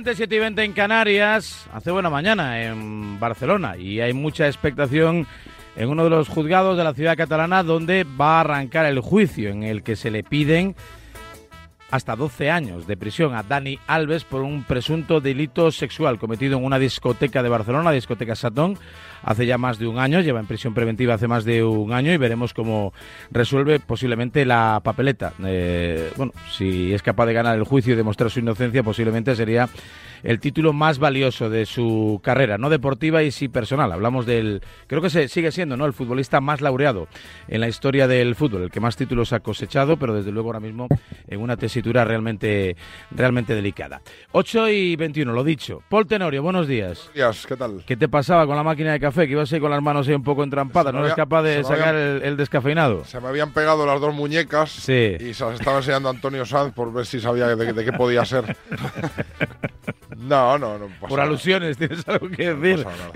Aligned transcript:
20, 0.00 0.14
7 0.14 0.34
y 0.34 0.38
20 0.38 0.64
en 0.64 0.72
Canarias. 0.72 1.66
Hace 1.74 1.90
buena 1.90 2.08
mañana 2.08 2.62
en 2.62 3.20
Barcelona 3.20 3.76
y 3.76 4.00
hay 4.00 4.14
mucha 4.14 4.46
expectación 4.46 5.26
en 5.76 5.88
uno 5.90 6.04
de 6.04 6.08
los 6.08 6.26
juzgados 6.26 6.78
de 6.78 6.84
la 6.84 6.94
ciudad 6.94 7.18
catalana 7.18 7.62
donde 7.62 8.06
va 8.18 8.38
a 8.38 8.40
arrancar 8.40 8.86
el 8.86 9.00
juicio 9.00 9.50
en 9.50 9.62
el 9.62 9.82
que 9.82 9.96
se 9.96 10.10
le 10.10 10.22
piden 10.22 10.74
hasta 11.90 12.16
12 12.16 12.50
años 12.50 12.86
de 12.86 12.96
prisión 12.96 13.34
a 13.34 13.42
Dani 13.42 13.78
Alves 13.86 14.24
por 14.24 14.42
un 14.42 14.64
presunto 14.64 15.20
delito 15.20 15.70
sexual 15.70 16.18
cometido 16.18 16.58
en 16.58 16.64
una 16.64 16.78
discoteca 16.78 17.42
de 17.42 17.48
Barcelona, 17.48 17.90
discoteca 17.90 18.34
Satón, 18.34 18.78
hace 19.22 19.46
ya 19.46 19.58
más 19.58 19.78
de 19.78 19.86
un 19.86 19.98
año, 19.98 20.20
lleva 20.20 20.40
en 20.40 20.46
prisión 20.46 20.74
preventiva 20.74 21.14
hace 21.14 21.28
más 21.28 21.44
de 21.44 21.64
un 21.64 21.92
año 21.92 22.12
y 22.12 22.16
veremos 22.16 22.54
cómo 22.54 22.92
resuelve 23.30 23.80
posiblemente 23.80 24.44
la 24.44 24.80
papeleta. 24.82 25.32
Eh, 25.44 26.12
bueno, 26.16 26.32
si 26.52 26.92
es 26.92 27.02
capaz 27.02 27.26
de 27.26 27.32
ganar 27.32 27.56
el 27.56 27.64
juicio 27.64 27.94
y 27.94 27.96
demostrar 27.96 28.30
su 28.30 28.40
inocencia, 28.40 28.82
posiblemente 28.82 29.34
sería 29.34 29.68
el 30.22 30.40
título 30.40 30.72
más 30.72 30.98
valioso 30.98 31.48
de 31.50 31.66
su 31.66 32.20
carrera, 32.22 32.58
no 32.58 32.70
deportiva 32.70 33.22
y 33.22 33.30
sí 33.30 33.48
personal. 33.48 33.92
Hablamos 33.92 34.26
del, 34.26 34.62
creo 34.86 35.00
que 35.02 35.10
se 35.10 35.28
sigue 35.28 35.52
siendo, 35.52 35.76
¿no? 35.76 35.86
El 35.86 35.92
futbolista 35.92 36.40
más 36.40 36.60
laureado 36.60 37.08
en 37.48 37.60
la 37.60 37.68
historia 37.68 38.06
del 38.08 38.34
fútbol, 38.34 38.62
el 38.64 38.70
que 38.70 38.80
más 38.80 38.96
títulos 38.96 39.32
ha 39.32 39.40
cosechado, 39.40 39.96
pero 39.96 40.14
desde 40.14 40.32
luego 40.32 40.48
ahora 40.48 40.60
mismo 40.60 40.88
en 41.28 41.40
una 41.40 41.56
tesitura 41.56 42.04
realmente, 42.04 42.76
realmente 43.10 43.54
delicada. 43.54 44.00
8 44.32 44.68
y 44.70 44.96
21, 44.96 45.32
lo 45.32 45.44
dicho. 45.44 45.82
Paul 45.88 46.06
Tenorio, 46.06 46.42
buenos 46.42 46.66
días. 46.66 46.98
Buenos 46.98 47.14
días, 47.14 47.46
¿qué 47.46 47.56
tal? 47.56 47.82
¿Qué 47.86 47.96
te 47.96 48.08
pasaba 48.08 48.46
con 48.46 48.56
la 48.56 48.62
máquina 48.62 48.92
de 48.92 49.00
café? 49.00 49.26
Que 49.26 49.32
ibas 49.32 49.52
ahí 49.52 49.60
con 49.60 49.70
las 49.70 49.82
manos 49.82 50.06
ahí 50.08 50.14
un 50.14 50.22
poco 50.22 50.42
entrampadas, 50.44 50.92
¿no 50.92 51.00
eres 51.00 51.14
capaz 51.14 51.42
de 51.42 51.62
sacar 51.64 51.94
habían- 51.94 52.16
el, 52.16 52.22
el 52.22 52.36
descafeinado? 52.36 53.04
Se 53.04 53.20
me 53.20 53.28
habían 53.28 53.52
pegado 53.52 53.86
las 53.86 54.00
dos 54.00 54.14
muñecas 54.14 54.70
Sí. 54.70 55.16
y 55.20 55.34
se 55.34 55.44
las 55.44 55.54
estaba 55.60 55.78
enseñando 55.78 56.08
Antonio 56.08 56.44
Sanz 56.44 56.72
por 56.74 56.92
ver 56.92 57.06
si 57.06 57.20
sabía 57.20 57.46
de, 57.54 57.72
de 57.72 57.84
qué 57.84 57.92
podía 57.92 58.24
ser. 58.24 58.56
No, 60.20 60.58
no, 60.58 60.78
no. 60.78 60.86
pasa 60.86 61.00
Por 61.08 61.10
nada. 61.18 61.22
alusiones, 61.24 61.78
¿tienes 61.78 62.06
algo 62.08 62.28
que 62.28 62.46
No 62.46 62.56
decir? 62.60 62.84
pasa 62.84 62.96
nada. 62.98 63.12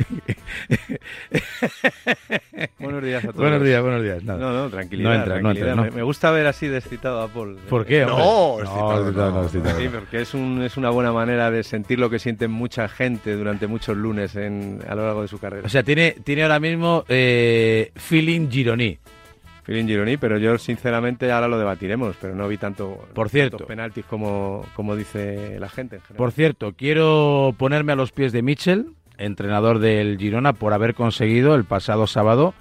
Buenos 2.79 3.03
días 3.03 3.25
a 3.25 3.29
todos. 3.29 3.37
buenos 3.41 3.63
días, 3.63 3.83
buenos 3.83 4.03
días. 4.03 4.23
Nada. 4.25 4.39
No, 4.39 4.53
no, 4.53 4.71
tranquilidad. 4.71 5.09
No 5.11 5.15
entra, 5.17 5.35
no 5.37 5.41
tranquilidad. 5.43 5.69
entra, 5.71 5.85
¿no? 5.85 5.91
Me, 5.91 5.97
me 5.99 6.03
gusta 6.03 6.31
ver 6.31 6.47
así 6.47 6.67
descitado 6.67 7.21
a 7.23 7.29
Paul. 7.29 7.57
¿Por 7.69 7.85
qué? 7.87 8.05
hombre? 8.05 8.25
No, 8.25 8.61
excitado, 8.61 9.01
excitado, 9.03 9.31
no. 9.33 9.43
excitado. 9.45 9.81
Sí, 9.81 9.89
porque 9.93 10.21
es, 10.23 10.35
un, 10.35 10.63
es 10.63 10.77
una 10.77 10.91
buena 10.91 11.13
manera 11.13 11.51
de 11.51 11.63
sentir 11.63 11.99
lo 11.99 12.09
que 12.11 12.19
siente 12.19 12.49
mucha 12.49 12.89
gente 12.89 13.35
durante 13.37 13.67
muchos 13.67 13.97
lunes 13.97 14.37
en, 14.37 14.81
a 14.89 14.95
lo 14.95 15.05
largo 15.05 15.23
de 15.23 15.29
su 15.29 15.39
carrera. 15.39 15.67
O 15.67 15.69
sea, 15.69 15.83
tiene, 15.83 16.17
tiene 16.25 16.43
ahora 16.43 16.61
mismo 16.61 17.05
eh, 17.09 17.91
feeling 17.97 18.49
gironí. 18.51 18.99
Feeling 19.65 19.87
Gironi, 19.87 20.17
pero 20.19 20.39
yo 20.39 20.57
sinceramente 20.59 21.33
ahora 21.33 21.49
lo 21.49 21.59
debatiremos, 21.59 22.17
pero 22.21 22.35
no 22.35 22.47
vi 22.49 22.59
tanto 22.59 23.07
Por 23.15 23.29
cierto. 23.31 23.57
tantos 23.57 23.67
penaltis 23.69 24.05
como, 24.05 24.65
como 24.77 24.95
dice 24.95 25.59
la 25.59 25.69
gente 25.69 25.97
en 25.97 26.03
general. 26.03 26.17
Por 26.19 26.33
cierto, 26.33 26.75
quiero 26.77 27.55
ponerme 27.59 27.93
a 27.93 27.97
los 27.97 28.13
pies 28.13 28.33
de 28.33 28.43
Mitchell, 28.43 28.87
entrenador 29.17 29.79
del 29.79 30.19
Girona, 30.19 30.53
por 30.53 30.73
haber 30.75 30.95
conseguido 30.95 31.55
el 31.55 31.65
pasado 31.65 32.07
sábado 32.07 32.53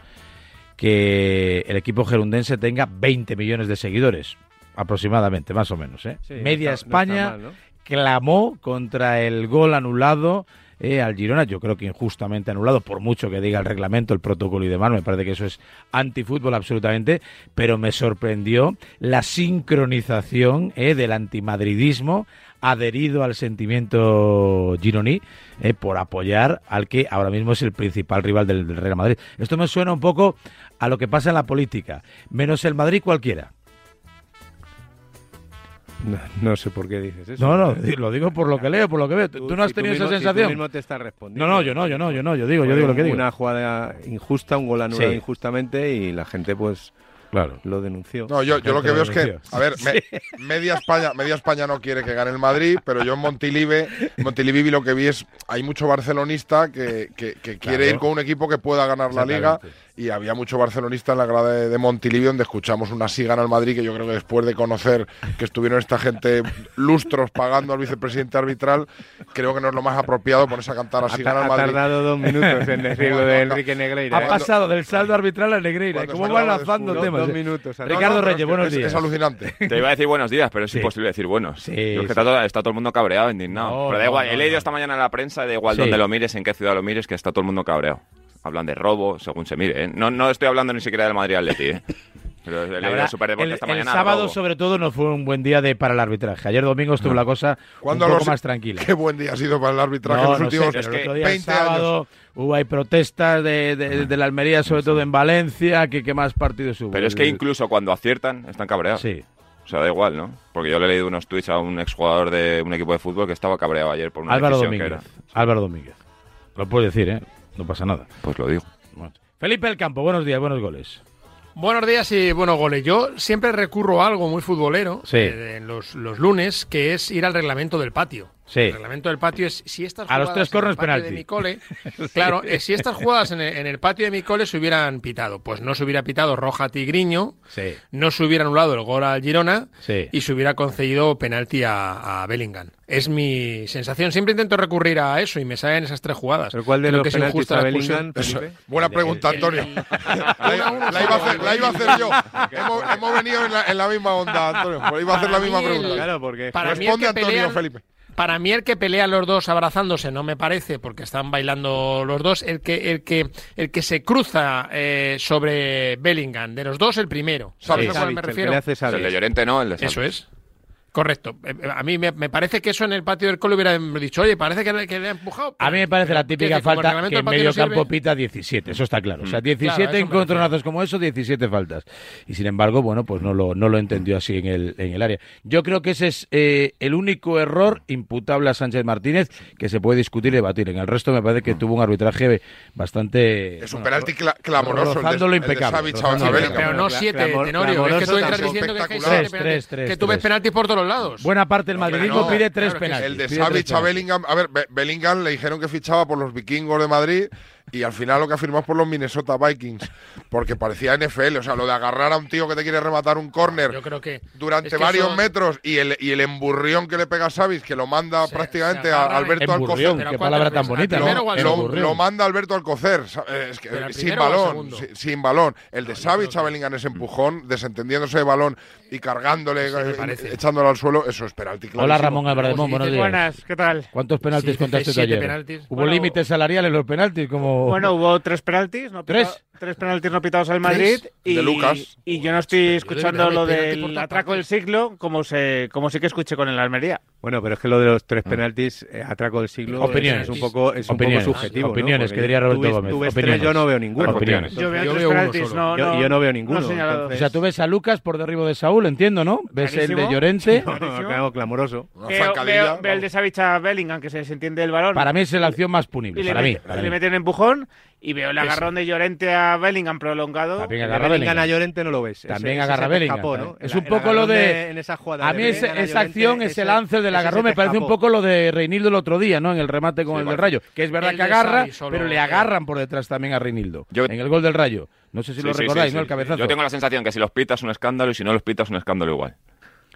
que 0.78 1.64
el 1.68 1.76
equipo 1.78 2.06
gerundense 2.06 2.58
tenga 2.58 2.88
20 2.90 3.36
millones 3.36 3.68
de 3.68 3.76
seguidores, 3.76 4.38
aproximadamente, 4.76 5.54
más 5.54 5.72
o 5.72 5.78
menos. 5.78 6.06
¿eh? 6.06 6.18
Sí, 6.22 6.36
Media 6.36 6.72
no 6.72 6.76
está- 6.76 6.88
no 6.88 6.98
está 7.04 7.04
España 7.14 7.30
mal, 7.32 7.42
¿no? 7.44 7.50
clamó 7.84 8.58
contra 8.62 9.22
el 9.22 9.48
gol 9.48 9.74
anulado 9.74 10.46
eh, 10.84 11.02
al 11.02 11.16
Girona, 11.16 11.46
yo 11.46 11.62
creo 11.62 11.78
que 11.78 11.86
injustamente 11.86 12.52
anulado, 12.52 12.82
por 12.82 13.00
mucho 13.00 13.30
que 13.30 13.40
diga 13.40 13.58
el 13.60 13.66
reglamento, 13.66 14.14
el 14.14 14.20
protocolo 14.20 14.66
y 14.66 14.68
demás, 14.68 14.92
me 14.92 15.02
parece 15.02 15.24
que 15.24 15.32
eso 15.32 15.46
es 15.46 15.62
antifútbol 15.94 16.54
absolutamente, 16.54 17.22
pero 17.56 17.78
me 17.78 17.94
sorprendió 17.94 18.76
la 19.00 19.24
sincronización 19.24 20.74
eh, 20.76 20.94
del 20.94 21.14
antimadridismo 21.14 22.28
adherido 22.60 23.24
al 23.24 23.34
sentimiento 23.34 24.76
gironí 24.82 25.22
eh, 25.62 25.74
por 25.74 25.98
apoyar 25.98 26.62
al 26.68 26.90
que 26.90 27.08
ahora 27.10 27.30
mismo 27.30 27.54
es 27.54 27.62
el 27.62 27.72
principal 27.72 28.22
rival 28.22 28.46
del, 28.46 28.68
del 28.68 28.76
Real 28.76 28.98
Madrid. 28.98 29.18
Esto 29.38 29.56
me 29.56 29.70
suena 29.70 29.94
un 29.94 30.02
poco 30.02 30.36
a 30.80 30.90
lo 30.90 30.98
que 30.98 31.08
pasa 31.08 31.30
en 31.30 31.36
la 31.36 31.46
política, 31.46 32.04
menos 32.30 32.66
el 32.66 32.76
Madrid 32.76 33.02
cualquiera. 33.02 33.54
No, 36.04 36.20
no 36.42 36.56
sé 36.56 36.70
por 36.70 36.88
qué 36.88 37.00
dices 37.00 37.30
eso. 37.30 37.46
No, 37.48 37.58
no, 37.58 37.76
lo 37.98 38.12
digo 38.12 38.32
por 38.32 38.48
lo 38.48 38.60
que 38.60 38.70
leo, 38.70 38.90
por 38.90 39.00
lo 39.00 39.08
que 39.08 39.16
veo. 39.16 39.30
¿Tú, 39.30 39.48
tú 39.48 39.56
no 39.56 39.64
has 39.64 39.70
si 39.70 39.74
tú 39.74 39.82
tenido 39.82 39.96
esa 39.96 40.08
si 40.08 40.14
sensación? 40.16 40.46
tú 40.46 40.50
mismo 40.50 40.70
te 40.70 40.80
estás 40.80 41.00
respondiendo. 41.02 41.48
No, 41.48 41.54
no, 41.54 41.62
yo 41.62 41.74
no, 41.74 41.88
yo 41.88 41.98
no, 41.98 42.12
yo 42.12 42.22
no, 42.24 42.36
yo 42.36 42.46
digo, 42.48 42.66
yo 42.66 42.76
digo 42.76 42.88
lo 42.88 42.96
que 42.96 43.04
digo. 43.04 43.16
Una 43.16 43.32
jugada 43.32 43.96
injusta, 44.06 44.58
un 44.58 44.68
gol 44.68 44.82
anulado 44.82 45.10
Sí. 45.12 45.16
injustamente 45.18 45.94
y 45.94 46.12
la 46.12 46.26
gente 46.26 46.56
pues 46.56 46.94
Claro. 47.32 47.60
lo 47.64 47.82
denunció. 47.82 48.28
No, 48.30 48.44
yo, 48.44 48.60
yo 48.60 48.74
lo 48.74 48.84
que 48.84 48.92
veo 48.92 49.02
es 49.02 49.10
que, 49.10 49.40
a 49.52 49.58
ver, 49.60 49.74
me- 49.84 50.04
media 50.38 50.76
España, 50.76 51.14
media 51.16 51.34
España 51.34 51.66
no 51.66 51.82
quiere 51.82 52.04
que 52.04 52.14
gane 52.14 52.30
el 52.30 52.38
Madrid, 52.38 52.78
pero 52.86 53.04
yo 53.04 53.16
en 53.16 53.20
Montilive, 53.22 53.88
Montilivi 54.18 54.70
lo 54.70 54.84
que 54.84 54.94
vi 54.94 55.08
es, 55.08 55.26
hay 55.48 55.64
mucho 55.64 55.88
barcelonista 55.88 56.72
que, 56.72 57.10
que- 57.16 57.34
que 57.42 57.58
quiere 57.58 57.78
Claro. 57.86 57.92
ir 57.92 57.98
con 57.98 58.12
un 58.12 58.20
equipo 58.20 58.48
que 58.48 58.60
pueda 58.60 58.86
ganar 58.86 59.16
la 59.16 59.26
liga. 59.26 59.60
Y 59.96 60.10
había 60.10 60.34
mucho 60.34 60.58
barcelonista 60.58 61.12
en 61.12 61.20
la 61.20 61.26
grada 61.28 61.52
de, 61.52 61.70
de 61.70 61.78
Montilivi 61.78 62.26
donde 62.26 62.42
escuchamos 62.44 62.92
una 62.92 63.08
sí 63.08 63.24
gana 63.26 63.44
el 63.44 63.48
Madrid 63.48 63.76
que 63.76 63.84
yo 63.84 63.94
creo 63.94 64.08
que 64.08 64.14
después 64.14 64.44
de 64.46 64.56
conocer 64.56 65.06
que 65.38 65.46
estuvieron 65.46 65.78
esta 65.78 66.00
gente 66.00 66.42
lustros 66.76 67.30
pagando 67.30 67.74
al 67.74 67.80
vicepresidente 67.80 68.38
arbitral, 68.40 68.88
creo 69.34 69.54
que 69.54 69.62
no 69.62 69.70
es 69.70 69.76
lo 69.76 69.84
más 69.84 69.96
apropiado 69.98 70.48
ponerse 70.48 70.72
a 70.72 70.76
cantar 70.76 71.04
ha, 71.04 71.08
así 71.08 71.22
gana 71.22 71.46
ha 71.46 71.48
Madrid. 71.48 71.66
tardado 71.66 72.02
dos 72.02 72.18
minutos 72.20 72.68
en 72.68 72.82
decir 72.82 73.10
lo 73.10 73.16
Bueno, 73.18 73.28
de 73.32 73.42
Enrique 73.42 73.76
Negreira. 73.76 74.18
Ha 74.18 74.24
¿eh? 74.24 74.28
pasado 74.28 74.68
del 74.68 74.84
saldo 74.84 75.14
arbitral 75.14 75.54
a 75.54 75.60
Negreira. 75.62 76.08
¿Cómo 76.08 76.28
van 76.28 76.48
lanzando 76.48 76.96
temas? 77.00 77.22
Dos 77.22 77.30
eh? 77.30 77.34
minutos. 77.34 77.78
No, 77.78 77.86
Ricardo 77.86 78.16
no, 78.16 78.22
Reyes, 78.22 78.42
es 78.42 78.48
buenos 78.48 78.68
es- 78.68 78.74
días. 78.74 78.88
Es 78.88 78.96
alucinante. 78.96 79.52
Te 79.68 79.78
iba 79.78 79.88
a 79.88 79.92
decir 79.92 80.08
buenos 80.08 80.32
días, 80.32 80.50
pero 80.52 80.66
es 80.66 80.72
Sí. 80.72 80.80
imposible 80.80 81.10
decir 81.10 81.28
buenos. 81.28 81.62
Sí, 81.62 81.72
que 81.76 82.00
está, 82.02 82.24
todo, 82.24 82.42
está 82.42 82.62
todo 82.62 82.72
el 82.72 82.76
mundo 82.76 82.92
cabreado, 82.92 83.30
indignado. 83.30 83.70
No, 83.70 83.88
pero 83.90 84.00
da 84.00 84.06
igual, 84.06 84.26
no, 84.26 84.32
he 84.34 84.38
leído 84.38 84.54
no. 84.54 84.58
esta 84.58 84.72
mañana 84.72 84.94
en 84.96 85.00
la 85.02 85.10
prensa, 85.10 85.46
da 85.46 85.54
igual 85.54 85.76
Sí. 85.76 85.82
donde 85.82 85.98
lo 86.00 86.08
mires, 86.08 86.34
en 86.34 86.44
qué 86.44 86.56
ciudad 86.56 86.74
lo 86.74 86.82
mires, 86.82 87.06
que 87.06 87.14
está 87.14 87.32
todo 87.32 87.42
el 87.42 87.46
mundo 87.46 87.64
cabreado. 87.64 88.00
Hablan 88.44 88.66
de 88.66 88.76
robo, 88.76 89.18
según 89.20 89.46
se 89.46 89.56
mire. 89.56 89.86
¿eh? 89.86 89.92
No, 89.94 90.12
no 90.12 90.30
estoy 90.30 90.48
hablando 90.50 90.74
ni 90.74 90.82
siquiera 90.82 91.06
del 91.06 91.14
Madrid 91.14 91.36
Atleti, 91.36 91.64
¿eh? 91.66 91.82
Pero 92.46 92.66
La 92.68 92.90
verdad, 92.90 93.04
el 93.06 93.10
Superdeporte 93.10 93.48
el, 93.48 93.54
esta 93.54 93.66
el 93.68 93.72
mañana. 93.72 93.94
sábado, 93.94 94.24
robo. 94.24 94.34
sobre 94.34 94.58
todo, 94.58 94.78
no 94.78 94.92
fue 94.92 95.06
un 95.06 95.24
buen 95.24 95.44
día 95.44 95.62
de, 95.62 95.78
para 95.78 95.94
el 95.94 96.00
arbitraje. 96.02 96.50
Ayer 96.50 96.62
domingo 96.66 96.94
estuvo 96.94 97.14
la 97.14 97.24
cosa 97.24 97.58
un 97.76 97.80
¿Cuándo 97.80 98.06
poco 98.06 98.18
los- 98.18 98.28
más 98.28 98.42
tranquila. 98.42 98.82
Qué 98.86 98.92
buen 98.92 99.18
día 99.18 99.32
ha 99.32 99.38
sido 99.38 99.62
para 99.62 99.72
el 99.72 99.80
arbitraje 99.80 100.22
en 100.22 100.30
los 100.30 100.40
no 100.42 100.52
sé, 100.52 100.58
últimos 100.58 100.68
pero 100.74 100.80
es 100.82 100.86
el 100.88 100.92
que 100.92 101.00
otro 101.00 101.14
día, 101.14 101.26
el 101.28 101.32
20 101.32 101.46
sábado, 101.46 102.08
hubo 102.36 102.54
hay 102.54 102.66
protestas 102.66 103.42
de, 103.46 103.78
de, 103.78 104.06
de 104.06 104.18
la 104.18 104.26
Almería, 104.26 104.62
sobre 104.62 104.84
todo 104.84 105.00
en 105.00 105.14
Valencia. 105.14 105.88
que 105.88 106.04
¿Qué 106.04 106.14
más 106.14 106.34
partidos 106.34 106.82
hubo? 106.82 106.92
Pero 106.92 107.08
es 107.08 107.16
que 107.16 107.24
El- 107.24 107.30
incluso 107.30 107.70
cuando 107.70 107.94
aciertan, 107.94 108.46
están 108.50 108.68
cabreados. 108.68 109.00
Sí. 109.00 109.24
O 109.64 109.68
sea, 109.70 109.80
da 109.80 109.88
igual, 109.88 110.18
¿no? 110.18 110.32
Porque 110.52 110.70
yo 110.70 110.80
le 110.80 110.86
he 110.88 110.90
leído 110.90 111.08
unos 111.08 111.26
tweets 111.28 111.48
a 111.48 111.60
un 111.60 111.80
exjugador 111.80 112.30
de 112.30 112.62
un 112.66 112.74
equipo 112.74 112.92
de 112.92 113.00
fútbol 113.00 113.26
que 113.26 113.32
estaba 113.32 113.58
cabreado 113.58 113.90
ayer 113.90 114.12
por 114.12 114.24
una 114.24 114.34
Álvaro 114.34 114.58
decisión 114.58 114.72
que 114.78 114.84
Domínguez. 114.90 115.06
era. 115.32 115.42
Álvaro 115.42 115.62
Domínguez. 115.62 115.96
Lo 116.58 116.66
puedes 116.68 116.94
decir, 116.94 117.08
¿eh? 117.08 117.22
No 117.58 117.66
pasa 117.66 117.86
nada. 117.86 118.08
Pues 118.22 118.38
lo 118.40 118.48
digo. 118.48 118.64
Felipe 119.40 119.68
El 119.68 119.78
Campo, 119.78 120.02
buenos 120.02 120.26
días, 120.26 120.40
buenos 120.40 120.62
goles. 120.62 121.02
Buenos 121.56 121.86
días 121.86 122.12
y 122.12 122.32
buenos 122.32 122.58
goles. 122.58 122.84
Yo 122.84 123.10
siempre 123.18 123.52
recurro 123.52 124.02
a 124.02 124.08
algo 124.08 124.28
muy 124.30 124.42
futbolero 124.42 125.02
Sí. 125.04 125.18
eh, 125.18 125.58
en 125.58 125.68
los, 125.68 125.94
los 125.96 126.18
lunes, 126.18 126.66
que 126.66 126.94
es 126.94 127.12
ir 127.12 127.26
al 127.26 127.34
reglamento 127.34 127.78
del 127.78 127.92
patio. 127.92 128.30
El 128.56 128.74
reglamento 128.74 129.10
del 129.10 129.18
patio 129.18 129.48
es 129.48 129.64
si 129.66 129.86
estas 129.86 130.06
jugadas 130.06 130.22
a 130.22 130.26
los 130.26 130.34
tres 130.34 130.50
cornos 130.50 130.78
en 130.78 130.82
el 130.82 130.88
patio 130.88 131.04
de 131.04 131.12
mi 131.12 131.26
cole, 131.26 131.60
claro, 132.14 132.44
eh, 132.44 132.60
si 132.60 132.74
estas 132.74 132.96
jugadas 132.96 133.32
en 133.32 133.42
el, 133.42 133.58
en 133.58 133.68
el, 133.68 133.80
patio 133.80 134.06
de 134.06 134.12
mi 134.12 134.22
cole 134.22 134.46
se 134.46 134.58
hubieran 134.58 135.02
pitado, 135.02 135.40
pues 135.40 135.62
no 135.62 135.76
se 135.76 135.84
hubiera 135.84 136.04
pitado 136.04 136.36
roja 136.36 136.70
Tigriño, 136.70 137.36
no 137.92 138.12
se 138.12 138.24
hubiera 138.24 138.44
anulado 138.44 138.74
el 138.74 138.82
gol 138.82 139.04
al 139.04 139.22
Girona 139.22 139.68
y 140.12 140.22
se 140.22 140.34
hubiera 140.34 140.54
concedido 140.54 141.18
penalti 141.18 141.64
a, 141.66 142.26
Bellingham. 142.28 142.70
Es 142.88 143.10
mi 143.10 143.68
sensación. 143.68 144.12
Siempre 144.12 144.34
intento 144.34 144.56
recurrir 144.58 145.00
a 145.00 145.20
eso 145.22 145.40
y 145.40 145.46
me 145.46 145.58
salen 145.58 145.86
esas 145.86 146.02
tres 146.02 146.16
jugadas. 146.16 146.50
¿Pero 146.52 146.64
cuál 146.64 146.82
de 146.82 146.92
los 146.92 147.04
que 147.04 147.12
penaltis 147.12 147.52
a 147.52 147.62
Bellingham? 147.62 148.14
Buena 148.68 148.90
pregunta, 148.90 149.30
Antonio. 149.30 149.66
la, 149.76 150.56
iba 151.56 151.68
a 151.68 151.70
hacer, 151.70 151.90
yo. 152.00 152.10
Hemos, 152.52 153.14
venido 153.14 153.46
en 153.46 153.54
la, 153.54 153.64
en 153.64 153.78
la, 153.78 153.88
misma 153.88 154.14
onda, 154.14 154.50
Antonio. 154.50 155.00
Iba 155.00 155.14
a 155.14 155.18
hacer 155.18 155.32
la 155.32 155.40
misma 155.40 155.62
pregunta. 155.62 155.96
Claro, 155.96 156.20
porque 156.20 156.52
responde 156.52 157.08
Antonio 157.08 157.50
Felipe 157.52 157.82
para 158.16 158.40
mí 158.40 158.52
el 158.52 158.64
que 158.64 158.78
pelea 158.78 159.08
los 159.08 159.26
dos 159.28 159.50
abrazándose 159.50 160.12
no 160.12 160.24
me 160.24 160.36
parece 160.36 160.80
porque 160.80 161.04
están 161.04 161.32
bailando 161.32 162.04
los 162.06 162.22
dos. 162.22 162.44
El 162.44 162.62
que 162.62 162.92
el 162.92 163.04
que 163.04 163.30
el 163.56 163.72
que 163.72 163.82
se 163.82 164.04
cruza 164.04 164.70
eh, 164.72 165.18
sobre 165.20 165.96
Bellingham 165.98 166.56
de 166.56 166.64
los 166.64 166.78
dos 166.78 166.98
el 166.98 167.08
primero. 167.08 167.56
¿Sabes 167.60 167.90
a 167.90 168.00
cuál 168.00 168.14
me 168.14 168.22
refiero? 168.22 168.54
El, 168.54 168.62
que 168.62 169.04
de 169.04 169.12
Llorente 169.12 169.46
no, 169.46 169.62
el 169.62 169.70
de 169.70 169.86
Eso 169.86 170.02
es. 170.02 170.28
Correcto. 170.94 171.38
Eh, 171.44 171.56
eh, 171.60 171.70
a 171.76 171.82
mí 171.82 171.98
me, 171.98 172.12
parece 172.30 172.62
que 172.62 172.70
eso 172.70 172.86
en 172.86 172.94
el 172.94 173.04
patio 173.04 173.28
del 173.28 173.40
colo 173.40 173.56
hubiera 173.56 173.76
dicho, 173.80 174.22
oye, 174.22 174.38
parece 174.38 174.64
que, 174.64 174.72
le 175.00 175.08
ha 175.08 175.12
empujado. 175.12 175.56
A 175.58 175.72
mí 175.72 175.80
me 175.80 175.88
parece 175.88 176.14
la 176.14 176.24
típica 176.24 176.62
falta 176.62 177.10
que 177.10 177.18
en 177.18 177.26
medio 177.26 177.52
campo 177.52 177.86
pita 177.86 178.14
17, 178.14 178.70
eso 178.70 178.84
está 178.84 179.02
claro. 179.02 179.24
O 179.24 179.26
sea, 179.26 179.42
17 179.42 179.76
claro, 179.76 179.98
encontronazos 179.98 180.62
como 180.62 180.84
eso, 180.84 181.00
17 181.00 181.50
faltas. 181.50 181.84
Y 182.28 182.36
sin 182.36 182.46
embargo, 182.46 182.84
bueno, 182.84 183.06
pues 183.06 183.24
no 183.24 183.34
lo, 183.34 183.56
no 183.56 183.70
lo 183.70 183.80
entendió 183.80 184.18
así 184.18 184.38
en 184.38 184.46
el, 184.46 184.76
en 184.78 184.94
el 184.94 185.02
área. 185.02 185.18
Yo 185.42 185.64
creo 185.64 185.82
que 185.82 185.92
ese 185.92 186.08
es 186.08 186.28
eh, 186.30 186.74
el 186.80 186.94
único 186.94 187.40
error 187.40 187.82
imputable 187.88 188.52
a 188.52 188.54
Sánchez 188.54 188.86
Martínez 188.86 189.30
que 189.58 189.70
se 189.70 189.82
puede 189.82 189.98
discutir 189.98 190.32
y 190.34 190.36
debatir. 190.36 190.70
En 190.70 190.78
el 190.78 190.86
resto 190.86 191.12
me 191.12 191.24
parece 191.24 191.42
que 191.42 191.56
tuvo 191.56 191.74
un 191.74 191.82
arbitraje 191.82 192.40
bastante... 192.76 193.64
Es 193.64 193.74
un 193.74 193.82
penalti 193.82 194.14
clamoroso. 194.14 195.00
El 195.00 195.32
de, 195.32 195.38
impecable. 195.38 195.90
El 195.90 195.94
de 195.94 196.00
Savic, 196.00 196.20
Rozándolo, 196.20 196.54
pero 196.56 196.74
no 196.76 196.88
7, 196.88 197.34
Tenorio. 197.46 197.88
Es 197.88 197.96
que 197.96 198.06
tú 198.06 198.18
estás 198.18 198.42
diciendo 198.42 198.76
que, 198.76 199.88
que, 199.88 199.98
tú 199.98 200.06
ves 200.06 200.20
penaltis 200.20 200.52
por 200.52 200.68
todo 200.68 200.83
lados. 200.88 201.24
Buena 201.24 201.48
parte 201.48 201.72
del 201.72 201.78
no, 201.78 201.82
madridismo 201.82 202.28
pide 202.28 202.50
tres 202.50 202.74
claro 202.74 202.80
penaltis. 202.80 203.06
El 203.06 203.18
de 203.18 203.30
Savic 203.30 203.72
a 203.72 203.80
Bellingham. 203.80 204.24
A 204.28 204.36
ver, 204.36 204.50
Bellingham 204.70 205.24
le 205.24 205.32
dijeron 205.32 205.60
que 205.60 205.68
fichaba 205.68 206.08
por 206.08 206.18
los 206.18 206.34
vikingos 206.34 206.82
de 206.82 206.88
Madrid 206.88 207.28
y 207.72 207.84
al 207.84 207.94
final 207.94 208.20
lo 208.20 208.28
que 208.28 208.36
ha 208.36 208.38
por 208.38 208.76
los 208.76 208.88
Minnesota 208.88 209.38
Vikings, 209.38 209.90
porque 210.30 210.56
parecía 210.56 210.96
NFL, 210.96 211.38
o 211.38 211.44
sea, 211.44 211.56
lo 211.56 211.66
de 211.66 211.74
agarrar 211.74 212.14
a 212.14 212.18
un 212.18 212.28
tío 212.28 212.48
que 212.48 212.56
te 212.56 212.64
quiere 212.64 212.80
rematar 212.80 213.18
un 213.18 213.32
córner 213.32 213.72
durante 214.36 214.78
varios 214.78 215.16
metros 215.16 215.60
y 215.64 215.78
el, 215.78 215.98
y 216.00 216.12
el 216.12 216.22
emburrión 216.22 216.88
que 216.88 216.98
le 216.98 217.08
pega 217.08 217.28
a 217.28 217.30
Savis, 217.30 217.64
que 217.64 217.76
lo 217.76 217.88
manda 217.88 218.28
se, 218.28 218.36
prácticamente 218.36 218.92
a 218.92 219.06
Alberto 219.06 219.54
Alcocer. 219.54 220.08
Qué 220.08 220.20
palabra 220.20 220.52
tan 220.52 220.68
bonita, 220.68 221.00
¿no? 221.00 221.68
Lo, 221.70 221.96
manda 221.96 222.26
Alberto 222.26 222.54
Alcocer, 222.54 223.02
eh, 223.28 223.52
es 223.52 223.96
sin 223.96 224.16
balón, 224.16 224.70
sin, 224.94 225.22
balón. 225.22 225.56
El 225.72 225.86
de 225.86 225.94
no, 225.94 225.96
Savic 225.96 226.30
que... 226.30 226.76
ese 226.76 226.88
empujón, 226.88 227.48
desentendiéndose 227.48 228.20
de 228.20 228.24
balón 228.24 228.58
y 228.92 229.00
cargándole, 229.00 229.68
eh, 229.68 230.32
echándolo 230.34 230.70
al 230.70 230.78
suelo, 230.78 231.08
eso 231.08 231.26
es 231.26 231.34
penalti. 231.34 231.68
Clarísimo. 231.68 231.84
Hola 231.84 231.98
Ramón 231.98 232.28
Álvarez, 232.28 232.56
buenos 232.56 232.88
días. 232.88 232.98
Buenas, 232.98 233.44
¿qué 233.46 233.56
tal? 233.56 233.88
¿Cuántos 233.92 234.20
penaltis 234.20 234.52
sí, 234.52 234.58
contaste 234.58 235.02
ayer? 235.02 235.64
Hubo 235.70 235.86
límites 235.86 236.28
salariales 236.28 236.72
los 236.72 236.86
penaltis, 236.86 237.28
como 237.30 237.53
bueno, 237.68 237.94
hubo 237.94 238.20
tres 238.20 238.42
penaltis. 238.42 238.92
No 238.92 239.04
¿Tres? 239.04 239.44
tres 239.60 239.76
penaltis 239.76 240.12
no 240.12 240.22
pitados 240.22 240.50
al 240.50 240.60
Madrid 240.60 241.00
y, 241.24 241.36
de 241.36 241.44
Lucas. 241.44 241.98
y 242.06 242.20
yo 242.20 242.32
no 242.32 242.40
estoy 242.40 242.76
escuchando 242.76 243.30
lo 243.30 243.46
del 243.46 243.98
atraco 243.98 244.34
del 244.34 244.46
siglo 244.46 244.96
como 244.98 245.24
se 245.24 245.70
como 245.72 245.90
sí 245.90 246.00
que 246.00 246.08
escuché 246.08 246.36
con 246.36 246.50
el 246.50 246.60
Almería. 246.60 247.02
Bueno, 247.22 247.42
pero 247.42 247.54
es 247.54 247.60
que 247.60 247.68
lo 247.68 247.80
de 247.80 247.86
los 247.86 248.04
tres 248.06 248.24
ah. 248.26 248.30
penaltis 248.30 248.86
eh, 248.92 249.04
atraco 249.06 249.40
del 249.40 249.50
siglo 249.50 249.80
eh, 249.80 249.86
opiniones. 249.86 250.24
es 250.24 250.30
un 250.30 250.40
poco 250.40 250.74
es 250.74 250.90
un 250.90 250.96
opiniones. 250.96 251.26
poco 251.26 251.40
subjetivo, 251.40 251.70
opiniones 251.70 252.12
¿no? 252.12 252.16
que 252.16 252.22
diría 252.22 252.40
Roberto 252.40 252.62
tú 252.62 252.62
ves, 252.64 252.72
Gómez. 252.74 252.92
Tú 252.92 253.00
ves 253.00 253.14
opiniones. 253.14 253.40
Tres, 253.40 253.48
yo 253.48 253.54
no 253.54 253.66
veo 253.66 253.80
ninguno. 253.80 254.12
Opiniones. 254.12 254.56
Yo 254.56 254.72
veo 254.72 254.84
yo 254.84 254.92
tres 254.92 255.02
veo 255.02 255.10
penaltis, 255.10 255.54
no, 255.54 255.78
no, 255.78 255.78
yo, 255.78 256.02
yo, 256.02 256.10
no 256.10 256.20
veo 256.20 256.34
ninguno. 256.34 256.60
No 256.60 256.72
entonces... 256.72 257.16
O 257.16 257.20
sea, 257.20 257.30
tú 257.30 257.42
ves 257.42 257.60
a 257.60 257.68
Lucas 257.68 258.02
por 258.02 258.18
derribo 258.18 258.46
de 258.46 258.56
Saúl, 258.56 258.86
entiendo, 258.86 259.24
¿no? 259.24 259.42
Ves 259.52 259.72
Clarísimo. 259.72 260.00
el 260.00 260.08
de 260.08 260.14
Llorente, 260.14 260.64
no, 260.66 261.32
clamoroso. 261.32 261.88
Veo, 262.08 262.34
veo, 262.44 262.80
veo 262.82 262.94
el 262.94 263.02
de 263.02 263.10
Savicha 263.10 263.60
Bellingham 263.60 264.02
que 264.02 264.10
se 264.10 264.18
desentiende 264.18 264.64
el 264.64 264.72
balón. 264.72 264.96
Para 264.96 265.14
mí 265.14 265.22
es 265.22 265.32
la 265.32 265.48
acción 265.48 265.72
más 265.72 265.88
punible, 265.88 266.26
para 266.26 266.42
mí. 266.42 266.58
Le 266.82 266.90
mete 266.90 267.08
un 267.08 267.14
empujón 267.14 267.68
y 268.06 268.12
veo 268.12 268.32
el 268.32 268.38
agarrón 268.38 268.76
de 268.76 268.86
Llorente 268.86 269.34
a 269.34 269.56
Bellingham 269.56 269.98
prolongado. 269.98 270.60
También 270.60 270.84
agarra 270.84 271.08
Bellingham. 271.08 271.38
a 271.38 271.46
Llorente 271.46 271.86
no 271.86 271.92
lo 271.92 272.02
ves. 272.02 272.24
También 272.28 272.60
agarra 272.60 272.90
Bellingham. 272.90 273.56
Es 273.62 273.74
un 273.74 273.86
poco 273.86 274.12
lo 274.12 274.28
de, 274.28 274.74
de. 274.74 274.96
A 275.22 275.34
mí 275.34 275.44
esa 275.44 276.02
acción, 276.02 276.42
ese, 276.42 276.66
lance 276.66 277.02
del 277.02 277.16
agarrón 277.16 277.46
me 277.46 277.54
parece 277.54 277.78
un 277.78 277.88
poco 277.88 278.10
lo 278.10 278.22
de 278.22 278.52
Reinildo 278.52 278.90
el 278.90 278.96
otro 278.96 279.20
día, 279.20 279.40
¿no? 279.40 279.54
En 279.54 279.60
el 279.60 279.70
remate 279.70 280.04
con 280.04 280.20
el 280.20 280.26
del 280.26 280.38
Rayo, 280.38 280.62
que 280.76 280.84
es 280.84 280.92
verdad 280.92 281.16
que 281.16 281.24
agarra, 281.24 281.66
pero 281.90 282.06
le 282.06 282.20
agarran 282.20 282.66
por 282.66 282.78
detrás 282.78 283.08
también 283.08 283.34
a 283.34 283.40
Reinildo 283.40 283.88
en 283.94 284.20
el 284.20 284.28
gol 284.28 284.42
del 284.42 284.54
Rayo. 284.54 284.90
No 285.14 285.24
sé 285.24 285.34
si 285.34 285.42
lo 285.42 285.54
recordáis, 285.54 285.94
¿no? 285.94 286.02
El 286.02 286.08
cabezazo. 286.08 286.38
Yo 286.38 286.48
tengo 286.48 286.62
la 286.62 286.70
sensación 286.70 287.04
que 287.04 287.12
si 287.12 287.20
los 287.20 287.32
pitas 287.32 287.60
es 287.60 287.64
un 287.64 287.70
escándalo 287.70 288.12
y 288.12 288.16
si 288.16 288.24
no 288.24 288.34
los 288.34 288.42
pitas 288.42 288.68
es 288.68 288.72
un 288.72 288.78
escándalo 288.78 289.14
igual. 289.14 289.36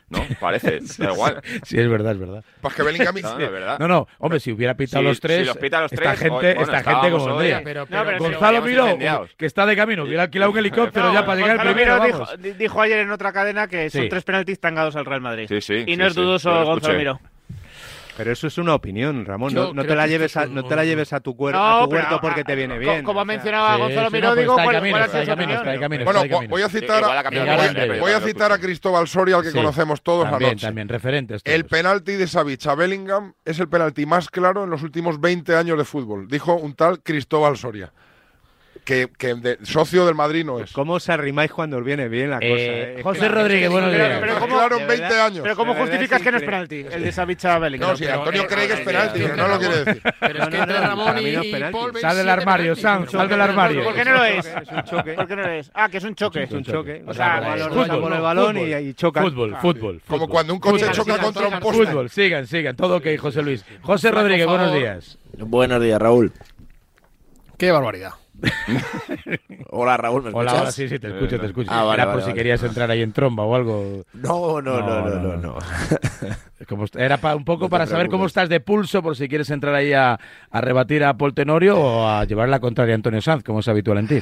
¿no? 0.09 0.25
Parece, 0.39 0.80
da 0.98 1.12
igual. 1.12 1.42
Sí, 1.63 1.80
es 1.80 1.89
verdad, 1.89 2.13
es 2.13 2.19
verdad. 2.19 2.44
Pues 2.62 2.74
que 2.74 2.83
Bellingham... 2.83 3.15
No, 3.80 3.88
no, 3.88 4.07
hombre, 4.19 4.39
si 4.39 4.51
hubiera 4.51 4.75
pitado 4.75 5.04
los 5.04 5.19
tres, 5.19 5.50
pita 5.57 5.81
los 5.81 5.92
tres, 5.92 6.01
esta 6.01 6.15
gente, 6.15 6.62
esta 6.62 6.83
gente 6.83 7.12
como 7.12 7.25
vendría. 7.25 7.62
Pero, 7.63 7.86
Gonzalo 8.19 8.62
Miró, 8.62 8.98
que 9.38 9.45
está 9.45 9.65
de 9.65 9.75
camino, 9.75 10.04
hubiera 10.04 10.24
alquilado 10.24 10.51
un 10.51 10.57
helicóptero 10.57 11.13
ya 11.13 11.25
para 11.25 11.42
llegar 11.42 11.59
al 11.59 11.74
primero, 11.74 12.00
dijo, 12.06 12.25
dijo, 12.57 12.81
ayer 12.81 13.00
en 13.00 13.12
otra 13.12 13.31
cadena 13.33 13.68
que 13.68 13.89
son 13.89 14.09
tres 14.09 14.24
penaltis 14.24 14.59
tangados 14.59 14.95
al 14.95 15.06
Real 15.06 15.21
Madrid. 15.21 15.50
Y 15.86 15.95
no 15.95 16.07
es 16.07 16.15
dudoso 16.15 16.65
Gonzalo 16.65 16.98
Miró. 16.98 17.19
Pero 18.18 18.31
eso 18.31 18.48
es 18.48 18.58
una 18.58 18.74
opinión, 18.74 19.25
Ramón. 19.25 19.54
No, 19.54 19.74
te 19.74 19.96
la 19.96 20.08
lleves 20.08 20.36
a, 20.36 20.48
no 20.48 20.66
te 20.66 20.75
la 20.75 20.84
lleves 20.84 21.14
a 21.14 21.19
tu, 21.19 21.36
cuerpo 21.36 21.60
no, 21.60 22.19
porque 22.19 22.44
te 22.44 22.56
viene 22.56 22.80
bien. 22.80 23.04
Como, 23.04 23.19
como 23.19 23.25
mencionaba 23.25 23.75
o 23.75 23.78
sea, 23.78 23.86
Gonzalo 23.86 24.12
Miró, 24.12 24.36
digo, 24.36 24.54
¿cuál, 24.56 24.75
es? 24.75 26.04
Bueno, 26.04 26.48
voy 26.50 26.62
a 26.64 26.69
citar 26.69 27.04
a, 27.04 27.30
voy 28.00 28.12
a, 28.12 28.19
citar 28.19 28.52
a 28.52 28.58
Cristóbal 28.58 29.08
Soria, 29.08 29.38
al 29.38 29.44
que 29.44 29.52
conocemos 29.52 30.02
todos 30.02 30.30
también, 30.30 30.52
anoche. 30.52 30.66
También, 30.66 30.90
referentes. 30.90 31.42
El 31.46 31.66
penalti 31.66 32.14
de 32.14 32.28
Savich 32.28 32.66
a 32.68 32.75
Bellingham 32.75 33.34
es 33.46 33.60
el 33.60 33.69
penalti 33.69 34.06
más 34.06 34.30
claro 34.30 34.63
en 34.63 34.70
los 34.70 34.81
últimos 34.84 35.22
20 35.22 35.56
años 35.56 35.78
de 35.78 35.86
fútbol, 35.86 36.28
dijo 36.28 36.56
un 36.56 36.74
tal 36.74 37.02
Cristóbal 37.04 37.58
Soria 37.58 37.94
que, 38.88 39.57
socio 39.63 40.06
del 40.06 40.16
Madrid 40.16 40.45
no 40.45 40.60
es. 40.60 40.72
¿Cómo 40.72 40.94
os 40.94 41.10
arrimáis 41.10 41.51
cuando 41.51 41.78
os 41.78 41.84
viene 41.84 42.07
bien 42.07 42.30
la 42.30 42.39
eh, 42.42 42.50
cosa? 42.50 42.63
Eh? 42.63 43.04
José 43.04 43.28
Rodríguez, 43.28 43.69
buenos 43.69 43.92
días. 43.92 44.07
Pero, 44.07 44.16
ah, 44.16 44.39
pero 45.44 45.56
¿cómo, 45.57 45.74
justificas 45.75 46.22
que 46.22 46.31
no 46.31 46.38
es 46.38 46.44
penalti? 46.44 46.86
El 46.89 47.04
de 47.04 47.12
Savicha 47.12 47.60
Bellingham. 47.60 47.89
No, 47.89 47.98
sí, 47.98 48.06
Antonio 48.07 48.48
cree 48.48 48.68
que 48.68 48.74
es 48.74 48.80
penalti, 48.80 49.19
pero 49.19 49.36
no 49.36 49.48
lo 49.50 49.60
quiere 49.60 49.84
decir. 49.84 50.01
Pero 50.22 50.44
es 50.44 50.50
que 50.50 50.57
entre 50.57 50.80
Ramón 50.80 51.16
y, 51.19 51.51
Paul 51.72 52.00
Sal 52.00 52.16
del 52.16 52.30
armario, 52.30 52.75
Sam, 52.75 53.07
sal 53.10 53.28
del 53.28 53.42
armario. 53.42 53.84
¿Por 53.84 53.94
qué 53.94 54.06
no 54.06 54.13
lo 54.13 54.24
es? 54.24 54.46
Es 54.46 54.72
un 54.72 54.84
choque. 54.84 55.13
¿Por 55.13 55.27
qué 55.27 55.36
no 55.36 55.41
lo 55.41 55.51
es? 55.51 55.72
Ah, 55.74 55.89
que 55.89 55.98
es 55.98 56.03
un 56.06 56.15
choque. 56.15 56.44
Es 56.44 56.51
un 56.51 56.63
choque. 56.63 57.03
O 57.06 57.13
sea, 57.13 57.56
el 57.56 58.22
balón 58.22 58.58
y 58.58 58.94
choca. 58.94 59.22
Fútbol, 59.22 59.53
ah. 59.53 59.60
fútbol. 59.62 60.01
Como 60.08 60.29
cuando 60.29 60.53
un 60.53 60.60
coche 60.60 60.86
choca 60.91 61.17
contra 61.17 61.48
un 61.50 61.60
poste. 61.60 61.86
Fútbol, 61.86 62.10
sigan, 62.10 62.48
sigan. 62.48 62.75
Todo 62.75 62.98
ok, 62.98 63.08
José 63.20 63.41
Luis. 63.41 63.65
José 63.82 64.12
Rodríguez, 64.12 64.48
buenos 64.48 64.74
días. 64.74 65.17
Buenos 65.38 65.82
días, 65.82 66.00
Raúl. 66.00 66.32
Qué 67.58 67.72
barbaridad. 67.72 68.13
hola 69.70 69.98
Raúl, 69.98 70.24
¿me 70.24 70.29
escuchas? 70.29 70.53
Hola, 70.53 70.72
sí, 70.72 70.88
sí, 70.88 71.00
te 71.00 71.08
escucho, 71.08 71.39
te 71.39 71.48
escucho. 71.48 71.70
Ah, 71.72 71.89
era 71.94 72.12
por 72.12 72.22
si 72.22 72.34
querías 72.34 72.62
entrar 72.63 72.89
ahí 72.91 73.01
en 73.01 73.12
tromba 73.12 73.44
o 73.44 73.56
algo. 73.56 74.03
No, 74.13 74.62
no, 74.62 74.79
no, 74.82 75.01
no, 75.01 75.10
no. 75.10 75.20
no, 75.20 75.38
no. 75.38 75.58
Era 76.98 77.20
un 77.36 77.46
poco 77.46 77.70
para 77.70 77.86
saber 77.86 78.10
cómo 78.10 78.25
estás 78.25 78.50
de 78.50 78.60
pulso 78.60 79.01
por 79.01 79.15
si 79.15 79.29
quieres 79.29 79.50
entrar 79.51 79.74
ahí 79.75 79.94
a, 79.94 80.20
a 80.50 80.62
rebatir 80.62 81.03
a 81.03 81.15
Paul 81.15 81.34
Tenorio 81.34 81.79
o 81.79 82.08
a 82.08 82.25
llevar 82.25 82.50
la 82.50 82.60
contraria 82.60 82.94
a 82.94 82.96
Antonio 82.96 83.22
Sanz, 83.22 83.44
como 83.44 83.60
es 83.60 83.67
habitual 83.67 84.00
en 84.00 84.08
ti. 84.08 84.20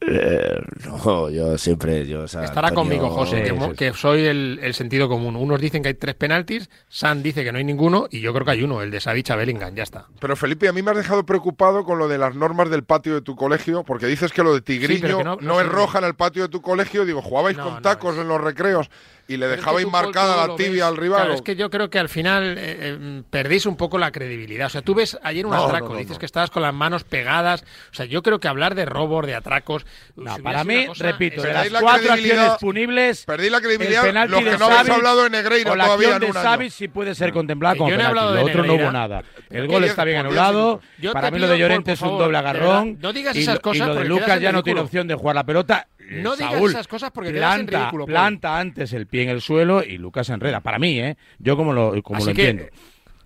Eh, 0.00 0.60
no, 0.86 1.28
yo 1.28 1.58
siempre. 1.58 2.06
Yo, 2.06 2.24
Estará 2.24 2.70
conmigo, 2.70 3.10
José, 3.10 3.52
que, 3.76 3.92
soy 3.92 4.26
el, 4.26 4.74
sentido 4.74 5.08
común. 5.08 5.34
Unos 5.34 5.60
dicen 5.60 5.82
que 5.82 5.88
hay 5.88 5.94
tres 5.94 6.14
penaltis, 6.14 6.70
San 6.88 7.22
dice 7.22 7.42
que 7.42 7.50
no 7.50 7.58
hay 7.58 7.64
ninguno, 7.64 8.06
y 8.10 8.20
yo 8.20 8.32
creo 8.32 8.44
que 8.44 8.52
hay 8.52 8.62
uno, 8.62 8.80
el 8.82 8.90
de 8.90 9.00
Savicha 9.00 9.34
Bellingham, 9.34 9.74
ya 9.74 9.82
está. 9.82 10.06
Pero 10.20 10.36
Felipe, 10.36 10.68
a 10.68 10.72
mí 10.72 10.82
me 10.82 10.92
has 10.92 10.96
dejado 10.98 11.26
preocupado 11.26 11.84
con 11.84 11.98
lo 11.98 12.06
de 12.06 12.18
las 12.18 12.36
normas 12.36 12.70
del 12.70 12.84
patio 12.84 13.14
de 13.14 13.22
tu 13.22 13.34
colegio, 13.34 13.82
porque 13.82 14.06
dices 14.06 14.32
que 14.32 14.42
lo 14.42 14.54
de 14.54 14.60
Tigriño 14.60 15.24
no, 15.24 15.36
no, 15.40 15.60
es 15.60 15.66
roja 15.66 15.98
en 15.98 16.04
el 16.04 16.14
patio 16.14 16.42
de 16.42 16.48
tu 16.48 16.62
colegio. 16.62 17.04
Digo, 17.04 17.20
jugabais 17.20 17.58
con 17.58 17.82
tacos 17.82 18.16
en 18.16 18.28
los 18.28 18.40
recreos 18.40 18.88
y 19.28 19.36
le 19.36 19.46
dejabais 19.46 19.84
es 19.84 19.92
que 19.92 19.92
marcada 19.92 20.46
la 20.46 20.56
tibia 20.56 20.72
ves. 20.72 20.82
al 20.84 20.96
rival. 20.96 21.20
Claro, 21.20 21.34
es 21.34 21.42
que 21.42 21.54
yo 21.54 21.68
creo 21.68 21.90
que 21.90 21.98
al 21.98 22.08
final 22.08 22.56
eh, 22.56 22.76
eh, 22.80 23.22
perdís 23.28 23.66
un 23.66 23.76
poco 23.76 23.98
la 23.98 24.10
credibilidad. 24.10 24.68
O 24.68 24.70
sea, 24.70 24.80
tú 24.80 24.94
ves 24.94 25.18
ayer 25.22 25.44
un 25.44 25.52
no, 25.52 25.66
atraco, 25.66 25.88
no, 25.88 25.94
no, 25.94 26.00
dices 26.00 26.18
que 26.18 26.24
estabas 26.24 26.50
con 26.50 26.62
las 26.62 26.72
manos 26.72 27.04
pegadas. 27.04 27.62
O 27.92 27.94
sea, 27.94 28.06
yo 28.06 28.22
creo 28.22 28.40
que 28.40 28.48
hablar 28.48 28.74
de 28.74 28.86
robos, 28.86 29.26
de 29.26 29.34
atracos. 29.34 29.84
Si 30.16 30.42
para 30.42 30.64
mí, 30.64 30.86
cosa, 30.86 31.04
repito, 31.04 31.42
de 31.42 31.52
las 31.52 31.70
la 31.70 31.80
cuatro 31.80 32.10
acciones 32.10 32.52
punibles. 32.58 33.24
Perdí 33.26 33.50
la 33.50 33.60
credibilidad. 33.60 34.28
Lo 34.28 34.38
que 34.38 34.56
no 34.56 34.64
habéis 34.64 34.88
hablado 34.88 35.24
de 35.24 35.30
Negreira 35.30 35.72
todavía 35.72 36.16
en 36.16 36.24
un 36.24 36.32
de 36.32 36.38
año. 36.38 36.70
sí 36.70 36.88
puede 36.88 37.14
ser 37.14 37.30
contemplada 37.30 37.76
como 37.76 37.90
penalti. 37.90 38.14
Lo 38.14 38.44
otro 38.44 38.64
no 38.64 38.74
hubo 38.74 38.90
nada. 38.90 39.22
El 39.50 39.68
gol 39.68 39.84
está 39.84 40.04
bien 40.04 40.20
anulado. 40.20 40.80
Para 41.12 41.30
mí 41.30 41.38
lo 41.38 41.48
de 41.48 41.58
Llorente 41.58 41.92
es 41.92 42.00
un 42.00 42.16
doble 42.16 42.38
agarrón. 42.38 42.98
No 42.98 43.12
digas 43.12 43.36
esas 43.36 43.60
cosas. 43.60 43.88
Y 43.88 43.90
lo 43.90 43.94
de 43.94 44.04
Lucas 44.06 44.40
ya 44.40 44.52
no 44.52 44.62
tiene 44.62 44.80
opción 44.80 45.06
de 45.06 45.14
jugar 45.14 45.36
la 45.36 45.44
pelota 45.44 45.86
eh, 46.08 46.20
No 46.22 46.36
digas 46.36 46.52
Saúl, 46.54 46.70
esas 46.70 46.88
cosas 46.88 47.10
porque 47.10 47.32
quedas 47.32 47.58
en 47.58 47.66
planta, 47.66 47.80
ridículo, 47.84 48.04
Paul. 48.06 48.12
Planta 48.14 48.58
antes 48.58 48.92
el 48.92 49.06
pie 49.06 49.24
en 49.24 49.28
el 49.28 49.40
suelo 49.40 49.82
y 49.84 49.98
Lucas 49.98 50.26
se 50.26 50.32
enreda. 50.32 50.60
Para 50.60 50.78
mí, 50.78 50.98
¿eh? 50.98 51.16
Yo 51.38 51.56
como 51.56 51.72
lo, 51.72 52.02
como 52.02 52.16
Así 52.18 52.28
lo 52.28 52.34
que, 52.34 52.48
entiendo. 52.48 52.72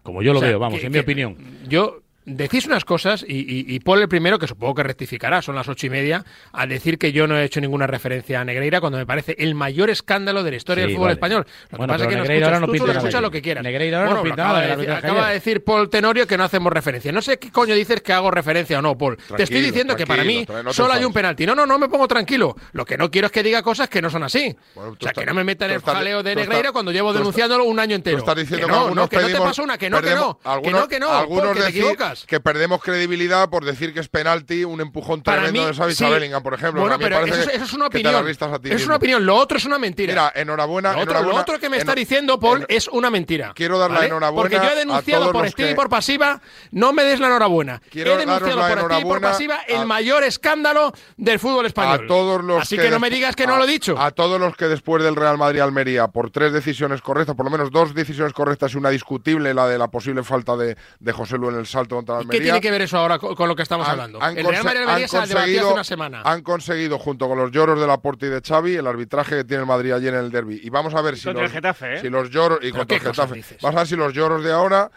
Como 0.02 0.22
yo 0.22 0.32
lo 0.32 0.38
O 0.38 0.42
sea, 0.42 0.48
veo, 0.50 0.58
vamos, 0.58 0.80
que- 0.80 0.86
en 0.86 0.92
mi 0.92 0.98
opinión. 0.98 1.36
Yo 1.68 2.02
decís 2.24 2.66
unas 2.66 2.84
cosas 2.84 3.24
y, 3.26 3.38
y, 3.38 3.64
y 3.74 3.80
Paul 3.80 4.00
el 4.02 4.08
primero, 4.08 4.38
que 4.38 4.46
supongo 4.46 4.74
que 4.76 4.82
rectificará, 4.84 5.42
son 5.42 5.54
las 5.56 5.68
ocho 5.68 5.86
y 5.86 5.90
media, 5.90 6.24
al 6.52 6.68
decir 6.68 6.98
que 6.98 7.12
yo 7.12 7.26
no 7.26 7.36
he 7.36 7.44
hecho 7.44 7.60
ninguna 7.60 7.86
referencia 7.86 8.40
a 8.40 8.44
Negreira 8.44 8.80
cuando 8.80 8.98
me 8.98 9.06
parece 9.06 9.34
el 9.38 9.54
mayor 9.54 9.90
escándalo 9.90 10.42
de 10.42 10.50
la 10.52 10.56
historia 10.56 10.84
Sí, 10.86 10.92
del 10.92 11.00
vale. 11.00 11.12
español. 11.14 11.46
Lo 11.70 11.78
Bueno, 11.78 11.92
que 11.94 11.98
pasa 11.98 12.04
es 12.04 12.08
que 12.08 12.14
pero 12.14 12.16
no 12.18 12.22
Negreira 12.22 12.46
escuchas, 12.46 12.46
ahora 12.46 12.60
no 12.60 12.66
tú 12.78 12.86
nada. 12.86 12.98
escuchas 12.98 13.22
lo 13.22 13.30
que 13.30 13.42
quieras. 13.42 13.64
Negreira 13.64 13.98
ahora 13.98 14.10
no 14.10 14.16
Bueno, 14.16 14.24
lo 14.24 14.30
pinta 14.30 14.42
acaba 14.44 14.58
nada 14.60 14.70
de 14.70 14.76
decir, 14.76 14.92
acaba 14.92 15.28
de 15.28 15.34
decir 15.34 15.64
Paul 15.64 15.90
Tenorio 15.90 16.26
que 16.26 16.36
no 16.38 16.44
hacemos 16.44 16.72
referencia. 16.72 17.12
No 17.12 17.22
sé 17.22 17.38
qué 17.38 17.50
coño 17.50 17.74
dices 17.74 18.00
que 18.02 18.12
hago 18.12 18.30
referencia 18.30 18.78
o 18.78 18.82
no, 18.82 18.96
Paul. 18.96 19.16
te 19.36 19.42
estoy 19.42 19.60
diciendo 19.60 19.96
que 19.96 20.06
para 20.06 20.24
mí 20.24 20.46
no 20.64 20.72
solo 20.72 20.92
hay 20.94 21.04
un 21.04 21.12
penalti. 21.12 21.46
No, 21.46 21.54
no, 21.54 21.66
no 21.66 21.78
me 21.78 21.88
pongo 21.88 22.06
tranquilo. 22.08 22.54
Lo 22.72 22.84
que 22.84 22.96
no 22.96 23.10
quiero 23.10 23.26
es 23.26 23.32
que 23.32 23.42
diga 23.42 23.62
cosas 23.62 23.88
que 23.88 24.00
no 24.00 24.10
son 24.10 24.22
así. 24.22 24.54
Bueno, 24.74 24.90
tú 24.92 24.96
o 24.96 24.98
sea, 25.00 25.10
estás- 25.10 25.22
que 25.22 25.26
no 25.26 25.34
me 25.34 25.44
metan 25.44 25.68
tú 25.68 25.74
el 25.74 25.78
estás- 25.80 25.94
jaleo 25.94 26.22
de 26.22 26.32
tú 26.34 26.38
estás- 26.40 26.48
Negreira 26.48 26.72
cuando 26.72 26.92
llevo 26.92 27.12
tú 27.12 27.18
denunciándolo 27.18 27.64
un 27.64 27.78
año 27.80 27.96
entero. 27.96 28.16
Tú 28.18 28.22
estás 28.22 28.36
diciendo 28.36 28.66
que 28.66 28.72
no, 28.72 28.94
no, 28.94 29.08
que 29.08 29.16
no 29.18 29.26
te 29.26 29.38
pasa 29.38 29.62
una, 29.62 29.76
que 29.78 29.90
no, 29.90 30.00
que 30.00 30.14
no. 30.14 30.38
Que 30.38 30.48
algunos- 30.48 30.80
no, 30.82 30.88
que 30.88 31.00
no. 31.00 31.28
Que 31.28 31.60
te 31.60 31.64
decir 31.66 31.84
que 32.26 32.40
perdemos 32.40 32.82
credibilidad 32.82 33.48
por 33.50 33.64
decir 33.64 33.92
que 33.94 34.00
es 34.00 34.08
penalti, 34.08 34.64
un 34.64 34.80
empujón 34.80 35.22
Para 35.22 35.42
tremendo 35.42 35.62
mí, 35.62 35.66
de 35.68 35.74
Savic 35.74 35.96
sí. 35.96 36.04
a 36.04 36.08
Bellingham, 36.10 36.42
por 36.42 36.54
ejemplo. 36.54 36.80
Bueno, 36.80 36.98
pero 36.98 37.24
eso, 37.24 37.34
es- 37.34 37.48
que- 37.48 37.56
eso 37.56 37.64
es 37.64 37.72
una 37.72 37.86
opinión. 37.86 38.26
Es 38.64 38.86
una 38.86 38.96
opinión. 38.96 39.24
Lo 39.26 39.36
otro 39.36 39.58
es 39.58 39.64
una 39.64 39.78
mentira. 39.78 40.12
Mira, 40.12 40.32
enhorabuena. 40.34 40.90
lo, 40.92 40.98
otro, 41.00 41.02
enhorabuena, 41.12 41.34
lo 41.36 41.40
otro 41.42 41.58
que 41.58 41.68
me 41.68 41.76
está 41.78 41.94
diciendo 41.94 42.38
Paul 42.38 42.64
es 42.68 42.88
una 42.88 43.10
mentira. 43.10 43.52
Quiero 43.54 43.78
dar 43.78 43.90
la 43.90 43.96
¿vale? 43.96 44.06
enhorabuena 44.08 44.42
Porque 44.50 44.66
yo 44.66 44.72
he 44.72 44.76
denunciado 44.78 45.32
por 45.32 45.46
activa 45.46 45.66
que- 45.68 45.72
y 45.72 45.76
por 45.76 45.88
pasiva. 45.88 46.40
No 46.70 46.92
me 46.92 47.04
des 47.04 47.20
la 47.20 47.26
enhorabuena. 47.28 47.80
Quiero 47.90 48.12
he 48.14 48.16
denunciado 48.18 48.56
por 48.60 48.68
activa 48.78 48.98
y 49.00 49.04
por 49.04 49.20
pasiva 49.20 49.60
el 49.68 49.86
mayor 49.86 50.24
escándalo 50.24 50.92
del 51.16 51.38
fútbol 51.38 51.66
español. 51.66 52.04
A 52.04 52.06
todos 52.06 52.42
los 52.44 52.62
Así 52.62 52.76
que, 52.76 52.90
no 52.90 52.98
me 52.98 53.10
digas 53.10 53.36
que 53.36 53.46
no 53.46 53.56
lo 53.56 53.64
he 53.64 53.66
dicho. 53.66 53.98
A 53.98 54.10
todos 54.10 54.40
los 54.40 54.56
que 54.56 54.66
después 54.66 55.02
del 55.02 55.16
Real 55.16 55.38
Madrid-Almería, 55.38 56.08
por 56.08 56.30
tres 56.30 56.52
decisiones 56.52 57.00
correctas, 57.02 57.34
por 57.36 57.44
lo 57.44 57.50
menos 57.50 57.70
dos 57.70 57.94
decisiones 57.94 58.32
correctas 58.32 58.74
y 58.74 58.76
una 58.76 58.90
discutible, 58.90 59.54
la 59.54 59.66
de 59.66 59.78
la 59.78 59.88
posible 59.88 60.22
falta 60.22 60.56
de, 60.56 60.76
de 61.00 61.12
José 61.12 61.36
Lu 61.38 61.48
en 61.50 61.56
el 61.56 61.66
salto 61.66 61.96
contra 62.04 62.14
la 62.16 62.20
¿Y 62.22 62.24
¿Qué 62.24 62.36
Almería. 62.36 62.44
tiene 62.52 62.60
que 62.60 62.70
ver 62.70 62.82
eso 62.82 62.98
ahora 62.98 63.18
con, 63.18 63.34
con 63.34 63.48
lo 63.48 63.56
que 63.56 63.62
estamos 63.62 63.86
han- 63.86 63.92
hablando? 63.92 64.22
han 64.22 64.36
el 64.38 64.46
Real 64.46 64.64
Madrid-Almería 64.64 65.04
han 65.04 65.08
se 65.08 65.16
ha 65.16 65.20
debatido 65.26 65.40
hace 65.40 65.46
conseguido- 65.60 65.72
una 65.74 65.84
semana. 65.84 66.22
Han 66.24 66.42
conseguido, 66.42 66.98
junto 66.98 67.28
con 67.28 67.38
los 67.38 67.50
lloros 67.50 67.80
de 67.80 67.86
Laporte 67.86 68.26
y 68.26 68.28
de 68.28 68.40
Xavi, 68.40 68.76
el 68.76 68.86
arbitraje 68.86 69.36
que 69.36 69.44
tiene 69.44 69.62
el 69.62 69.66
Madrid 69.66 69.92
ayer 69.92 70.14
en 70.14 70.20
el 70.20 70.30
derby. 70.30 70.60
Y 70.62 70.70
vamos 70.70 70.94
a 70.94 71.00
ver 71.02 71.16
si 71.16 71.24
contra 71.24 71.42
los, 71.42 71.50
el 71.50 71.56
Getafe, 71.56 71.94
¿eh? 71.94 72.00
si 72.00 72.08
los 72.10 72.30
lloros 72.30 72.58
y 72.58 72.72
¿Pero 72.72 72.76
contra 72.78 72.96
el 72.96 73.02
Getafe. 73.02 73.44
Vamos 73.62 73.76
a 73.76 73.78
ver 73.80 73.86
si 73.88 73.96
los 73.96 74.12
lloros 74.12 74.44
de 74.44 74.52
ahora 74.52 74.90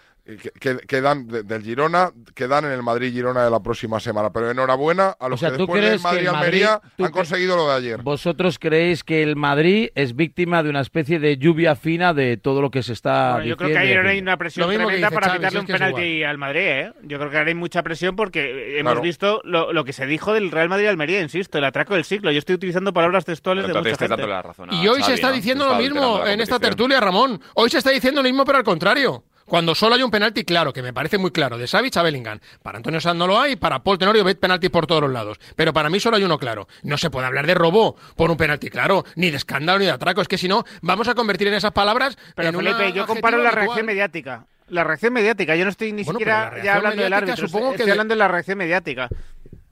que, 0.88 1.02
dan 1.02 1.28
de- 1.28 1.44
del 1.44 1.62
Girona 1.62 2.12
quedan 2.34 2.66
en 2.66 2.72
el 2.72 2.82
Madrid-Girona 2.82 3.44
de 3.46 3.52
la 3.52 3.60
próxima 3.62 4.00
semana. 4.00 4.32
Pero 4.34 4.50
enhorabuena 4.50 5.16
a 5.20 5.30
los 5.30 5.40
O 5.40 5.42
sea, 5.42 5.52
que 5.52 5.58
¿tú 5.58 5.64
después 5.68 5.84
del 5.84 6.00
Madrid- 6.32 6.66
tú 6.98 7.06
han 7.06 7.12
conseguido 7.12 7.56
lo 7.56 7.68
de 7.70 7.76
ayer. 7.76 8.02
¿Vosotros 8.02 8.58
creéis 8.58 9.04
que 9.04 9.22
el 9.22 9.36
Madrid 9.36 9.90
es 9.94 10.16
víctima 10.16 10.64
de 10.64 10.70
una 10.72 10.82
especie 10.82 11.20
de 11.20 11.38
lluvia 11.38 11.76
fina 11.76 12.14
de 12.14 12.38
todo 12.38 12.62
lo 12.62 12.72
que 12.72 12.82
se 12.82 12.94
está 12.94 13.34
Bueno, 13.34 13.46
yo 13.46 13.58
creo 13.58 13.70
diciendo 13.70 13.92
que 13.94 14.00
ayer 14.00 14.08
hay 14.12 14.20
una 14.20 14.38
presión 14.38 14.68
tremenda 14.70 15.12
para 15.12 15.34
quitarle 15.34 15.60
un 15.60 15.66
penalti 15.68 16.24
al 16.24 16.38
Madrid, 16.40 16.60
¿eh? 16.62 16.94
Yo 17.04 17.20
creo 17.20 17.30
que 17.30 17.38
ahora 17.38 17.50
hay 17.50 17.56
mucha 17.56 17.84
presión 17.84 18.16
porque 18.16 18.80
hemos 18.80 18.94
Claro. 18.94 19.02
visto 19.02 19.42
lo, 19.44 19.74
lo 19.74 19.86
que 19.86 19.94
se 19.94 20.06
dijo 20.08 20.34
del 20.34 20.50
Real 20.52 20.70
Madrid-Almería, 20.70 21.22
insisto, 21.22 21.58
el 21.60 21.66
atraco 21.66 21.94
del 21.94 22.04
siglo. 22.04 22.32
Yo 22.32 22.40
estoy 22.40 22.56
utilizando 22.56 22.94
palabras 22.94 23.26
textuales 23.26 23.66
Pero 23.66 23.82
de 23.84 23.92
mucha 23.92 24.08
gente. 24.08 24.26
la 24.28 24.42
razón. 24.42 24.70
Y 24.74 24.88
hoy 24.88 25.04
se 25.04 25.14
está 25.14 25.28
¿no? 25.30 25.34
diciendo 25.36 25.66
Se 25.66 25.70
lo 25.70 25.76
mismo 25.78 26.26
en 26.26 26.42
esta 26.42 26.60
tertulia, 26.60 27.00
Ramón. 27.00 27.40
Hoy 27.54 27.70
se 27.70 27.78
está 27.78 27.92
diciendo 27.92 28.22
lo 28.22 28.28
mismo, 28.28 28.44
pero 28.44 28.58
al 28.58 28.64
contrario. 28.64 29.24
Cuando 29.46 29.76
solo 29.76 29.94
hay 29.96 30.02
un 30.02 30.10
penalti 30.10 30.44
claro, 30.44 30.74
que 30.74 30.82
me 30.82 30.92
parece 30.92 31.18
muy 31.20 31.30
claro, 31.32 31.58
de 31.58 31.68
Savic 31.68 31.96
a 31.98 32.02
Bellingham. 32.02 32.40
Para 32.64 32.78
Antonio 32.78 33.00
Sanz 33.00 33.18
no 33.18 33.28
lo 33.28 33.40
hay, 33.40 33.56
para 33.56 33.84
Paul 33.84 34.00
Tenorio 34.00 34.24
ve 34.24 34.34
penaltis 34.36 34.72
por 34.72 34.88
todos 34.88 35.02
los 35.04 35.12
lados. 35.12 35.38
Pero 35.56 35.72
para 35.72 35.90
mí 35.90 36.00
solo 36.00 36.18
hay 36.18 36.24
uno 36.24 36.40
claro. 36.40 36.68
No 36.82 36.98
se 36.98 37.12
puede 37.12 37.28
hablar 37.28 37.46
de 37.46 37.54
robo 37.54 37.96
por 38.16 38.32
un 38.32 38.38
penalti 38.38 38.70
claro, 38.70 39.06
ni 39.16 39.30
de 39.30 39.38
escándalo, 39.38 39.78
ni 39.80 39.86
de 39.86 39.92
atraco. 39.92 40.22
Es 40.22 40.28
que 40.28 40.38
si 40.40 40.48
no, 40.48 40.64
vamos 40.82 41.08
a 41.08 41.14
convertir 41.14 41.48
en 41.48 41.54
esas 41.54 41.72
palabras 41.74 42.18
Pero 42.36 42.50
en 42.50 42.56
Felipe, 42.56 42.92
yo 42.94 43.06
comparo 43.06 43.38
la 43.38 43.50
habitual. 43.50 43.66
reacción 43.66 43.86
mediática. 43.86 44.46
La 44.68 44.84
reacción 44.84 45.14
mediática, 45.14 45.56
yo 45.56 45.64
no 45.64 45.70
estoy 45.70 45.92
ni 45.92 46.04
Bueno, 46.04 46.18
siquiera 46.20 46.64
ya 46.64 46.76
hablando 46.78 47.04
del 47.04 47.14
árbitro, 47.14 47.48
supongo 47.48 47.72
estoy, 47.72 47.86
que 47.86 47.92
hablando 47.92 48.16
de 48.16 48.18
la 48.20 48.28
reacción 48.28 48.58
mediática. 48.58 49.10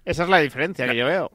Esa 0.05 0.23
es 0.23 0.29
la 0.29 0.37
diferencia 0.37 0.87
que 0.87 0.95
yo 0.95 1.07
veo. 1.07 1.31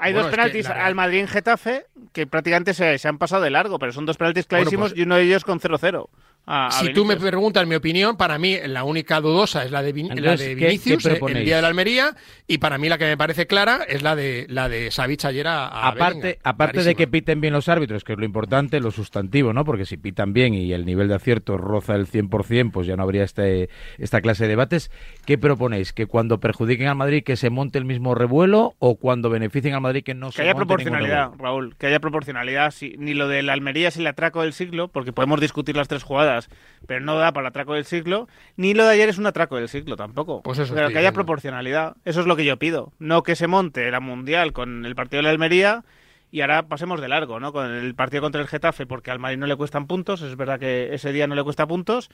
Hay 0.00 0.12
Bueno, 0.12 0.26
dos 0.26 0.30
penaltis 0.34 0.68
la 0.68 0.86
al 0.86 0.94
Madrid 0.96 1.20
en 1.20 1.28
Getafe 1.28 1.86
que 2.12 2.26
prácticamente 2.26 2.74
se, 2.74 2.98
se 2.98 3.06
han 3.06 3.18
pasado 3.18 3.42
de 3.42 3.50
largo, 3.50 3.78
pero 3.78 3.92
son 3.92 4.06
dos 4.06 4.16
penaltis 4.16 4.46
Bueno, 4.48 4.62
clarísimos 4.64 4.90
pues- 4.90 4.98
y 4.98 5.02
uno 5.04 5.16
de 5.16 5.22
ellos 5.22 5.44
con 5.44 5.60
0-0. 5.60 6.08
A- 6.50 6.66
a 6.66 6.70
Si 6.72 6.92
tú 6.92 7.04
me 7.04 7.16
preguntas 7.16 7.66
mi 7.66 7.74
opinión, 7.76 8.16
para 8.16 8.38
mí 8.38 8.56
la 8.66 8.84
única 8.84 9.20
dudosa 9.20 9.64
es 9.64 9.70
la 9.70 9.82
de, 9.82 9.94
Vin- 9.94 10.08
la 10.08 10.14
Entonces, 10.14 10.48
de 10.48 10.56
¿qué- 10.56 10.66
Vinicius 10.66 11.02
qué 11.04 11.12
eh, 11.12 11.20
el 11.28 11.44
día 11.44 11.56
de 11.56 11.62
la 11.62 11.68
Almería 11.68 12.16
y 12.46 12.58
para 12.58 12.76
mí 12.78 12.88
la 12.88 12.98
que 12.98 13.04
me 13.04 13.16
parece 13.16 13.46
clara 13.46 13.80
es 13.88 14.02
la 14.02 14.16
de 14.16 14.46
la 14.48 14.68
de 14.68 14.90
Savic 14.90 15.24
ayer 15.24 15.46
a, 15.46 15.66
a 15.68 15.88
Aparte, 15.88 16.14
Bellingham. 16.20 16.40
aparte 16.44 16.82
de 16.82 16.94
que 16.94 17.06
piten 17.06 17.40
bien 17.40 17.52
los 17.52 17.68
árbitros, 17.68 18.04
que 18.04 18.14
es 18.14 18.18
lo 18.18 18.24
importante, 18.24 18.80
lo 18.80 18.90
sustantivo, 18.90 19.52
¿no? 19.52 19.64
Porque 19.64 19.84
si 19.84 19.96
pitan 19.96 20.32
bien 20.32 20.54
y 20.54 20.72
el 20.72 20.84
nivel 20.86 21.08
de 21.08 21.14
acierto 21.14 21.56
roza 21.56 21.94
el 21.94 22.06
100%, 22.06 22.70
pues 22.72 22.86
ya 22.86 22.96
no 22.96 23.02
habría 23.04 23.22
este, 23.24 23.68
esta 23.98 24.20
clase 24.20 24.44
de 24.44 24.48
debates. 24.50 24.90
¿Qué 25.26 25.38
proponéis? 25.38 25.92
¿Que 25.92 26.06
cuando 26.06 26.40
perjudiquen 26.40 26.88
al 26.88 26.96
Madrid 26.96 27.22
que 27.24 27.36
se 27.36 27.50
monte 27.50 27.78
el 27.78 27.84
mismo 27.84 28.14
revuelo 28.14 28.74
o 28.78 28.96
cuando 28.96 29.30
beneficien 29.30 29.74
al 29.74 29.80
Madrid 29.80 30.02
que 30.02 30.14
no 30.14 30.30
Que 30.30 30.36
se 30.36 30.42
haya 30.42 30.54
monte 30.54 30.66
proporcionalidad, 30.66 31.22
revuelo? 31.30 31.42
Raúl, 31.44 31.76
que 31.76 31.86
haya 31.86 32.00
proporcionalidad. 32.00 32.70
Si, 32.72 32.94
ni 32.98 33.14
lo 33.14 33.28
del 33.28 33.48
Almería 33.50 33.88
es 33.88 33.96
el 33.96 34.06
atraco 34.06 34.42
del 34.42 34.52
siglo, 34.52 34.88
porque 34.88 35.12
podemos 35.12 35.40
discutir 35.40 35.76
las 35.76 35.88
tres 35.88 36.02
jugadas, 36.02 36.39
pero 36.86 37.00
no 37.04 37.16
da 37.16 37.32
para 37.32 37.46
el 37.46 37.50
atraco 37.50 37.74
del 37.74 37.84
siglo, 37.84 38.28
ni 38.56 38.74
lo 38.74 38.84
de 38.84 38.92
ayer 38.94 39.08
es 39.08 39.18
un 39.18 39.26
atraco 39.26 39.56
del 39.56 39.68
siglo 39.68 39.96
tampoco. 39.96 40.42
Pues 40.42 40.58
eso 40.58 40.74
pero 40.74 40.88
que 40.88 40.98
haya 40.98 41.12
proporcionalidad, 41.12 41.96
eso 42.04 42.20
es 42.20 42.26
lo 42.26 42.36
que 42.36 42.44
yo 42.44 42.56
pido. 42.58 42.92
No 42.98 43.22
que 43.22 43.36
se 43.36 43.46
monte 43.46 43.90
la 43.90 44.00
Mundial 44.00 44.52
con 44.52 44.84
el 44.86 44.94
partido 44.94 45.18
de 45.18 45.24
la 45.24 45.30
Almería 45.30 45.84
y 46.32 46.42
ahora 46.42 46.68
pasemos 46.68 47.00
de 47.00 47.08
largo, 47.08 47.40
¿no? 47.40 47.52
Con 47.52 47.70
el 47.72 47.94
partido 47.94 48.22
contra 48.22 48.40
el 48.40 48.46
Getafe, 48.46 48.86
porque 48.86 49.10
al 49.10 49.18
Madrid 49.18 49.38
no 49.38 49.46
le 49.46 49.56
cuestan 49.56 49.86
puntos, 49.86 50.22
es 50.22 50.36
verdad 50.36 50.60
que 50.60 50.94
ese 50.94 51.12
día 51.12 51.26
no 51.26 51.34
le 51.34 51.42
cuesta 51.42 51.66
puntos, 51.66 52.08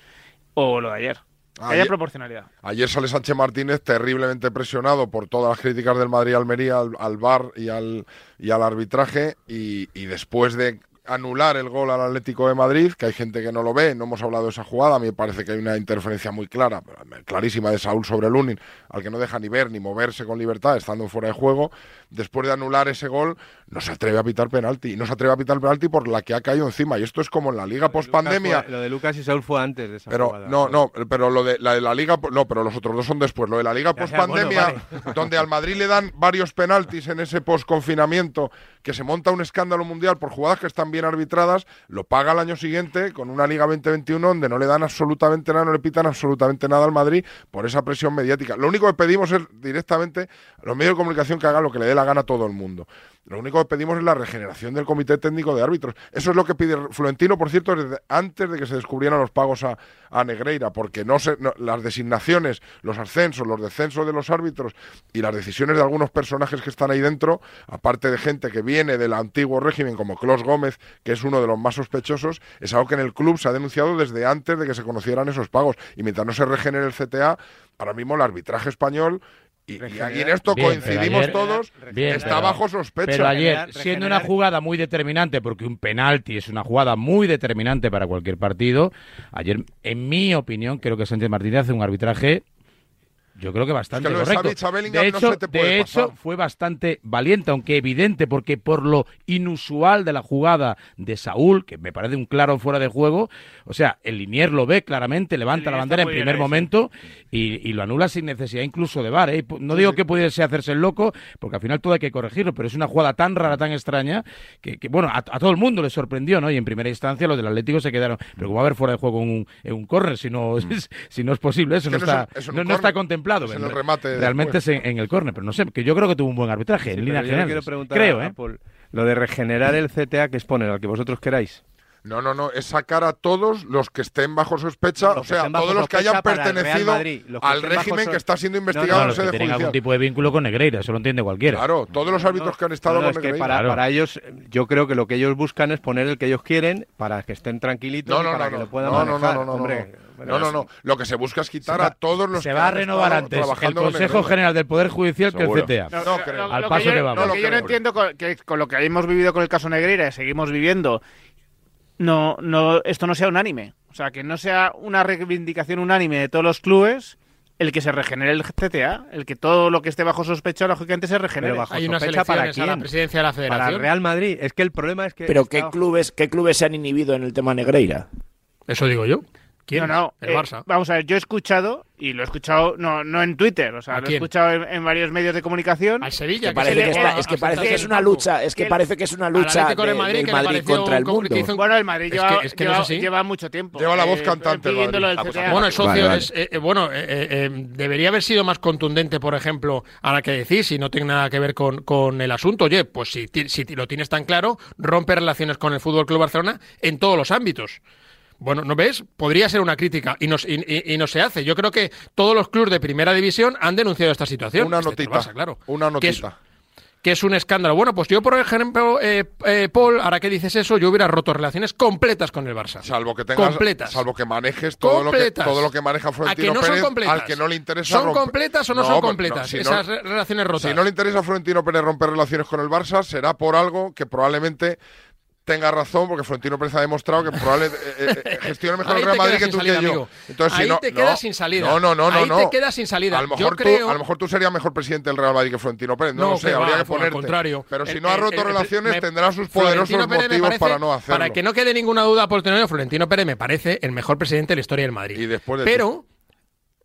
o 0.54 0.80
lo 0.80 0.88
de 0.90 0.97
ayer. 0.97 1.18
Que 1.54 1.64
haya 1.64 1.73
Ayer- 1.73 1.87
proporcionalidad. 1.88 2.45
Ayer 2.62 2.87
sale 2.88 3.09
Sánchez 3.09 3.35
Martínez 3.35 3.80
terriblemente 3.83 4.50
presionado 4.50 5.11
por 5.11 5.26
todas 5.26 5.50
las 5.50 5.61
críticas 5.61 5.97
del 5.99 6.09
Madrid-Almería 6.11 6.78
al, 6.80 6.90
al 6.99 7.16
VAR 7.16 7.50
y 7.56 7.71
al, 7.71 8.04
y 8.38 8.50
al 8.50 8.62
arbitraje 8.62 9.37
y, 9.49 9.88
y 9.99 10.04
después 10.04 10.54
de 10.54 10.80
anular 11.08 11.56
el 11.56 11.68
gol 11.68 11.90
al 11.90 12.00
Atlético 12.00 12.48
de 12.48 12.54
Madrid, 12.54 12.92
que 12.92 13.06
hay 13.06 13.12
gente 13.12 13.42
que 13.42 13.52
no 13.52 13.62
lo 13.62 13.72
ve, 13.75 13.94
no 13.94 14.04
hemos 14.04 14.22
hablado 14.22 14.44
de 14.44 14.50
esa 14.50 14.64
jugada, 14.64 14.96
a 14.96 14.98
mí 14.98 15.06
me 15.06 15.12
parece 15.12 15.44
que 15.44 15.52
hay 15.52 15.58
una 15.58 15.76
interferencia 15.76 16.30
muy 16.30 16.48
clara, 16.48 16.82
clarísima 17.25 17.70
de 17.70 17.78
Saúl 17.78 18.04
sobre 18.04 18.28
Lunin, 18.28 18.58
al 18.88 19.02
que 19.02 19.10
no 19.10 19.18
deja 19.18 19.38
ni 19.38 19.48
ver 19.48 19.70
ni 19.70 19.80
moverse 19.80 20.25
con 20.25 20.38
libertad 20.38 20.76
estando 20.76 21.08
fuera 21.08 21.28
de 21.28 21.34
juego, 21.34 21.70
después 22.10 22.46
de 22.46 22.52
anular 22.52 22.88
ese 22.88 23.08
gol 23.08 23.36
no 23.68 23.80
se 23.80 23.92
atreve 23.92 24.18
a 24.18 24.23
pitar 24.23 24.49
penalti, 24.49 24.92
y 24.92 24.96
no 24.96 25.06
se 25.06 25.12
atreve 25.12 25.32
a 25.35 25.37
pitar 25.37 25.61
penalti 25.61 25.88
por 25.88 26.06
la 26.06 26.23
que 26.23 26.35
ha 26.35 26.40
caído 26.40 26.66
encima, 26.66 26.99
y 26.99 27.02
esto 27.02 27.20
es 27.20 27.28
como 27.28 27.50
en 27.50 27.56
la 27.56 27.66
liga 27.66 27.90
post 27.90 28.11
pandemia, 28.11 28.64
Lo 28.68 28.80
de 28.80 28.88
Lucas 28.88 29.16
y 29.16 29.25
Saúl 29.25 29.42
fue 29.42 29.61
antes 29.61 29.90
de 29.90 29.96
esa 29.96 30.11
pero 30.11 30.28
jugada. 30.28 30.49
no, 30.49 30.68
no, 30.68 30.92
pero 31.08 31.30
lo 31.30 31.42
de 31.42 31.58
la 31.58 31.75
de 31.75 31.80
la 31.80 31.94
liga, 31.94 32.18
no, 32.30 32.46
pero 32.46 32.62
los 32.62 32.76
otros 32.76 32.94
dos 32.94 33.06
son 33.06 33.18
después. 33.18 33.50
Lo 33.50 33.58
de 33.58 33.64
la 33.64 33.75
liga 33.75 33.90
Ya, 33.90 33.94
post 33.94 34.12
ya, 34.12 34.26
bueno, 34.26 34.35
pandemia, 34.35 34.64
vale. 34.90 35.14
donde 35.14 35.37
al 35.37 35.49
Madrid 35.49 35.76
le 35.76 35.87
dan 35.87 36.12
varios 36.14 36.52
penaltis 36.52 37.08
en 37.08 37.20
ese 37.20 37.40
post 37.40 37.66
confinamiento, 37.66 38.50
que 38.82 38.94
se 38.94 39.02
monta 39.02 39.30
un 39.32 39.40
escándalo 39.40 39.85
mundial 39.85 40.16
por 40.18 40.30
jugadas 40.30 40.61
que 40.61 40.66
están 40.68 40.90
bien 40.90 41.04
arbitradas, 41.04 41.66
lo 41.88 42.04
paga 42.04 42.32
el 42.32 42.38
año 42.38 42.56
siguiente 42.56 43.12
con 43.12 43.30
una 43.30 43.46
liga 43.46 43.66
2021 43.66 44.28
donde 44.28 44.49
no 44.49 44.58
le 44.58 44.66
dan 44.66 44.85
absolutamente 44.85 45.52
nada, 45.52 45.64
no 45.64 45.73
le 45.73 45.80
pitan 45.80 46.06
absolutamente 46.06 46.68
nada 46.68 46.85
al 46.85 46.92
Madrid 46.92 47.25
por 47.50 47.66
esa 47.66 47.82
presión 47.82 48.14
mediática. 48.14 48.56
Lo 48.56 48.68
único 48.68 48.87
que 48.87 48.94
pedimos 48.94 49.32
es 49.32 49.42
directamente 49.52 50.28
a 50.58 50.66
los 50.66 50.76
medios 50.76 50.94
de 50.94 50.99
comunicación 50.99 51.38
que 51.38 51.46
hagan 51.46 51.64
lo 51.64 51.70
que 51.73 51.80
le 51.80 51.87
dé 51.87 51.94
la 51.94 52.04
gana 52.04 52.20
a 52.20 52.25
todo 52.25 52.46
el 52.46 52.52
mundo. 52.52 52.87
Lo 53.26 53.40
único 53.40 53.59
que 53.59 53.64
pedimos 53.64 53.99
es 53.99 54.04
la 54.04 54.14
regeneración 54.14 54.73
del 54.73 54.85
Comité 54.85 55.18
Técnico 55.18 55.54
de 55.56 55.62
Árbitros. 55.62 55.95
Eso 56.12 56.30
es 56.30 56.37
lo 56.37 56.45
que 56.45 56.54
pide 56.54 56.76
Florentino, 56.92 57.37
por 57.37 57.50
cierto, 57.50 57.75
desde 57.75 57.99
antes 58.09 58.49
de 58.49 58.56
que 58.56 58.66
se 58.66 58.76
descubrieran 58.76 59.18
los 59.18 59.33
pagos 59.33 59.64
a, 59.64 59.76
a 60.11 60.23
Negreira, 60.23 60.73
porque 60.73 61.04
no 61.04 61.18
se, 61.18 61.37
no- 61.40 61.52
las 61.59 61.83
designaciones, 61.83 62.62
los 62.83 62.99
ascensos, 62.99 63.45
los 63.45 63.61
descensos 63.61 64.06
de 64.06 64.12
los 64.12 64.30
árbitros 64.30 64.75
y 65.12 65.23
las 65.23 65.35
decisiones 65.35 65.76
de 65.76 65.83
algunos 65.83 66.11
personajes 66.11 66.62
que 66.62 66.71
están 66.71 66.92
ahí 66.92 67.00
dentro, 67.00 67.40
aparte 67.66 68.12
de 68.12 68.18
gente 68.18 68.52
que 68.52 68.62
viene 68.62 68.97
del 68.97 69.12
antiguo 69.12 69.59
régimen, 69.59 69.97
como 69.97 70.16
Clos 70.16 70.45
Gómez, 70.45 70.78
que 71.02 71.11
es 71.12 71.25
uno 71.25 71.40
de 71.40 71.49
los 71.49 71.59
más 71.59 71.75
sospechosos, 71.75 72.40
es 72.61 72.75
algo 72.75 72.87
que 72.87 72.95
en 72.95 73.00
el 73.00 73.12
club 73.12 73.38
se 73.38 73.49
ha 73.49 73.52
denunciado 73.52 73.97
desde 73.97 74.25
antes 74.25 74.56
de 74.56 74.66
que 74.68 74.75
se 74.75 74.85
conocieran 74.85 75.28
esos 75.28 75.49
pagos. 75.49 75.75
Y 75.97 76.04
mientras 76.04 76.25
no 76.26 76.33
se 76.33 76.45
regenere 76.45 76.87
el 76.87 76.92
CTA, 76.95 77.38
ahora 77.78 77.92
mismo 77.92 78.14
el 78.14 78.21
arbitraje 78.23 78.68
español. 78.68 79.21
Y, 79.68 79.75
y 79.82 80.00
aquí 80.00 80.20
en 80.20 80.28
esto 80.28 80.54
Bien, 80.54 80.68
coincidimos 80.68 81.23
ayer- 81.23 81.32
todos, 81.32 81.73
Bien, 81.92 82.14
está 82.14 82.28
pero- 82.28 82.42
bajo 82.42 82.68
sospecha. 82.68 83.11
Pero 83.11 83.26
ayer, 83.26 83.73
siendo 83.73 84.06
una 84.06 84.20
jugada 84.20 84.61
muy 84.61 84.78
determinante, 84.78 85.42
porque 85.42 85.64
un 85.66 85.76
penalti 85.76 86.37
es 86.37 86.46
una 86.49 86.62
jugada 86.62 86.94
muy 86.94 87.26
determinante 87.26 87.90
para 87.90 88.06
cualquier 88.06 88.38
partido, 88.38 88.92
ayer, 89.32 89.64
en 89.82 90.08
mi 90.08 90.35
opinión, 90.35 90.78
creo 90.78 90.96
que 90.96 91.04
Sánchez 91.04 91.28
Martínez 91.28 91.62
hace 91.62 91.73
un 91.73 91.82
arbitraje 91.82 92.44
yo 93.38 93.52
creo 93.52 93.66
que 93.66 93.73
bastante 93.73 94.09
Es 94.09 94.12
que 94.12 94.12
lo 94.12 94.19
de 94.19 94.25
correcto. 94.25 94.49
De 94.90 95.11
no 95.12 95.19
hecho, 95.19 95.31
se 95.33 95.37
te 95.38 95.49
puede 95.49 95.64
de 95.64 95.81
hecho 95.81 96.12
fue 96.23 96.37
bastante 96.37 97.00
valiente, 97.02 97.50
aunque 97.50 97.76
evidente, 97.76 98.26
porque 98.26 98.57
por 98.59 98.83
lo 98.85 99.07
inusual 99.26 100.05
de 100.05 100.12
la 100.12 100.23
jugada 100.23 100.76
de 100.97 101.16
Saúl, 101.16 101.64
que 101.64 101.78
me 101.78 101.93
parece 101.93 102.16
un 102.16 102.26
claro 102.26 102.59
fuera 102.59 102.78
de 102.78 102.88
juego, 102.88 103.28
o 103.64 103.73
sea, 103.75 103.99
el 104.02 104.19
Linier 104.19 104.52
lo 104.52 104.66
ve 104.66 104.83
claramente, 104.85 105.37
levanta 105.38 105.71
la 105.71 105.76
bandera 105.78 106.02
en 106.02 106.09
primer 106.09 106.37
momento 106.38 106.90
y, 107.31 107.69
y 107.69 107.73
lo 107.73 107.83
anula 107.83 108.09
sin 108.09 108.25
necesidad 108.26 108.62
incluso 108.62 109.02
de 109.02 109.11
VAR. 109.11 109.31
¿eh? 109.31 109.45
No 109.61 109.75
digo 109.76 109.93
que 109.93 110.05
pudiese 110.05 110.43
hacerse 110.43 110.73
el 110.73 110.81
loco, 110.81 111.12
porque 111.38 111.57
al 111.57 111.62
final 111.62 111.81
todo 111.81 111.93
hay 111.93 111.99
que 111.99 112.11
corregirlo, 112.11 112.55
pero 112.55 112.66
es 112.69 112.75
una 112.75 112.87
jugada 112.87 113.14
tan 113.14 113.35
rara, 113.37 113.57
tan 113.57 113.73
extraña, 113.73 114.25
que, 114.61 114.78
que, 114.78 114.88
bueno, 114.88 115.09
a, 115.09 115.19
a 115.19 115.38
todo 115.38 115.50
el 115.50 115.57
mundo 115.57 115.83
le 115.83 115.90
sorprendió, 115.90 116.40
¿no? 116.40 116.50
Y 116.50 116.57
en 116.57 116.64
primera 116.64 116.88
instancia 116.88 117.26
los 117.28 117.37
del 117.37 117.47
Atlético 117.47 117.81
se 117.81 117.93
quedaron, 117.93 118.19
pero 118.35 118.49
¿cómo 118.49 118.57
va 118.57 118.62
a 118.62 118.64
haber 118.66 118.75
fuera 118.76 118.93
de 118.93 118.99
juego 118.99 119.23
en 119.23 119.28
un, 119.31 119.47
en 119.64 119.75
un 119.75 119.87
córner 119.87 120.16
si 120.19 120.31
no, 120.31 120.57
si 121.09 121.25
no 121.25 121.33
es 121.33 121.38
posible? 121.38 121.76
Eso 121.76 121.90
Mm. 121.90 121.95
Es 121.97 122.00
no 122.00 122.07
que 122.07 122.07
no 122.07 122.12
está, 122.23 122.38
es- 122.38 122.45
es 122.45 122.49
en 122.49 122.50
un 122.50 122.57
no, 122.57 122.64
no 122.64 122.75
está 122.75 122.93
córner, 122.93 123.09
contemplado. 123.35 123.47
en 123.52 123.62
el 123.62 123.68
Re- 123.71 123.75
remate 123.75 124.18
Realmente 124.18 124.52
después. 124.59 124.68
es 124.78 124.85
en, 124.85 124.90
en 124.90 124.99
el 124.99 125.09
córner, 125.09 125.35
pero 125.35 125.45
no 125.45 125.52
sé, 125.52 125.66
que 125.66 125.85
yo 125.85 125.95
creo 125.95 126.09
que 126.09 126.16
tuvo 126.16 126.30
un 126.30 126.37
buen 126.37 126.50
arbitraje 126.50 126.90
en 126.90 126.97
Sí, 126.97 127.02
línea 127.02 127.21
yo 127.21 127.25
le 127.25 127.28
general. 127.30 127.47
quiero 127.47 127.62
preguntar 127.62 127.99
Creo, 127.99 128.21
a 128.21 128.26
¿eh? 128.26 128.33
Lo 128.92 129.04
de 129.04 129.14
regenerar 129.14 129.75
el 129.75 129.90
CTA, 129.90 130.28
que 130.28 130.37
es 130.37 130.45
poner 130.45 130.71
al 130.71 130.80
que 130.80 130.87
vosotros 130.87 131.21
queráis. 131.21 131.64
No, 132.06 132.22
no, 132.22 132.34
no, 132.34 132.50
es 132.52 132.66
sacar 132.66 133.02
a 133.04 133.12
todos 133.12 133.64
los 133.64 133.90
que 133.90 134.02
estén 134.02 134.34
bajo 134.36 134.56
sospecha, 134.58 135.10
o 135.12 135.22
que 135.22 135.26
sea, 135.28 135.50
todos 135.50 135.75
los 135.75 135.88
que 135.88 135.96
hayan 135.96 136.22
pertenecido 136.22 136.92
Madrid, 136.92 137.22
que 137.26 137.38
al 137.42 137.62
régimen 137.62 138.04
so- 138.04 138.10
que 138.12 138.16
está 138.16 138.36
siendo 138.36 138.58
No, 138.60 138.64
no, 138.64 138.70
investigado 138.70 138.98
No, 138.98 139.02
en 139.02 139.08
los 139.08 139.18
que 139.18 139.38
sede 139.38 139.52
algún 139.52 139.72
tipo 139.72 139.90
de 139.92 139.98
vínculo 139.98 140.30
con 140.30 140.44
Negreira, 140.44 140.80
eso 140.80 140.92
lo 140.92 140.98
entiende 140.98 141.22
cualquiera. 141.22 141.58
Claro, 141.58 141.86
todos 141.90 142.12
los 142.12 142.25
árbitros 142.25 142.56
que 142.56 142.64
han 142.64 142.72
estado 142.72 142.96
No, 142.96 143.00
no, 143.00 143.06
con 143.08 143.10
es 143.10 143.16
que 143.18 143.22
Negreira. 143.26 143.42
para, 143.44 143.54
Claro. 143.56 143.68
para 143.70 143.88
ellos, 143.88 144.20
yo 144.50 144.66
creo 144.66 144.86
que 144.86 144.94
lo 144.94 145.06
que 145.08 145.16
ellos 145.16 145.34
buscan 145.36 145.72
es 145.72 145.80
poner 145.80 146.06
el 146.06 146.16
que 146.16 146.26
ellos 146.26 146.42
quieren 146.42 146.86
para 146.96 147.22
que 147.25 147.32
estén 147.32 147.58
tranquilitos 147.58 148.14
No, 148.14 148.22
y 148.22 148.25
no, 148.25 148.32
para 148.32 148.44
no, 148.44 148.50
que 148.50 148.56
no. 148.56 148.62
lo 148.64 148.70
puedan 148.70 148.92
No, 148.92 149.04
no, 149.04 149.12
manejar. 149.18 149.34
no, 149.34 149.40
no, 149.40 149.46
no, 149.46 149.52
Hombre, 149.54 149.92
no. 150.18 150.25
No, 150.25 150.38
no, 150.38 150.50
no. 150.52 150.66
Lo 150.82 150.96
que 150.96 151.04
se 151.04 151.14
busca 151.16 151.42
es 151.42 151.50
quitar 151.50 151.78
va- 151.78 151.86
a 151.86 151.90
todos 151.90 152.26
los 152.30 152.42
Se 152.42 152.48
que 152.48 152.54
va 152.54 152.68
a 152.68 152.70
renovar 152.70 153.12
antes 153.12 153.44
el 153.62 153.75
Consejo. 153.75 154.22
General 154.22 154.54
del 154.54 154.64
Poder 154.64 154.88
Judicial 154.88 155.34
que 155.34 155.42
el 155.42 155.50
CTA. 155.50 155.88
No, 155.90 156.04
lo- 156.04 156.52
Al 156.54 156.62
lo 156.62 156.68
paso 156.70 156.84
yo, 156.86 156.92
que 156.92 157.02
vamos. 157.02 157.18
Lo 157.20 157.26
No 157.26 157.34
que 157.34 157.42
yo 157.42 157.50
no 157.50 157.56
entiendo 157.58 157.92
con, 157.92 158.16
que 158.16 158.36
con 158.36 158.58
lo 158.58 158.66
que 158.68 158.76
hemos 158.76 159.06
vivido 159.06 159.32
con 159.34 159.42
el 159.42 159.48
caso 159.50 159.68
Negreira 159.68 160.08
y 160.08 160.12
seguimos 160.12 160.50
viviendo, 160.50 161.02
no, 161.99 162.37
no, 162.41 162.83
esto 162.85 163.07
no 163.07 163.15
sea 163.15 163.29
unánime. 163.29 163.75
O 163.91 163.95
sea, 163.95 164.11
que 164.11 164.23
no 164.23 164.37
sea 164.37 164.73
una 164.79 165.03
reivindicación 165.03 165.79
unánime 165.79 166.19
de 166.19 166.29
todos 166.29 166.45
los 166.45 166.61
clubes 166.61 167.19
el 167.59 167.73
que 167.73 167.81
se 167.81 167.91
regenere 167.91 168.33
el 168.33 168.43
CTA, 168.43 169.07
el 169.12 169.25
que 169.25 169.35
todo 169.35 169.71
lo 169.71 169.81
que 169.81 169.88
esté 169.88 170.05
bajo 170.05 170.25
sospecha, 170.25 170.69
lógicamente, 170.69 171.07
se 171.07 171.17
regenere. 171.17 171.53
Pero 171.55 171.61
bajo 171.61 171.75
Hay 171.75 171.88
unas 171.88 172.03
sospecha 172.03 172.25
para 172.25 172.43
a 172.43 172.47
la 172.47 172.53
quién? 172.53 172.79
presidencia 172.81 173.21
de 173.21 173.23
la 173.23 173.33
Para 173.33 173.45
el 173.47 173.50
federación. 173.50 173.81
Real 173.81 174.00
Madrid. 174.03 174.38
Es 174.41 174.53
que 174.53 174.62
el 174.62 174.73
problema 174.73 175.07
es 175.07 175.15
que. 175.15 175.25
Pero 175.25 175.47
¿qué 175.47 175.65
clubes, 175.71 176.12
¿qué 176.12 176.29
clubes 176.29 176.59
se 176.59 176.67
han 176.67 176.75
inhibido 176.75 177.15
en 177.15 177.23
el 177.23 177.33
tema 177.33 177.55
Negreira? 177.55 178.09
Eso 178.67 178.87
digo 178.87 179.07
yo. 179.07 179.23
¿Quién? 179.66 179.87
No, 179.88 179.94
no, 179.94 180.14
El 180.20 180.30
eh, 180.30 180.37
Barça. 180.37 180.62
Vamos 180.64 180.88
a 180.90 180.94
ver, 180.94 181.06
yo 181.06 181.16
he 181.16 181.18
escuchado, 181.18 181.85
y 181.99 182.12
lo 182.12 182.23
he 182.23 182.25
escuchado 182.25 182.76
no, 182.78 183.02
no 183.02 183.20
en 183.23 183.37
Twitter, 183.37 183.75
o 183.75 183.82
sea, 183.82 183.96
¿A 183.96 184.00
lo 184.00 184.04
he 184.04 184.06
quién? 184.06 184.16
escuchado 184.23 184.52
en, 184.52 184.62
en 184.62 184.85
varios 184.85 185.11
medios 185.11 185.35
de 185.35 185.42
comunicación. 185.42 186.04
Al 186.04 186.12
Sevilla. 186.12 186.50
Que 186.50 186.54
parece 186.54 186.75
que, 186.85 186.90
está- 186.90 187.18
es 187.18 187.26
que 187.26 187.37
parece 187.38 187.62
que 187.68 187.75
es 187.75 187.85
una 187.85 188.00
lucha, 188.00 188.44
es 188.44 188.54
que 188.54 188.62
El- 188.62 188.68
parece 188.68 188.96
que 188.96 189.02
es 189.04 189.12
una 189.12 189.28
lucha 189.28 189.66
de 189.75 189.94
Madrid, 189.94 190.25
del 190.25 190.32
Madrid 190.32 190.62
contra 190.64 190.99
el 190.99 191.04
mundo. 191.04 191.35
un- 191.35 191.56
Bueno, 191.56 191.76
el 191.76 191.85
Madrid 191.85 192.06
Es 192.06 192.12
lleva, 192.12 192.40
que- 192.40 192.46
es 192.46 192.54
que 192.54 192.64
lleva- 192.64 192.80
es 192.82 192.88
lleva 192.88 193.23
mucho 193.25 193.50
tiempo. 193.50 193.80
Lleva 193.80 193.96
la 193.96 194.04
voz 194.04 194.20
eh, 194.20 194.23
cantante, 194.23 194.68
el 194.68 194.76
Madrid. 194.76 195.50
Bueno, 195.50 195.66
el 195.66 195.73
socio 195.73 195.88
Vale, 195.90 196.02
vale. 196.04 196.18
es. 196.18 196.32
eh, 196.32 196.49
eh, 196.52 196.58
bueno, 196.58 196.92
eh, 196.92 196.99
eh, 197.08 197.28
eh, 197.30 197.49
debería 197.52 198.11
haber 198.11 198.23
sido 198.23 198.44
más 198.44 198.61
contundente, 198.61 199.18
por 199.18 199.35
ejemplo, 199.35 199.82
a 200.00 200.12
la 200.12 200.23
que 200.23 200.30
decís, 200.30 200.68
si 200.68 200.78
no 200.78 200.90
tiene 200.92 201.08
nada 201.08 201.28
que 201.28 201.40
ver 201.40 201.54
con, 201.54 201.82
con 201.82 202.20
el 202.20 202.30
asunto. 202.30 202.66
Oye, 202.66 202.85
pues 202.85 203.11
si, 203.11 203.26
ti- 203.26 203.49
si 203.49 203.64
lo 203.75 203.88
tienes 203.88 204.08
tan 204.08 204.25
claro, 204.26 204.58
rompe 204.78 205.16
relaciones 205.16 205.58
con 205.58 205.73
el 205.73 205.80
Fútbol 205.80 206.06
Club 206.06 206.20
Barcelona 206.20 206.61
en 206.82 207.00
todos 207.00 207.16
los 207.16 207.32
ámbitos. 207.32 207.80
Bueno, 208.38 208.62
¿no 208.62 208.75
ves? 208.76 209.02
Podría 209.16 209.49
ser 209.49 209.61
una 209.61 209.76
crítica 209.76 210.16
y 210.21 210.26
no, 210.26 210.37
y, 210.47 210.55
y- 210.55 210.95
y 210.95 210.99
no 210.99 211.07
se 211.07 211.21
hace. 211.23 211.45
Yo 211.45 211.55
creo 211.57 211.71
que 211.71 211.90
todos 212.14 212.35
los 212.35 212.49
clubes 212.49 212.71
de 212.71 212.81
primera 212.81 213.12
división 213.14 213.57
han 213.61 213.76
denunciado 213.76 214.12
esta 214.12 214.26
situación. 214.26 214.66
Una 214.66 214.81
notita, 214.81 215.11
Barça, 215.11 215.33
claro. 215.33 215.59
una 215.66 215.90
Que 216.00 216.09
es- 216.09 216.21
notita. 216.23 216.38
que 217.02 217.12
es 217.12 217.23
un 217.23 217.35
escándalo. 217.35 217.76
Bueno, 217.76 217.95
pues 217.95 218.09
yo, 218.09 218.21
por 218.21 218.37
ejemplo, 218.37 218.99
eh, 219.00 219.25
eh, 219.45 219.69
Paul, 219.73 220.00
ahora 220.00 220.19
que 220.19 220.28
dices 220.28 220.57
eso, 220.57 220.76
yo 220.76 220.88
hubiera 220.90 221.07
roto 221.07 221.33
relaciones 221.33 221.73
completas 221.73 222.33
con 222.33 222.49
el 222.49 222.55
Barça. 222.55 222.83
Salvo 222.83 223.14
que 223.14 223.25
tengas, 223.25 223.49
completas. 223.50 223.93
salvo 223.93 224.12
que 224.12 224.25
manejes 224.25 224.76
todo 224.76 225.05
lo 225.05 225.12
que, 225.12 225.31
todo 225.31 225.62
lo 225.62 225.71
que 225.71 225.81
maneja 225.81 226.09
¿A 226.09 226.12
Florentino 226.12 226.49
que 226.52 226.55
no 226.55 226.61
son 226.62 226.69
Pérez, 226.71 226.85
completas? 226.85 227.14
al 227.14 227.25
que 227.25 227.37
no 227.37 227.47
le 227.49 227.55
interesa 227.55 227.99
¿Son 227.99 228.09
romper- 228.09 228.21
completas 228.23 228.69
o 228.71 228.75
no, 228.75 228.83
No, 228.83 228.88
son 228.88 229.00
completas 229.02 229.38
no, 229.43 229.47
si 229.47 229.59
esas 229.59 229.87
re- 229.87 230.02
relaciones 230.02 230.47
rotas? 230.49 230.71
Si 230.71 230.75
no 230.75 230.83
le 230.83 230.90
interesa 230.90 231.21
a 231.21 231.23
Florentino 231.23 231.64
Pérez 231.64 231.83
romper 231.83 232.11
relaciones 232.11 232.49
con 232.49 232.59
el 232.61 232.66
Barça, 232.69 233.02
será 233.05 233.35
por 233.35 233.55
algo 233.55 233.95
que 233.95 234.05
probablemente 234.07 234.78
tenga 235.47 235.71
razón, 235.71 236.09
porque 236.09 236.25
Florentino 236.25 236.59
Pérez 236.59 236.75
ha 236.75 236.81
demostrado 236.81 237.23
que 237.25 237.31
probablemente 237.31 237.79
eh, 237.99 238.23
eh, 238.25 238.38
gestiona 238.43 238.76
mejor 238.76 238.97
Ahí 238.97 238.99
el 239.03 239.05
Real 239.07 239.17
Madrid 239.17 239.38
que 239.38 239.47
tú 239.49 239.57
salida, 239.59 239.76
que 239.76 239.83
yo. 239.83 239.88
amigo. 239.91 240.09
Entonces, 240.29 240.57
si 240.57 240.62
Ahí 240.65 240.69
no, 240.69 240.79
te 240.79 240.91
no, 240.91 240.97
quedas 240.97 241.21
sin 241.21 241.33
salida. 241.35 241.67
No, 241.69 241.81
no, 241.81 241.95
no, 241.95 242.11
no. 242.11 242.19
Ahí 242.19 242.29
no. 242.29 242.37
te 242.38 242.50
quedas 242.50 242.75
sin 242.75 242.87
salida. 242.88 243.19
A 243.19 243.23
lo 243.23 243.29
Yo 243.29 243.37
mejor, 243.37 243.57
tú, 243.57 243.62
creo- 243.62 243.88
a 243.88 243.93
lo 243.93 243.99
mejor 244.00 244.19
tú 244.19 244.26
serías 244.29 244.53
mejor 244.53 244.75
presidente 244.75 245.09
del 245.09 245.17
Real 245.17 245.33
Madrid 245.33 245.53
que 245.53 245.59
Florentino 245.59 245.97
Pérez. 245.97 246.15
No, 246.15 246.23
No, 246.23 246.31
lo 246.33 246.37
sé, 246.38 246.49
que 246.49 246.53
habría 246.55 246.69
va, 246.71 246.75
que 246.75 246.81
el 246.83 246.87
ponerte. 246.87 247.12
contrario. 247.12 247.65
Pero 247.71 247.87
si 247.87 247.93
El- 247.93 248.03
no 248.03 248.09
ha 248.09 248.15
el- 248.17 248.21
roto 248.21 248.41
el- 248.41 248.45
relaciones, 248.49 248.93
me- 248.93 249.00
tendrá 249.00 249.30
sus 249.32 249.49
poderosos 249.49 249.97
motivos 249.97 250.41
parece- 250.41 250.59
para 250.59 250.78
no 250.80 250.93
hacerlo. 250.93 251.15
Para 251.15 251.30
que 251.30 251.43
no 251.43 251.52
quede 251.54 251.73
ninguna 251.73 252.02
duda 252.02 252.28
por 252.28 252.43
tener 252.43 252.67
Florentino 252.67 253.09
Pérez 253.09 253.25
me 253.26 253.37
parece 253.37 253.78
el 253.82 253.93
mejor 253.93 254.19
presidente 254.19 254.52
de 254.52 254.56
la 254.56 254.61
historia 254.63 254.82
del 254.85 254.93
Madrid. 254.93 255.17
Y 255.19 255.26
después 255.26 255.61
de 255.61 255.65
Pero 255.65 256.04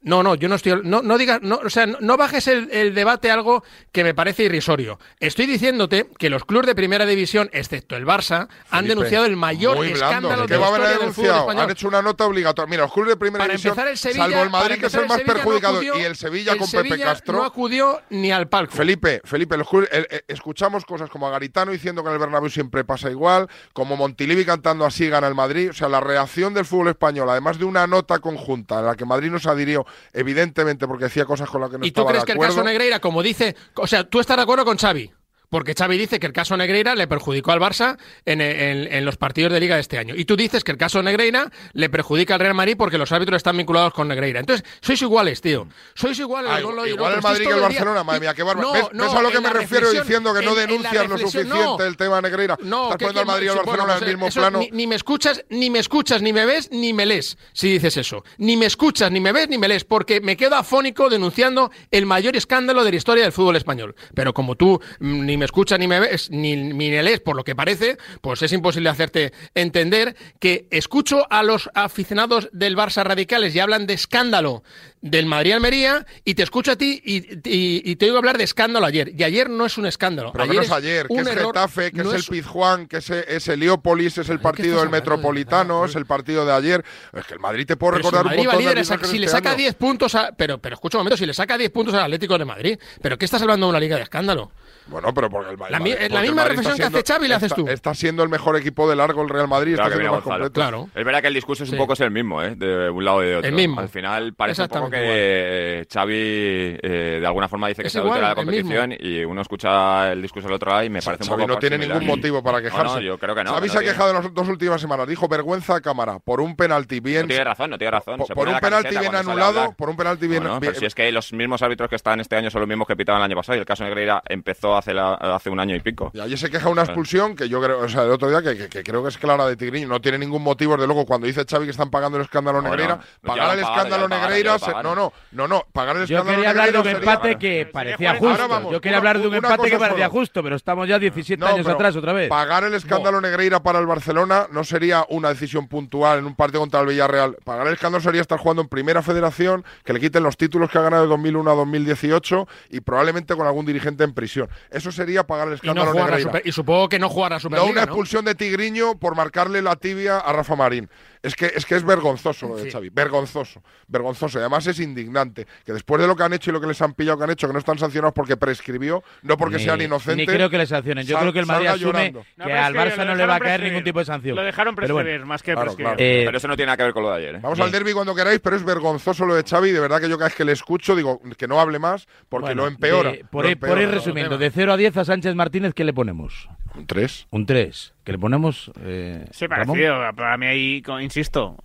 no, 0.03 0.23
no, 0.23 0.35
yo 0.35 0.49
no 0.49 0.55
estoy. 0.55 0.81
No, 0.83 1.01
no 1.01 1.17
digas, 1.17 1.39
no, 1.41 1.61
o 1.63 1.69
sea, 1.69 1.85
no, 1.85 1.97
no 2.01 2.17
bajes 2.17 2.47
el, 2.47 2.69
el 2.71 2.95
debate 2.95 3.29
a 3.29 3.35
algo 3.35 3.63
que 3.91 4.03
me 4.03 4.13
parece 4.13 4.43
irrisorio. 4.43 4.99
Estoy 5.19 5.45
diciéndote 5.45 6.07
que 6.17 6.29
los 6.29 6.43
clubes 6.45 6.67
de 6.67 6.75
primera 6.75 7.05
división, 7.05 7.49
excepto 7.53 7.95
el 7.95 8.05
Barça, 8.05 8.47
han 8.69 8.81
Felipe, 8.81 8.87
denunciado 8.89 9.25
el 9.25 9.37
mayor 9.37 9.85
escándalo 9.85 10.47
¿Qué 10.47 10.53
de 10.55 10.59
la 10.59 10.61
va 10.61 10.65
a 10.65 10.69
haber 10.75 10.81
historia 10.81 10.89
del 10.89 11.13
fútbol 11.13 11.23
denunciado? 11.25 11.39
español. 11.41 11.63
Han 11.63 11.69
hecho 11.71 11.87
una 11.87 12.01
nota 12.01 12.25
obligatoria. 12.25 12.69
Mira, 12.69 12.83
los 12.83 12.93
clubes 12.93 13.09
de 13.09 13.17
primera 13.17 13.43
Para 13.43 13.53
división, 13.57 13.87
el 13.87 13.97
Sevilla, 13.97 14.23
salvo 14.23 14.43
el 14.43 14.49
Madrid, 14.49 14.79
que 14.79 14.85
es 14.87 14.93
el 14.95 15.07
más 15.07 15.17
Sevilla 15.17 15.27
no 15.27 15.33
perjudicado, 15.39 15.77
acudió- 15.77 15.97
y 15.99 16.01
el 16.03 16.15
Sevilla 16.15 16.51
el 16.53 16.57
con 16.59 16.71
Pepe 16.71 16.99
Castro. 16.99 17.33
No 17.37 17.43
acudió 17.45 18.01
ni 18.09 18.31
al 18.31 18.47
palco. 18.49 18.73
Felipe, 18.75 19.21
Felipe, 19.23 19.57
los 19.57 19.67
clubes- 19.67 19.89
eh, 19.91 20.07
eh, 20.09 20.21
escuchamos 20.27 20.83
cosas 20.85 21.09
como 21.09 21.27
a 21.27 21.31
Garitano 21.31 21.71
diciendo 21.71 22.01
que 22.03 22.09
en 22.09 22.13
el 22.15 22.19
Bernabéu 22.19 22.49
siempre 22.49 22.83
pasa 22.83 23.09
igual, 23.11 23.47
como 23.73 23.95
Montilivi 23.97 24.45
cantando 24.45 24.85
así 24.85 25.07
gana 25.09 25.27
el 25.27 25.35
Madrid, 25.35 25.69
o 25.69 25.73
sea, 25.73 25.87
la 25.89 25.99
reacción 25.99 26.53
del 26.53 26.65
fútbol 26.65 26.87
español, 26.89 27.29
además 27.29 27.59
de 27.59 27.65
una 27.65 27.85
nota 27.87 28.19
conjunta 28.19 28.79
en 28.79 28.85
la 28.87 28.95
que 28.95 29.05
Madrid 29.05 29.29
no 29.29 29.39
se 29.39 29.49
adhirió, 29.49 29.85
evidentemente 30.13 30.87
porque 30.87 31.05
decía 31.05 31.25
cosas 31.25 31.49
con 31.49 31.61
las 31.61 31.69
que 31.69 31.77
no 31.77 31.85
¿Y 31.85 31.91
tú 31.91 32.01
estaba 32.01 32.09
crees 32.09 32.23
de 32.23 32.25
que 32.25 32.31
el 32.33 32.37
acuerdo. 32.37 32.55
caso 32.55 32.63
Negreira, 32.65 32.99
como 32.99 33.21
dice, 33.23 33.55
o 33.75 33.87
sea, 33.87 34.03
tú 34.03 34.19
estás 34.19 34.37
de 34.37 34.43
acuerdo 34.43 34.65
con 34.65 34.77
Xavi? 34.77 35.11
Porque 35.51 35.75
Xavi 35.75 35.97
dice 35.97 36.19
que 36.19 36.25
el 36.25 36.33
caso 36.33 36.55
Negreira 36.57 36.95
le 36.95 37.07
perjudicó 37.07 37.51
al 37.51 37.59
Barça 37.59 37.97
en, 38.25 38.39
en- 38.41 38.91
en 38.91 39.05
los 39.05 39.17
partidos 39.17 39.51
de 39.51 39.59
Liga 39.59 39.75
de 39.75 39.81
este 39.81 39.97
año. 39.99 40.15
Y 40.15 40.23
tú 40.25 40.35
dices 40.37 40.63
que 40.63 40.71
el 40.71 40.77
caso 40.77 41.03
Negreira 41.03 41.51
le 41.73 41.89
perjudica 41.89 42.33
al 42.35 42.39
Real 42.39 42.53
Madrid 42.55 42.75
porque 42.77 42.97
los 42.97 43.11
árbitros 43.11 43.35
están 43.37 43.57
vinculados 43.57 43.93
con 43.93 44.07
Negreira. 44.07 44.39
Entonces, 44.39 44.65
sois 44.81 45.01
iguales, 45.01 45.41
tío. 45.41 45.67
Sois 45.93 46.17
iguales. 46.17 46.53
El 46.57 46.65
uno 46.65 46.85
y 46.85 46.89
el 46.91 46.95
igual 46.95 47.15
el 47.15 47.21
Madrid 47.21 47.45
que 47.47 47.53
el 47.53 47.59
Barcelona, 47.59 48.03
madre 48.03 48.21
mía, 48.21 48.33
qué 48.33 48.43
bárbaro. 48.43 48.67
No, 48.69 48.73
¿Ves, 48.73 48.83
no, 48.93 49.03
ves 49.03 49.13
a 49.13 49.21
lo 49.21 49.29
que 49.29 49.41
me 49.41 49.49
refiero 49.49 49.91
diciendo 49.91 50.33
que 50.33 50.41
no 50.41 50.51
en- 50.51 50.67
denuncias 50.67 51.09
lo 51.09 51.17
suficiente 51.17 51.49
no. 51.53 51.77
el 51.83 51.97
tema 51.97 52.21
Negreira? 52.21 52.57
No, 52.63 52.83
Estás 52.83 52.97
¿qué- 52.97 53.05
poniendo 53.07 53.19
al 53.19 53.27
Madrid 53.27 53.45
y 53.45 53.49
al 53.49 53.55
Barcelona 53.57 53.97
en 53.97 54.03
el 54.05 54.17
mismo 54.17 54.29
plano. 54.41 54.59
Ni, 54.59 54.69
ni 54.71 54.87
me 54.87 54.95
escuchas, 54.95 55.43
ni 55.49 55.69
me 55.69 55.79
escuchas, 55.79 56.21
ni 56.21 56.31
me 56.31 56.45
ves, 56.45 56.69
ni 56.71 56.93
me 56.93 57.05
lees, 57.05 57.37
si 57.51 57.73
dices 57.73 57.97
eso. 57.97 58.23
Ni 58.37 58.55
me 58.55 58.67
escuchas, 58.67 59.11
ni 59.11 59.19
me 59.19 59.33
ves, 59.33 59.49
ni 59.49 59.57
me 59.57 59.67
lees, 59.67 59.83
porque 59.83 60.21
me 60.21 60.37
quedo 60.37 60.55
afónico 60.55 61.09
denunciando 61.09 61.71
el 61.91 62.05
mayor 62.05 62.37
escándalo 62.37 62.85
de 62.85 62.91
la 62.91 62.95
historia 62.97 63.23
del 63.25 63.33
fútbol 63.33 63.57
español. 63.57 63.95
Pero 64.15 64.33
como 64.33 64.55
tú 64.55 64.79
mm, 65.01 65.25
ni 65.25 65.40
me 65.41 65.45
escuchas, 65.45 65.79
ni 65.79 65.87
me 65.87 65.99
ves, 65.99 66.29
ni, 66.29 66.55
ni 66.55 66.89
me 66.91 67.01
lees, 67.01 67.19
por 67.19 67.35
lo 67.35 67.43
que 67.43 67.55
parece, 67.55 67.97
pues 68.21 68.41
es 68.43 68.53
imposible 68.53 68.89
hacerte 68.89 69.33
entender 69.55 70.15
que 70.39 70.67
escucho 70.69 71.25
a 71.31 71.41
los 71.41 71.69
aficionados 71.73 72.47
del 72.53 72.77
Barça 72.77 73.03
radicales 73.03 73.55
y 73.55 73.59
hablan 73.59 73.87
de 73.87 73.95
escándalo 73.95 74.63
del 75.01 75.25
Madrid-Almería 75.25 76.05
y 76.23 76.35
te 76.35 76.43
escucho 76.43 76.73
a 76.73 76.75
ti 76.75 77.01
y, 77.03 77.17
y- 77.49 77.81
y 77.83 77.95
te 77.95 78.05
oigo 78.05 78.19
hablar 78.19 78.37
de 78.37 78.43
escándalo 78.43 78.85
ayer. 78.85 79.11
Y 79.17 79.23
ayer 79.23 79.49
no 79.49 79.65
es 79.65 79.79
un 79.79 79.87
escándalo. 79.87 80.31
Pero 80.31 80.45
que 80.47 80.53
no 80.57 80.61
es 80.61 80.71
ayer, 80.71 81.07
que 81.07 81.13
un 81.13 81.27
es 81.27 81.35
Getafe, 81.35 81.91
que 81.91 82.03
no 82.03 82.13
es 82.13 82.27
el 82.27 82.31
Pizjuán, 82.31 82.87
que 82.87 82.97
es, 82.97 83.09
es 83.09 83.47
Heliópolis, 83.47 84.19
es 84.19 84.29
el 84.29 84.39
partido 84.39 84.75
del 84.77 84.85
de 84.85 84.91
Metropolitano, 84.91 85.85
es 85.85 85.95
el 85.95 86.05
partido 86.05 86.45
de 86.45 86.53
ayer. 86.53 86.85
Es 87.13 87.25
que 87.25 87.33
el 87.33 87.39
Madrid 87.39 87.65
te 87.65 87.77
puedo 87.77 87.93
Pero 87.93 88.03
si 88.03 88.09
recordar 88.09 88.21
el 88.21 88.25
Madrid 88.37 88.39
un 88.41 88.45
montón 88.75 89.01
de 89.01 89.07
si 89.07 89.17
le 89.19 89.27
saca 89.27 89.49
año. 89.49 89.57
10 89.57 89.75
puntos 89.75 90.13
a, 90.15 90.31
pero 90.37 90.59
pero 90.59 90.75
escucha 90.75 90.97
un 90.97 91.01
momento, 91.01 91.17
si 91.17 91.25
le 91.25 91.33
saca 91.33 91.57
10 91.57 91.71
puntos 91.71 91.93
al 91.95 92.01
Atlético 92.03 92.37
de 92.37 92.45
Madrid, 92.45 92.77
pero 93.01 93.17
qué 93.17 93.25
estás 93.25 93.41
hablando 93.41 93.65
de 93.65 93.69
una 93.71 93.79
liga 93.79 93.95
de 93.97 94.03
escándalo? 94.03 94.51
Bueno, 94.91 95.13
pero 95.13 95.29
porque 95.29 95.51
el 95.51 95.57
Madrid. 95.57 95.71
La 95.71 95.79
mi- 95.79 95.91
porque 95.91 96.09
la 96.09 96.19
el 96.19 96.25
misma 96.27 96.43
reflexión 96.43 96.77
que 96.77 96.83
hace 96.83 97.03
Xavi 97.13 97.27
la 97.27 97.35
haces 97.37 97.53
tú. 97.53 97.67
Está 97.67 97.93
siendo 97.93 98.23
el 98.23 98.29
mejor 98.29 98.55
equipo 98.57 98.89
de 98.89 98.95
largo 98.95 99.21
el 99.21 99.29
Real 99.29 99.47
Madrid, 99.47 99.75
Claro 99.75 99.95
está 99.95 100.11
más 100.11 100.21
completo. 100.21 100.51
Claro. 100.51 100.89
Es 100.93 101.05
verdad 101.05 101.21
que 101.21 101.27
el 101.27 101.33
discurso 101.33 101.63
es 101.63 101.69
un 101.69 101.75
Sí. 101.75 101.79
poco 101.79 101.93
es 101.93 101.99
el 102.01 102.11
mismo, 102.11 102.43
¿eh? 102.43 102.55
De 102.55 102.89
un 102.89 103.03
lado 103.05 103.23
y 103.23 103.27
de 103.27 103.35
otro. 103.37 103.47
El 103.49 103.55
mismo. 103.55 103.79
Al 103.79 103.89
final 103.89 104.33
parece 104.33 104.61
un 104.63 104.67
poco 104.67 104.89
que 104.89 104.97
eh, 105.01 105.85
Xavi 105.91 106.13
eh, 106.15 107.17
de 107.21 107.25
alguna 107.25 107.47
forma 107.47 107.67
dice 107.67 107.81
que 107.81 107.87
Es 107.87 107.93
se 107.93 107.99
adultera 107.99 108.29
la 108.29 108.35
competición 108.35 108.93
y 108.99 109.23
uno 109.23 109.41
escucha 109.41 110.11
el 110.11 110.21
discurso 110.21 110.47
del 110.47 110.55
otro 110.55 110.71
lado 110.71 110.83
y 110.83 110.89
me 110.89 111.01
parece 111.01 111.23
un 111.23 111.29
Xavi 111.29 111.41
poco 111.43 111.53
no 111.53 111.59
tiene 111.59 111.77
similar. 111.77 111.99
ningún 111.99 112.17
motivo 112.17 112.43
para 112.43 112.57
No, 112.57 112.63
quejarse. 112.63 112.95
No, 112.95 113.01
yo 113.01 113.17
creo 113.17 113.35
que 113.35 113.43
no. 113.43 113.51
Xavi 113.53 113.67
que 113.67 113.69
se 113.69 113.77
ha 113.77 113.81
quejado 113.81 114.09
en 114.09 114.15
las 114.23 114.33
dos 114.33 114.47
últimas 114.47 114.81
semanas. 114.81 115.07
Dijo 115.07 115.27
vergüenza 115.27 115.75
a 115.75 115.81
cámara 115.81 116.19
por 116.19 116.41
un 116.41 116.55
penalti 116.55 116.99
bien. 116.99 117.21
No 117.23 117.27
tiene 117.29 117.43
razón, 117.43 117.69
no 117.69 117.77
tiene 117.77 117.91
razón. 117.91 118.17
por, 118.33 118.47
un 118.47 118.59
penalti 118.59 118.97
bien 118.97 119.15
a 119.15 119.19
anulado, 119.19 119.73
por 119.77 119.89
un 119.89 119.95
penalti 119.95 120.27
bien. 120.27 120.43
Si 120.75 120.85
es 120.85 120.95
que 120.95 121.11
los 121.11 121.31
mismos 121.33 121.61
árbitros 121.61 121.89
que 121.89 121.95
están 121.95 122.19
este 122.19 122.35
año 122.35 122.49
son 122.49 122.61
los 122.61 122.67
mismos 122.67 122.87
que 122.87 122.95
pitaban 122.95 123.21
el 123.21 123.25
año 123.25 123.35
pasado 123.35 123.55
y 123.57 123.59
el 123.59 123.65
caso 123.65 123.83
Negreira 123.83 124.21
empezó 124.27 124.75
hace, 124.81 124.93
la- 124.93 125.13
hace 125.13 125.49
un 125.49 125.59
año 125.59 125.75
y 125.75 125.79
pico. 125.79 126.11
Y 126.13 126.19
ayer 126.19 126.37
se 126.37 126.49
queja 126.49 126.69
una 126.69 126.81
expulsión 126.83 127.35
que 127.35 127.47
yo 127.47 127.61
creo, 127.61 127.79
o 127.79 127.89
sea, 127.89 128.03
el 128.03 128.11
otro 128.11 128.29
día 128.29 128.41
que, 128.41 128.57
que- 128.57 128.69
que 128.69 128.83
creo 128.83 129.01
que 129.03 129.09
es 129.09 129.17
clara 129.17 129.45
de 129.47 129.55
Tigriño. 129.55 129.87
No 129.87 130.01
tiene 130.01 130.17
ningún 130.17 130.43
motivo, 130.43 130.75
de 130.77 130.85
luego, 130.87 131.05
cuando 131.05 131.27
dice 131.27 131.45
Xavi 131.49 131.65
que 131.65 131.71
están 131.71 131.89
pagando 131.89 132.17
el 132.17 132.23
escándalo 132.25 132.61
Negreira, 132.61 132.99
pagar 133.21 133.53
el 133.57 133.63
escándalo 133.63 134.07
Negreira 134.07 134.59
se- 134.59 134.71
No, 134.83 134.95
no, 134.95 135.13
no, 135.31 135.47
no. 135.47 135.63
Pagar 135.71 135.97
el 135.97 136.05
Yo 136.07 136.17
escándalo 136.17 136.37
quería 136.37 136.49
hablar 136.49 136.71
de 136.71 136.77
un 136.79 136.83
Negreira 136.85 136.99
sería- 136.99 137.13
empate 137.13 137.37
que 137.39 137.65
parecía 137.71 138.15
justo. 138.15 138.47
vamos, 138.47 138.71
Yo 138.73 138.81
quería 138.81 138.97
una- 138.99 139.09
hablar 139.09 139.21
de 139.21 139.27
un 139.27 139.35
empate 139.35 139.69
que 139.69 139.77
parecía 139.77 140.07
solo. 140.07 140.19
justo, 140.19 140.43
pero 140.43 140.55
estamos 140.55 140.87
ya 140.87 140.99
17 140.99 141.39
No, 141.39 141.47
años 141.47 141.67
atrás 141.67 141.95
otra 141.95 142.13
vez. 142.13 142.29
Pagar 142.29 142.63
el 142.63 142.73
escándalo 142.73 143.21
Negreira 143.21 143.61
para 143.61 143.79
el 143.79 143.85
Barcelona 143.85 144.47
no 144.51 144.63
sería 144.63 145.05
una 145.09 145.29
decisión 145.29 145.67
puntual 145.67 146.19
en 146.19 146.25
un 146.25 146.35
partido 146.35 146.59
contra 146.61 146.79
el 146.81 146.87
Villarreal. 146.87 147.37
Pagar 147.43 147.67
el 147.67 147.73
escándalo 147.73 148.01
sería 148.01 148.21
estar 148.21 148.39
jugando 148.39 148.61
en 148.63 148.67
primera 148.67 149.01
federación, 149.01 149.63
que 149.83 149.93
le 149.93 149.99
quiten 149.99 150.23
los 150.23 150.37
títulos 150.37 150.69
que 150.69 150.77
ha 150.77 150.81
ganado 150.81 151.03
de 151.03 151.09
2001 151.09 151.51
a 151.51 151.55
2018 151.55 152.47
y 152.69 152.81
probablemente 152.81 153.35
con 153.35 153.45
algún 153.45 153.65
dirigente 153.65 154.03
en 154.03 154.13
prisión. 154.13 154.49
Eso 154.71 154.91
sería 154.91 155.27
pagar 155.27 155.49
el 155.49 155.59
Y, 155.61 155.67
no 155.67 155.73
escándalo. 155.83 156.19
Super- 156.19 156.41
y 156.45 156.51
supongo 156.53 156.87
que 156.89 156.97
no 156.97 157.09
jugar 157.09 157.33
a 157.33 157.35
No 157.35 157.39
Superliga, 157.41 157.69
una 157.71 157.81
¿no? 157.81 157.85
expulsión 157.87 158.23
de 158.25 158.35
Tigriño 158.35 158.97
por 158.97 159.15
marcarle 159.15 159.61
la 159.61 159.75
tibia 159.75 160.17
a 160.17 160.31
Rafa 160.31 160.55
Marín. 160.55 160.89
Es 161.23 161.35
que 161.35 161.51
es, 161.55 161.65
que 161.67 161.75
es 161.75 161.83
vergonzoso 161.83 162.47
lo 162.47 162.55
de 162.57 162.63
Sí. 162.63 162.71
Xavi. 162.71 162.89
Vergonzoso. 162.89 163.61
Vergonzoso. 163.87 164.39
Y 164.39 164.41
además 164.41 164.65
es 164.65 164.79
indignante. 164.79 165.45
Que 165.63 165.71
después 165.73 166.01
de 166.01 166.07
lo 166.07 166.15
que 166.15 166.23
han 166.23 166.33
hecho 166.33 166.49
y 166.49 166.53
lo 166.53 166.59
que 166.59 166.65
les 166.65 166.81
han 166.81 166.93
pillado 166.95 167.17
que 167.19 167.23
han 167.25 167.29
hecho, 167.29 167.45
que 167.47 167.53
no 167.53 167.59
están 167.59 167.77
sancionados 167.77 168.13
porque 168.15 168.37
prescribió, 168.37 169.03
no 169.21 169.37
porque 169.37 169.57
Ni- 169.57 169.63
sean 169.63 169.79
inocentes. 169.81 170.27
Ni 170.27 170.33
creo 170.33 170.49
que 170.49 170.57
le 170.57 170.65
sancionen. 170.65 171.05
Yo 171.05 171.13
sal- 171.15 171.21
creo 171.21 171.33
que 171.33 171.39
el 171.39 171.45
Madrid 171.45 171.67
asume. 171.67 172.11
No, 172.11 172.45
que 172.45 172.53
al 172.53 172.73
que 172.73 172.79
Barça 172.79 173.05
no 173.05 173.13
le 173.13 173.25
va 173.27 173.35
a 173.35 173.39
caer 173.39 173.59
prescribir. 173.59 173.71
ningún 173.71 173.83
tipo 173.83 173.99
de 173.99 174.05
sanción. 174.05 174.35
Lo 174.35 174.41
dejaron 174.41 174.73
Pero 174.75 174.93
bueno. 174.95 175.05
prescribir, 175.05 175.25
más 175.27 175.43
que 175.43 175.51
Claro, 175.53 175.65
prescribir. 175.67 175.95
claro. 175.95 176.03
Eh, 176.03 176.23
Pero 176.25 176.37
eso 176.39 176.47
no 176.47 176.55
tiene 176.55 176.67
nada 176.67 176.77
que 176.77 176.83
ver 176.83 176.93
con 176.93 177.03
lo 177.03 177.09
de 177.11 177.17
ayer. 177.17 177.35
¿eh? 177.35 177.39
Vamos 177.41 177.57
Bien. 177.59 177.65
al 177.67 177.71
derby 177.71 177.93
cuando 177.93 178.15
queráis, 178.15 178.39
pero 178.39 178.55
es 178.55 178.63
vergonzoso 178.63 179.25
lo 179.25 179.35
de 179.35 179.43
Xavi. 179.43 179.71
De 179.71 179.79
verdad 179.79 180.01
que 180.01 180.09
yo 180.09 180.17
cada 180.17 180.29
vez 180.29 180.35
que 180.35 180.45
le 180.45 180.53
escucho 180.53 180.95
digo 180.95 181.21
que 181.37 181.47
no 181.47 181.61
hable 181.61 181.77
más 181.77 182.07
porque 182.29 182.47
bueno, 182.47 182.63
lo 182.63 182.67
empeora. 182.67 183.11
de- 183.11 183.25
por, 183.25 183.45
lo 183.45 183.51
ir, 183.51 183.59
por 183.59 183.69
ir 183.69 183.73
empeora. 183.75 183.91
resumiendo, 183.91 184.37
de 184.39 184.49
0 184.49 184.73
a 184.73 184.77
10 184.77 184.97
a 184.97 185.05
Sánchez 185.05 185.35
Martínez, 185.35 185.75
¿qué 185.75 185.83
le 185.83 185.93
ponemos? 185.93 186.49
Un 186.75 186.85
3. 186.87 187.27
Un 187.31 187.45
3. 187.45 187.93
¿Qué 188.03 188.11
le 188.13 188.17
ponemos? 188.17 188.71
Eh, 188.81 189.25
Sí, 189.31 189.45
Ramón? 189.47 189.67
parecido. 189.77 189.95
Para 190.15 190.37
mí 190.37 190.45
ahí, 190.45 190.83
insisto, 191.01 191.57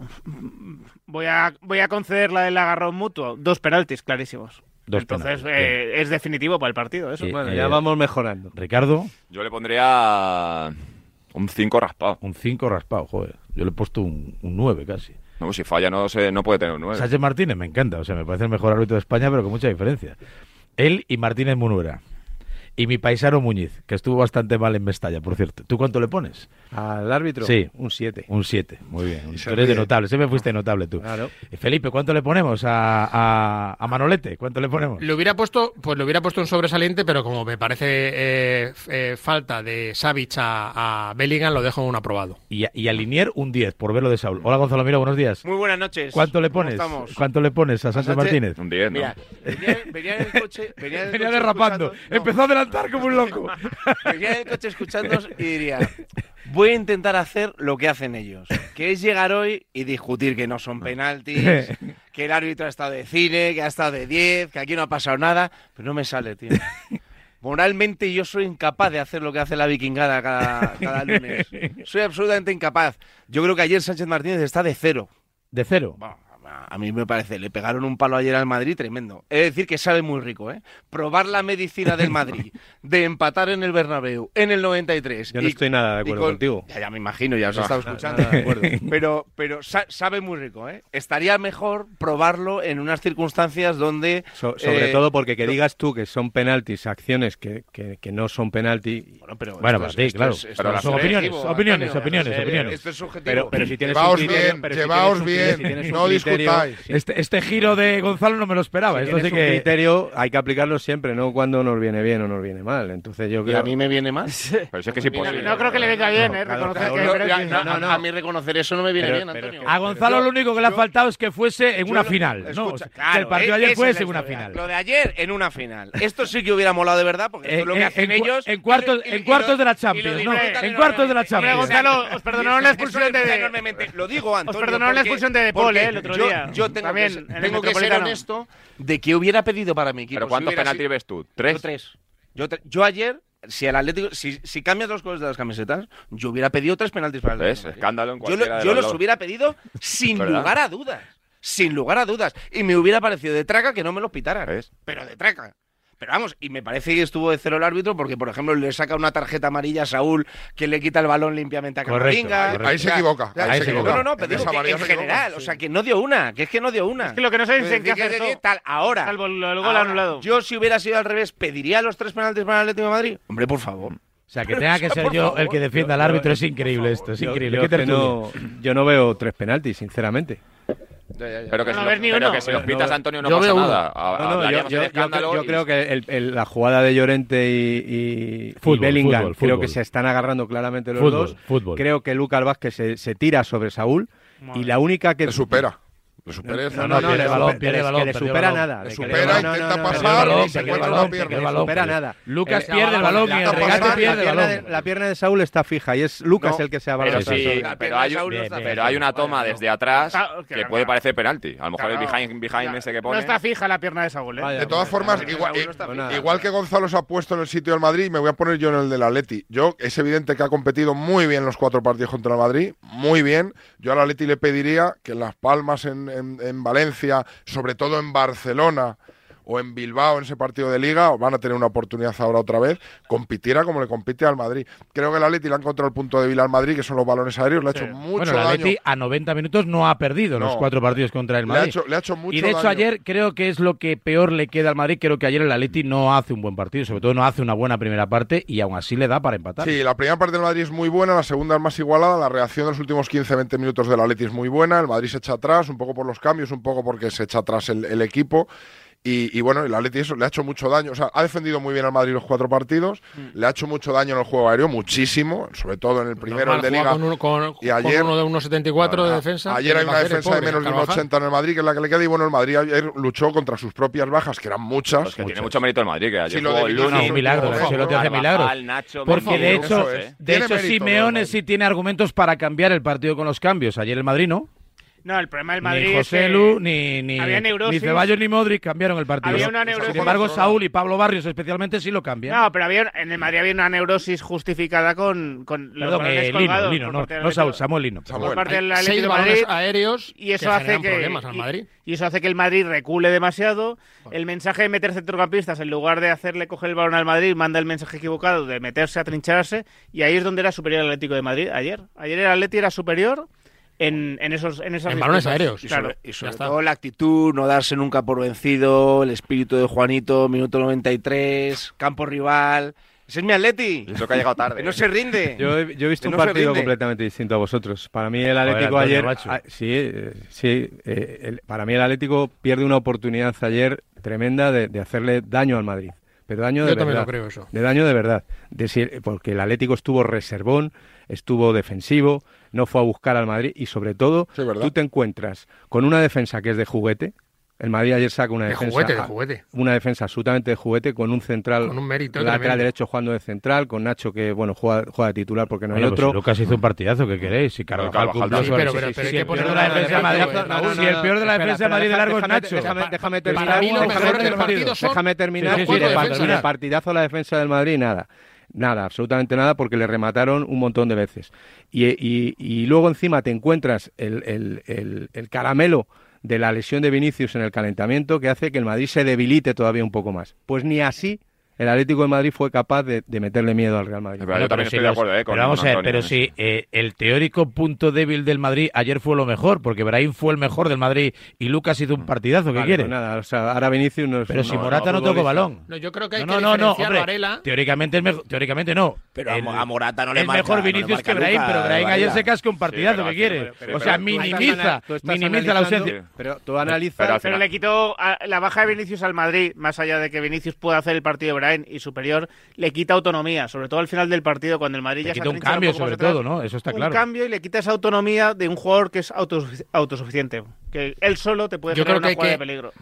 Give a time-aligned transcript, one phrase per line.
[1.06, 3.36] voy a, voy a conceder la del agarrón mutuo.
[3.36, 4.62] Dos penaltis clarísimos.
[4.86, 7.24] Dos Entonces eh, es definitivo para el partido eso.
[7.26, 7.32] Sí.
[7.32, 8.50] Bueno, Eh, ya vamos mejorando.
[8.54, 10.72] Ricardo, Yo le pondría
[11.34, 12.18] un 5 raspado.
[12.20, 13.36] un 5 raspado, joder.
[13.54, 15.12] Yo le he puesto un, un 9 casi.
[15.40, 16.98] No, si falla no, se, no puede tener un 9.
[16.98, 19.50] Sánchez Martínez me encanta, o sea, me parece el mejor árbitro de España, pero con
[19.52, 20.16] mucha diferencia.
[20.76, 22.00] Él y Martínez Munuera.
[22.78, 25.64] Y mi paisano Muñiz, que estuvo bastante mal en Mestalla, por cierto.
[25.66, 26.50] ¿Tú cuánto le pones?
[26.72, 27.70] Al árbitro, Sí.
[27.72, 28.26] un 7.
[28.28, 29.22] Un 7, muy bien.
[29.42, 31.00] Tú eres de notable, siempre fuiste notable tú.
[31.00, 31.30] Claro.
[31.50, 34.36] Y Felipe, ¿cuánto le ponemos a, a, a Manolete?
[34.36, 35.00] ¿Cuánto le ponemos?
[35.02, 39.16] Le hubiera puesto, pues le hubiera puesto un sobresaliente, pero como me parece eh, eh,
[39.18, 42.38] falta de Savic a, a Bellingham, lo dejo en un aprobado.
[42.50, 44.40] Y, a- y a Linier un 10, por verlo de Saúl.
[44.42, 45.46] Hola Gonzalo Mira, buenos días.
[45.46, 46.12] Muy buenas noches.
[46.12, 46.74] ¿Cuánto le ¿Cómo pones?
[46.74, 47.14] estamos?
[47.14, 48.58] ¿Cuánto le pones a Sánchez Martínez?
[48.58, 48.98] Un 10, ¿no?
[48.98, 50.74] Mira, venía, venía en el coche.
[50.76, 51.92] Venía, en el Venía coche derrapando.
[52.10, 53.50] Empezó a adelantar como un loco.
[54.04, 55.90] venía en el coche escuchándonos y diría:
[56.52, 60.46] Voy a intentar hacer lo que hacen ellos, que es llegar hoy y discutir que
[60.46, 61.68] no son penaltis,
[62.12, 64.82] que el árbitro ha estado de cine, que ha estado de 10, que aquí no
[64.82, 66.50] ha pasado nada, pero no me sale, tío.
[67.40, 71.46] Moralmente yo soy incapaz de hacer lo que hace la vikingada cada, cada lunes.
[71.84, 72.98] Soy absolutamente incapaz.
[73.28, 75.08] Yo creo que ayer Sánchez Martínez está de cero.
[75.52, 75.94] De cero.
[75.96, 76.16] Bueno,
[76.68, 79.24] a mí me parece, le pegaron un palo ayer al Madrid tremendo.
[79.30, 80.62] Es decir, que sabe muy rico, ¿eh?
[80.90, 82.52] Probar la medicina del Madrid,
[82.82, 85.32] de empatar en el Bernabéu en el 93.
[85.32, 86.64] Yo no y- estoy nada de acuerdo con- contigo.
[86.68, 88.22] Ya, ya me imagino, ya os he estado escuchando.
[88.22, 88.62] nada de acuerdo.
[88.90, 90.82] Pero, pero sa- sabe muy rico, ¿eh?
[90.92, 94.24] Estaría mejor probarlo en unas circunstancias donde...
[94.34, 98.12] So- sobre eh, todo porque que digas tú que son penaltis, acciones que, que, que
[98.12, 99.16] no son penalti.
[99.18, 100.32] Bueno, pero Bueno, para es- ti, claro.
[100.32, 102.72] es- Pero son opiniones, subjetivo, opiniones, opiniones, opiniones.
[102.74, 103.24] Esto es subjetivo.
[103.24, 105.56] Pero, pero si tienes Llevaos un criterio, bien, pero si llevaos tienes un bien, criterio,
[105.56, 105.98] si tienes un
[106.88, 109.00] Este, este giro de Gonzalo no me lo esperaba.
[109.00, 109.48] Si Esto sí que...
[109.48, 112.90] criterio hay que aplicarlo siempre, no cuando nos viene bien o nos viene mal.
[112.90, 113.58] Entonces yo ¿Y creo...
[113.60, 114.26] a mí me viene mal?
[114.70, 115.42] Pero si es que es No, imposible.
[115.42, 116.44] no creo que le venga bien, No, ¿eh?
[116.44, 117.50] claro, Reconocer claro, que hay no, penaltis.
[117.52, 117.90] No, no, no.
[117.90, 119.68] A mí reconocer eso no me viene Pero- bien, pero Antonio.
[119.68, 122.42] A Gonzalo lo único que le ha faltado es que fuese en una final.
[122.42, 122.48] ¿no?
[122.50, 124.52] escucha, O sea, que claro, el partido eh, ayer fuese en una final.
[124.54, 125.90] Lo de ayer en una final.
[126.00, 128.10] Esto sí que hubiera molado de verdad, porque esto En- es lo que en- hacen
[128.12, 128.46] ellos.
[128.48, 130.20] en cuartos- y lo- en cuartos de la y Champions,
[130.62, 131.24] En cuartos de la.
[131.24, 131.56] Champions.
[131.56, 133.34] Gonzalo, os perdonaron la expulsión de...
[133.36, 133.90] enormemente.
[133.94, 134.60] Lo digo, Antonio.
[134.60, 137.34] perdonaron la porque- expulsión de De Paul, eh, el otro yo- Yo tengo, También, que,
[137.34, 140.16] el tengo que ser honesto de que hubiera pedido para mi equipo.
[140.18, 141.22] ¿Pero si cuántos hubiera penaltis sido- ves tú?
[141.24, 141.62] Yo ¿Tres?
[141.62, 141.92] tres.
[142.34, 145.86] Yo, tre- yo ayer, si el Atlético, si, si cambias los colores de las camisetas,
[146.10, 147.40] yo hubiera pedido tres penaltis para el.
[147.40, 147.78] Atlético Madrid.
[147.78, 150.38] Escándalo en Yo, lo- yo los hubiera pedido sin ¿Verdad?
[150.40, 151.02] lugar a dudas.
[151.40, 152.34] Sin lugar a dudas.
[152.50, 154.46] Y me hubiera parecido de traca que no me los pitaran.
[154.48, 154.72] ¿Ves?
[154.84, 155.54] Pero de traca.
[155.98, 158.70] Pero vamos, y me parece que estuvo de cero el árbitro porque, por ejemplo, le
[158.72, 162.46] saca una tarjeta amarilla a Saúl que le quita el balón limpiamente a Camavinga.
[162.52, 162.68] correcto.
[162.68, 163.96] Ahí se equivoca, ahí se no, equivoca.
[163.96, 165.38] No, no, pero En digo que en general, sí.
[165.38, 167.06] o sea, que no dio una, que es que no dio una.
[167.06, 168.40] Es que lo que no en qué Que- hace que- esto.
[168.42, 169.06] tal, ahora.
[169.06, 170.20] Salvo el, el gol ahora, anulado.
[170.20, 173.18] Yo, si hubiera sido al revés, ¿pediría los tres penaltis para el Atlético de Madrid?
[173.28, 173.94] Hombre, por favor.
[173.94, 175.40] O sea, que tenga que ser yo favor.
[175.40, 177.58] el que defienda al árbitro es increíble esto, es Yo- increíble.
[177.70, 180.40] yo no, yo no veo tres penaltis, sinceramente.
[181.18, 182.32] Pero que, No si, ves lo- ni pero uno.
[182.32, 183.92] que si los No, pitas, no, Antonio, no yo pasa nada.
[183.94, 186.82] A- No, no, yo, yo- yo creo, yo y- creo que el- el- la jugada
[186.82, 189.60] de Llorente y, y- Bellingham fútbol, creo fútbol.
[189.60, 191.36] que se están agarrando claramente los Fútbol, dos.
[191.46, 191.76] fútbol.
[191.78, 194.08] Creo que Lucas Vázquez se, se tira sobre Saúl
[194.56, 195.78] y la única que Le supera.
[196.26, 196.56] Le supera.
[196.70, 198.26] No, no, no, no, le, el balón, que pierde le- el balón, que le perdió
[198.26, 198.84] el supera nada.
[198.84, 201.28] Le supera, intenta pasar y se le encuentra supera una pierna.
[201.28, 202.00] que le balón, supera pierde.
[202.00, 202.16] nada.
[202.26, 204.64] Lucas Eh, pierde el balón y la- el regate pierde el pierna balón.
[204.64, 208.82] de- La pierna de Saúl está fija y es Lucas el que se ha Pero
[208.82, 210.14] hay una toma desde atrás
[210.48, 211.56] que puede parecer penalti.
[211.60, 213.14] A lo mejor el behind, behind ese que pone.
[213.14, 214.58] No está fija la pierna de Saúl, ¿eh?
[214.58, 215.22] De todas formas,
[216.16, 218.58] igual que Gonzalo se ha puesto en el sitio del Madrid, me voy a poner
[218.58, 219.44] yo en el del Atleti.
[219.48, 223.22] Yo, es evidente que ha competido muy bien los cuatro partidos contra el Madrid, muy
[223.22, 223.52] bien.
[223.78, 227.98] Yo al Atleti le pediría que en Las Palmas, en, en- en Valencia, sobre todo
[227.98, 228.96] en Barcelona,
[229.48, 232.40] o en Bilbao en ese partido de liga, o van a tener una oportunidad ahora
[232.40, 232.78] otra vez,
[233.08, 234.66] compitiera como le compite al Madrid.
[234.92, 237.06] Creo que el Atleti le ha encontrado el punto débil al Madrid, que son los
[237.06, 238.48] balones aéreos, le ha hecho mucho bueno, el daño.
[238.50, 241.68] Atleti a 90 minutos no ha perdido los cuatro partidos contra el Le ha Madrid.
[241.68, 242.68] hecho- le ha hecho mucho y de hecho daño.
[242.70, 244.98] ayer creo que es lo que peor le queda al Madrid.
[245.00, 247.54] Creo que ayer el Atleti no hace un buen partido, sobre todo no hace una
[247.54, 249.68] buena primera parte y aún así le da para empatar.
[249.68, 252.28] Sí, la primera parte del Madrid es muy buena, la segunda es más igualada, la
[252.28, 255.34] reacción de los últimos 15-20 minutos del Atleti es muy buena, el Madrid se echa
[255.34, 258.48] atrás, un poco por los cambios, un poco porque se echa atrás el, el equipo.
[259.08, 260.90] Y, y bueno, el Atleti eso le ha hecho mucho daño.
[260.90, 263.38] O sea, ha defendido muy bien al Madrid los cuatro partidos, Mm.
[263.38, 266.46] le ha hecho mucho daño en el juego aéreo, muchísimo, sobre todo en el primero,
[266.46, 266.90] Normal, el de Liga.
[266.90, 269.54] Con uno, con, y ayer, con uno de 1,74 de defensa.
[269.54, 270.96] Ayer ¿qué hay una defensa de menos de Carvajal?
[271.08, 272.02] 1,80 en el Madrid, que es la que le queda.
[272.02, 275.02] Y bueno, el Madrid ayer luchó contra sus propias bajas, que eran muchas.
[275.02, 276.76] Pues que tiene mucho mérito el Madrid, que ayer Sí, lo jugó el.
[276.76, 278.64] No, un milagro, hace Carvajal, milagros.
[278.64, 280.16] Nacho, Porque de hecho, es.
[280.18, 281.26] de hecho Simeone ¿no?
[281.26, 283.78] sí tiene argumentos para cambiar el partido con los cambios.
[283.78, 284.48] Ayer el Madrid no.
[285.06, 287.80] No, el problema del Madrid ni es José que Lu, ni, ni, había neurosis.
[287.80, 289.32] ni Ceballos ni Modric cambiaron el partido.
[289.32, 292.36] Había una neurosis- Sin embargo, Saúl y Pablo Barrios especialmente sí lo cambian.
[292.36, 296.22] No, pero había, en el Madrid había una neurosis justificada con, con los Perdón, eh,
[296.26, 296.90] Lino, colgados Lino,
[297.22, 298.02] no, Saúl, Samuel Lino.
[298.04, 298.30] Samuel.
[298.30, 300.88] por parte del Hay Atlético seis de balones Madrid aéreos y eso que hace que
[300.90, 301.64] problemas al y- Madrid.
[301.84, 303.78] Y, eso hace que el Madrid recule demasiado.
[304.10, 307.60] El mensaje de meter centrocampistas en lugar de hacerle coger el balón al Madrid manda
[307.60, 311.14] el mensaje equivocado de meterse a trincharse y ahí es donde era superior el Atlético
[311.14, 311.82] de Madrid ayer.
[311.94, 313.28] Ayer el Atlético era superior
[313.78, 315.62] en, en esos en esas En balones aéreos.
[315.64, 315.88] Y Claro.
[315.90, 320.28] sobre, y sobre todo la actitud, no darse nunca por vencido, el espíritu de Juanito,
[320.28, 322.74] minuto 93, campo rival.
[323.08, 323.86] Ese es mi Atleti.
[323.88, 324.62] Eso que ha llegado tarde.
[324.64, 325.36] No se rinde.
[325.38, 327.88] Yo he, yo he visto Que un no partido completamente distinto a vosotros.
[327.88, 332.28] Para mí el Atlético ayer, ah, sí, eh, sí, eh, el- para mí el Atlético
[332.42, 335.90] pierde una oportunidad ayer tremenda de, de hacerle daño al Madrid.
[336.26, 337.02] Pero daño de Yo también verdad.
[337.02, 337.46] lo creo eso.
[337.52, 338.24] De daño de verdad.
[338.50, 340.72] De si- porque el Atlético estuvo reservón,
[341.08, 342.24] estuvo defensivo,
[342.56, 346.00] no fue a buscar al Madrid y sobre todo Sí, tú te encuentras con una
[346.00, 347.12] defensa que es de juguete.
[347.58, 349.44] El Madrid ayer saca una De defensa juguete, de juguete.
[349.54, 352.58] una defensa absolutamente de juguete con un central Con un mérito lateral tremendo.
[352.58, 355.86] derecho jugando de central con Nacho que bueno juega, juega de titular porque no Bueno,
[355.86, 357.54] hay pues otro si Lucas hizo un partidazo, ¿qué queréis?
[357.54, 359.38] Si Carvajal, Carvajal cumplió su- pero- sí, pero- sí, pero sí, hay que el peor
[359.38, 361.24] ponerlo de la en la defensa de Madrid, defensa, Raúl, Raúl, si el peor de
[361.24, 362.56] la Espera, defensa de Madrid de largo es déjame- Nacho.
[362.56, 364.36] déjame, déjame terminar, Para mí lo déjame mejor del terminar,
[366.42, 368.06] partidazo la defensa del Madrid nada
[368.52, 371.32] nada absolutamente nada porque le remataron un montón de veces.
[371.70, 375.86] Y, y- y luego encima te encuentras el, el- el- el caramelo
[376.22, 379.54] de la lesión de Vinicius en el calentamiento que hace que el Madrid se debilite
[379.54, 380.34] todavía un poco más.
[380.46, 381.20] Pues ni así
[381.58, 384.42] el Atlético de Madrid fue capaz de, de meterle miedo al Real Madrid Es verdad,
[384.42, 386.02] yo también si estoy de acuerdo, eh, con- pero vamos con a ver, pero en
[386.04, 390.32] si eh, el teórico punto débil del Madrid ayer fue lo mejor, porque Brahim fue
[390.32, 392.82] el mejor del Madrid y Lucas hizo un partidazo, ¿qué Vale, quiere?
[392.84, 395.22] pues nada, o sea, ahora Vinicius no es pero si no, Morata no, tocó futbolista.
[395.22, 395.60] balón.
[395.68, 397.40] No, yo creo que hay No, que no, no, no, hombre, Varela.
[397.42, 398.96] teóricamente, es mejor- teóricamente no.
[399.12, 401.14] Pero a El- Mo- a Morata no le es marca- mejor no le Vinicius que
[401.14, 403.52] Brahim, pero Brahim ayer se casca un partidazo, pero ¿qué quiere?
[403.58, 406.04] pero- o sea, pero- minimiza, minimiza la ausencia.
[406.16, 409.98] pero tú analizas Pero Pero le quitó la baja de Vinicius al Madrid, más allá
[409.98, 411.34] de que Vinicius pueda hacer el partido de
[411.66, 415.08] Y superior, le quita autonomía, sobre todo al final del partido, cuando el Madrid Le
[415.08, 416.12] ya se quita un atrinchera cambio, sobre atrás.
[416.12, 416.42] todo, ¿no?
[416.42, 416.92] Eso está un claro.
[416.92, 421.16] cambio y le quita esa autonomía de un jugador que es autosufici- autosuficiente, que él
[421.16, 422.72] solo te puede Yo generar creo una jugada que- de peligro.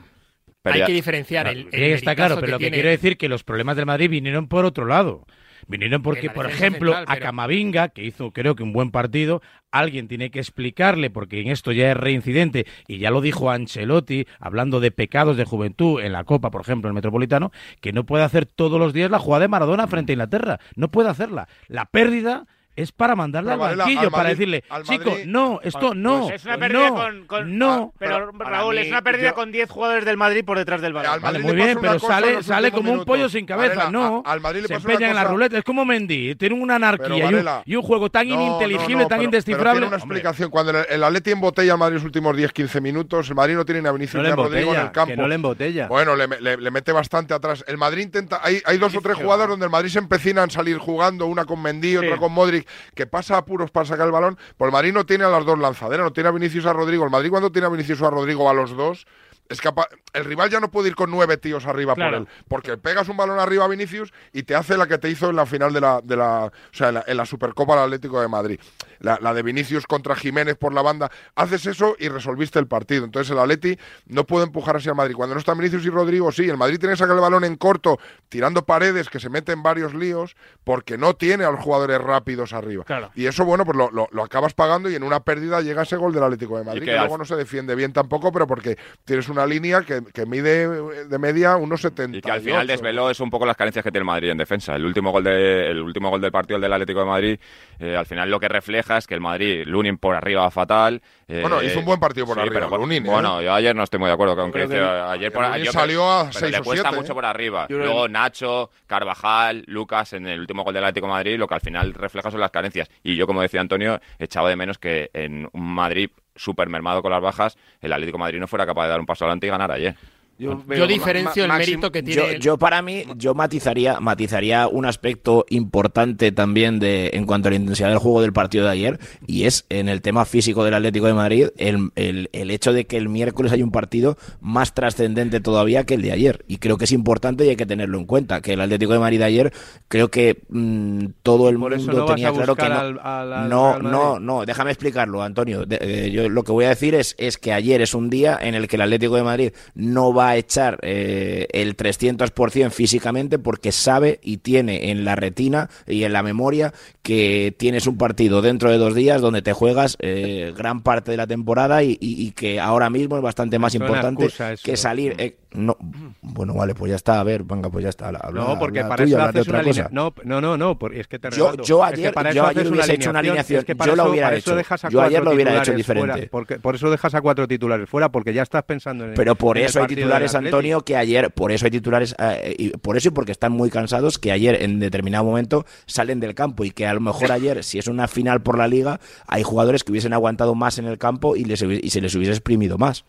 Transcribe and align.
Pero 0.63 0.75
hay 0.75 0.81
ya- 0.81 0.87
que 0.87 0.93
diferenciar 0.95 1.47
el, 1.49 1.59
el 1.71 1.71
Sí, 1.73 1.83
está 1.93 2.15
claro, 2.17 2.37
pero 2.37 2.47
que 2.47 2.53
lo 2.53 2.59
que 2.59 2.65
tiene- 2.65 2.77
quiero 2.77 2.89
decir 2.89 3.19
que 3.19 3.29
los 3.29 3.45
problemas 3.45 3.77
del 3.77 3.85
Madrid 3.85 4.09
vinieron 4.09 4.49
por 4.49 4.65
otro 4.65 4.87
lado. 4.87 5.27
Vinieron 5.67 6.03
porque, 6.03 6.31
por 6.31 6.47
ejemplo, 6.47 6.93
central, 6.93 7.17
a 7.17 7.21
Camavinga, 7.21 7.89
que 7.89 8.05
hizo 8.05 8.33
creo 8.33 8.55
que 8.55 8.63
un 8.63 8.73
buen 8.73 8.91
partido, 8.91 9.43
alguien 9.71 10.09
tiene 10.09 10.31
que 10.31 10.39
explicarle, 10.39 11.11
porque 11.11 11.41
en 11.41 11.51
esto 11.51 11.73
ya 11.73 11.91
es 11.91 11.97
reincidente, 11.97 12.67
y 12.87 12.99
ya 12.99 13.11
lo 13.11 13.21
dijo 13.21 13.51
Ancelotti, 13.51 14.27
hablando 14.39 14.81
de 14.81 14.91
pecados 14.91 15.37
de 15.37 15.45
juventud 15.45 16.01
en 16.01 16.13
la 16.13 16.25
Copa, 16.25 16.51
por 16.51 16.61
ejemplo, 16.61 16.89
en 16.89 16.93
el 16.93 16.95
Metropolitano, 16.95 17.53
que 17.81 17.93
no 17.93 18.05
puede 18.05 18.25
hacer 18.25 18.47
todos 18.47 18.79
los 18.79 18.93
días 18.93 19.11
la 19.11 19.19
jugada 19.19 19.43
de 19.43 19.49
Maradona 19.49 19.87
frente 19.87 20.13
a 20.13 20.15
Inglaterra. 20.15 20.61
No 20.77 20.91
puede 20.91 21.09
hacerla. 21.09 21.49
La 21.69 21.87
pérdida 21.87 22.47
es 22.77 22.93
para 22.93 23.15
mandarle 23.15 23.51
Pero 23.51 23.55
al 23.55 23.59
Varela, 23.61 23.85
banquillo, 23.85 24.01
al 24.03 24.11
para 24.11 24.29
decirle, 24.31 24.65
al 24.69 24.83
chico, 24.83 25.17
no, 25.27 25.61
esto 25.63 25.95
no, 25.95 26.23
Pues 26.23 26.35
es 26.35 26.45
una 26.45 26.59
pérdida 26.59 26.89
no, 26.91 26.95
con, 26.97 27.27
con- 27.27 27.59
no. 27.59 27.93
pero, 27.99 28.33
para 28.33 28.51
Raúl, 28.51 28.75
mí, 28.75 28.81
es 28.83 28.89
una 28.89 29.03
pérdida 29.03 29.29
yo- 29.31 29.35
con 29.35 29.53
10 29.53 29.71
jugadores 29.71 30.05
del 30.05 30.17
Madrid 30.17 30.45
por 30.45 30.59
detrás 30.59 30.81
del 30.81 30.93
balón. 30.93 31.13
Al 31.13 31.21
Vale, 31.21 31.39
muy 31.39 31.53
bien, 31.55 31.79
pero 31.81 31.99
sale, 31.99 32.43
sale 32.43 32.71
como 32.71 32.91
un 32.91 32.97
minutos. 32.97 33.07
pollo 33.07 33.29
sin 33.29 33.47
cabeza, 33.47 33.75
Varela, 33.77 33.91
no. 33.91 34.23
a- 34.27 34.33
al 34.33 34.41
Madrid 34.41 34.63
le 34.63 34.69
se 34.69 34.75
empeñan 34.75 35.11
en 35.11 35.17
la 35.17 35.25
ruleta. 35.25 35.57
Es 35.59 35.65
como 35.65 35.85
Mendy, 35.85 36.35
tiene 36.35 36.55
una 36.61 36.77
anarquía 36.77 37.05
Pero, 37.07 37.17
y, 37.17 37.21
un, 37.23 37.31
Varela, 37.33 37.63
y 37.65 37.77
un 37.77 37.83
juego 37.83 38.11
tan 38.11 38.29
No, 38.29 38.35
ininteligible, 38.35 38.95
no, 38.97 39.03
no, 39.03 39.09
tan 39.09 39.19
pero- 39.19 39.25
indescifrable. 39.25 39.65
Pero 39.65 39.73
tiene 39.75 39.87
una 39.87 40.03
Hombre, 40.03 40.19
explicación. 40.19 40.51
Cuando 40.51 40.71
el, 40.73 40.87
el 40.91 41.05
Atleti 41.05 41.31
embotella 41.31 41.73
al 41.73 41.79
Madrid 41.79 41.95
los 41.95 42.05
últimos 42.05 42.37
10-15 42.37 42.81
minutos, 42.81 43.29
el 43.29 43.35
Madrid 43.37 43.55
no 43.55 43.65
tiene 43.65 43.83
ni 43.83 43.89
a 43.89 43.93
Vinicius 43.93 44.17
no 44.17 44.23
ni 44.23 44.27
le 44.29 44.33
a 44.33 44.37
Rodrigo 44.37 44.75
en 44.75 44.81
el 44.81 44.91
campo. 44.93 45.13
que 45.13 45.17
no 45.17 45.29
le 45.29 45.35
embotella 45.37 45.87
Bueno, 45.89 46.17
le, 46.17 46.27
mete 46.71 46.91
bastante 46.93 47.35
atrás. 47.35 47.65
El 47.69 47.79
Madrid 47.79 48.03
intenta. 48.03 48.41
Hay, 48.43 48.61
hay 48.65 48.79
dos 48.79 48.95
o 48.97 49.01
tres 49.01 49.17
jugadas 49.17 49.49
donde 49.49 49.67
el 49.67 49.71
Madrid 49.71 49.91
se 49.91 49.99
empecina 50.01 50.43
en 50.43 50.51
salir 50.51 50.79
jugando, 50.79 51.27
una 51.27 51.45
con 51.45 51.63
Mendy, 51.63 51.97
otra 51.97 52.17
con 52.17 52.33
Modric, 52.33 52.64
que 52.95 53.07
pasa 53.07 53.37
apuros 53.37 53.71
para 53.71 53.87
sacar 53.87 54.07
el 54.07 54.13
balón. 54.13 54.39
Pues 54.57 54.69
el 54.69 54.73
Madrid 54.73 54.93
no 54.93 55.07
tiene 55.07 55.25
a 55.25 55.29
las 55.29 55.45
dos 55.45 55.59
lanzaderas, 55.59 56.05
no 56.05 56.13
tiene 56.13 56.29
a 56.29 56.33
Vinicius 56.33 56.67
a 56.67 56.73
Rodrigo. 56.73 57.05
El 57.05 57.11
Madrid, 57.11 57.31
cuando 57.31 57.53
tiene 57.53 57.67
a 57.67 57.71
Vinicius 57.71 58.03
a 58.03 58.11
Rodrigo 58.11 58.49
a 58.49 58.55
los 58.55 58.77
dos. 58.77 59.07
Es 59.49 59.61
capaz, 59.61 59.87
el 60.15 60.25
rival 60.25 60.49
ya 60.49 60.59
no 60.59 60.71
puede 60.71 60.89
ir 60.89 60.95
con 60.95 61.11
nueve 61.11 61.37
tíos 61.37 61.67
arriba 61.67 61.95
Claro. 61.95 62.19
por 62.21 62.29
él, 62.29 62.35
porque 62.49 62.77
pegas 62.79 63.09
un 63.11 63.17
balón 63.19 63.39
arriba 63.39 63.65
a 63.67 63.69
Vinicius 63.69 64.13
y 64.33 64.45
te 64.45 64.55
hace 64.55 64.77
la 64.79 64.87
que 64.87 64.97
te 64.97 65.11
hizo 65.11 65.29
en 65.29 65.37
la 65.37 65.45
final 65.45 65.73
de 65.73 65.81
la, 65.83 66.01
de 66.03 66.17
la, 66.17 66.47
o 66.47 66.53
sea, 66.73 66.89
en 66.89 66.95
la, 66.95 67.05
en 67.07 67.17
la 67.19 67.27
Supercopa 67.27 67.75
del 67.75 67.85
Atlético 67.85 68.21
de 68.23 68.29
Madrid, 68.29 68.59
la, 69.01 69.19
la 69.21 69.35
de 69.35 69.43
Vinicius 69.43 69.87
contra 69.87 70.17
Jiménez 70.17 70.57
por 70.57 70.73
la 70.73 70.81
banda, 70.81 71.11
haces 71.35 71.67
eso 71.67 71.95
y 71.99 72.09
resolviste 72.09 72.59
el 72.59 72.67
partido. 72.67 73.05
Entonces 73.05 73.31
el 73.33 73.39
Atleti 73.39 73.79
no 74.07 74.25
puede 74.25 74.47
empujar 74.47 74.77
así 74.77 74.89
al 74.89 74.95
Madrid. 74.95 75.15
Cuando 75.15 75.35
no 75.35 75.39
están 75.41 75.59
Vinicius 75.59 75.85
y 75.85 75.91
Rodrigo, 75.91 76.33
sí, 76.33 76.49
el 76.49 76.57
Madrid 76.57 76.79
tiene 76.79 76.95
que 76.95 76.99
sacar 76.99 77.15
el 77.15 77.21
balón 77.21 77.45
en 77.45 77.57
corto, 77.57 77.99
tirando 78.31 78.65
paredes 78.65 79.11
que 79.11 79.21
se 79.21 79.29
meten 79.29 79.63
varios 79.63 79.93
líos, 79.95 80.37
porque 80.65 80.97
no 80.97 81.15
tiene 81.17 81.45
a 81.45 81.51
los 81.51 81.61
jugadores 81.61 82.01
rápidos 82.01 82.55
arriba. 82.55 82.85
Claro. 82.85 83.11
Y 83.15 83.27
eso, 83.27 83.45
bueno, 83.45 83.67
pues 83.67 83.77
lo, 83.77 83.91
lo- 83.91 84.09
lo 84.11 84.25
acabas 84.25 84.55
pagando 84.55 84.89
y 84.89 84.95
en 84.95 85.03
una 85.03 85.21
pérdida 85.21 85.61
llega 85.61 85.83
ese 85.83 85.97
gol 85.97 86.15
del 86.15 86.23
Atlético 86.23 86.57
de 86.57 86.65
Madrid, 86.65 86.81
que 86.81 86.87
que, 86.87 86.97
luego 86.99 87.19
no 87.19 87.25
se 87.27 87.37
defiende 87.37 87.75
bien 87.75 87.93
tampoco, 87.93 88.33
pero 88.33 88.47
porque 88.47 88.79
tienes 89.05 89.29
una 89.35 89.47
línea 89.47 89.83
que, 89.83 90.01
que 90.13 90.25
mide 90.27 90.67
de 91.07 91.19
media 91.19 91.57
unos 91.57 91.81
70. 91.83 92.17
Y 92.19 92.21
que 92.21 92.31
al 92.31 92.41
final 92.41 92.67
desveló 92.67 93.11
es 93.11 93.21
un 93.21 93.31
poco 93.31 93.45
las 93.47 93.57
carencias 93.57 93.83
que 93.85 93.91
tiene 93.91 94.01
el 94.03 94.07
Madrid 94.07 94.31
en 94.31 94.39
defensa. 94.39 94.75
El 94.75 94.85
último 94.87 95.11
gol, 95.13 95.25
de, 95.25 95.71
el 95.71 95.81
último 95.81 96.11
gol 96.11 96.21
del 96.21 96.33
partido, 96.33 96.57
el 96.57 96.63
del 96.63 96.73
Atlético 96.73 97.01
de 97.01 97.07
Madrid, 97.07 97.39
eh, 97.79 97.97
al 97.97 98.07
final 98.07 98.31
lo 98.31 98.41
que 98.41 98.49
refleja 98.49 98.97
es 98.99 99.07
que 99.07 99.15
el 99.15 99.21
Madrid, 99.21 99.65
Lunin 99.67 99.99
por 99.99 100.15
arriba 100.17 100.43
va 100.43 100.51
fatal. 100.51 101.03
eh, 101.29 101.41
Bueno, 101.43 101.63
hizo 101.63 101.79
un 101.81 101.85
buen 101.85 102.01
partido 102.01 102.27
por 102.27 102.37
sí, 102.37 102.41
arriba, 102.41 102.67
pero, 102.69 102.79
Lunin, 102.79 103.05
¿eh? 103.05 103.11
Bueno, 103.11 103.43
yo 103.43 103.53
ayer 103.53 103.75
no 103.77 103.83
estoy 103.83 103.99
muy 104.01 104.07
de 104.09 104.15
acuerdo 104.15 104.37
con 104.37 104.51
hizo- 104.51 105.11
ayer 105.11 105.33
por 105.33 105.45
Lunin 105.45 105.65
yo 105.65 105.73
salió 105.73 106.11
a 106.11 106.21
pero 106.29 106.33
seis 106.39 106.53
le 106.53 106.59
o 106.59 106.65
cuesta 106.65 106.93
mucho 106.93 107.13
¿eh? 107.13 107.15
por 107.15 107.25
arriba. 107.25 107.67
Luego 107.69 108.09
Nacho, 108.09 108.71
Carvajal, 108.87 109.65
Lucas 109.67 110.13
en 110.13 110.27
el 110.27 110.41
último 110.41 110.65
gol 110.65 110.75
del 110.75 110.85
Atlético 110.85 111.07
de 111.07 111.13
Madrid, 111.13 111.39
lo 111.39 111.47
que 111.49 111.55
al 111.55 111.61
final 111.61 111.93
refleja 111.95 112.31
son 112.31 112.41
las 112.41 112.51
carencias. 112.51 112.89
Y 113.03 113.17
yo, 113.17 113.27
como 113.27 113.43
decía 113.43 113.61
Antonio, 113.61 114.01
echaba 114.19 114.49
de 114.49 114.57
menos 114.57 114.79
que 114.79 115.11
en 115.13 115.49
un 115.53 115.75
Madrid 115.75 116.11
súper 116.37 116.69
mermado 116.69 117.03
con 117.03 117.11
las 117.11 117.21
bajas, 117.21 117.57
el 117.81 117.93
Atlético 117.93 118.19
Madrid 118.19 118.39
no 118.41 118.47
fuera 118.47 118.67
capaz 118.67 118.85
de 118.85 118.91
dar 118.91 119.01
un 119.01 119.07
paso 119.07 119.25
adelante 119.25 119.47
y 119.47 119.51
ganar 119.51 119.71
ayer. 119.71 119.97
Yo, 120.37 120.61
Yo 120.77 120.87
diferencio 120.89 121.45
el 121.45 121.53
mérito 121.53 121.93
que 121.93 122.03
tiene. 122.03 122.21
Yo, 122.23 122.29
el- 122.29 122.41
yo 122.41 122.59
para 122.59 122.83
mí, 122.83 123.05
yo 123.17 123.35
matizaría, 123.35 124.01
matizaría 124.01 124.67
un 124.67 124.85
aspecto 124.85 125.47
importante 125.49 126.33
también 126.33 126.81
de 126.81 127.11
en 127.15 127.25
cuanto 127.25 127.49
a 127.49 127.51
la 127.51 127.57
intensidad 127.57 127.89
del 127.91 127.99
juego 127.99 128.21
del 128.21 128.33
partido 128.33 128.65
de 128.65 128.71
ayer, 128.73 128.99
y 129.27 129.45
es 129.45 129.65
en 129.69 129.89
el 129.89 130.03
tema 130.03 130.25
físico 130.25 130.65
del 130.65 130.75
Atlético 130.75 131.07
de 131.07 131.15
Madrid, 131.15 131.49
el, 131.57 131.91
el- 131.95 132.31
el 132.33 132.51
hecho 132.51 132.73
de 132.73 132.85
que 132.87 132.97
el 132.97 133.09
miércoles 133.09 133.53
hay 133.53 133.63
un 133.63 133.71
partido 133.71 134.17
más 134.41 134.75
trascendente 134.75 135.41
todavía 135.41 135.85
que 135.85 135.95
el 135.95 136.03
de 136.03 136.11
ayer. 136.13 136.45
Y 136.49 136.59
creo 136.59 136.79
que 136.79 136.85
es 136.87 136.93
importante 136.93 137.47
y 137.47 137.51
hay 137.51 137.57
que 137.57 137.67
tenerlo 137.67 137.97
en 137.99 138.05
cuenta, 138.07 138.41
que 138.41 138.55
el 138.55 138.61
Atlético 138.61 138.93
de 138.93 138.99
Madrid 138.99 139.19
de 139.21 139.25
ayer, 139.27 139.53
creo 139.89 140.11
que 140.11 140.43
mm, 140.49 141.07
todo 141.23 141.49
el 141.49 141.59
mundo 141.59 141.77
no 142.01 142.07
tenía 142.07 142.33
claro 142.33 142.57
que 142.57 142.69
no. 142.69 142.75
al- 142.81 142.99
al- 143.01 143.33
al 143.33 143.49
no, 143.49 143.79
no, 143.79 144.19
no, 144.19 144.45
déjame 144.45 144.71
explicarlo, 144.73 145.23
Antonio. 145.23 145.65
De- 145.65 145.79
eh, 145.81 146.11
yo 146.11 146.29
lo 146.29 146.43
que 146.43 146.51
voy 146.51 146.65
a 146.65 146.71
decir 146.71 146.97
es, 146.97 147.15
es 147.19 147.39
que 147.39 147.53
ayer 147.53 147.81
es 147.83 147.95
un 147.95 148.11
día 148.11 148.37
en 148.43 148.55
el 148.57 148.67
que 148.67 148.75
el 148.77 148.83
Atlético 148.83 149.15
de 149.15 149.23
Madrid 149.23 149.53
no 149.77 150.13
va 150.13 150.24
a 150.29 150.37
echar 150.37 150.79
eh, 150.83 151.47
el 151.53 151.77
300% 151.77 152.71
físicamente 152.71 153.39
porque 153.39 153.73
sabe 153.73 154.21
y 154.23 154.39
tiene 154.39 154.91
en 154.91 155.05
la 155.05 155.17
retina 155.17 155.69
y 155.87 156.05
en 156.05 156.13
la 156.13 156.23
memoria 156.23 156.73
que 157.03 157.55
tienes 157.57 157.87
un 157.87 157.97
partido 157.99 158.43
dentro 158.43 158.71
de 158.71 158.79
dos 158.79 158.95
días 158.95 159.21
donde 159.21 159.43
te 159.43 159.53
juegas 159.53 159.97
eh, 160.01 160.53
gran 160.57 160.83
parte 160.83 161.11
de 161.11 161.17
la 161.17 161.27
temporada 161.27 161.83
y, 161.83 161.93
y- 162.01 162.27
y 162.27 162.31
que 162.33 162.61
ahora 162.61 162.91
mismo 162.91 163.17
es 163.17 163.23
bastante 163.23 163.59
más 163.59 163.75
importante 163.75 164.25
que 164.63 164.77
salir. 164.77 165.15
eh, 165.19 165.37
no, 165.55 165.77
bueno, 166.23 166.55
vale, 166.55 166.75
pues 166.75 166.91
ya 166.91 166.97
está, 166.97 167.21
a 167.21 167.25
ver, 167.25 167.45
venga, 167.45 167.71
pues 167.71 167.83
ya 167.85 167.89
está. 167.91 168.09
habla- 168.09 168.31
No, 168.33 168.59
porque 168.59 168.81
habla 168.81 168.89
para 168.89 169.05
tú 169.05 169.09
y 169.11 169.13
eso 169.13 169.23
haces 169.23 169.49
una 169.49 169.63
línea. 169.63 169.89
No, 169.93 170.13
no, 170.25 170.41
no, 170.41 170.57
no, 170.57 170.79
es 170.93 171.07
que 171.09 171.19
te 171.19 171.31
Yo, 171.31 171.55
yo 171.63 171.85
Es 171.85 171.93
que 171.93 172.01
ayer, 172.01 172.15
para 172.15 172.31
eso 172.31 172.37
yo 172.37 172.45
haces 172.45 172.57
ayer 172.59 172.67
una 172.67 172.77
hubiese 172.77 172.95
hecho 172.95 173.11
una 173.11 173.19
alineación. 173.21 173.59
Es 173.61 173.65
que 173.65 173.75
yo 173.75 173.93
eso- 173.93 174.11
hubiera 174.11 174.35
eso 174.35 174.59
hecho. 174.59 174.89
Yo 174.91 175.01
ayer 175.01 175.25
lo 175.25 175.33
hubiera 175.33 175.57
hecho 175.59 175.73
diferente. 175.73 176.13
fuera, 176.13 176.29
porque, 176.31 176.59
por 176.59 176.75
eso 176.75 176.91
dejas 176.91 177.15
a 177.15 177.21
cuatro 177.21 177.47
titulares 177.49 177.89
fuera, 177.89 178.11
porque 178.11 178.33
ya 178.35 178.43
estás 178.43 178.65
pensando 178.65 179.05
en 179.05 179.15
Pero 179.15 179.35
por 179.37 179.57
en 179.59 179.65
eso 179.67 179.81
hay 179.81 179.87
titulares. 179.87 180.35
Antonio, 180.35 180.81
que 180.83 180.97
ayer, 180.97 181.31
por 181.33 181.53
eso 181.53 181.65
hay 181.67 181.71
titulares, 181.71 182.15
eh, 182.19 182.55
y 182.59 182.71
por 182.71 182.97
eso 182.97 183.09
y 183.09 183.11
porque 183.13 183.33
están 183.33 183.53
muy 183.53 183.71
cansados, 183.71 184.19
que 184.19 184.33
ayer 184.33 184.63
en 184.63 184.81
determinado 184.81 185.25
momento 185.25 185.65
salen 185.87 186.21
del 186.21 186.35
campo 186.35 186.65
y 186.65 186.71
que 186.71 186.87
a 186.87 186.95
lo 186.95 187.01
mejor 187.01 187.31
ayer, 187.33 187.63
si 187.65 187.79
es 187.79 187.87
una 187.87 188.09
final 188.09 188.43
por 188.43 188.59
la 188.59 188.67
liga, 188.69 189.01
hay 189.27 189.43
jugadores 189.43 189.85
que 189.85 189.93
hubiesen 189.93 190.13
aguantado 190.13 190.55
más 190.55 190.79
en 190.79 190.87
el 190.87 190.99
campo 190.99 191.37
y, 191.37 191.45
les, 191.45 191.63
y 191.63 191.91
se 191.91 192.01
les 192.01 192.15
hubiese 192.15 192.33
exprimido 192.33 192.77
más. 192.79 193.05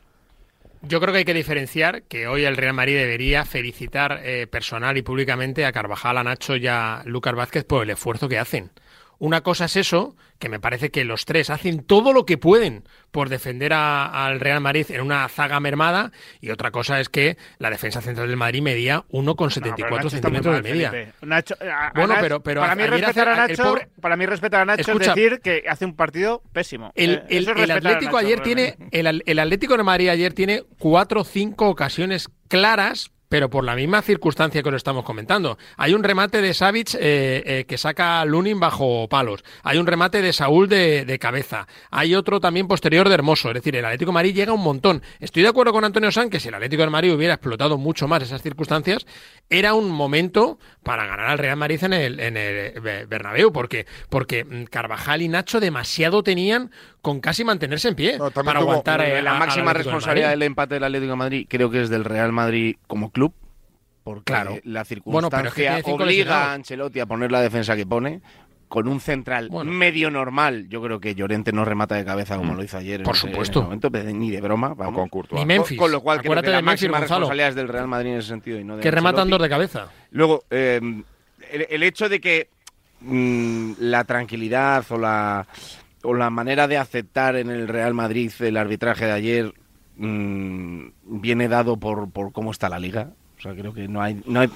Yo 0.87 0.99
creo 1.01 1.13
que 1.13 1.19
hay 1.19 1.25
que 1.25 1.33
diferenciar 1.33 2.03
que 2.03 2.27
hoy 2.27 2.45
el 2.45 2.57
Real 2.57 2.73
Madrid 2.73 2.95
debería 2.95 3.43
felicitar 3.43 4.21
eh, 4.23 4.45
personal 4.45 4.97
y 4.97 5.01
públicamente 5.01 5.65
a 5.65 5.71
Carvajal, 5.71 6.19
a 6.19 6.23
Nacho 6.23 6.55
y 6.57 6.67
a 6.67 7.01
Lucas 7.05 7.33
Vázquez 7.33 7.63
por 7.63 7.81
el 7.81 7.89
esfuerzo 7.89 8.29
que 8.29 8.37
hacen. 8.37 8.69
Una 9.19 9.41
cosa 9.41 9.65
es 9.65 9.75
eso, 9.77 10.15
que 10.39 10.49
me 10.49 10.59
parece 10.59 10.91
que 10.91 11.05
los 11.05 11.25
tres 11.25 11.49
hacen 11.49 11.83
todo 11.83 12.11
lo 12.11 12.25
que 12.25 12.37
pueden 12.37 12.83
por 13.11 13.29
defender 13.29 13.71
a- 13.73 14.25
al 14.25 14.39
Real 14.41 14.59
Madrid 14.59 14.85
en 14.89 15.01
una 15.01 15.27
zaga 15.29 15.59
mermada, 15.61 16.11
y 16.41 16.49
otra 16.49 16.71
cosa 16.71 16.99
es 16.99 17.07
que 17.07 17.37
la 17.57 17.69
defensa 17.69 18.01
central 18.01 18.27
del 18.27 18.35
Madrid 18.37 18.61
medía 18.61 19.05
1,74 19.09 19.95
Nacho 19.95 20.07
está 20.07 20.29
muy 20.29 20.37
centímetros 20.39 20.55
de 20.55 20.61
media. 20.61 21.13
Nacho- 21.21 21.55
a- 21.61 21.87
a 21.87 21.91
Bueno, 21.93 22.13
Nacho- 22.15 22.21
pero- 22.21 22.43
pero 22.43 22.61
para 22.61 22.75
mí 22.75 22.83
respetar 22.87 23.29
a 23.29 23.35
Nacho, 23.35 23.63
pobre- 23.63 23.87
para 24.01 24.17
mí 24.17 24.25
respetar 24.25 24.61
a 24.61 24.65
Nacho 24.65 24.81
Escucha. 24.81 25.11
es 25.11 25.15
decir 25.15 25.39
que 25.41 25.63
hace 25.69 25.85
un 25.85 25.95
partido 25.95 26.41
pésimo. 26.51 26.91
El, 26.95 27.11
Eh, 27.11 27.23
el- 27.29 27.43
es 27.49 27.57
el 27.57 27.71
a 27.71 27.75
Atlético 27.75 28.11
Nacho, 28.13 28.17
ayer 28.17 28.39
tiene 28.41 28.75
el, 28.91 29.23
el 29.25 29.39
Atlético 29.39 29.77
de 29.77 29.83
Madrid 29.83 30.09
ayer 30.09 30.33
tiene 30.33 30.63
cuatro 30.77 31.21
o 31.21 31.23
cinco 31.23 31.69
ocasiones 31.69 32.27
claras 32.49 33.11
pero 33.35 33.49
por 33.49 33.65
la 33.65 33.75
misma 33.75 34.01
circunstancia 34.01 34.63
que 34.63 34.71
lo 34.71 34.77
estamos 34.77 35.03
comentando. 35.03 35.57
Hay 35.75 35.93
un 35.93 36.05
remate 36.05 36.39
de 36.41 36.53
Savic 36.53 36.93
eh, 36.93 37.43
eh, 37.45 37.65
que 37.67 37.77
saca 37.77 38.21
a 38.21 38.25
Lunin 38.25 38.61
bajo 38.61 39.09
palos. 39.09 39.43
Hay 39.61 39.77
un 39.77 39.85
remate 39.85 40.21
de 40.21 40.31
Saúl 40.31 40.69
de, 40.69 41.03
de 41.03 41.19
cabeza. 41.19 41.67
Hay 41.91 42.15
otro 42.15 42.39
también 42.39 42.69
posterior 42.69 43.09
de 43.09 43.15
Hermoso. 43.15 43.49
Es 43.49 43.55
decir, 43.55 43.75
el 43.75 43.83
Atlético 43.83 44.11
de 44.11 44.13
Madrid 44.13 44.33
llega 44.35 44.53
un 44.53 44.63
montón. 44.63 45.01
Estoy 45.19 45.43
de 45.43 45.49
acuerdo 45.49 45.73
con 45.73 45.83
Antonio 45.83 46.13
San 46.13 46.29
que 46.29 46.39
si 46.39 46.47
el 46.47 46.53
Atlético 46.53 46.83
de 46.83 46.89
Madrid 46.89 47.13
hubiera 47.13 47.33
explotado 47.33 47.77
mucho 47.77 48.07
más 48.07 48.23
esas 48.23 48.41
circunstancias, 48.41 49.05
era 49.49 49.73
un 49.73 49.89
momento 49.91 50.57
para 50.81 51.05
ganar 51.05 51.27
al 51.31 51.37
Real 51.37 51.57
Madrid 51.57 51.83
en 51.83 51.91
el, 51.91 52.19
en 52.21 52.37
el 52.37 52.55
eh, 52.87 53.05
Bernabéu, 53.05 53.51
porque, 53.51 53.85
porque 54.09 54.45
mm, 54.45 54.63
Carvajal 54.71 55.21
y 55.23 55.27
Nacho 55.27 55.59
demasiado 55.59 56.23
tenían 56.23 56.71
con 57.01 57.19
casi 57.19 57.43
mantenerse 57.43 57.89
en 57.89 57.95
pie 57.95 58.17
para 58.17 58.59
aguantar 58.59 59.01
la 59.21 59.31
a- 59.31 59.33
al 59.33 59.39
máxima 59.39 59.73
responsabilidad 59.73 60.29
del 60.29 60.41
empate 60.43 60.75
del 60.75 60.83
Atlético 60.85 61.11
de 61.11 61.17
Madrid 61.17 61.47
creo 61.49 61.69
que 61.69 61.81
es 61.81 61.89
del 61.89 62.03
Real 62.05 62.31
Madrid 62.31 62.77
como 62.87 63.11
club 63.11 63.24
porque 64.05 64.31
Claro. 64.31 64.57
la 64.63 64.85
Bueno, 65.03 65.29
pero 65.29 65.49
es 65.49 65.53
que 65.53 65.63
circunstancia 65.63 65.93
obliga 65.93 66.45
a 66.45 66.53
Ancelotti 66.53 66.99
a 67.01 67.05
poner 67.07 67.31
la 67.31 67.41
defensa 67.41 67.75
que 67.75 67.85
pone 67.85 68.21
con 68.67 68.87
un 68.87 68.99
central 68.99 69.49
medio 69.65 70.09
normal 70.09 70.67
yo 70.69 70.81
creo 70.81 70.99
que 70.99 71.13
Llorente 71.15 71.51
no 71.51 71.65
remata 71.65 71.95
de 71.95 72.03
cabeza 72.05 72.35
como 72.37 72.55
lo 72.55 72.63
hizo 72.63 72.77
ayer 72.77 72.99
en 73.01 73.03
Por 73.05 73.15
en 73.15 73.21
supuesto. 73.21 73.59
ese 73.59 73.65
momento, 73.65 73.91
pero 73.91 74.09
ni 74.11 74.31
de 74.31 74.41
broma 74.41 74.73
vamos. 74.73 74.95
con 74.95 75.09
Courtois. 75.09 75.39
Ni 75.41 75.45
Memphis. 75.45 75.77
con 75.77 75.91
lo 75.91 76.01
cual 76.01 76.19
creo 76.21 76.31
que 76.35 76.35
la 76.35 76.41
de 76.57 76.61
Memphis, 76.63 76.65
máxima 76.89 76.99
Gonzalo. 76.99 77.19
responsabilidad 77.21 77.49
es 77.49 77.55
del 77.55 77.67
Real 77.67 77.87
Madrid 77.87 78.11
en 78.11 78.17
ese 78.19 78.27
sentido 78.29 78.59
y 78.59 78.63
no 78.63 78.77
de 78.77 78.81
Que 78.83 78.91
rematan 78.91 79.29
dos 79.29 79.41
de 79.41 79.49
cabeza. 79.49 79.87
Luego, 80.11 80.43
eh, 80.49 80.79
el, 81.51 81.67
el 81.69 81.83
hecho 81.83 82.09
de 82.09 82.19
que 82.21 82.49
mm, 83.01 83.73
la 83.79 84.03
tranquilidad 84.03 84.83
o 84.89 84.97
la, 84.97 85.47
o 86.03 86.13
la 86.13 86.29
manera 86.29 86.67
de 86.67 86.77
aceptar 86.77 87.35
en 87.37 87.49
el 87.49 87.67
Real 87.67 87.93
Madrid 87.93 88.31
el 88.39 88.57
arbitraje 88.57 89.05
de 89.05 89.11
ayer 89.11 89.53
mm, 89.97 90.87
viene 91.21 91.47
dado 91.47 91.77
por, 91.77 92.09
por 92.11 92.31
cómo 92.31 92.51
está 92.51 92.67
la 92.69 92.79
liga. 92.79 93.11
O 93.37 93.41
sea, 93.41 93.53
creo 93.53 93.73
que 93.73 93.87
no 93.87 94.01
hay... 94.01 94.21
No 94.25 94.39
hay 94.39 94.49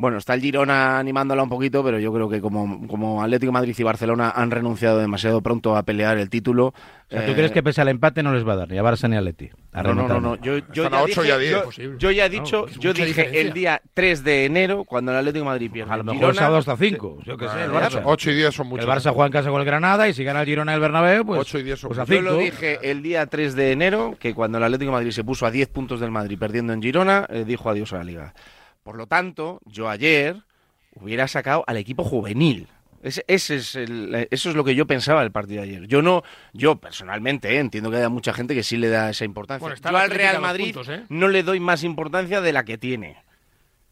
bueno, 0.00 0.16
está 0.16 0.32
el 0.34 0.40
Girona 0.40 0.98
animándola 0.98 1.42
un 1.42 1.48
poquito, 1.50 1.84
pero 1.84 1.98
yo 1.98 2.10
creo 2.12 2.28
que 2.28 2.40
como, 2.40 2.86
como 2.88 3.22
Atlético 3.22 3.52
Madrid 3.52 3.74
y 3.78 3.82
Barcelona 3.82 4.32
han 4.34 4.50
renunciado 4.50 4.98
demasiado 4.98 5.42
pronto 5.42 5.76
a 5.76 5.82
pelear 5.82 6.16
el 6.16 6.30
título. 6.30 6.68
O 6.68 6.74
sea, 7.10 7.26
¿tú 7.26 7.32
eh, 7.32 7.34
crees 7.34 7.52
que 7.52 7.62
pese 7.62 7.80
al 7.82 7.88
empate 7.88 8.22
no 8.22 8.32
les 8.32 8.46
va 8.46 8.54
a 8.54 8.56
dar 8.56 8.70
ni 8.70 8.78
a 8.78 8.82
Barça 8.82 9.10
ni 9.10 9.16
a 9.16 9.20
Leti? 9.20 9.50
A 9.72 9.82
no, 9.82 9.94
no, 9.94 10.08
no, 10.08 10.20
no. 10.20 10.36
Yo, 10.36 10.58
yo 10.72 10.88
ya 10.88 11.04
dije, 11.04 11.26
y 11.26 11.30
a 11.30 11.38
diez. 11.38 11.50
yo- 11.76 11.98
yo 11.98 12.10
ya 12.12 12.24
he 12.26 12.30
No, 12.30 12.32
dicho, 12.42 12.66
es 12.68 12.78
yo 12.78 12.92
dije 12.94 13.06
diferencia. 13.08 13.40
el 13.42 13.52
día 13.52 13.82
3 13.92 14.24
de 14.24 14.44
enero, 14.46 14.84
cuando 14.84 15.12
el 15.12 15.18
Atlético 15.18 15.44
de 15.44 15.50
Madrid 15.50 15.70
pierde. 15.70 15.92
A 15.92 15.96
lo 15.98 16.04
mejor 16.04 16.14
Girona, 16.16 16.30
el 16.32 16.36
sábado 16.38 16.56
hasta 16.58 16.76
5. 16.76 17.18
Yo 17.26 17.36
qué 17.36 17.48
sé, 17.48 17.64
el 17.64 17.70
Barça. 17.70 18.00
8 18.04 18.30
y 18.30 18.34
10 18.36 18.54
son 18.54 18.66
El 18.66 18.70
muchos. 18.70 18.86
Barça 18.86 19.12
juega 19.12 19.26
en 19.26 19.32
casa 19.32 19.50
con 19.50 19.60
el 19.60 19.66
Granada 19.66 20.08
y 20.08 20.14
si 20.14 20.24
gana 20.24 20.40
el 20.40 20.46
Girona 20.46 20.72
el 20.74 20.80
Bernabéu, 20.80 21.26
pues, 21.26 21.40
8 21.40 21.58
y 21.58 21.62
10 21.64 21.78
son 21.80 21.88
pues 21.88 21.98
a 21.98 22.02
muchos. 22.02 22.14
Yo 22.16 22.22
lo 22.22 22.30
5. 22.38 22.42
dije 22.44 22.78
el 22.90 23.02
día 23.02 23.26
3 23.26 23.54
de 23.54 23.72
enero, 23.72 24.16
que 24.18 24.32
cuando 24.32 24.56
el 24.58 24.64
Atlético 24.64 24.92
de 24.92 24.96
Madrid 24.96 25.10
se 25.10 25.24
puso 25.24 25.44
a 25.44 25.50
10 25.50 25.68
puntos 25.68 26.00
del 26.00 26.10
Madrid 26.10 26.38
perdiendo 26.38 26.72
en 26.72 26.80
Girona, 26.80 27.26
eh, 27.28 27.44
dijo 27.46 27.68
adiós 27.68 27.92
a 27.92 27.98
la 27.98 28.04
liga. 28.04 28.34
Por 28.82 28.96
lo 28.96 29.06
tanto, 29.06 29.60
yo 29.66 29.88
ayer 29.88 30.42
hubiera 30.94 31.28
sacado 31.28 31.64
al 31.66 31.76
equipo 31.76 32.04
juvenil. 32.04 32.66
Ese, 33.02 33.24
ese 33.28 33.56
es 33.56 33.74
el- 33.76 34.28
eso 34.30 34.50
es 34.50 34.56
lo 34.56 34.62
que 34.64 34.74
yo 34.74 34.86
pensaba 34.86 35.22
del 35.22 35.32
partido 35.32 35.62
de 35.62 35.68
ayer. 35.68 35.86
Yo 35.86 36.02
no, 36.02 36.22
yo 36.52 36.76
personalmente 36.76 37.54
eh, 37.54 37.58
entiendo 37.58 37.90
que 37.90 37.96
haya 37.96 38.08
mucha 38.10 38.32
gente 38.34 38.54
que 38.54 38.62
sí 38.62 38.76
le 38.76 38.88
da 38.88 39.10
esa 39.10 39.24
importancia. 39.24 39.60
Bueno, 39.66 39.76
yo 39.90 39.96
al 39.96 40.10
Real 40.10 40.40
Madrid 40.42 40.64
puntos, 40.74 40.88
¿eh? 40.90 41.04
no 41.08 41.28
le 41.28 41.42
doy 41.42 41.60
más 41.60 41.82
importancia 41.82 42.40
de 42.42 42.52
la 42.52 42.64
que 42.64 42.76
tiene. 42.78 43.22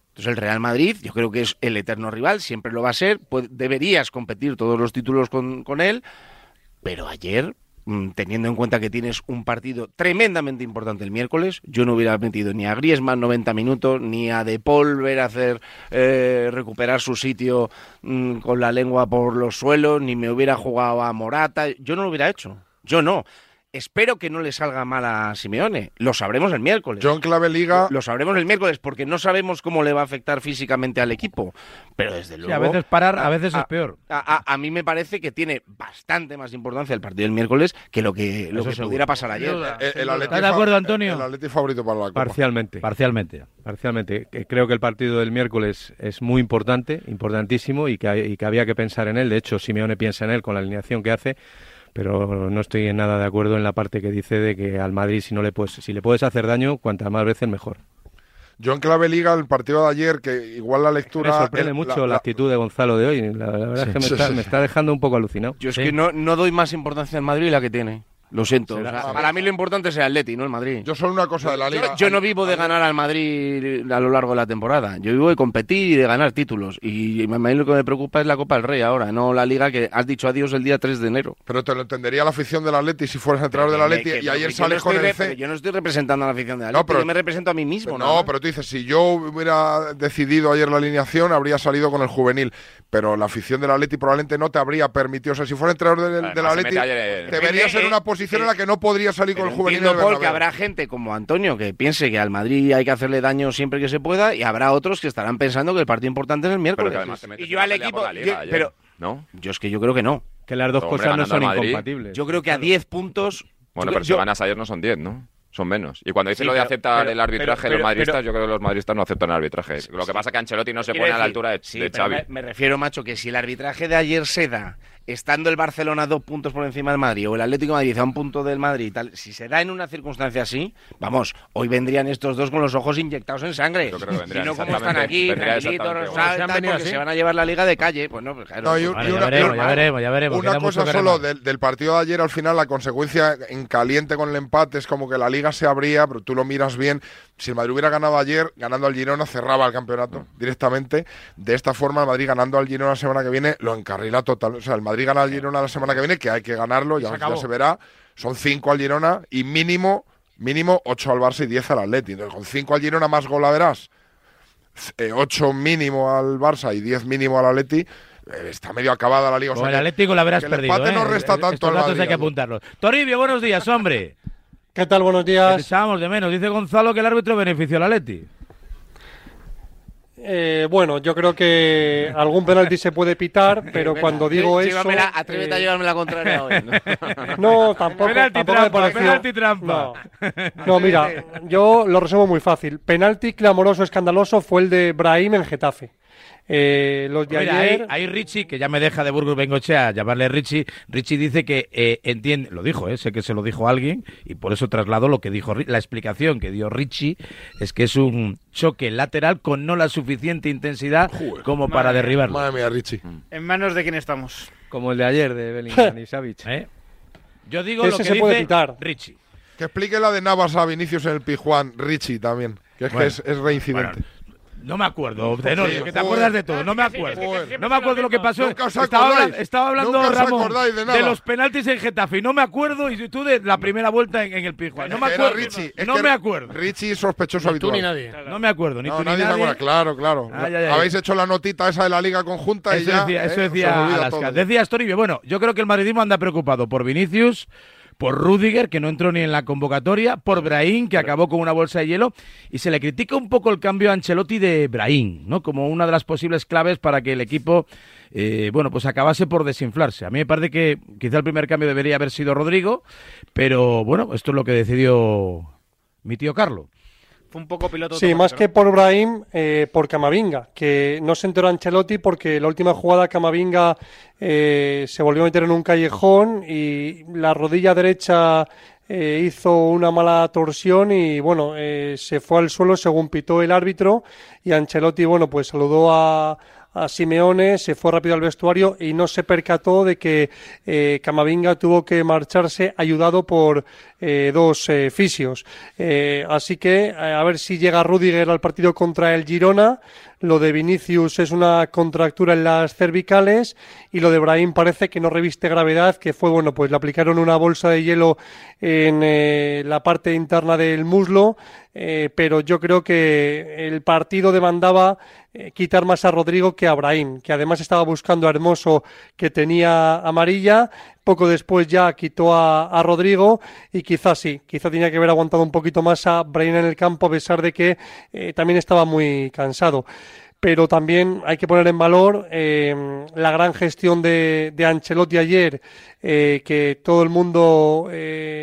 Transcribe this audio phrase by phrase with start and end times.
[0.09, 2.95] Entonces el Real Madrid, yo creo que es el eterno rival, siempre lo va a
[2.95, 3.19] ser.
[3.21, 6.03] pues, deberías competir todos los títulos con, con él,
[6.83, 7.55] pero ayer,
[8.15, 12.53] teniendo en cuenta que tienes un partido tremendamente importante el miércoles, yo no hubiera metido
[12.53, 17.71] ni a Griezmann 90 minutos, ni a De Paul ver hacer eh, recuperar su sitio
[18.03, 21.69] mm, con la lengua por los suelos, ni me hubiera jugado a Morata.
[21.79, 22.59] Yo no lo hubiera hecho.
[22.83, 23.25] Yo no.
[23.71, 25.93] Espero que no le salga mal a Simeone.
[25.99, 27.05] Lo sabremos el miércoles.
[27.05, 30.05] Yo en clave liga, Lo sabremos el miércoles porque no sabemos cómo le va a
[30.05, 31.53] afectar físicamente al equipo.
[31.95, 32.49] Pero desde luego.
[32.49, 33.99] Sí, a veces parar, a veces es peor.
[34.09, 37.75] A, a- a mí me parece que tiene bastante más importancia el partido del miércoles
[37.91, 39.51] que lo que, lo que pudiera pasar ayer.
[39.51, 41.15] el, el ¿Estás de acuerdo, Antonio?
[41.17, 42.25] El Atleti favorito para la Copa.
[42.25, 42.81] Parcialmente.
[42.81, 43.45] Parcialmente.
[43.63, 44.29] Parcialmente.
[44.33, 48.47] Que Creo que el partido del miércoles es muy importante, importantísimo, y que, y que
[48.47, 49.29] había que pensar en él.
[49.29, 51.37] De hecho, Simeone piensa en él con la alineación que hace.
[51.93, 54.93] Pero no estoy en nada de acuerdo en la parte que dice de que al
[54.93, 57.79] Madrid si no le puedes, si le puedes hacer daño, cuantas más veces mejor.
[58.61, 61.31] Yo en clave liga, el partido de ayer, que igual la lectura...
[61.31, 63.33] Me sorprende el- mucho la, actitud de Gonzalo de hoy.
[63.33, 64.35] La, la verdad es que me Sí, está, sí.
[64.35, 65.55] me está dejando un poco alucinado.
[65.61, 68.03] Yo es que no, no doy más importancia al Madrid de la que tiene.
[68.31, 68.77] Lo siento.
[68.77, 70.83] O sea, para mí lo importante es el Atleti, no el Madrid.
[70.85, 71.95] Yo solo una cosa de la liga...
[71.97, 74.99] Yo no vivo de ganar al Madrid a lo largo de la temporada.
[74.99, 76.79] Yo vivo de competir y de ganar títulos.
[76.83, 79.47] Y a mí lo que me preocupa es la Copa del Rey ahora, no la
[79.47, 81.37] Liga que has dicho adiós el día 3 de enero.
[81.45, 84.29] Pero te lo entendería la afición del Atleti si fueras entrenador del Atleti que- y
[84.29, 85.37] ayer sales no con el C.
[85.37, 87.55] Yo no estoy representando a la afición de Atleti, No, pero- yo me represento a
[87.55, 87.97] mí mismo.
[87.97, 92.03] No, nada pero tú dices, si yo hubiera decidido ayer la alineación, habría salido con
[92.03, 92.53] el juvenil.
[92.91, 95.33] Pero la afición del Atleti probablemente no te habría permitido.
[95.33, 96.77] O sea, si fuera entrenador del, del se Atleti,
[97.79, 99.79] en una posición en la que no podría salir con Pero el juvenil.
[99.79, 100.47] entiendo, del Paul, que Bernabéu.
[100.47, 103.89] habrá gente como Antonio que piense que al Madrid hay que hacerle daño siempre que
[103.89, 106.91] se pueda y habrá otros que estarán pensando que el partido importante es el miércoles.
[106.91, 109.27] Pero además y yo al equipo, Liga yo- pero ¿no?
[109.33, 110.23] yo es que yo creo que no.
[110.47, 112.13] Que las dos Hombre, cosas no son incompatibles.
[112.17, 113.45] Yo creo que a 10 puntos
[113.75, 115.27] Bueno, yo- pero si yo- ganas ayer no son 10, ¿no?
[115.51, 116.01] Son menos.
[116.05, 118.27] Y cuando dice Sí, lo de pero- aceptar pero- el arbitraje pero- los madridistas, pero-
[118.27, 119.79] yo creo que los madridistas no aceptan el arbitraje.
[119.91, 121.91] lo que pasa es que Ancelotti no se pone a la altura de, sí, de
[121.91, 122.15] pero Xavi.
[122.17, 124.77] Me, me refiero, macho, que si el arbitraje de ayer se da
[125.13, 128.05] estando el Barcelona dos puntos por encima del Madrid o el Atlético de Madrid a
[128.05, 131.67] un punto del Madrid y tal, si se da en una circunstancia así, vamos, hoy
[131.69, 133.91] vendrían estos dos con los ojos inyectados en sangre.
[133.91, 136.83] Yo creo que vendrían y no como están aquí, tranquilitos, tal, Se han venido porque
[136.83, 136.91] así.
[136.91, 138.09] se van a llevar la liga de calle.
[138.09, 138.63] Pues no, pues claro.
[138.63, 140.39] No, y Vale, y ya una- veremos, ya veremos, ya veremos.
[140.39, 144.29] Una cosa solo del, del partido de ayer, al final, la consecuencia en caliente con
[144.31, 147.01] el empate es como que la liga se abría, pero tú lo miras bien.
[147.39, 151.07] Si el Madrid hubiera ganado ayer, ganando al Girona, cerraba el campeonato directamente.
[151.37, 154.57] De esta forma, el Madrid ganando al Girona la semana que viene lo encarrila total.
[154.57, 156.99] O sea, el Madrid gana al Girona la semana que viene, que hay que ganarlo,
[156.99, 157.37] ya, Se ya acabó.
[157.41, 157.79] se verá.
[158.17, 160.05] Son cinco al Girona y mínimo,
[160.39, 162.13] mínimo 8 al Barça y 10 al Atleti.
[162.13, 163.89] Entonces, con 5 al Girona más gol, verás.
[165.15, 167.81] 8 mínimo al Barça y 10 mínimo al Atleti.
[167.81, 167.87] eh,
[168.51, 169.53] Está medio acabada la liga.
[169.53, 170.75] o sea Con el Atlético la habrás que el perdido.
[170.75, 170.95] empate ¿eh?
[170.95, 172.63] no resta tanto al Madrid, hay que apuntarlos.
[172.81, 174.17] Toribio, buenos días, hombre.
[174.79, 175.03] ¿Qué tal?
[175.03, 175.61] Buenos días.
[175.61, 176.31] echábamos de menos.
[176.31, 178.25] Dice Gonzalo que el árbitro benefició al Atleti.
[180.19, 184.79] Eh, bueno, yo creo que algún penalti se puede pitar, pero Venga, cuando digo eso...
[185.15, 186.55] atrévete a llevarme la contraria hoy.
[187.39, 189.67] No, tampoco, Penalti tampoco trampa, penalti trampa.
[189.67, 190.65] No.
[190.65, 192.79] No, mira, yo lo resumo muy fácil.
[192.79, 195.91] Penalti clamoroso, escandaloso fue el de Brahim en Getafe.
[196.49, 197.87] Eh, los de Mira, ayer...
[197.91, 202.01] ahí Richie, que ya me deja de Burgos Bengochea llamarle Richie, Richie dice que eh,
[202.05, 205.21] entiende, lo dijo, eh, sé que se lo dijo alguien, y por eso traslado lo
[205.21, 207.17] que dijo, Ri- la explicación que dio Richie
[207.61, 211.11] es que es un choque lateral con no la suficiente intensidad
[211.45, 212.03] como para mía.
[212.03, 212.33] derribarlo.
[212.35, 213.03] Madre mía, Richie.
[213.31, 214.51] ¿En manos de quién estamos?
[214.71, 216.39] Como el de ayer de Bellingham y Savic.
[216.47, 216.67] ¿Eh?
[217.51, 218.77] Yo digo Ese lo que se dice puede.
[218.81, 219.17] Richie.
[219.59, 222.59] Que explique la de Navas a Vinicius en el Pijuán, Richie también.
[222.79, 223.01] Que es Bueno.
[223.01, 223.89] que es, es reincidente.
[223.93, 224.07] Bueno,
[224.63, 227.21] no me acuerdo, Tenorio, que te acuerdas de todo, no me acuerdo.
[227.59, 228.49] No me acuerdo lo que pasó.
[228.51, 231.01] Estaba, estaba hablando Ramón de nada.
[231.01, 234.33] los penaltis en Getafe y no me acuerdo y tú de la primera vuelta en,
[234.35, 234.89] en el Pijuán.
[234.91, 235.35] No me acuerdo.
[235.37, 235.73] Richie.
[235.87, 236.53] No me acuerdo.
[236.53, 237.73] Richie sospechoso Ni tú habitual.
[237.73, 238.13] ni nadie.
[238.29, 239.57] No me acuerdo, ni No, tú ni nadie.
[239.57, 240.31] Claro, claro.
[240.35, 243.01] Habéis hecho la notita esa de la liga conjunta y ya.
[243.01, 244.33] decía, eh, eso os decía Alaska.
[244.33, 247.49] Decía Storibio, bueno, yo creo que el madridismo anda preocupado por Vinicius,
[247.99, 251.51] por Rudiger, que no entró ni en la convocatoria, por Brahim, que acabó con una
[251.53, 252.15] bolsa de hielo,
[252.49, 255.43] y se le critica un poco el cambio a Ancelotti de Brahim, ¿no?
[255.43, 257.67] Como una de las posibles claves para que el equipo,
[258.13, 260.07] eh, bueno, pues acabase por desinflarse.
[260.07, 262.85] A mí me parece que quizá el primer cambio debería haber sido Rodrigo,
[263.33, 265.51] pero bueno, esto es lo que decidió
[266.05, 266.67] mi tío Carlos.
[267.31, 268.39] Fue un poco piloto Sí, más ¿no?
[268.39, 273.09] que por Brahim, eh, por Camavinga, que no se enteró Ancelotti porque la última jugada
[273.09, 273.77] Camavinga
[274.19, 278.47] eh, se volvió a meter en un callejón y la rodilla derecha
[278.89, 281.53] eh, hizo una mala torsión y bueno,
[281.97, 284.05] se fue al suelo según pitó el árbitro
[284.43, 286.39] y Ancelotti, bueno, pues saludó a,
[286.83, 290.31] a Simeone, se fue rápido al vestuario y no se percató de que
[290.67, 293.65] eh, Camavinga tuvo que marcharse ayudado por
[294.01, 295.45] eh, dos eh, fisios.
[295.77, 299.81] Eh, así que a ver si llega Rudiger al partido contra el Girona.
[300.21, 303.57] Lo de Vinicius es una contractura en las cervicales
[303.93, 307.21] y lo de Brahim parece que no reviste gravedad, que fue, bueno, pues le aplicaron
[307.21, 308.19] una bolsa de hielo
[308.61, 311.37] en eh, la parte interna del muslo,
[311.73, 314.99] eh, pero yo creo que el partido demandaba
[315.33, 318.83] eh, quitar más a Rodrigo que a Brahim, que además estaba buscando a Hermoso
[319.15, 320.69] que tenía amarilla,
[321.09, 323.41] poco después ya quitó a, Rodrigo
[323.73, 326.77] y quizás sí, quizá tenía que haber aguantado un poquito más a Brahim en el
[326.77, 327.79] campo a pesar de que
[328.13, 329.87] eh, también estaba muy cansado.
[330.39, 335.63] Pero también hay que poner en valor eh, la gran gestión de, de Ancelotti ayer,
[336.03, 337.89] eh, que todo el mundo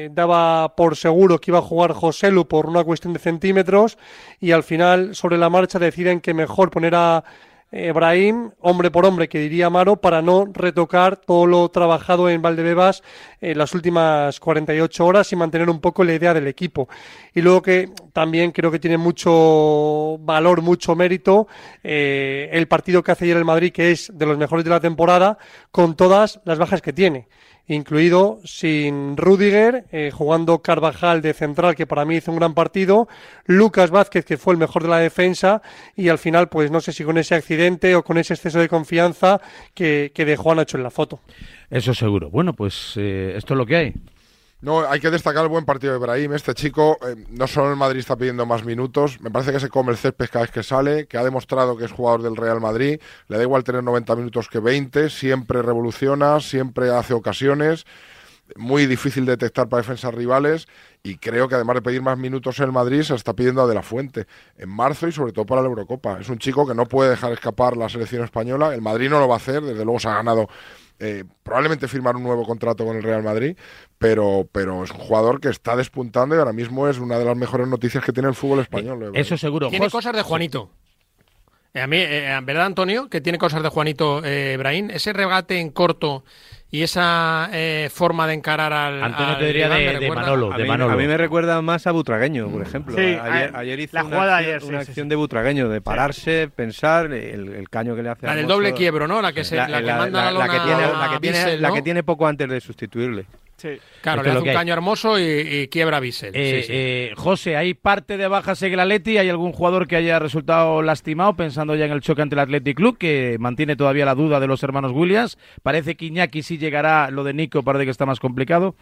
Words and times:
daba 0.10 0.76
por 0.76 0.96
seguro 0.96 1.40
que 1.40 1.52
iba 1.52 1.60
a 1.60 1.62
jugar 1.62 1.94
Joselu 1.94 2.48
por 2.48 2.66
una 2.66 2.84
cuestión 2.84 3.14
de 3.14 3.20
centímetros 3.20 4.00
y 4.40 4.54
al 4.54 4.64
final 4.64 5.14
sobre 5.14 5.38
la 5.38 5.52
marcha 5.52 5.78
deciden 5.78 6.20
que 6.20 6.34
mejor 6.34 6.72
poner 6.72 6.96
a 6.96 7.24
eh, 7.72 7.92
Brahim, 7.92 8.52
hombre 8.60 8.92
por 8.92 9.06
hombre, 9.06 9.28
que 9.28 9.40
diría 9.40 9.66
Amaro, 9.66 9.98
para 9.98 10.22
no 10.22 10.46
retocar 10.52 11.18
todo 11.18 11.46
lo 11.46 11.70
trabajado 11.70 12.30
en 12.30 12.42
Valdebebas 12.42 13.04
en 13.42 13.58
las 13.58 13.74
últimas 13.74 14.40
48 14.40 15.06
horas 15.06 15.32
y 15.34 15.36
mantener 15.36 15.70
un 15.70 15.82
poco 15.82 16.04
la 16.04 16.14
idea 16.14 16.34
del 16.34 16.48
equipo. 16.48 16.88
Y 17.34 17.42
luego 17.42 17.62
que 17.62 17.90
también 18.14 18.52
creo 18.52 18.72
que 18.72 18.80
tiene 18.80 18.98
mucho 18.98 20.18
valor, 20.20 20.62
mucho 20.62 20.96
mérito 20.96 21.48
eh, 21.84 22.50
el 22.52 22.68
partido 22.68 23.04
que 23.04 23.12
hace 23.12 23.26
ayer 23.26 23.38
el 23.38 23.46
Madrid, 23.46 23.74
que 23.74 23.92
es 23.92 24.12
de 24.14 24.26
los 24.26 24.38
mejores 24.38 24.64
de 24.64 24.72
la 24.72 24.80
temporada, 24.80 25.38
con 25.72 25.96
todas 25.96 26.40
las 26.46 26.60
bajas 26.60 26.82
que 26.82 26.94
tiene 26.94 27.28
incluido 27.68 28.40
sin 28.44 29.18
Rudiger, 29.18 29.86
eh, 29.92 30.12
jugando 30.14 30.60
Carvajal 30.60 31.22
de 31.22 31.34
central, 31.34 31.76
que 31.76 31.88
para 31.88 32.06
mí 32.06 32.18
hizo 32.18 32.32
un 32.32 32.38
gran 32.38 32.54
partido, 32.54 33.08
Lucas 33.46 33.92
Vázquez, 33.92 34.26
que 34.26 34.38
fue 34.38 34.54
el 34.54 34.60
mejor 34.60 34.84
de 34.84 34.90
la 34.90 35.00
defensa, 35.00 35.62
y 35.96 36.10
al 36.10 36.18
final, 36.18 36.50
pues 36.50 36.72
no 36.72 36.82
sé 36.82 36.94
si 36.94 37.04
con 37.04 37.18
ese 37.18 37.36
accidente 37.36 37.96
o 37.96 38.04
con 38.04 38.18
ese 38.18 38.34
exceso 38.34 38.60
de 38.60 38.70
confianza 38.70 39.42
que, 39.74 40.12
que 40.14 40.26
dejó 40.26 40.52
a 40.52 40.56
Nacho 40.56 40.78
en 40.78 40.84
la 40.84 40.92
foto. 40.92 41.20
Eso 41.70 41.94
seguro. 41.94 42.30
Bueno, 42.30 42.54
pues 42.54 42.94
eh, 42.98 43.34
esto 43.36 43.54
es 43.54 43.58
lo 43.58 43.66
que 43.66 43.76
hay. 43.76 43.94
No, 44.62 44.90
hay 44.90 45.00
que 45.00 45.12
destacar 45.12 45.44
el 45.44 45.50
buen 45.50 45.66
partido 45.66 45.94
de 45.94 46.00
Ibrahim. 46.00 46.34
Este 46.34 46.54
chico, 46.54 46.98
eh, 47.08 47.26
no 47.30 47.46
solo 47.46 47.72
el 47.72 47.76
Madrid 47.76 48.00
está 48.00 48.16
pidiendo 48.16 48.46
más 48.46 48.64
minutos, 48.64 49.20
me 49.22 49.30
parece 49.30 49.52
que 49.52 49.60
se 49.60 49.70
come 49.70 49.92
el 49.92 49.98
césped 49.98 50.28
cada 50.32 50.44
vez 50.46 50.52
que 50.52 50.64
sale, 50.64 51.08
que 51.08 51.18
ha 51.18 51.24
demostrado 51.24 51.78
que 51.78 51.86
es 51.86 51.92
jugador 51.92 52.24
del 52.24 52.36
Real 52.36 52.60
Madrid. 52.62 53.00
Le 53.28 53.38
da 53.38 53.44
igual 53.44 53.64
tener 53.64 53.84
90 53.84 54.16
minutos 54.16 54.50
que 54.50 54.60
20, 54.60 55.10
siempre 55.10 55.62
revoluciona, 55.62 56.40
siempre 56.40 56.90
hace 56.90 57.14
ocasiones. 57.14 57.86
Muy 58.56 58.86
difícil 58.86 59.26
de 59.26 59.34
detectar 59.34 59.68
para 59.68 59.82
defensas 59.82 60.14
rivales 60.14 60.68
y 61.02 61.18
creo 61.18 61.48
que 61.48 61.56
además 61.56 61.76
de 61.76 61.82
pedir 61.82 62.02
más 62.02 62.18
minutos 62.18 62.60
en 62.60 62.66
el 62.66 62.72
Madrid, 62.72 63.02
se 63.02 63.16
está 63.16 63.34
pidiendo 63.34 63.62
a 63.62 63.68
De 63.68 63.74
La 63.74 63.82
Fuente 63.82 64.26
en 64.58 64.70
marzo 64.70 65.08
y 65.08 65.12
sobre 65.12 65.32
todo 65.32 65.46
para 65.46 65.62
la 65.62 65.68
Eurocopa. 65.68 66.20
Es 66.20 66.30
un 66.30 66.38
chico 66.38 66.66
que 66.68 66.76
no 66.76 66.86
puede 66.86 67.12
dejar 67.12 67.32
escapar 67.32 67.76
la 67.76 67.90
selección 67.90 68.24
española. 68.24 68.74
El 68.74 68.82
Madrid 68.82 69.10
no 69.10 69.20
lo 69.20 69.28
va 69.28 69.36
a 69.36 69.38
hacer, 69.38 69.62
desde 69.62 69.84
luego 69.84 70.00
se 70.00 70.10
ha 70.10 70.16
ganado 70.16 70.48
eh, 71.00 71.24
probablemente 71.44 71.88
firmar 71.88 72.16
un 72.16 72.24
nuevo 72.24 72.46
contrato 72.46 72.86
con 72.86 72.98
el 72.98 73.04
Real 73.04 73.24
Madrid, 73.24 73.58
pero, 73.98 74.48
pero 74.52 74.84
es 74.84 74.92
un 74.92 75.00
jugador 75.00 75.40
que 75.40 75.50
está 75.50 75.76
despuntando 75.76 76.36
y 76.36 76.40
ahora 76.40 76.54
mismo 76.54 76.88
es 76.88 77.00
una 77.00 77.18
de 77.20 77.26
las 77.26 77.36
mejores 77.36 77.68
noticias 77.68 78.04
que 78.04 78.14
tiene 78.14 78.30
el 78.30 78.36
fútbol 78.36 78.60
español. 78.60 79.04
Eh, 79.04 79.20
Eso 79.20 79.38
seguro. 79.38 79.70
Tiene 79.70 79.90
cosas 79.90 80.16
de 80.16 80.22
Juanito. 80.22 80.70
Eh, 81.76 81.82
a 81.82 81.88
mí, 81.88 81.98
eh, 81.98 82.40
¿verdad, 82.44 82.66
Antonio? 82.66 83.10
Que 83.10 83.20
tiene 83.20 83.38
cosas 83.38 83.62
de 83.62 83.68
Juanito 83.68 84.24
eh, 84.24 84.56
Brahim. 84.58 84.90
Ese 84.90 85.12
regate 85.12 85.60
en 85.60 85.72
corto 85.72 86.24
y 86.76 86.84
esa 86.84 87.50
eh, 87.54 87.90
forma 87.94 88.28
de 88.28 88.34
encarar 88.34 88.74
al. 88.74 89.02
Antonio 89.04 89.34
al 89.34 89.40
te 89.40 89.46
diría 89.46 89.70
de- 89.70 89.76
me 89.76 89.82
de 89.94 90.00
recuerda- 90.00 90.22
Manolo. 90.24 90.54
A 90.54 90.58
de 90.58 90.64
mí, 90.64 90.70
Manolo. 90.70 90.94
a 90.94 90.96
mí 90.98 91.08
me 91.08 91.18
recuerda 91.18 91.62
más 91.62 91.88
a 91.88 91.92
Butragueño, 91.92 92.50
por 92.50 92.62
ejemplo. 92.62 92.96
Sí, 92.96 93.02
ayer, 93.22 93.52
ayer 93.56 93.80
hizo 93.80 93.96
la 93.96 94.04
una 94.04 94.16
jugada 94.16 94.38
acción, 94.38 94.50
ayer, 94.50 94.62
sí, 94.62 94.68
una 94.70 94.84
sí, 94.84 94.92
acción 94.92 95.06
sí. 95.06 95.10
de 95.10 95.16
Butragueño, 95.16 95.70
de 95.70 95.82
pararse, 95.82 96.50
pensar, 96.54 97.06
el, 97.14 97.48
el 97.54 97.70
caño 97.70 97.96
que 97.96 98.04
le 98.04 98.10
hace 98.10 98.26
La 98.26 98.34
a 98.34 98.36
del 98.36 98.48
doble 98.48 98.74
quiebro, 98.74 99.08
¿no? 99.08 99.22
La 99.22 99.32
que, 99.34 99.44
se, 99.44 99.56
la, 99.56 99.66
que 99.68 99.72
manda 99.94 100.08
la, 100.20 100.26
la 100.26 100.32
lona 100.32 100.48
que 100.52 100.60
tiene, 100.60 100.84
a 101.44 101.56
la 101.58 101.72
que 101.74 101.82
tiene 101.82 102.04
poco 102.04 102.28
antes 102.28 102.50
de 102.50 102.60
sustituirle. 102.62 103.26
Sí. 103.58 103.70
Claro, 104.02 104.22
Esto 104.22 104.34
le 104.34 104.40
hace 104.40 104.50
un 104.50 104.54
caño 104.56 104.74
hermoso 104.74 105.18
y, 105.18 105.24
y 105.24 105.68
quiebra 105.70 105.98
a 105.98 106.00
Bissell. 106.02 106.32
Eh, 106.36 106.62
Sí, 106.62 106.68
sí. 106.68 106.74
eh, 106.76 107.14
José, 107.16 107.56
¿hay 107.56 107.74
parte 107.74 108.18
de 108.18 108.28
bajas 108.28 108.62
en 108.64 108.74
el 108.74 108.80
Atleti? 108.82 109.18
¿Hay 109.18 109.30
algún 109.30 109.54
jugador 109.54 109.88
que 109.88 109.96
haya 109.96 110.20
resultado 110.20 110.82
lastimado 110.82 111.36
pensando 111.36 111.74
ya 111.76 111.86
en 111.86 111.94
el 111.94 112.02
choque 112.02 112.22
ante 112.22 112.36
el 112.36 112.40
Athletic 112.40 112.76
Club 112.76 112.98
que 112.98 113.38
mantiene 113.40 113.76
todavía 113.78 114.04
la 114.06 114.14
duda 114.16 114.40
de 114.42 114.48
los 114.48 114.62
hermanos 114.62 114.92
Williams? 114.94 115.38
Parece 115.64 115.96
que 115.96 116.06
Iñaki 116.06 116.44
sí 116.44 116.58
llegará, 116.58 117.10
lo 117.12 117.24
de 117.24 117.34
Nico 117.34 117.64
parece 117.64 117.86
que 117.86 117.92
está 117.92 118.06
más 118.06 118.20
complicado. 118.20 118.76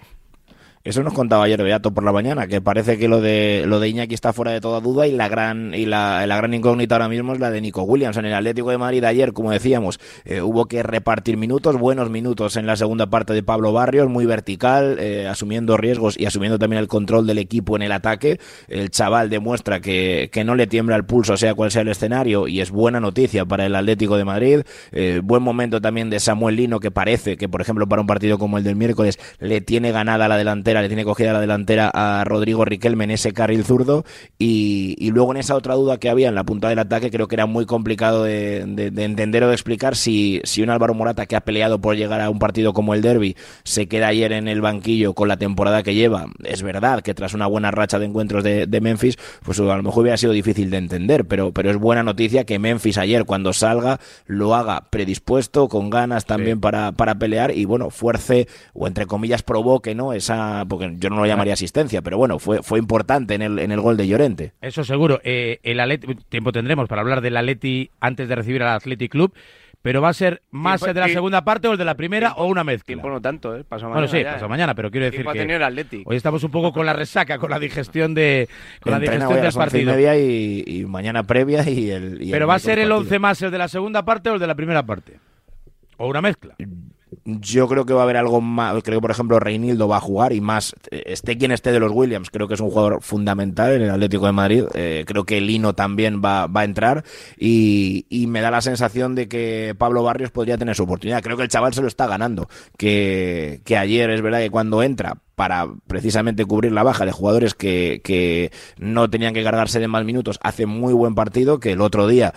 Eso 0.86 1.02
nos 1.02 1.14
contaba 1.14 1.46
ayer 1.46 1.64
Beato 1.64 1.94
por 1.94 2.04
la 2.04 2.12
mañana, 2.12 2.46
que 2.48 2.60
parece 2.60 2.98
que 2.98 3.08
lo 3.08 3.22
de 3.22 3.64
lo 3.66 3.80
de 3.80 3.88
Iñaki 3.88 4.14
está 4.14 4.34
fuera 4.34 4.52
de 4.52 4.60
toda 4.60 4.82
duda 4.82 5.08
y 5.08 5.14
la 5.14 5.30
gran 5.30 5.74
y 5.74 5.86
la, 5.86 6.28
la 6.28 6.36
gran 6.36 6.54
incógnita 6.54 6.96
ahora 6.96 7.08
mismo 7.08 7.32
es 7.32 7.40
la 7.40 7.52
de 7.52 7.62
Nico 7.62 7.84
Williams. 7.84 8.18
En 8.18 8.26
el 8.26 8.34
Atlético 8.34 8.70
de 8.70 8.78
Madrid 8.78 9.02
ayer, 9.06 9.32
como 9.32 9.52
decíamos, 9.52 10.02
eh, 10.26 10.42
hubo 10.42 10.66
que 10.66 10.84
repartir 10.84 11.38
minutos, 11.38 11.78
buenos 11.78 12.10
minutos 12.10 12.58
en 12.58 12.66
la 12.66 12.76
segunda 12.76 13.10
parte 13.10 13.32
de 13.32 13.44
Pablo 13.44 13.72
Barrios, 13.72 14.10
muy 14.10 14.26
vertical, 14.26 14.98
eh, 15.00 15.26
asumiendo 15.26 15.78
riesgos 15.78 16.20
y 16.20 16.26
asumiendo 16.26 16.60
también 16.60 16.82
el 16.82 16.90
control 16.90 17.28
del 17.28 17.38
equipo 17.38 17.78
en 17.78 17.84
el 17.84 17.94
ataque. 17.94 18.42
El 18.68 18.90
chaval 18.90 19.30
demuestra 19.30 19.80
que, 19.80 20.30
que 20.34 20.44
no 20.44 20.54
le 20.54 20.68
tiembla 20.68 20.98
el 20.98 21.06
pulso, 21.06 21.38
sea 21.38 21.54
cual 21.54 21.72
sea 21.72 21.84
el 21.84 21.88
escenario, 21.88 22.50
y 22.50 22.60
es 22.60 22.72
buena 22.72 23.00
noticia 23.00 23.46
para 23.46 23.66
el 23.66 23.76
Atlético 23.76 24.18
de 24.18 24.26
Madrid. 24.26 24.64
Eh, 24.92 25.22
buen 25.24 25.44
momento 25.44 25.80
también 25.80 26.10
de 26.10 26.20
Samuel 26.20 26.58
Lino, 26.58 26.82
que 26.82 26.92
parece 26.92 27.38
que, 27.38 27.48
por 27.48 27.62
ejemplo, 27.62 27.88
para 27.88 28.02
un 28.02 28.08
partido 28.08 28.38
como 28.38 28.58
el 28.58 28.66
del 28.66 28.76
miércoles, 28.76 29.18
le 29.40 29.62
tiene 29.62 29.94
ganada 29.94 30.28
la 30.28 30.36
delantera, 30.36 30.73
le 30.82 30.88
tiene 30.88 31.04
cogida 31.06 31.34
la 31.34 31.40
delantera 31.42 31.90
a 31.94 32.24
Rodrigo 32.24 32.66
Riquelme 32.66 33.04
en 33.06 33.12
ese 33.12 33.34
carril 33.34 33.64
zurdo. 33.64 34.04
Y, 34.40 34.96
y 34.98 35.12
luego 35.12 35.32
en 35.32 35.38
esa 35.38 35.56
otra 35.56 35.76
duda 35.76 35.98
que 35.98 36.10
había 36.10 36.30
en 36.30 36.36
la 36.36 36.44
punta 36.44 36.70
del 36.70 36.80
ataque, 36.80 37.12
creo 37.12 37.28
que 37.28 37.36
era 37.36 37.46
muy 37.46 37.66
complicado 37.66 38.24
de, 38.24 38.66
de- 38.66 38.92
de 38.92 39.04
entender 39.04 39.44
o 39.44 39.48
de 39.48 39.54
explicar 39.54 39.96
si, 39.96 40.42
si 40.44 40.62
un 40.62 40.70
Álvaro 40.70 40.94
Morata 40.94 41.26
que 41.26 41.36
ha 41.36 41.42
peleado 41.42 41.80
por 41.80 41.96
llegar 41.96 42.22
a 42.22 42.30
un 42.30 42.40
partido 42.40 42.74
como 42.74 42.94
el 42.94 43.02
Derby 43.02 43.36
se 43.64 43.88
queda 43.88 44.08
ayer 44.08 44.32
en 44.34 44.48
el 44.48 44.62
banquillo 44.62 45.14
con 45.14 45.28
la 45.28 45.38
temporada 45.38 45.84
que 45.84 45.96
lleva. 45.96 46.26
Es 46.44 46.64
verdad 46.64 47.02
que 47.02 47.14
tras 47.14 47.34
una 47.34 47.48
buena 47.48 47.72
racha 47.72 48.00
de 48.00 48.06
encuentros 48.06 48.44
de, 48.44 48.66
de 48.68 48.82
Memphis, 48.82 49.18
pues 49.44 49.60
a 49.60 49.64
lo 49.64 49.84
mejor 49.84 50.02
hubiera 50.04 50.18
sido 50.18 50.34
difícil 50.34 50.70
de 50.70 50.78
entender, 50.78 51.26
pero, 51.26 51.52
pero 51.52 51.70
es 51.72 51.78
buena 51.78 52.04
noticia 52.04 52.44
que 52.46 52.60
Memphis 52.60 52.98
ayer 52.98 53.26
cuando 53.26 53.54
salga 53.54 54.00
lo 54.26 54.56
haga 54.56 54.86
predispuesto, 54.90 55.68
con 55.68 55.90
ganas 55.90 56.26
también 56.26 56.60
para, 56.60 56.92
para 56.92 57.16
pelear 57.16 57.52
y 57.56 57.66
bueno, 57.66 57.90
fuerce 57.90 58.48
o 58.74 58.88
entre 58.88 59.06
comillas 59.06 59.44
provoque, 59.44 59.96
¿no? 59.96 60.14
Esa, 60.14 60.63
porque 60.68 60.94
yo 60.98 61.10
no 61.10 61.18
lo 61.18 61.26
llamaría 61.26 61.54
asistencia, 61.54 62.02
pero 62.02 62.18
bueno, 62.18 62.40
fue, 62.40 62.62
fue 62.64 62.80
importante 62.80 63.34
en 63.36 63.42
el, 63.42 63.60
en 63.60 63.72
el 63.72 63.80
gol 63.82 63.98
de 63.98 64.08
Llorente. 64.08 64.54
Eso 64.62 64.84
seguro. 64.84 65.20
Eh, 65.24 65.60
el 65.64 65.80
Atleti, 65.80 66.16
tiempo 66.30 66.52
tendremos 66.52 66.88
para 66.88 67.02
hablar 67.02 67.22
del 67.22 67.38
Atleti 67.38 67.90
antes 68.00 68.28
de 68.30 68.36
recibir 68.36 68.62
al 68.64 68.76
Athletic 68.76 69.12
Club, 69.12 69.34
pero 69.82 70.02
va 70.02 70.08
a 70.10 70.14
ser 70.14 70.42
más 70.50 70.80
Tiempo- 70.80 70.88
el 70.92 70.94
de 70.96 71.00
la 71.02 71.08
segunda 71.10 71.44
parte 71.44 71.68
o 71.68 71.74
el 71.74 71.78
de 71.78 71.84
la 71.84 71.96
primera 71.96 72.34
o 72.36 72.46
una 72.46 72.64
mezcla. 72.64 72.86
Tiempo 72.86 73.10
no 73.10 73.20
tanto, 73.20 73.54
¿eh? 73.58 73.66
Pasó 73.68 73.88
Bueno, 73.88 74.02
mañana 74.02 74.18
sí, 74.18 74.24
ya, 74.24 74.34
pasó 74.36 74.46
¿eh? 74.46 74.50
mañana, 74.50 74.76
pero 74.76 74.90
quiero 74.90 75.06
decir 75.08 75.26
que 75.26 76.04
hoy 76.06 76.16
estamos 76.16 76.42
un 76.46 76.52
poco 76.52 76.72
con 76.72 76.86
la 76.86 76.94
resaca, 76.94 77.38
con 77.38 77.50
la 77.50 77.60
digestión 77.60 78.14
de 78.14 78.48
con 78.80 78.92
la 78.94 79.00
digestión 79.00 79.42
del 79.42 79.52
partido. 79.52 79.92
media 79.94 80.18
y, 80.18 80.64
y 80.66 80.86
mañana 80.86 81.24
previa 81.24 81.70
y 81.70 81.90
el... 81.92 82.22
y 82.22 82.32
Pero 82.32 82.46
el 82.46 82.50
va 82.50 82.56
a 82.56 82.60
ser 82.60 82.80
el 82.80 82.86
miércoles 82.88 83.08
11 83.08 83.20
más 83.20 83.42
el 83.42 83.52
de 83.52 83.58
la 83.58 83.68
segunda 83.68 84.06
parte 84.06 84.30
o 84.30 84.36
el 84.36 84.40
de 84.40 84.48
la 84.48 84.56
primera 84.56 84.84
parte. 84.84 85.20
O 85.98 86.08
una 86.08 86.22
mezcla. 86.22 86.56
Yo 87.26 87.68
creo 87.68 87.86
que 87.86 87.94
va 87.94 88.02
a 88.02 88.04
haber 88.04 88.18
algo 88.18 88.42
más. 88.42 88.82
Creo 88.84 89.00
que, 89.00 89.02
por 89.02 89.12
ejemplo, 89.12 89.40
Reinildo 89.40 89.88
va 89.88 89.98
a 89.98 90.02
jugar 90.02 90.34
y 90.34 90.42
más. 90.42 90.76
Esté 90.92 91.38
quien 91.38 91.52
esté 91.52 91.72
de 91.72 91.80
los 91.80 91.92
Williams, 91.92 92.30
creo 92.30 92.48
que 92.48 92.54
es 92.54 92.60
un 92.60 92.70
jugador 92.70 93.02
fundamental 93.02 93.74
en 93.74 93.84
el 93.84 93.90
Atlético 93.90 94.26
de 94.26 94.32
Madrid. 94.32 94.64
Eh, 94.74 95.04
creo 95.08 95.26
que 95.26 95.42
Lino 95.42 95.74
también 95.74 96.22
va, 96.24 96.48
va 96.48 96.62
a 96.62 96.66
entrar 96.66 97.04
y, 97.38 98.06
y 98.10 98.28
me 98.28 98.42
da 98.42 98.52
la 98.52 98.62
sensación 98.62 99.16
de 99.16 99.28
que 99.28 99.76
Pablo 99.78 100.04
Barrios 100.04 100.32
podría 100.32 100.58
tener 100.58 100.76
su 100.76 100.84
oportunidad. 100.84 101.22
Creo 101.22 101.38
que 101.38 101.44
el 101.44 101.50
chaval 101.50 101.74
se 101.74 101.82
lo 101.82 101.88
está 101.88 102.08
ganando. 102.08 102.48
Que, 102.78 103.62
que 103.66 103.78
ayer 103.78 104.10
es 104.10 104.22
verdad 104.22 104.40
que 104.40 104.50
cuando 104.50 104.84
entra 104.84 105.18
para 105.36 105.68
precisamente 105.88 106.46
cubrir 106.46 106.72
la 106.72 106.84
baja 106.84 107.06
de 107.06 107.12
jugadores 107.12 107.56
que, 107.56 108.02
que 108.04 108.52
no 108.78 109.10
tenían 109.10 109.34
que 109.34 109.44
cargarse 109.44 109.80
de 109.80 109.88
más 109.88 110.06
minutos, 110.06 110.40
hace 110.44 110.66
muy 110.68 110.94
buen 110.94 111.16
partido, 111.16 111.60
que 111.60 111.72
el 111.72 111.82
otro 111.82 112.08
día 112.08 112.34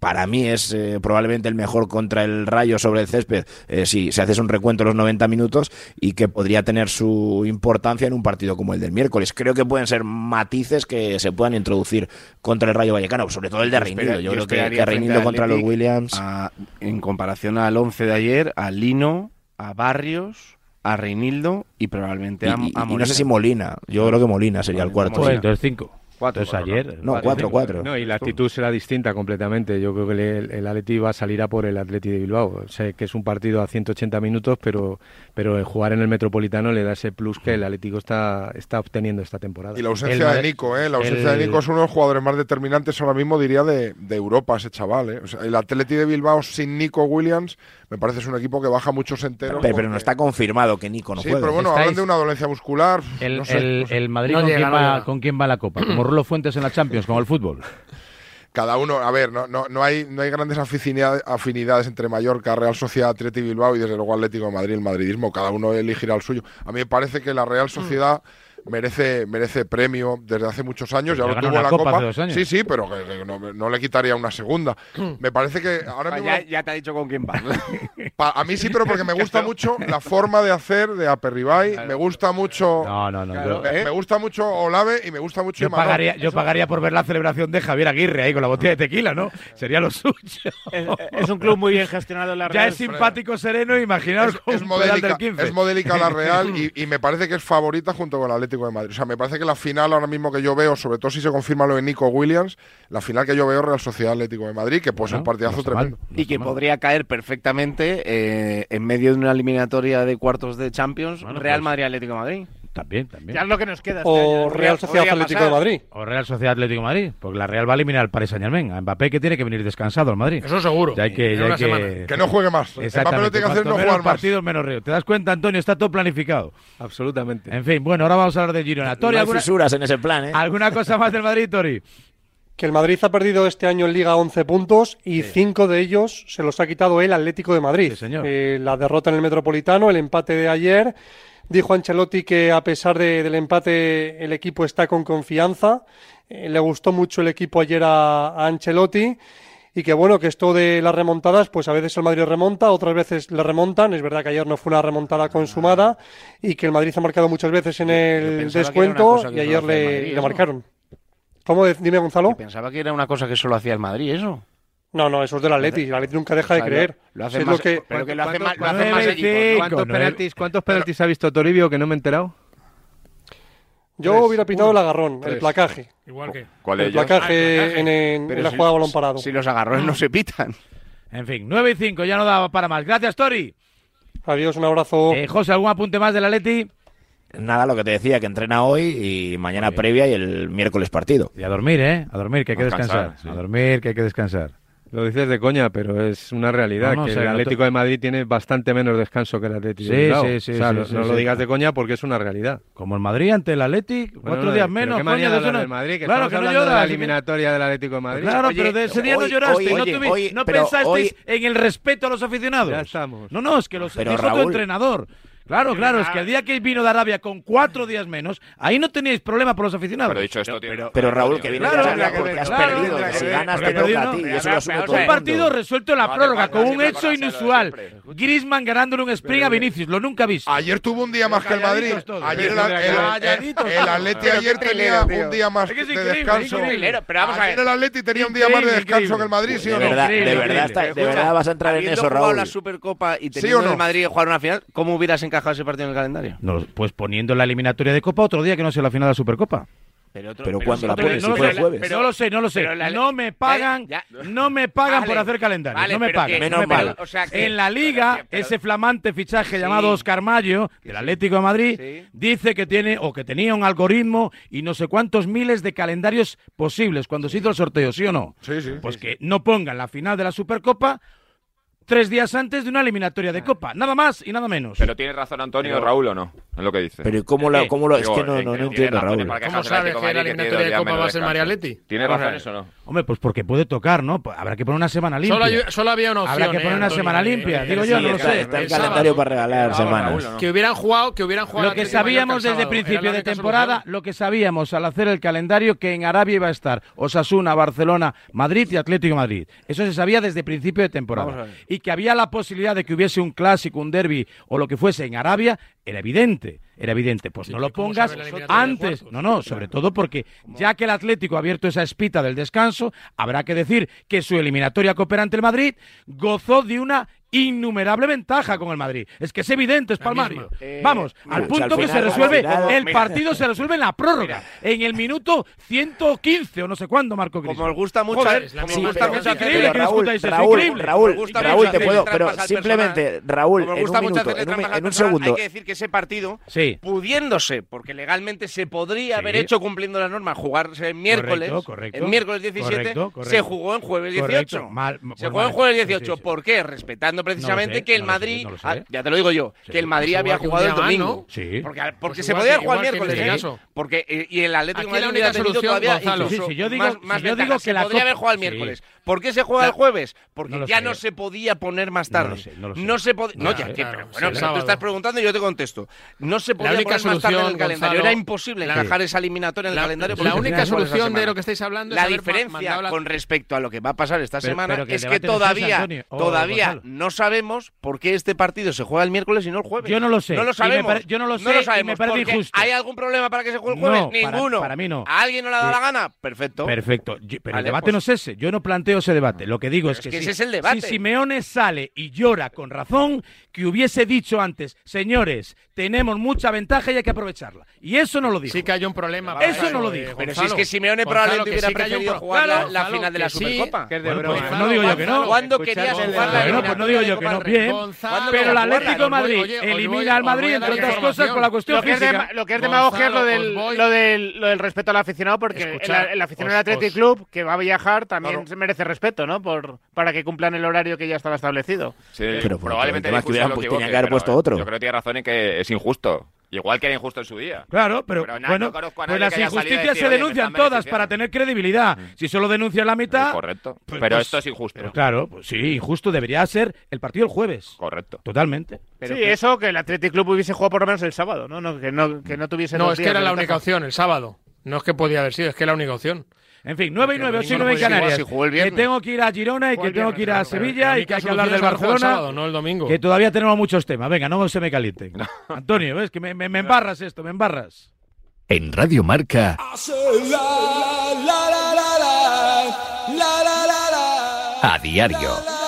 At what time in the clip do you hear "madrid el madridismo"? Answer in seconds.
64.52-65.30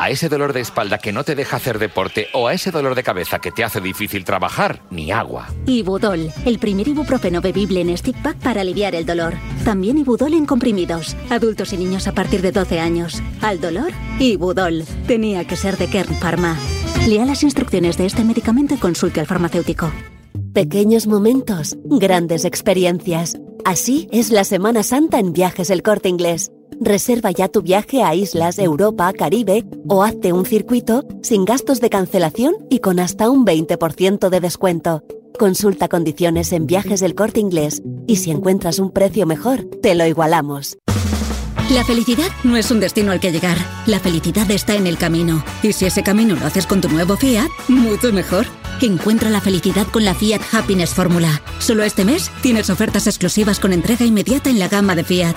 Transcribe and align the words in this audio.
A 0.00 0.08
ese 0.08 0.30
dolor 0.30 0.54
de 0.54 0.60
espalda 0.60 0.96
que 0.96 1.12
no 1.12 1.24
te 1.24 1.34
deja 1.34 1.58
hacer 1.58 1.78
deporte 1.78 2.28
o 2.32 2.48
a 2.48 2.54
ese 2.54 2.70
dolor 2.70 2.94
de 2.94 3.02
cabeza 3.02 3.38
que 3.38 3.52
te 3.52 3.64
hace 3.64 3.82
difícil 3.82 4.24
trabajar, 4.24 4.80
ni 4.88 5.12
agua. 5.12 5.48
Ibudol, 5.66 6.32
el 6.46 6.58
primer 6.58 6.88
ibuprofeno 6.88 7.42
bebible 7.42 7.82
en 7.82 7.94
stick 7.98 8.16
pack 8.22 8.38
para 8.38 8.62
aliviar 8.62 8.94
el 8.94 9.04
dolor. 9.04 9.34
También 9.62 9.98
Ibudol 9.98 10.32
en 10.32 10.46
comprimidos. 10.46 11.14
Adultos 11.28 11.74
y 11.74 11.76
niños 11.76 12.08
a 12.08 12.12
partir 12.12 12.40
de 12.40 12.50
12 12.50 12.80
años. 12.80 13.22
Al 13.42 13.60
dolor, 13.60 13.92
Ibudol. 14.18 14.84
Tenía 15.06 15.46
que 15.46 15.56
ser 15.56 15.76
de 15.76 15.88
Kern 15.88 16.14
Pharma. 16.14 16.56
Lea 17.06 17.26
las 17.26 17.42
instrucciones 17.42 17.98
de 17.98 18.06
este 18.06 18.24
medicamento 18.24 18.72
y 18.72 18.78
consulte 18.78 19.20
al 19.20 19.26
farmacéutico. 19.26 19.92
Pequeños 20.54 21.08
momentos, 21.08 21.76
grandes 21.84 22.46
experiencias. 22.46 23.36
Así 23.66 24.08
es 24.12 24.30
la 24.30 24.44
Semana 24.44 24.82
Santa 24.82 25.18
en 25.18 25.34
Viajes 25.34 25.68
El 25.68 25.82
Corte 25.82 26.08
Inglés. 26.08 26.50
Reserva 26.82 27.30
ya 27.30 27.48
tu 27.48 27.60
viaje 27.60 28.02
a 28.02 28.14
islas, 28.14 28.58
Europa, 28.58 29.12
Caribe 29.12 29.66
o 29.86 30.02
hazte 30.02 30.32
un 30.32 30.46
circuito 30.46 31.04
sin 31.22 31.44
gastos 31.44 31.78
de 31.82 31.90
cancelación 31.90 32.54
y 32.70 32.78
con 32.78 32.98
hasta 32.98 33.28
un 33.28 33.44
20% 33.44 34.30
de 34.30 34.40
descuento. 34.40 35.04
Consulta 35.38 35.88
condiciones 35.88 36.52
en 36.52 36.66
Viajes 36.66 37.00
del 37.00 37.14
Corte 37.14 37.38
Inglés 37.38 37.82
y 38.06 38.16
si 38.16 38.30
encuentras 38.30 38.78
un 38.78 38.92
precio 38.92 39.26
mejor, 39.26 39.66
te 39.82 39.94
lo 39.94 40.06
igualamos. 40.06 40.78
La 41.70 41.84
felicidad 41.84 42.28
no 42.44 42.56
es 42.56 42.70
un 42.70 42.80
destino 42.80 43.12
al 43.12 43.20
que 43.20 43.30
llegar. 43.30 43.58
La 43.84 44.00
felicidad 44.00 44.50
está 44.50 44.74
en 44.74 44.86
el 44.86 44.96
camino. 44.96 45.44
Y 45.62 45.74
si 45.74 45.84
ese 45.84 46.02
camino 46.02 46.34
lo 46.34 46.46
haces 46.46 46.66
con 46.66 46.80
tu 46.80 46.88
nuevo 46.88 47.16
Fiat, 47.16 47.48
mucho 47.68 48.10
mejor. 48.10 48.46
Encuentra 48.80 49.28
la 49.28 49.42
felicidad 49.42 49.86
con 49.86 50.06
la 50.06 50.14
Fiat 50.14 50.40
Happiness 50.50 50.94
Fórmula. 50.94 51.42
Solo 51.58 51.84
este 51.84 52.06
mes 52.06 52.30
tienes 52.40 52.70
ofertas 52.70 53.06
exclusivas 53.06 53.60
con 53.60 53.74
entrega 53.74 54.06
inmediata 54.06 54.48
en 54.48 54.58
la 54.58 54.68
gama 54.68 54.96
de 54.96 55.04
Fiat. 55.04 55.36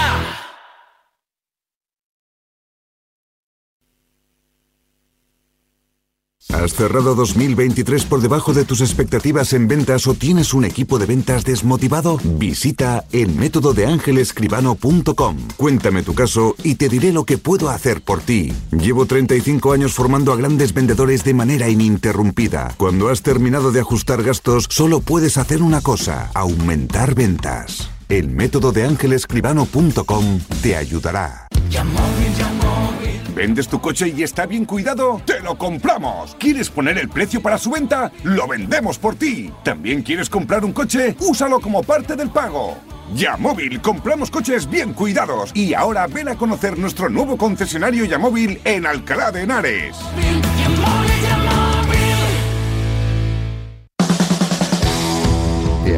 ¿Has 6.53 6.73
cerrado 6.73 7.15
2023 7.15 8.03
por 8.05 8.21
debajo 8.21 8.53
de 8.53 8.65
tus 8.65 8.81
expectativas 8.81 9.53
en 9.53 9.69
ventas 9.69 10.05
o 10.05 10.13
tienes 10.13 10.53
un 10.53 10.65
equipo 10.65 10.99
de 10.99 11.05
ventas 11.05 11.45
desmotivado? 11.45 12.19
Visita 12.23 13.05
elmétododeangelescribano.com. 13.11 15.37
Cuéntame 15.55 16.03
tu 16.03 16.13
caso 16.13 16.57
y 16.63 16.75
te 16.75 16.89
diré 16.89 17.13
lo 17.13 17.23
que 17.23 17.37
puedo 17.37 17.69
hacer 17.69 18.01
por 18.01 18.19
ti. 18.19 18.51
Llevo 18.71 19.05
35 19.05 19.71
años 19.71 19.93
formando 19.93 20.33
a 20.33 20.35
grandes 20.35 20.73
vendedores 20.73 21.23
de 21.23 21.33
manera 21.33 21.69
ininterrumpida. 21.69 22.73
Cuando 22.75 23.07
has 23.07 23.21
terminado 23.21 23.71
de 23.71 23.79
ajustar 23.79 24.21
gastos, 24.21 24.67
solo 24.69 24.99
puedes 24.99 25.37
hacer 25.37 25.63
una 25.63 25.79
cosa, 25.79 26.31
aumentar 26.33 27.15
ventas. 27.15 27.89
El 28.11 28.27
método 28.27 28.73
de 28.73 28.83
ángelescribano.com 28.83 30.41
te 30.61 30.75
ayudará. 30.75 31.47
¿Vendes 33.33 33.69
tu 33.69 33.79
coche 33.79 34.13
y 34.13 34.23
está 34.23 34.45
bien 34.45 34.65
cuidado? 34.65 35.21
¡Te 35.25 35.39
lo 35.39 35.57
compramos! 35.57 36.35
¿Quieres 36.37 36.69
poner 36.69 36.97
el 36.97 37.07
precio 37.07 37.41
para 37.41 37.57
su 37.57 37.71
venta? 37.71 38.11
¡Lo 38.23 38.49
vendemos 38.49 38.99
por 38.99 39.15
ti! 39.15 39.49
¿También 39.63 40.01
quieres 40.01 40.29
comprar 40.29 40.65
un 40.65 40.73
coche? 40.73 41.15
¡Úsalo 41.21 41.61
como 41.61 41.83
parte 41.83 42.17
del 42.17 42.29
pago! 42.29 42.75
Yamóvil, 43.15 43.79
compramos 43.79 44.29
coches 44.29 44.69
bien 44.69 44.91
cuidados. 44.91 45.51
Y 45.53 45.73
ahora 45.73 46.05
ven 46.07 46.27
a 46.27 46.35
conocer 46.35 46.77
nuestro 46.77 47.09
nuevo 47.09 47.37
concesionario 47.37 48.03
Yamóvil 48.03 48.59
en 48.65 48.87
Alcalá 48.87 49.31
de 49.31 49.43
Henares. 49.43 49.95
¿Te 50.17 51.80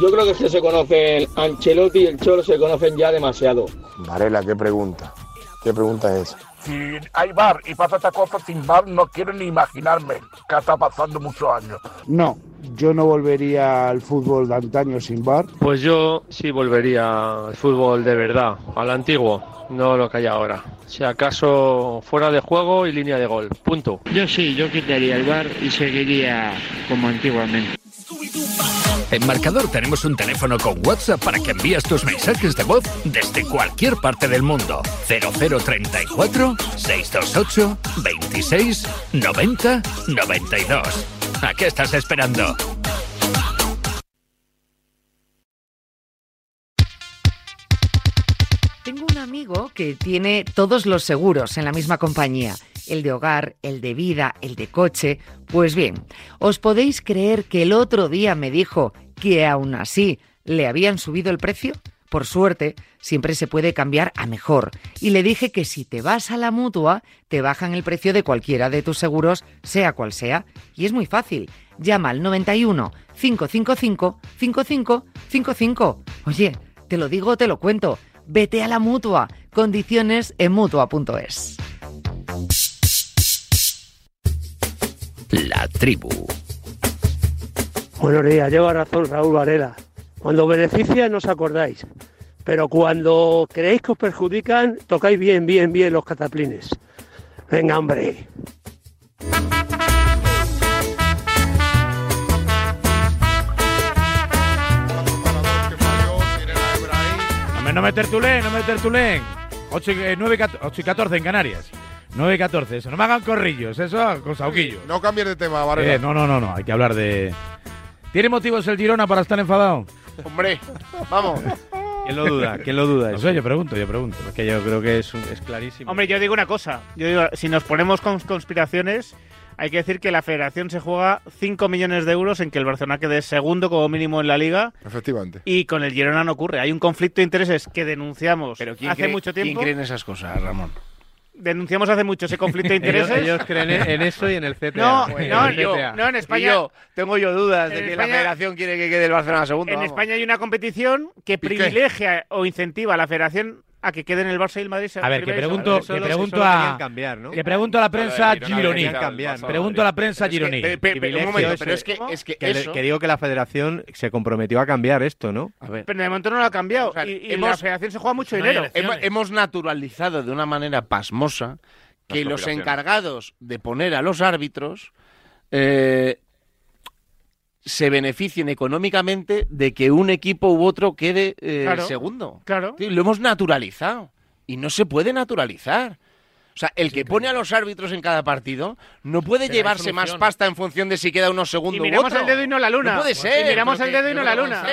Yo 0.00 0.12
creo 0.12 0.24
que 0.24 0.30
es 0.30 0.38
que 0.38 0.48
se 0.48 0.60
conocen, 0.60 1.28
Ancelotti 1.34 2.00
y 2.00 2.06
el 2.06 2.20
Cholo 2.20 2.42
se 2.42 2.56
conocen 2.58 2.96
ya 2.96 3.10
demasiado. 3.10 3.66
Varela, 3.98 4.42
qué 4.44 4.54
pregunta. 4.54 5.12
¿Qué 5.62 5.74
pregunta 5.74 6.16
es? 6.16 6.36
Si 6.60 6.72
hay 7.12 7.32
bar 7.32 7.60
y 7.66 7.74
pasa 7.74 7.96
esta 7.96 8.12
cosa 8.12 8.38
sin 8.38 8.64
bar, 8.64 8.86
no 8.86 9.06
quiero 9.08 9.32
ni 9.32 9.46
imaginarme 9.46 10.14
que 10.48 10.56
está 10.56 10.76
pasando 10.76 11.18
muchos 11.18 11.48
años. 11.50 11.80
No, 12.06 12.38
yo 12.76 12.94
no 12.94 13.06
volvería 13.06 13.88
al 13.88 14.00
fútbol 14.00 14.48
de 14.48 14.54
antaño 14.54 15.00
sin 15.00 15.24
bar. 15.24 15.46
Pues 15.58 15.80
yo 15.80 16.22
sí 16.28 16.52
volvería 16.52 17.46
al 17.48 17.56
fútbol 17.56 18.04
de 18.04 18.14
verdad, 18.14 18.56
al 18.76 18.90
antiguo, 18.90 19.42
no 19.70 19.96
lo 19.96 20.08
que 20.08 20.18
hay 20.18 20.26
ahora. 20.26 20.62
Si 20.86 21.02
acaso 21.02 22.00
fuera 22.04 22.30
de 22.30 22.40
juego 22.40 22.86
y 22.86 22.92
línea 22.92 23.18
de 23.18 23.26
gol. 23.26 23.48
Punto. 23.64 24.00
Yo 24.12 24.28
sí, 24.28 24.54
yo 24.54 24.70
quitaría 24.70 25.16
el 25.16 25.24
bar 25.24 25.46
y 25.60 25.70
seguiría 25.70 26.52
como 26.88 27.08
antiguamente. 27.08 27.78
En 29.10 29.26
Marcador 29.26 29.70
tenemos 29.70 30.04
un 30.04 30.16
teléfono 30.16 30.58
con 30.58 30.86
WhatsApp 30.86 31.24
para 31.24 31.38
que 31.40 31.52
envíes 31.52 31.82
tus 31.82 32.04
mensajes 32.04 32.54
de 32.54 32.62
voz 32.62 32.84
desde 33.04 33.42
cualquier 33.42 33.96
parte 33.96 34.28
del 34.28 34.42
mundo. 34.42 34.82
0034 35.06 36.56
628 36.76 37.78
26 38.02 38.86
90 39.14 39.82
92. 40.08 41.06
¿A 41.40 41.54
qué 41.54 41.68
estás 41.68 41.94
esperando? 41.94 42.54
Tengo 48.84 49.06
un 49.10 49.18
amigo 49.18 49.70
que 49.74 49.94
tiene 49.94 50.44
todos 50.44 50.84
los 50.84 51.04
seguros 51.04 51.56
en 51.56 51.64
la 51.64 51.72
misma 51.72 51.98
compañía, 51.98 52.56
el 52.88 53.02
de 53.02 53.12
hogar, 53.12 53.56
el 53.62 53.80
de 53.80 53.94
vida, 53.94 54.34
el 54.40 54.54
de 54.54 54.66
coche. 54.66 55.18
Pues 55.46 55.74
bien, 55.74 55.94
¿os 56.38 56.58
podéis 56.58 57.00
creer 57.00 57.44
que 57.44 57.62
el 57.62 57.72
otro 57.72 58.08
día 58.08 58.34
me 58.34 58.50
dijo 58.50 58.92
que 59.20 59.46
aún 59.46 59.74
así 59.74 60.18
le 60.44 60.66
habían 60.66 60.98
subido 60.98 61.30
el 61.30 61.38
precio? 61.38 61.72
Por 62.08 62.24
suerte, 62.24 62.74
siempre 63.00 63.34
se 63.34 63.46
puede 63.46 63.74
cambiar 63.74 64.12
a 64.16 64.26
mejor. 64.26 64.70
Y 65.00 65.10
le 65.10 65.22
dije 65.22 65.52
que 65.52 65.66
si 65.66 65.84
te 65.84 66.00
vas 66.00 66.30
a 66.30 66.38
la 66.38 66.50
mutua, 66.50 67.02
te 67.28 67.42
bajan 67.42 67.74
el 67.74 67.82
precio 67.82 68.12
de 68.12 68.22
cualquiera 68.22 68.70
de 68.70 68.82
tus 68.82 68.98
seguros, 68.98 69.44
sea 69.62 69.92
cual 69.92 70.12
sea. 70.12 70.46
Y 70.74 70.86
es 70.86 70.92
muy 70.92 71.04
fácil. 71.06 71.50
Llama 71.78 72.10
al 72.10 72.22
91 72.22 72.92
555 73.20 74.20
5555. 74.38 76.04
Oye, 76.24 76.52
te 76.88 76.96
lo 76.96 77.08
digo, 77.08 77.36
te 77.36 77.46
lo 77.46 77.58
cuento. 77.58 77.98
Vete 78.26 78.62
a 78.62 78.68
la 78.68 78.78
mutua. 78.78 79.28
Condiciones 79.52 80.34
en 80.38 80.52
mutua.es. 80.52 81.56
La 85.30 85.68
tribu. 85.68 86.08
Buenos 88.00 88.24
días, 88.24 88.50
lleva 88.50 88.72
razón 88.72 89.06
Raúl 89.06 89.34
Varela. 89.34 89.74
Cuando 90.18 90.46
beneficia 90.46 91.08
no 91.08 91.18
os 91.18 91.26
acordáis, 91.26 91.86
pero 92.44 92.68
cuando 92.68 93.46
creéis 93.52 93.82
que 93.82 93.92
os 93.92 93.98
perjudican, 93.98 94.78
tocáis 94.86 95.18
bien, 95.18 95.46
bien, 95.46 95.72
bien 95.72 95.92
los 95.92 96.04
cataplines. 96.04 96.70
Venga, 97.50 97.78
hombre. 97.78 98.26
No 107.74 107.82
me 107.82 107.92
tertulén, 107.92 108.42
no 108.42 108.50
me 108.50 108.62
tertulén. 108.62 109.22
8 109.70 109.92
y, 109.92 110.02
eh, 110.02 110.16
9 110.18 110.34
y 110.34 110.38
cat- 110.38 110.58
8 110.62 110.80
y 110.80 110.84
14 110.84 111.16
en 111.18 111.22
Canarias. 111.22 111.70
9 112.14 112.34
y 112.34 112.38
14, 112.38 112.76
eso. 112.78 112.90
No 112.90 112.96
me 112.96 113.04
hagan 113.04 113.20
corrillos, 113.22 113.78
eso 113.78 114.20
con 114.22 114.34
Sauquillo. 114.34 114.80
No 114.88 115.00
cambies 115.00 115.26
de 115.28 115.36
tema, 115.36 115.64
Varela. 115.64 115.94
Eh, 115.94 115.98
no, 115.98 116.12
no, 116.14 116.26
no, 116.26 116.40
no, 116.40 116.54
hay 116.54 116.64
que 116.64 116.72
hablar 116.72 116.94
de... 116.94 117.32
¿Tiene 118.12 118.28
motivos 118.28 118.66
el 118.68 118.76
Girona 118.78 119.06
para 119.06 119.20
estar 119.20 119.38
enfadado? 119.38 119.84
Hombre, 120.24 120.58
vamos. 121.10 121.40
¿Quién 122.04 122.16
lo 122.16 122.26
duda? 122.26 122.58
¿Quién 122.58 122.74
lo 122.76 122.86
duda? 122.86 123.12
No 123.12 123.18
sé, 123.18 123.34
yo 123.34 123.42
pregunto, 123.42 123.76
yo 123.76 123.86
pregunto. 123.86 124.16
Es 124.26 124.34
que 124.34 124.46
yo 124.46 124.60
creo 124.62 124.80
que 124.80 124.98
es, 125.00 125.12
un- 125.12 125.22
es 125.30 125.40
clarísimo. 125.42 125.90
Hombre, 125.90 126.06
yo 126.06 126.18
digo 126.18 126.32
una 126.32 126.46
cosa. 126.46 126.80
Yo 126.96 127.06
digo, 127.06 127.24
si 127.34 127.48
nos 127.50 127.62
ponemos 127.64 128.00
con 128.00 128.18
conspiraciones, 128.20 129.14
hay 129.58 129.68
que 129.70 129.76
decir 129.76 130.00
que 130.00 130.10
la 130.10 130.22
federación 130.22 130.70
se 130.70 130.80
juega 130.80 131.20
5 131.38 131.68
millones 131.68 132.06
de 132.06 132.12
euros 132.12 132.40
en 132.40 132.50
que 132.50 132.58
el 132.58 132.64
Barcelona 132.64 132.98
quede 132.98 133.20
segundo 133.20 133.68
como 133.68 133.88
mínimo 133.90 134.22
en 134.22 134.26
la 134.26 134.38
liga. 134.38 134.72
Efectivamente. 134.84 135.42
Y 135.44 135.66
con 135.66 135.84
el 135.84 135.92
Girona 135.92 136.24
no 136.24 136.32
ocurre. 136.32 136.60
Hay 136.60 136.72
un 136.72 136.78
conflicto 136.78 137.16
de 137.20 137.24
intereses 137.24 137.68
que 137.72 137.84
denunciamos 137.84 138.56
Pero 138.58 138.74
¿quién 138.74 138.90
hace 138.90 139.02
cree- 139.04 139.12
mucho 139.12 139.34
¿Quién 139.34 139.44
tiempo. 139.48 139.60
cree 139.60 139.74
en 139.74 139.80
esas 139.80 140.02
cosas, 140.02 140.40
Ramón? 140.40 140.72
Denunciamos 141.38 141.88
hace 141.88 142.04
mucho 142.04 142.26
ese 142.26 142.36
conflicto 142.36 142.70
de 142.70 142.76
intereses. 142.76 143.10
Ellos, 143.18 143.22
ellos 143.26 143.44
creen 143.46 143.70
en 143.70 144.02
eso 144.02 144.28
y 144.30 144.34
en 144.34 144.44
el 144.44 144.54
CTA. 144.56 144.70
No, 144.74 145.18
En 145.18 145.28
no, 145.30 145.50
yo- 145.52 145.92
no, 145.94 146.08
en 146.08 146.16
España. 146.16 146.46
yo 146.52 146.72
tengo 146.94 147.16
yo 147.18 147.32
dudas 147.32 147.70
de 147.70 147.76
que 147.84 147.90
España- 147.92 148.06
la 148.08 148.14
federación 148.18 148.56
quiere 148.56 148.76
que 148.76 148.88
quede 148.90 149.04
el 149.06 149.12
Barcelona 149.12 149.46
segundo. 149.46 149.70
En 149.72 149.76
vamos. 149.78 149.90
España 149.92 150.14
hay 150.14 150.22
una 150.22 150.38
competición 150.38 151.10
que 151.24 151.38
privilegia 151.38 152.26
o 152.28 152.44
incentiva 152.44 152.94
a 152.94 152.96
la 152.96 153.06
federación 153.06 153.62
a 153.80 153.92
que 153.92 154.04
queden 154.04 154.26
el 154.26 154.38
Barça 154.38 154.56
y 154.58 154.62
el 154.62 154.68
Madrid. 154.68 154.90
A 155.00 155.08
ver, 155.08 155.20
que 155.24 155.32
pregunto, 155.34 155.78
que 155.94 156.00
pregunto 156.00 156.36
a 156.44 156.76
que 157.30 157.44
pregunto 157.44 157.78
a 157.78 157.80
la 157.82 157.90
prensa 157.90 158.34
gironí. 158.44 158.88
Pregunto 159.46 159.80
a 159.80 159.84
la 159.84 159.94
prensa 159.94 160.28
gironí. 160.28 160.62
Pero 161.58 161.72
es 161.74 161.84
que- 161.84 161.98
es 162.10 162.24
que 162.24 162.36
le- 162.40 162.50
eso- 162.60 162.72
que 162.72 162.82
digo 162.82 162.98
que 162.98 163.06
la 163.06 163.18
federación 163.18 163.84
se 163.92 164.10
comprometió 164.10 164.58
a 164.60 164.66
cambiar 164.66 165.02
esto, 165.02 165.32
¿no? 165.32 165.52
A 165.60 165.68
ver. 165.68 165.84
Pero 165.84 166.02
de 166.02 166.08
momento 166.08 166.30
no 166.30 166.38
lo 166.38 166.44
ha 166.44 166.50
cambiado. 166.50 166.92
y 167.06 167.10
y 167.34 167.36
la 167.36 167.56
federación 167.60 167.90
se 167.92 167.98
juega 167.98 168.14
mucho 168.14 168.36
dinero. 168.36 168.62
Hemos, 168.74 168.96
hemos 169.02 169.30
naturalizado 169.30 170.22
de 170.24 170.32
una 170.32 170.46
manera 170.46 170.82
pasmosa 170.82 171.58
que 172.08 172.24
los 172.24 172.40
encargados 172.62 173.34
de 173.38 173.58
poner 173.58 173.94
a 173.94 174.02
los 174.02 174.20
árbitros 174.22 174.92
eh, 175.50 176.18
se 177.68 177.90
beneficien 177.90 178.48
económicamente 178.48 179.46
de 179.50 179.74
que 179.74 179.90
un 179.90 180.10
equipo 180.10 180.48
u 180.48 180.64
otro 180.64 180.94
quede 180.94 181.34
eh, 181.40 181.62
Claro, 181.64 181.86
segundo. 181.86 182.40
Claro. 182.44 182.74
Lo 182.78 183.00
hemos 183.00 183.20
naturalizado. 183.20 184.10
Y 184.46 184.56
no 184.56 184.70
se 184.70 184.86
puede 184.86 185.12
naturalizar. 185.12 185.98
O 186.58 186.60
sea, 186.60 186.72
el 186.74 186.90
que 186.90 187.04
pone 187.04 187.28
a 187.28 187.32
los 187.32 187.52
árbitros 187.52 187.92
en 187.92 188.00
cada 188.00 188.24
partido 188.24 188.76
no 189.04 189.22
puede 189.22 189.48
llevarse 189.48 189.92
más 189.92 190.12
pasta 190.16 190.44
en 190.44 190.56
función 190.56 190.88
de 190.88 190.96
si 190.96 191.12
queda 191.12 191.30
uno 191.30 191.46
segundo 191.46 191.76
Y 191.76 191.80
u 191.80 191.82
miramos 191.84 192.06
otro. 192.06 192.18
el 192.22 192.26
dedo 192.26 192.42
y 192.42 192.48
no 192.48 192.58
la 192.58 192.68
luna. 192.68 192.94
No 192.94 192.98
puede 193.02 193.14
Pues 193.14 193.18
ser. 193.18 193.44
sí, 193.44 193.48
miramos 193.50 193.78
el 193.78 193.92
dedo 193.92 194.10
y 194.10 194.14
no 194.14 194.24
la 194.24 194.34
luna. 194.34 194.64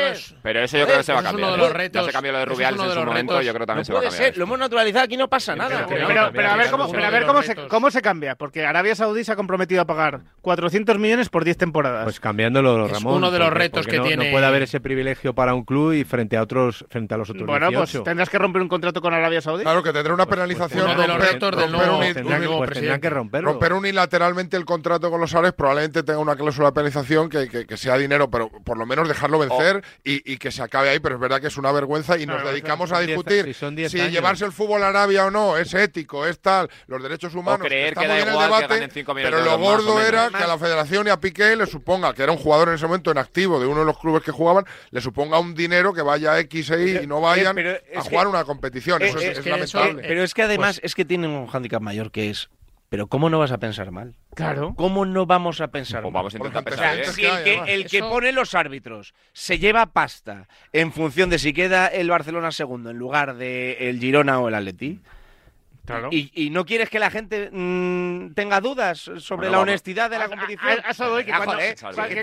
Pero 0.41 0.61
eso 0.63 0.79
yo 0.79 0.85
creo 0.85 0.97
que 0.97 1.03
se 1.03 1.13
va 1.13 1.19
a 1.19 1.21
es 1.21 1.27
cambiar. 1.27 1.47
uno 1.49 1.51
de 1.51 1.57
los 1.59 1.67
¿eh? 1.67 1.71
Ya 1.73 1.77
retos. 1.77 2.05
se 2.07 2.11
cambió 2.11 2.31
lo 2.31 2.37
de 2.39 2.43
es 2.45 2.49
Rubiales 2.49 2.81
en 2.81 2.89
su 2.91 2.99
momento, 3.05 3.33
retos. 3.33 3.45
yo 3.45 3.53
creo 3.53 3.59
que 3.61 3.67
también 3.67 3.81
No 3.81 3.85
se 3.85 3.93
va 3.93 3.99
a 3.99 4.01
puede 4.01 4.09
cambiar. 4.09 4.29
ser, 4.33 4.37
lo 4.39 4.43
hemos 4.45 4.59
naturalizado, 4.59 5.05
aquí 5.05 5.17
no 5.17 5.27
pasa 5.29 5.55
nada. 5.55 5.85
Pero, 5.87 6.07
pero, 6.07 6.31
pero 6.33 6.49
a 6.49 6.55
ver 6.55 6.71
cómo, 6.71 6.91
pero 6.91 7.05
a 7.05 7.09
ver 7.11 7.25
cómo 7.27 7.43
se, 7.43 7.55
cómo 7.67 7.91
se 7.91 8.01
cambia, 8.01 8.33
porque 8.35 8.65
Arabia 8.65 8.95
Saudí 8.95 9.23
se 9.23 9.31
ha 9.31 9.35
comprometido 9.35 9.81
a 9.81 9.85
pagar 9.85 10.21
400 10.41 10.97
millones 10.97 11.29
por 11.29 11.43
10 11.43 11.55
temporadas. 11.57 12.03
Pues 12.05 12.19
cambiándolo, 12.19 12.87
Es 12.87 12.93
Ramón. 12.93 13.17
uno 13.17 13.29
de 13.29 13.37
los 13.37 13.49
porque- 13.49 13.59
retos 13.59 13.85
porque 13.85 13.91
que 13.91 13.97
no, 13.97 14.03
no 14.05 14.07
tiene- 14.07 14.31
puede 14.31 14.45
haber 14.47 14.63
ese 14.63 14.79
privilegio 14.79 15.35
para 15.35 15.53
un 15.53 15.63
club 15.63 15.93
y 15.93 16.03
frente 16.03 16.35
a 16.35 16.41
otros, 16.41 16.83
frente 16.89 17.13
a 17.13 17.17
los 17.17 17.29
otros 17.29 17.45
bueno, 17.45 17.69
18. 17.69 17.99
pues 17.99 18.03
tendrás 18.03 18.29
que 18.29 18.39
romper 18.39 18.63
un 18.63 18.69
contrato 18.69 19.01
con 19.01 19.13
Arabia 19.13 19.39
Saudí. 19.41 19.61
Claro 19.61 19.83
que 19.83 19.93
tendrá 19.93 20.15
una 20.15 20.25
penalización. 20.25 20.85
uno 20.89 20.99
de 20.99 21.07
los 21.07 21.17
retos 21.19 21.55
del 21.55 21.74
romper 21.83 22.13
tendrán 22.13 22.43
pues 22.57 22.69
tendrán 22.71 23.01
que 23.01 23.09
romperlo. 23.09 23.51
Romper 23.51 23.73
unilateralmente 23.73 24.57
el 24.57 24.65
contrato 24.65 25.09
con 25.09 25.19
los 25.21 25.33
Ares 25.35 25.53
probablemente 25.53 26.03
tenga 26.03 26.19
una 26.19 26.35
cláusula 26.35 26.67
de 26.69 26.73
penalización 26.73 27.29
que, 27.29 27.47
que- 27.49 27.65
que 27.65 27.77
sea 27.77 27.97
dinero, 27.97 28.29
pero 28.29 28.49
por 28.49 28.77
lo 28.77 28.85
menos 28.85 29.07
dejarlo 29.07 29.39
vencer 29.39 29.83
y, 30.03 30.21
y 30.31 30.37
que 30.37 30.51
se 30.51 30.61
acabe 30.61 30.89
ahí. 30.89 30.99
Pero 30.99 31.15
es 31.15 31.21
verdad 31.21 31.41
que 31.41 31.47
es 31.47 31.57
una 31.57 31.71
vergüenza 31.71 32.17
y 32.17 32.25
nos 32.25 32.43
dedicamos 32.43 32.89
son 32.89 32.97
a 32.97 33.01
diez- 33.01 33.07
discutir 33.07 33.45
si 33.45 33.53
son 33.53 33.75
diez 33.75 33.91
si 33.91 33.99
años. 33.99 34.13
llevarse 34.13 34.45
el 34.45 34.51
fútbol 34.51 34.83
a 34.83 34.89
Arabia 34.89 35.25
o 35.25 35.31
no 35.31 35.57
es 35.57 35.73
ético, 35.73 36.25
es 36.25 36.39
tal, 36.39 36.69
los 36.87 37.01
derechos 37.01 37.33
humanos. 37.35 37.65
creer 37.67 37.89
está 37.89 38.01
que 38.01 38.07
muy 38.07 38.09
da 38.09 38.15
bien 38.15 38.27
el 38.27 38.33
igual 38.33 38.49
que 38.49 38.55
debate, 38.55 38.73
ganen 38.75 38.91
cinco 38.91 39.13
millones 39.13 39.39
pero 39.39 39.51
lo 39.51 39.57
gordo 39.59 40.01
era 40.01 40.29
que 40.29 40.43
a 40.43 40.47
la 40.47 40.57
federación 40.57 41.07
y 41.07 41.09
a 41.09 41.19
Piqué 41.19 41.55
le 41.55 41.65
suponga, 41.65 42.13
que 42.13 42.23
era 42.23 42.31
un 42.31 42.37
jugador 42.37 42.69
en 42.69 42.75
ese 42.75 42.85
momento 42.85 43.11
en 43.11 43.17
activo 43.17 43.59
de 43.59 43.65
uno 43.67 43.79
de 43.81 43.85
los 43.85 43.97
clubes 43.99 44.23
que 44.23 44.31
jugaban, 44.31 44.65
le 44.91 45.01
suponga 45.01 45.39
un 45.39 45.53
dinero 45.55 45.93
que 45.93 46.01
vaya 46.01 46.33
a 46.33 46.39
X 46.39 46.69
e 46.71 46.83
Y 46.89 46.97
y 47.03 47.07
no 47.07 47.21
vayan 47.21 47.55
pero 47.55 47.77
a 47.95 48.01
jugar 48.01 48.25
que- 48.25 48.29
una 48.29 48.43
competición. 48.43 49.01
Eh, 49.01 49.07
Eso 49.07 49.17
es, 49.19 49.23
eh, 49.23 49.31
es 49.31 49.39
que 49.39 49.49
eso- 49.49 49.77
lamentable. 49.79 50.07
pero 50.07 50.23
es 50.23 50.33
que 50.33 50.41
Pues 50.43 50.49
además 50.49 50.79
es 50.83 50.95
que 50.95 51.05
tienen 51.05 51.31
un 51.31 51.47
hándicap 51.65 51.81
mayor 51.81 52.11
que 52.11 52.29
es. 52.29 52.49
Pero 52.89 53.07
¿cómo 53.07 53.29
no 53.31 53.39
vas 53.39 53.51
a 53.51 53.57
pensar 53.57 53.91
mal? 53.91 54.13
Claro. 54.35 54.73
¿Cómo 54.77 55.05
no 55.05 55.25
vamos 55.25 55.59
a 55.59 55.69
pensar 55.69 56.03
Pues 56.03 56.13
mal? 56.13 56.19
vamos 56.19 56.33
a 56.35 56.37
intentar 56.37 56.61
O 56.61 56.77
sea, 56.77 56.91
pensar 56.91 56.95
bien. 56.97 57.13
si 57.13 57.25
el 57.25 57.43
que, 57.43 57.73
el 57.73 57.85
que 57.87 57.99
pone 58.01 58.31
los 58.31 58.53
árbitros 58.53 59.13
se 59.33 59.57
lleva 59.57 59.87
pasta 59.87 60.47
en 60.71 60.93
función 60.93 61.29
de 61.31 61.39
si 61.39 61.51
queda 61.51 61.87
el 61.87 62.09
Barcelona 62.09 62.51
segundo 62.51 62.91
en 62.91 62.97
lugar 62.97 63.35
de 63.37 63.89
el 63.89 63.99
Girona 63.99 64.39
o 64.39 64.47
el 64.49 64.55
Atleti, 64.55 64.99
Y, 66.11 66.31
y 66.33 66.49
no 66.51 66.65
quieres 66.65 66.89
que 66.89 66.97
la 66.99 67.09
gente 67.11 67.49
mm, 67.51 68.33
tenga 68.33 68.59
dudas 68.61 68.99
sobre 68.99 69.19
Bueno, 69.19 69.51
la 69.51 69.57
vamos. 69.57 69.61
honestidad 69.69 70.09
de 70.09 70.17
la 70.19 70.27
competición. 70.29 70.79
A- 70.83 70.87
a 70.87 70.91
eso 70.91 71.09
voy, 71.11 71.25
que 71.25 71.31
cuando- 71.31 71.57
que 71.57 71.75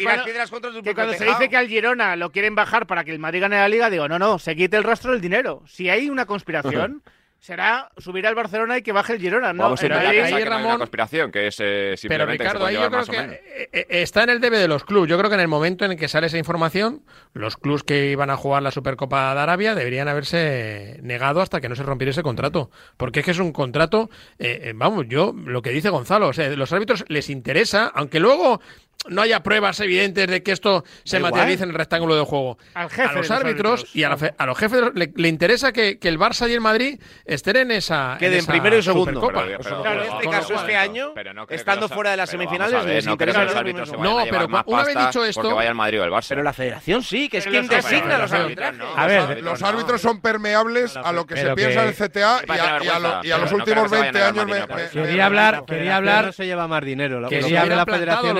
cuando- 0.02 0.24
piedras 0.24 0.50
contra 0.50 0.70
tu 0.70 0.76
que 0.78 0.82
propio 0.82 0.94
cuando 0.94 1.12
se 1.14 1.24
dice 1.24 1.48
que 1.48 1.56
al 1.56 1.68
Girona 1.68 2.16
lo 2.16 2.30
quieren 2.30 2.54
bajar 2.54 2.86
para 2.86 3.04
que 3.04 3.10
el 3.12 3.18
Madrid 3.20 3.40
gane 3.40 3.56
la 3.56 3.68
liga, 3.68 3.88
digo, 3.90 4.08
no, 4.08 4.18
no, 4.18 4.38
se 4.38 4.54
quite 4.56 4.76
el 4.76 4.84
rastro 4.84 5.10
del 5.12 5.20
dinero. 5.20 5.62
Si 5.66 5.88
hay 5.90 6.08
una 6.10 6.26
conspiración, 6.26 7.02
será 7.42 7.90
subir 7.98 8.24
al 8.28 8.36
Barcelona 8.36 8.78
y 8.78 8.82
que 8.82 8.92
baje 8.92 9.14
el 9.14 9.20
Girona. 9.20 9.52
No, 9.52 9.64
Vamos 9.64 9.80
a 9.80 9.82
que 9.82 9.88
no 9.88 9.98
hay 9.98 10.42
una 10.44 10.78
conspiración, 10.78 11.32
que 11.32 11.48
es 11.48 11.58
eh, 11.58 11.64
Pero 11.64 11.96
simplemente 11.96 12.38
que 12.38 12.44
se 12.44 12.54
Ricardo, 12.54 12.60
puede 12.60 12.76
ahí 12.76 12.82
yo 12.82 12.90
creo 12.90 13.04
que 13.04 13.42
eh, 13.44 13.68
eh, 13.72 13.86
está 14.02 14.22
en 14.22 14.30
el 14.30 14.40
debe 14.40 14.58
de 14.58 14.68
los 14.68 14.84
clubes. 14.84 15.10
Yo 15.10 15.18
creo 15.18 15.28
que 15.28 15.34
en 15.34 15.40
el 15.40 15.48
momento 15.48 15.84
en 15.84 15.90
el 15.90 15.98
que 15.98 16.06
sale 16.06 16.28
esa 16.28 16.38
información, 16.38 17.02
los 17.34 17.56
clubes 17.56 17.82
que 17.82 18.12
iban 18.12 18.30
a 18.30 18.36
jugar 18.36 18.62
la 18.62 18.70
Supercopa 18.70 19.34
de 19.34 19.40
Arabia 19.40 19.74
deberían 19.74 20.06
haberse 20.06 21.00
negado 21.02 21.40
hasta 21.40 21.60
que 21.60 21.68
no 21.68 21.74
se 21.74 21.82
rompiera 21.82 22.12
ese 22.12 22.22
contrato. 22.22 22.70
Porque 22.96 23.20
es 23.20 23.24
que 23.24 23.32
es 23.32 23.38
un 23.40 23.52
contrato, 23.52 24.08
eh, 24.38 24.60
eh, 24.62 24.72
vamos, 24.76 25.06
yo, 25.08 25.34
lo 25.34 25.62
que 25.62 25.70
dice 25.70 25.90
Gonzalo, 25.90 26.28
o 26.28 26.32
sea, 26.32 26.48
los 26.50 26.72
árbitros 26.72 27.04
les 27.08 27.28
interesa, 27.28 27.90
aunque 27.92 28.20
luego 28.20 28.60
no 29.08 29.22
haya 29.22 29.42
pruebas 29.42 29.78
evidentes 29.80 30.26
de 30.28 30.42
que 30.42 30.52
esto 30.52 30.84
se 31.04 31.16
Da 31.16 31.18
igual. 31.18 31.32
materialice 31.32 31.64
en 31.64 31.70
el 31.70 31.76
rectángulo 31.76 32.14
de 32.16 32.22
juego. 32.24 32.58
Al 32.74 32.88
jefe 32.90 33.02
a 33.02 33.08
de 33.08 33.14
los 33.16 33.30
árbitros 33.30 33.72
árbitros. 33.80 33.96
y 33.96 34.04
a, 34.04 34.08
la 34.10 34.16
fe- 34.16 34.34
a 34.38 34.46
los 34.46 34.58
jefes 34.58 34.80
le, 34.94 35.12
le 35.14 35.28
interesa 35.28 35.72
que, 35.72 35.98
que 35.98 36.08
el 36.08 36.18
Barça 36.18 36.48
y 36.48 36.52
el 36.54 36.60
Madrid 36.60 37.00
estén 37.24 37.56
en 37.56 37.70
esa 37.72 38.16
Queden 38.18 38.38
esa 38.38 38.52
primero 38.52 38.76
y 38.78 38.82
segundo. 38.82 39.20
Supercopa. 39.20 39.44
Pero- 39.46 39.58
pero- 39.62 39.82
Claro, 39.82 40.02
en 40.04 40.12
este 40.12 40.28
caso, 40.30 40.54
este 40.54 40.76
año, 40.76 41.12
Pero 41.14 41.34
no 41.34 41.46
que 41.46 41.54
estando 41.54 41.82
los- 41.86 41.92
fuera 41.92 42.10
de 42.12 42.16
las 42.16 42.30
semifinales, 42.30 42.74
a 42.74 42.82
ver, 42.82 42.94
les 42.96 43.06
interesa 43.06 43.40
que 43.40 43.46
los 43.46 43.56
árbitros 43.56 43.88
se 43.88 43.94
a 43.94 43.98
No, 43.98 44.18
pero 44.30 44.48
más 44.48 44.64
una 44.66 44.84
vez 44.84 44.96
dicho 44.96 45.24
esto- 45.24 45.42
porque 45.42 45.54
vaya 45.54 45.68
el 45.70 45.74
Madrid 45.74 46.00
o 46.00 46.04
el 46.04 46.10
Barça. 46.10 46.26
Pero 46.28 46.42
la 46.42 46.52
federación 46.52 47.02
sí, 47.02 47.28
que 47.28 47.38
es 47.38 47.44
Pero 47.44 47.52
quien 47.52 47.68
designa 47.68 48.02
pero 48.28 48.72
los. 48.72 48.96
A 48.96 49.06
ver, 49.06 49.42
Los 49.42 49.62
árbitros 49.62 50.00
son 50.00 50.20
permeables 50.20 50.96
a 50.96 51.12
lo 51.12 51.26
que 51.26 51.36
se 51.36 51.54
piensa 51.54 51.80
que- 51.80 51.82
en 51.82 51.88
el 51.88 51.94
CTA 51.94 52.40
y 52.46 52.50
a, 52.58 52.76
a 52.76 53.20
a 53.34 53.38
los 53.38 53.52
últimos 53.52 53.90
20 53.90 54.22
años 54.22 54.46
Quería 54.92 55.26
hablar, 55.26 55.54
La 55.60 55.64
quería 55.66 55.96
hablar. 55.96 56.26
No 56.26 56.32
se 56.32 56.46
lleva 56.46 56.68
más 56.68 56.84
dinero. 56.84 57.20
Que 57.28 57.40
Quería 57.40 57.60
quiere 57.62 57.76
la 57.76 57.82
hablar- 57.82 57.98
federación 57.98 58.38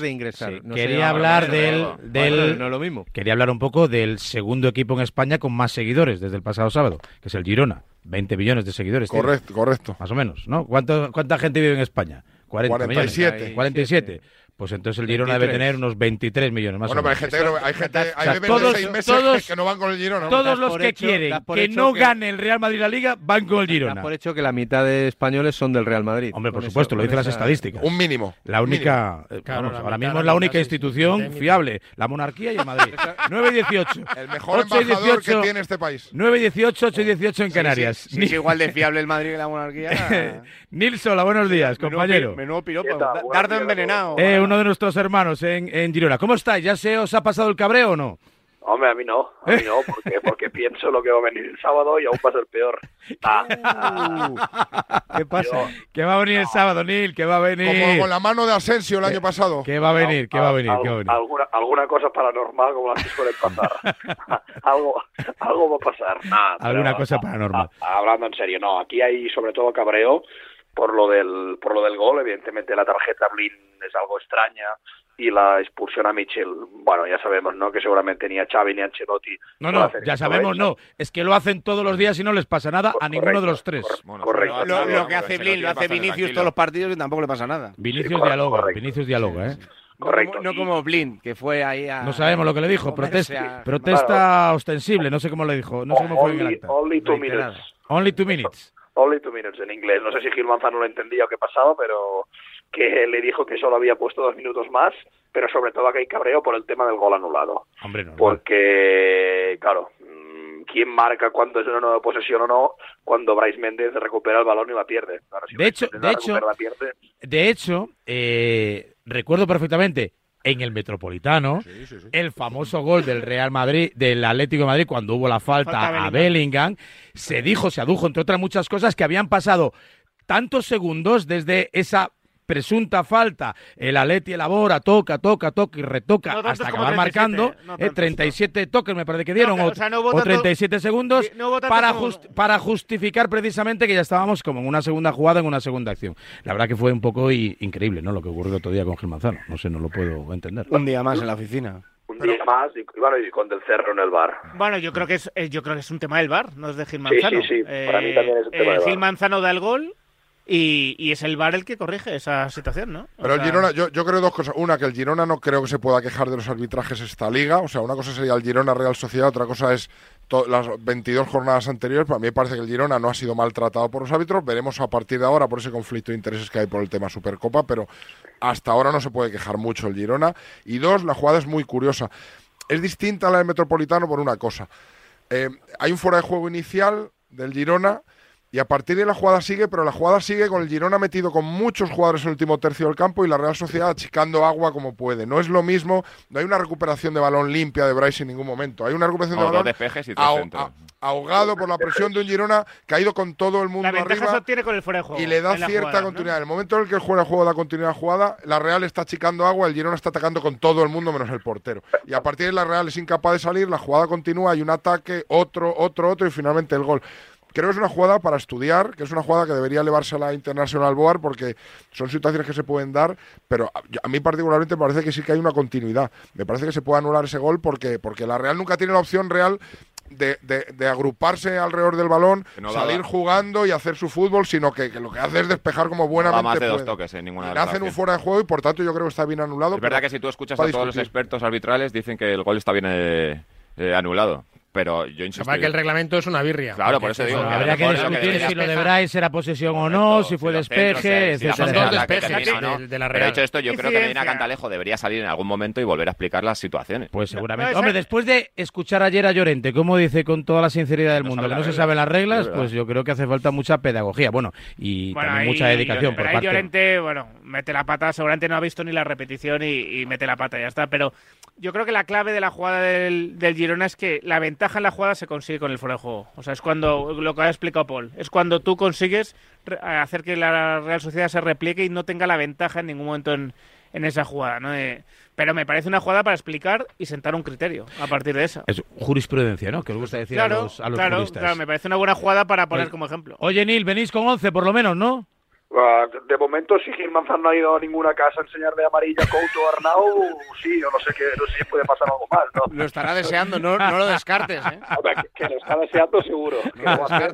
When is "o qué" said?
101.24-101.38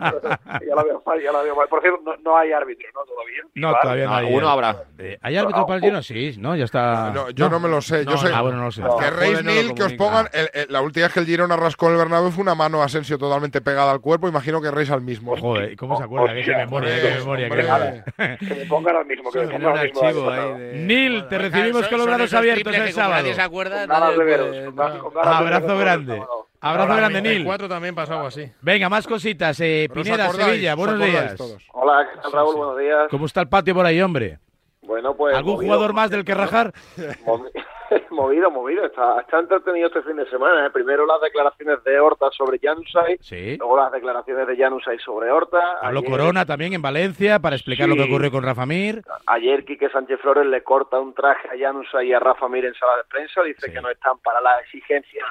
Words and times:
ya 0.66 0.74
la 0.74 0.82
veo 0.82 1.02
mal, 1.06 1.22
ya 1.22 1.30
la 1.32 1.42
veo 1.42 1.54
mal. 1.54 1.68
Por 1.68 1.80
cierto, 1.80 2.00
no, 2.04 2.16
no 2.24 2.36
hay 2.36 2.50
árbitro, 2.50 2.88
¿no? 2.92 3.04
Todavía. 3.04 3.42
No, 3.54 3.68
Igual. 3.68 3.82
todavía 3.82 4.04
no 4.06 4.14
hay. 4.16 4.34
Uno 4.34 4.48
habrá. 4.48 4.76
Eh, 4.98 5.18
¿Hay 5.22 5.36
árbitro 5.36 5.66
para 5.66 5.76
el 5.76 5.80
Girona? 5.82 6.02
Sí, 6.02 6.34
¿no? 6.38 6.56
Ya 6.56 6.64
está. 6.64 7.10
No, 7.14 7.30
yo 7.30 7.48
no, 7.48 7.60
me 7.60 7.68
lo 7.68 7.80
sé. 7.80 8.04
yo 8.04 8.16
sé 8.16 8.30
Ah, 8.34 8.42
bueno, 8.42 8.58
no 8.58 8.64
lo 8.64 8.72
sé. 8.72 8.82
que 8.98 9.10
Reis 9.10 9.44
Nil, 9.44 9.74
que 9.74 9.84
os 9.84 9.92
pongan. 9.92 10.28
el- 10.32 10.50
el- 10.52 10.66
la 10.72 10.80
última 10.82 11.06
vez 11.06 11.14
que 11.14 11.20
el 11.20 11.26
Girona 11.26 11.56
rascó 11.56 11.88
el 11.88 11.96
Bernabéu 11.96 12.32
fue 12.32 12.42
una 12.42 12.56
mano 12.56 12.82
a 12.82 12.86
Asensio 12.86 13.16
totalmente 13.16 13.60
pegada 13.60 13.92
al 13.92 14.00
cuerpo. 14.00 14.26
Imagino 14.26 14.60
que 14.60 14.72
Reis 14.72 14.90
al 14.90 15.02
mismo. 15.02 15.36
Joder, 15.36 15.70
¿y 15.72 15.76
¿cómo 15.76 15.96
se 15.96 16.02
acuerda? 16.02 16.34
Qué 16.34 16.54
memoria, 16.56 17.00
qué 17.00 17.14
memoria. 17.18 17.48
qué 17.48 17.54
memoria. 17.56 18.04
Que 18.38 18.54
me 18.54 18.66
pongan 18.66 18.96
al 18.96 19.06
mismo, 19.06 19.30
que 19.30 19.38
me 19.40 19.46
pongan 19.48 19.78
al 19.78 19.90
mismo. 19.92 20.58
Nil, 20.74 21.28
te 21.28 21.38
recibimos 21.38 21.88
con 21.88 21.98
los 21.98 22.06
brazos 22.06 22.34
abiertos 22.34 22.74
el 22.74 22.92
sábado. 22.92 23.22
Nadie 23.22 23.34
se 23.34 23.42
acuerda. 23.42 23.80
Con 23.80 23.88
ganas 23.88 24.10
de 24.10 24.16
nadie 24.16 24.24
veros, 24.24 24.48
puede- 24.48 24.64
con 24.66 24.76
ganas- 24.76 24.98
con 24.98 25.14
ganas 25.14 25.30
de 25.30 25.36
Abrazo 25.36 25.78
grande. 25.78 26.22
Abrazo 26.60 26.96
grande, 26.96 27.20
Nil. 27.22 27.44
cuatro 27.44 27.68
también 27.68 27.94
pasó 27.94 28.14
algo 28.14 28.26
así. 28.28 28.50
Venga, 28.62 28.88
más 28.88 29.06
cositas. 29.06 29.58
Eh, 29.60 29.88
Pineda, 29.92 30.24
acordáis, 30.24 30.48
Sevilla, 30.52 30.72
os 30.72 30.78
buenos 30.78 30.98
días. 30.98 31.34
todos. 31.36 31.62
Hola, 31.72 32.08
¿qué 32.12 32.20
tal, 32.22 32.32
Raúl? 32.32 32.56
Buenos 32.56 32.78
días. 32.78 33.06
¿Cómo 33.10 33.26
está 33.26 33.42
el 33.42 33.48
patio 33.48 33.74
por 33.74 33.84
ahí, 33.84 34.00
hombre? 34.00 34.38
Bueno, 34.82 35.14
pues. 35.14 35.34
¿Algún 35.36 35.54
movido, 35.54 35.72
jugador 35.74 35.92
más 35.94 36.10
del 36.10 36.24
que 36.24 36.34
rajar? 36.34 36.72
movi- 37.94 38.06
movido, 38.10 38.50
movido. 38.50 38.84
Está, 38.86 39.20
está 39.20 39.38
entretenido 39.40 39.88
este 39.88 40.02
fin 40.02 40.16
de 40.16 40.28
semana. 40.30 40.66
¿eh? 40.66 40.70
Primero 40.70 41.06
las 41.06 41.20
declaraciones 41.20 41.82
de 41.84 41.98
Horta 42.00 42.30
sobre 42.32 42.58
Janusay, 42.58 43.18
Sí. 43.20 43.56
luego 43.58 43.76
las 43.76 43.92
declaraciones 43.92 44.46
de 44.46 44.56
Janusay 44.56 44.98
sobre 44.98 45.30
Horta. 45.30 45.78
Habló 45.82 46.00
Ayer- 46.00 46.10
Corona 46.10 46.44
también 46.46 46.72
en 46.72 46.82
Valencia 46.82 47.38
para 47.38 47.56
explicar 47.56 47.88
lo 47.88 47.94
que 47.96 48.04
ocurrió 48.04 48.30
con 48.30 48.42
Rafa 48.44 48.66
Mir. 48.66 49.02
Ayer 49.26 49.64
Quique 49.64 49.88
Sánchez 49.90 50.20
Flores 50.20 50.46
le 50.46 50.62
corta 50.62 50.98
un 51.00 51.14
traje 51.14 51.48
a 51.48 51.58
Janusay 51.58 52.08
y 52.08 52.12
a 52.12 52.18
Rafa 52.20 52.48
Mir 52.48 52.64
en 52.64 52.74
sala 52.74 52.96
de 52.98 53.04
prensa. 53.04 53.42
Dice 53.42 53.66
Sí. 53.68 53.72
que 53.72 53.80
no 53.80 53.88
están 53.90 54.18
para 54.18 54.40
la 54.40 54.60
exigencia 54.60 55.24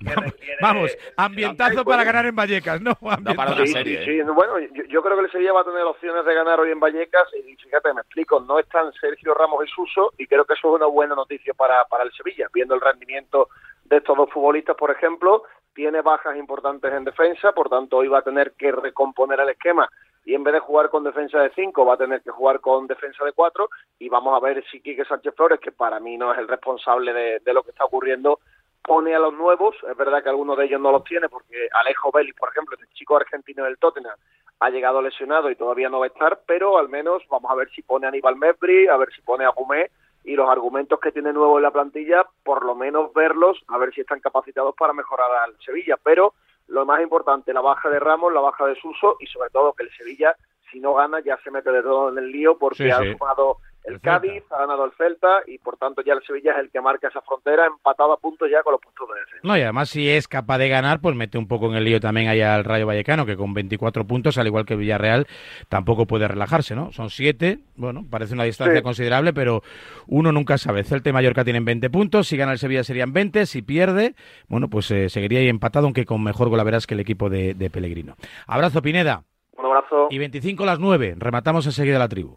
requiere- 0.00 0.56
Vamos, 0.60 0.90
ambientazo 1.16 1.84
para 1.84 2.04
ganar 2.04 2.26
en 2.26 2.34
Vallecas, 2.36 2.80
¿no? 2.80 2.94
para 2.94 3.14
Ambientazo. 3.16 3.52
una 3.56 3.66
serie, 3.66 4.04
sí, 4.04 4.10
¿eh? 4.18 4.22
sí. 4.24 4.30
Bueno, 4.32 4.58
yo, 4.58 4.84
yo 4.84 5.02
creo 5.02 5.16
que 5.16 5.24
el 5.24 5.30
Sevilla 5.30 5.52
va 5.52 5.60
a 5.62 5.64
tener 5.64 5.82
opciones 5.82 6.24
de 6.24 6.34
ganar 6.34 6.60
hoy 6.60 6.70
en 6.70 6.80
Vallecas 6.80 7.28
y 7.46 7.56
fíjate, 7.56 7.92
me 7.94 8.00
explico, 8.00 8.40
no 8.40 8.58
están 8.58 8.92
Sergio 8.94 9.34
Ramos 9.34 9.64
y 9.66 9.70
Suso 9.70 10.12
y 10.18 10.26
creo 10.26 10.44
que 10.44 10.54
eso 10.54 10.68
es 10.68 10.74
una 10.76 10.86
buena 10.86 11.14
noticia 11.14 11.54
para, 11.54 11.84
para 11.86 12.04
el 12.04 12.12
Sevilla, 12.12 12.48
viendo 12.52 12.74
el 12.74 12.80
rendimiento 12.80 13.48
de 13.84 13.96
estos 13.98 14.16
dos 14.16 14.30
futbolistas, 14.30 14.76
por 14.76 14.90
ejemplo, 14.90 15.42
tiene 15.74 16.00
bajas 16.02 16.36
importantes 16.36 16.92
en 16.92 17.04
defensa, 17.04 17.52
por 17.52 17.68
tanto 17.68 17.98
hoy 17.98 18.08
va 18.08 18.18
a 18.18 18.22
tener 18.22 18.52
que 18.52 18.72
recomponer 18.72 19.40
el 19.40 19.50
esquema 19.50 19.88
y 20.24 20.34
en 20.34 20.44
vez 20.44 20.52
de 20.54 20.60
jugar 20.60 20.90
con 20.90 21.02
defensa 21.02 21.38
de 21.40 21.50
5 21.54 21.86
va 21.86 21.94
a 21.94 21.96
tener 21.96 22.20
que 22.22 22.30
jugar 22.30 22.60
con 22.60 22.86
defensa 22.86 23.24
de 23.24 23.32
4 23.32 23.68
y 23.98 24.08
vamos 24.08 24.36
a 24.36 24.44
ver 24.44 24.62
si 24.70 24.80
Quique 24.80 25.04
Sánchez 25.04 25.34
Flores, 25.34 25.58
que 25.60 25.72
para 25.72 25.98
mí 25.98 26.18
no 26.18 26.32
es 26.32 26.38
el 26.38 26.46
responsable 26.48 27.12
de, 27.12 27.38
de 27.40 27.54
lo 27.54 27.62
que 27.62 27.70
está 27.70 27.84
ocurriendo, 27.86 28.38
pone 28.82 29.14
a 29.14 29.18
los 29.18 29.32
nuevos, 29.34 29.76
es 29.88 29.96
verdad 29.96 30.22
que 30.22 30.28
algunos 30.28 30.56
de 30.56 30.64
ellos 30.64 30.80
no 30.80 30.90
los 30.92 31.04
tiene, 31.04 31.28
porque 31.28 31.68
Alejo 31.72 32.10
Vélez, 32.12 32.34
por 32.36 32.48
ejemplo, 32.50 32.76
este 32.78 32.92
chico 32.94 33.16
argentino 33.16 33.64
del 33.64 33.78
Tottenham, 33.78 34.16
ha 34.60 34.70
llegado 34.70 35.00
lesionado 35.00 35.50
y 35.50 35.56
todavía 35.56 35.88
no 35.88 36.00
va 36.00 36.06
a 36.06 36.08
estar, 36.08 36.40
pero 36.46 36.78
al 36.78 36.88
menos 36.88 37.22
vamos 37.30 37.50
a 37.50 37.54
ver 37.54 37.70
si 37.70 37.82
pone 37.82 38.06
a 38.06 38.08
Aníbal 38.10 38.36
Mebri, 38.36 38.88
a 38.88 38.96
ver 38.96 39.10
si 39.12 39.22
pone 39.22 39.44
a 39.44 39.50
Gumé, 39.50 39.90
y 40.22 40.34
los 40.34 40.50
argumentos 40.50 41.00
que 41.00 41.12
tiene 41.12 41.32
nuevo 41.32 41.56
en 41.56 41.62
la 41.62 41.70
plantilla, 41.70 42.26
por 42.44 42.64
lo 42.64 42.74
menos 42.74 43.12
verlos, 43.14 43.58
a 43.68 43.78
ver 43.78 43.92
si 43.94 44.02
están 44.02 44.20
capacitados 44.20 44.74
para 44.76 44.92
mejorar 44.92 45.30
al 45.44 45.56
Sevilla, 45.64 45.96
pero 46.02 46.34
lo 46.68 46.84
más 46.84 47.00
importante, 47.00 47.54
la 47.54 47.62
baja 47.62 47.88
de 47.88 47.98
Ramos, 47.98 48.32
la 48.32 48.40
baja 48.40 48.66
de 48.66 48.74
Suso, 48.76 49.16
y 49.18 49.26
sobre 49.26 49.48
todo 49.50 49.72
que 49.72 49.84
el 49.84 49.90
Sevilla, 49.96 50.36
si 50.70 50.78
no 50.78 50.94
gana, 50.94 51.20
ya 51.20 51.38
se 51.38 51.50
mete 51.50 51.72
de 51.72 51.82
todo 51.82 52.10
en 52.10 52.18
el 52.18 52.30
lío, 52.30 52.58
porque 52.58 52.84
Sí, 52.84 52.90
ha 52.90 52.98
sí. 53.00 53.12
sumado 53.12 53.56
el. 53.84 54.00
Cádiz, 54.00 54.42
ha 54.50 54.58
ganado 54.60 54.84
el 54.84 54.92
Celta, 54.92 55.40
y 55.46 55.58
por 55.58 55.76
tanto 55.76 56.02
ya 56.02 56.12
el 56.14 56.22
Sevilla 56.26 56.52
es 56.52 56.58
el 56.58 56.70
que 56.70 56.80
marca 56.80 57.08
esa 57.08 57.20
frontera, 57.22 57.66
empatado 57.66 58.12
a 58.12 58.16
puntos 58.18 58.48
ya 58.50 58.62
con 58.62 58.72
los 58.72 58.80
puntos 58.80 59.08
de 59.08 59.20
descenso. 59.20 59.46
No, 59.48 59.56
y 59.56 59.62
además 59.62 59.88
si 59.90 60.08
es 60.08 60.28
capaz 60.28 60.58
de 60.58 60.68
ganar, 60.68 61.00
pues 61.00 61.16
mete 61.16 61.38
un 61.38 61.48
poco 61.48 61.66
en 61.70 61.74
el 61.76 61.84
lío 61.84 62.00
también 62.00 62.28
ahí 62.28 62.40
al 62.40 62.64
Rayo 62.64 62.86
Vallecano, 62.86 63.24
que 63.26 63.36
con 63.36 63.54
24 63.54 64.06
puntos, 64.06 64.38
al 64.38 64.46
igual 64.46 64.64
que 64.66 64.76
Villarreal, 64.76 65.26
tampoco 65.68 66.06
puede 66.06 66.28
relajarse, 66.28 66.74
¿no? 66.74 66.92
Son 66.92 67.10
7, 67.10 67.58
bueno, 67.76 68.04
parece 68.10 68.34
una 68.34 68.44
distancia 68.44 68.76
Sí. 68.78 68.82
considerable, 68.82 69.32
pero 69.32 69.62
uno 70.06 70.30
nunca 70.32 70.58
sabe. 70.58 70.84
Celta 70.84 71.10
y 71.10 71.12
Mallorca 71.12 71.44
tienen 71.44 71.64
20 71.64 71.90
puntos, 71.90 72.28
si 72.28 72.36
gana 72.36 72.52
el 72.52 72.58
Sevilla 72.58 72.84
serían 72.84 73.12
20, 73.12 73.46
si 73.46 73.62
pierde, 73.62 74.14
bueno, 74.48 74.68
pues 74.68 74.90
eh, 74.90 75.08
seguiría 75.08 75.40
ahí 75.40 75.48
empatado, 75.48 75.86
aunque 75.86 76.04
con 76.04 76.22
mejor 76.22 76.48
golaveras 76.48 76.86
que 76.86 76.94
el 76.94 77.00
equipo 77.00 77.30
de, 77.30 77.54
de 77.54 77.70
Pellegrino. 77.70 78.16
Abrazo, 78.46 78.82
Pineda. 78.82 79.24
Un 79.56 79.66
abrazo. 79.66 80.08
Y 80.10 80.18
25 80.18 80.62
a 80.62 80.66
las 80.66 80.78
9, 80.78 81.14
rematamos 81.18 81.66
enseguida 81.66 81.98
la 81.98 82.08
tribu. 82.08 82.36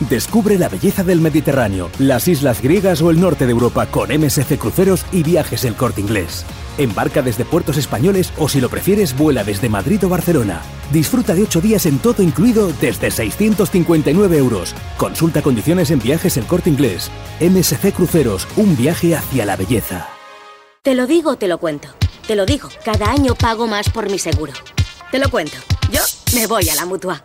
Descubre 0.00 0.56
la 0.58 0.68
belleza 0.68 1.02
del 1.02 1.20
Mediterráneo, 1.20 1.90
las 1.98 2.28
islas 2.28 2.62
griegas 2.62 3.02
o 3.02 3.10
el 3.10 3.20
norte 3.20 3.46
de 3.46 3.50
Europa 3.50 3.86
con 3.86 4.10
MSC 4.10 4.56
Cruceros 4.56 5.04
y 5.10 5.24
Viajes 5.24 5.64
El 5.64 5.74
Corte 5.74 6.00
Inglés. 6.00 6.44
Embarca 6.78 7.20
desde 7.20 7.44
puertos 7.44 7.76
españoles 7.76 8.32
o 8.38 8.48
si 8.48 8.60
lo 8.60 8.68
prefieres 8.68 9.16
vuela 9.18 9.42
desde 9.42 9.68
Madrid 9.68 10.04
o 10.04 10.08
Barcelona. 10.08 10.62
Disfruta 10.92 11.34
de 11.34 11.42
8 11.42 11.60
días 11.60 11.84
en 11.86 11.98
todo 11.98 12.22
incluido 12.22 12.72
desde 12.80 13.10
659 13.10 14.38
euros. 14.38 14.72
Consulta 14.96 15.42
condiciones 15.42 15.90
en 15.90 15.98
Viajes 15.98 16.36
El 16.36 16.46
Corte 16.46 16.70
Inglés. 16.70 17.10
MSC 17.40 17.92
Cruceros, 17.92 18.46
un 18.56 18.76
viaje 18.76 19.16
hacia 19.16 19.44
la 19.44 19.56
belleza. 19.56 20.06
Te 20.82 20.94
lo 20.94 21.08
digo, 21.08 21.36
te 21.36 21.48
lo 21.48 21.58
cuento. 21.58 21.88
Te 22.24 22.36
lo 22.36 22.46
digo, 22.46 22.68
cada 22.84 23.10
año 23.10 23.34
pago 23.34 23.66
más 23.66 23.90
por 23.90 24.08
mi 24.08 24.20
seguro. 24.20 24.52
Te 25.10 25.18
lo 25.18 25.28
cuento. 25.28 25.56
Yo 25.90 26.02
me 26.34 26.46
voy 26.46 26.68
a 26.68 26.76
la 26.76 26.86
mutua. 26.86 27.24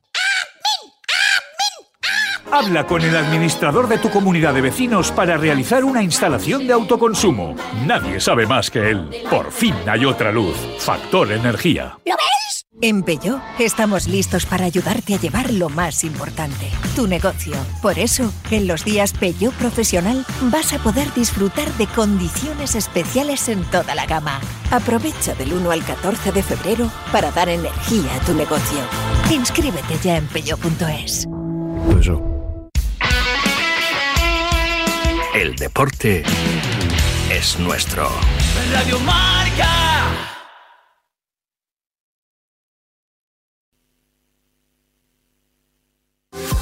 Habla 2.51 2.85
con 2.85 3.01
el 3.01 3.15
administrador 3.15 3.87
de 3.87 3.97
tu 3.97 4.09
comunidad 4.09 4.53
de 4.53 4.61
vecinos 4.61 5.09
para 5.11 5.37
realizar 5.37 5.85
una 5.85 6.03
instalación 6.03 6.67
de 6.67 6.73
autoconsumo. 6.73 7.55
Nadie 7.85 8.19
sabe 8.19 8.45
más 8.45 8.69
que 8.69 8.89
él. 8.89 9.09
Por 9.29 9.51
fin 9.51 9.73
hay 9.87 10.05
otra 10.05 10.33
luz. 10.33 10.57
Factor 10.79 11.31
Energía. 11.31 11.97
¿Lo 12.05 12.13
ves? 12.13 12.65
En 12.81 13.03
Peugeot 13.03 13.39
estamos 13.59 14.07
listos 14.07 14.45
para 14.45 14.65
ayudarte 14.65 15.13
a 15.13 15.19
llevar 15.19 15.53
lo 15.53 15.69
más 15.69 16.03
importante, 16.03 16.67
tu 16.95 17.07
negocio. 17.07 17.53
Por 17.81 17.99
eso, 17.99 18.33
en 18.49 18.67
los 18.67 18.83
días 18.83 19.13
Peugeot 19.13 19.53
Profesional 19.53 20.25
vas 20.51 20.73
a 20.73 20.79
poder 20.79 21.13
disfrutar 21.13 21.71
de 21.73 21.87
condiciones 21.87 22.75
especiales 22.75 23.47
en 23.49 23.63
toda 23.65 23.95
la 23.95 24.07
gama. 24.07 24.41
Aprovecha 24.71 25.35
del 25.35 25.53
1 25.53 25.71
al 25.71 25.85
14 25.85 26.31
de 26.31 26.43
febrero 26.43 26.91
para 27.11 27.31
dar 27.31 27.49
energía 27.49 28.15
a 28.15 28.25
tu 28.25 28.33
negocio. 28.33 28.79
Inscríbete 29.29 29.97
ya 30.03 30.17
en 30.17 30.25
peugeot.es. 30.27 31.27
El 35.33 35.55
deporte 35.55 36.23
es 37.31 37.57
nuestro. 37.57 38.09
Radio 38.73 38.99
Marca. 38.99 40.40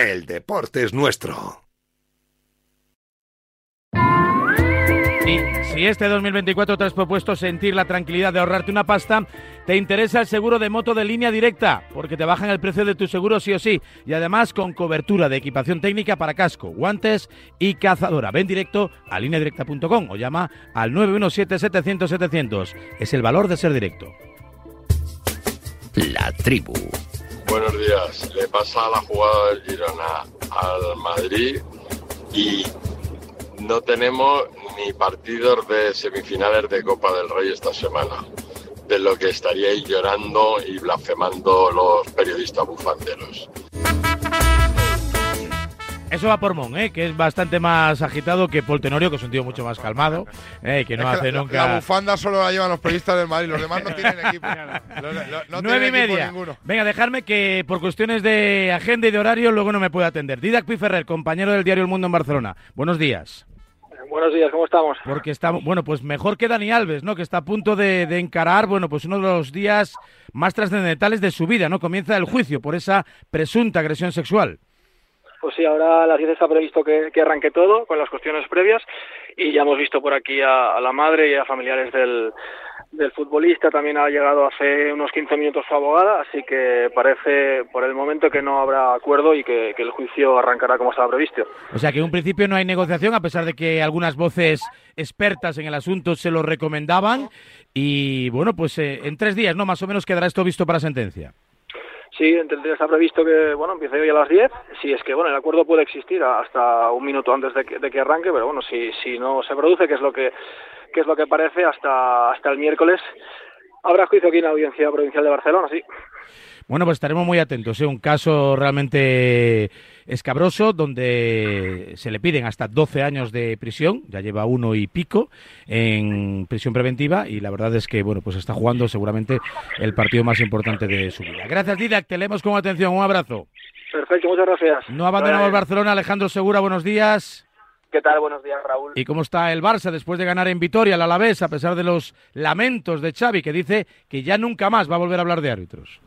El 0.00 0.24
deporte 0.24 0.82
es 0.82 0.94
nuestro. 0.94 1.60
Y 3.92 5.38
si 5.74 5.86
este 5.86 6.08
2024 6.08 6.78
te 6.78 6.84
has 6.84 6.94
propuesto 6.94 7.36
sentir 7.36 7.74
la 7.74 7.84
tranquilidad 7.84 8.32
de 8.32 8.40
ahorrarte 8.40 8.70
una 8.70 8.84
pasta, 8.84 9.26
te 9.66 9.76
interesa 9.76 10.20
el 10.20 10.26
seguro 10.26 10.58
de 10.58 10.70
moto 10.70 10.94
de 10.94 11.04
línea 11.04 11.30
directa, 11.30 11.86
porque 11.92 12.16
te 12.16 12.24
bajan 12.24 12.48
el 12.48 12.60
precio 12.60 12.86
de 12.86 12.94
tu 12.94 13.06
seguro 13.08 13.40
sí 13.40 13.52
o 13.52 13.58
sí, 13.58 13.82
y 14.06 14.14
además 14.14 14.54
con 14.54 14.72
cobertura 14.72 15.28
de 15.28 15.36
equipación 15.36 15.82
técnica 15.82 16.16
para 16.16 16.32
casco, 16.32 16.68
guantes 16.70 17.28
y 17.58 17.74
cazadora. 17.74 18.30
Ven 18.30 18.46
directo 18.46 18.90
a 19.10 19.20
lineadirecta.com 19.20 20.08
o 20.08 20.16
llama 20.16 20.50
al 20.72 20.92
917-700-700. 20.92 22.74
Es 22.98 23.12
el 23.12 23.20
valor 23.20 23.48
de 23.48 23.58
ser 23.58 23.74
directo. 23.74 24.06
La 25.94 26.32
tribu. 26.32 26.72
Buenos 27.50 27.76
días. 27.76 28.32
Le 28.32 28.46
pasa 28.46 28.88
la 28.90 28.98
jugada 28.98 29.48
del 29.48 29.62
Girona 29.64 30.24
al 30.52 30.96
Madrid 30.98 31.60
y 32.32 32.62
no 33.58 33.80
tenemos 33.80 34.44
ni 34.76 34.92
partidos 34.92 35.66
de 35.66 35.92
semifinales 35.92 36.70
de 36.70 36.84
Copa 36.84 37.12
del 37.12 37.28
Rey 37.28 37.52
esta 37.52 37.74
semana, 37.74 38.24
de 38.86 39.00
lo 39.00 39.16
que 39.16 39.30
estaríais 39.30 39.82
llorando 39.82 40.58
y 40.64 40.78
blasfemando 40.78 41.72
los 41.72 42.06
periodistas 42.12 42.64
bufanderos. 42.64 43.50
Eso 46.10 46.26
va 46.26 46.38
por 46.40 46.54
Mon, 46.54 46.76
¿eh? 46.76 46.90
que 46.90 47.06
es 47.06 47.16
bastante 47.16 47.60
más 47.60 48.02
agitado 48.02 48.48
que 48.48 48.64
Paul 48.64 48.80
Tenorio, 48.80 49.10
que 49.10 49.16
es 49.16 49.22
un 49.22 49.30
tío 49.30 49.44
mucho 49.44 49.64
más 49.64 49.78
calmado, 49.78 50.26
¿eh? 50.60 50.84
que 50.86 50.96
no 50.96 51.04
Es 51.04 51.08
que 51.10 51.16
hace 51.20 51.32
la, 51.32 51.38
nunca... 51.38 51.66
La 51.68 51.74
bufanda 51.76 52.16
solo 52.16 52.42
la 52.42 52.50
llevan 52.50 52.68
los 52.68 52.80
periodistas 52.80 53.16
del 53.16 53.28
Madrid, 53.28 53.48
los 53.48 53.60
demás 53.60 53.84
no 53.84 53.94
tienen 53.94 54.18
equipo. 54.26 54.46
Lo- 55.00 55.44
no 55.48 55.62
Nueve 55.62 55.86
y 55.86 55.92
media. 55.92 56.26
ninguno. 56.26 56.56
Venga, 56.64 56.82
dejarme 56.82 57.22
que 57.22 57.64
por 57.66 57.80
cuestiones 57.80 58.24
de 58.24 58.72
agenda 58.74 59.06
y 59.06 59.12
de 59.12 59.18
horario 59.20 59.52
luego 59.52 59.70
no 59.70 59.78
me 59.78 59.88
puede 59.90 60.08
atender. 60.08 60.40
Didac 60.40 60.64
Piferrer, 60.64 61.04
compañero 61.06 61.52
del 61.52 61.62
diario 61.62 61.82
El 61.84 61.88
Mundo 61.88 62.06
en 62.06 62.12
Barcelona. 62.12 62.56
Buenos 62.74 62.98
días. 62.98 63.46
Buenos 64.10 64.34
días, 64.34 64.50
¿cómo 64.50 64.64
estamos? 64.64 64.98
Porque 65.04 65.30
estamos, 65.30 65.62
bueno, 65.62 65.84
pues 65.84 66.02
mejor 66.02 66.36
que 66.36 66.48
Dani 66.48 66.72
Alves, 66.72 67.04
¿no? 67.04 67.14
Que 67.14 67.22
está 67.22 67.36
a 67.36 67.44
punto 67.44 67.76
de, 67.76 68.06
de 68.06 68.18
encarar, 68.18 68.66
bueno, 68.66 68.88
pues 68.88 69.04
uno 69.04 69.16
de 69.16 69.22
los 69.22 69.52
días 69.52 69.94
más 70.32 70.54
trascendentales 70.54 71.20
de 71.20 71.30
su 71.30 71.46
vida, 71.46 71.68
¿no? 71.68 71.78
Comienza 71.78 72.16
el 72.16 72.24
juicio 72.24 72.60
por 72.60 72.74
esa 72.74 73.06
presunta 73.30 73.78
agresión 73.78 74.10
sexual. 74.10 74.58
Pues 75.40 75.54
sí, 75.54 75.64
ahora 75.64 76.04
a 76.04 76.06
las 76.06 76.18
10 76.18 76.30
está 76.30 76.46
previsto 76.46 76.84
que, 76.84 77.10
que 77.12 77.22
arranque 77.22 77.50
todo 77.50 77.86
con 77.86 77.98
las 77.98 78.10
cuestiones 78.10 78.46
previas 78.48 78.82
y 79.36 79.52
ya 79.52 79.62
hemos 79.62 79.78
visto 79.78 80.02
por 80.02 80.12
aquí 80.12 80.40
a, 80.42 80.78
la 80.80 80.92
madre 80.92 81.30
y 81.30 81.34
a 81.34 81.46
familiares 81.46 81.90
del, 81.94 82.30
del 82.92 83.10
futbolista. 83.12 83.70
También 83.70 83.96
ha 83.96 84.10
llegado 84.10 84.46
hace 84.46 84.92
unos 84.92 85.10
15 85.12 85.38
minutos 85.38 85.64
su 85.66 85.74
abogada, 85.74 86.20
así 86.20 86.42
que 86.42 86.90
parece 86.94 87.64
por 87.72 87.84
el 87.84 87.94
momento 87.94 88.28
que 88.28 88.42
no 88.42 88.60
habrá 88.60 88.94
acuerdo 88.94 89.34
y 89.34 89.42
que, 89.42 89.72
que 89.74 89.82
el 89.82 89.92
juicio 89.92 90.38
arrancará 90.38 90.76
como 90.76 90.90
estaba 90.90 91.08
previsto. 91.08 91.46
O 91.72 91.78
sea 91.78 91.90
que 91.90 92.00
en 92.00 92.04
un 92.04 92.10
principio 92.10 92.46
no 92.46 92.56
hay 92.56 92.66
negociación, 92.66 93.14
a 93.14 93.20
pesar 93.20 93.46
de 93.46 93.54
que 93.54 93.82
algunas 93.82 94.16
voces 94.16 94.60
expertas 94.94 95.56
en 95.56 95.66
el 95.66 95.72
asunto 95.72 96.16
se 96.16 96.30
lo 96.30 96.42
recomendaban. 96.42 97.30
Y 97.72 98.28
bueno, 98.28 98.54
pues 98.54 98.76
eh, 98.78 99.00
en 99.04 99.16
tres 99.16 99.36
días, 99.36 99.56
¿no? 99.56 99.64
Más 99.64 99.82
o 99.82 99.86
menos 99.86 100.04
quedará 100.04 100.26
esto 100.26 100.44
visto 100.44 100.66
para 100.66 100.80
sentencia. 100.80 101.32
Sí, 102.20 102.36
está 102.36 102.86
previsto 102.86 103.24
que, 103.24 103.54
bueno, 103.54 103.72
empiece 103.72 103.98
hoy 103.98 104.10
a 104.10 104.12
las 104.12 104.28
10. 104.28 104.52
Si 104.82 104.92
es 104.92 105.02
que, 105.04 105.14
bueno, 105.14 105.30
el 105.30 105.36
acuerdo 105.36 105.64
puede 105.64 105.84
existir 105.84 106.22
hasta 106.22 106.90
un 106.90 107.02
minuto 107.02 107.32
antes 107.32 107.54
de 107.54 107.64
que, 107.64 107.78
de 107.78 107.90
que 107.90 107.98
arranque, 107.98 108.30
pero 108.30 108.44
bueno, 108.44 108.60
si, 108.60 108.92
si 109.02 109.18
no 109.18 109.42
se 109.42 109.56
produce, 109.56 109.88
que 109.88 109.94
es 109.94 110.02
lo 110.02 110.12
que, 110.12 110.30
que 110.92 111.00
es 111.00 111.06
lo 111.06 111.16
que 111.16 111.26
parece, 111.26 111.64
hasta, 111.64 112.32
hasta 112.32 112.50
el 112.50 112.58
miércoles 112.58 113.00
habrá 113.82 114.06
juicio 114.06 114.28
aquí 114.28 114.36
en 114.36 114.44
la 114.44 114.50
Audiencia 114.50 114.90
Provincial 114.90 115.24
de 115.24 115.30
Barcelona, 115.30 115.68
sí. 115.70 115.82
Bueno, 116.68 116.84
pues 116.84 116.96
estaremos 116.96 117.26
muy 117.26 117.38
atentos. 117.38 117.80
¿eh? 117.80 117.86
Un 117.86 117.98
caso 117.98 118.54
realmente 118.54 119.70
escabroso 120.10 120.72
donde 120.72 121.92
se 121.96 122.10
le 122.10 122.20
piden 122.20 122.44
hasta 122.44 122.68
12 122.68 123.02
años 123.02 123.32
de 123.32 123.56
prisión, 123.58 124.02
ya 124.08 124.20
lleva 124.20 124.44
uno 124.44 124.74
y 124.74 124.86
pico 124.86 125.30
en 125.66 126.46
prisión 126.48 126.74
preventiva 126.74 127.28
y 127.28 127.40
la 127.40 127.50
verdad 127.50 127.74
es 127.76 127.86
que 127.86 128.02
bueno, 128.02 128.20
pues 128.20 128.36
está 128.36 128.52
jugando 128.52 128.88
seguramente 128.88 129.38
el 129.78 129.94
partido 129.94 130.24
más 130.24 130.40
importante 130.40 130.86
de 130.86 131.10
su 131.10 131.22
vida. 131.22 131.46
Gracias 131.48 131.78
Didac, 131.78 132.06
te 132.06 132.18
leemos 132.18 132.42
con 132.42 132.56
atención, 132.56 132.92
un 132.94 133.02
abrazo. 133.02 133.46
Perfecto, 133.92 134.28
muchas 134.28 134.46
gracias. 134.46 134.90
No 134.90 135.06
abandonamos 135.06 135.50
Barcelona, 135.52 135.92
Alejandro 135.92 136.28
Segura, 136.28 136.60
buenos 136.60 136.84
días. 136.84 137.46
¿Qué 137.90 138.00
tal? 138.00 138.20
Buenos 138.20 138.42
días, 138.44 138.60
Raúl. 138.64 138.92
¿Y 138.94 139.04
cómo 139.04 139.22
está 139.22 139.52
el 139.52 139.62
Barça 139.62 139.90
después 139.90 140.18
de 140.18 140.24
ganar 140.24 140.46
en 140.46 140.60
Vitoria 140.60 140.94
al 140.94 141.02
Alavés, 141.02 141.42
a 141.42 141.48
pesar 141.48 141.74
de 141.74 141.82
los 141.82 142.14
lamentos 142.34 143.02
de 143.02 143.12
Xavi, 143.12 143.42
que 143.42 143.52
dice 143.52 143.86
que 144.08 144.22
ya 144.22 144.38
nunca 144.38 144.70
más 144.70 144.88
va 144.88 144.94
a 144.94 144.98
volver 144.98 145.18
a 145.18 145.22
hablar 145.22 145.40
de 145.40 145.50
árbitros? 145.50 146.00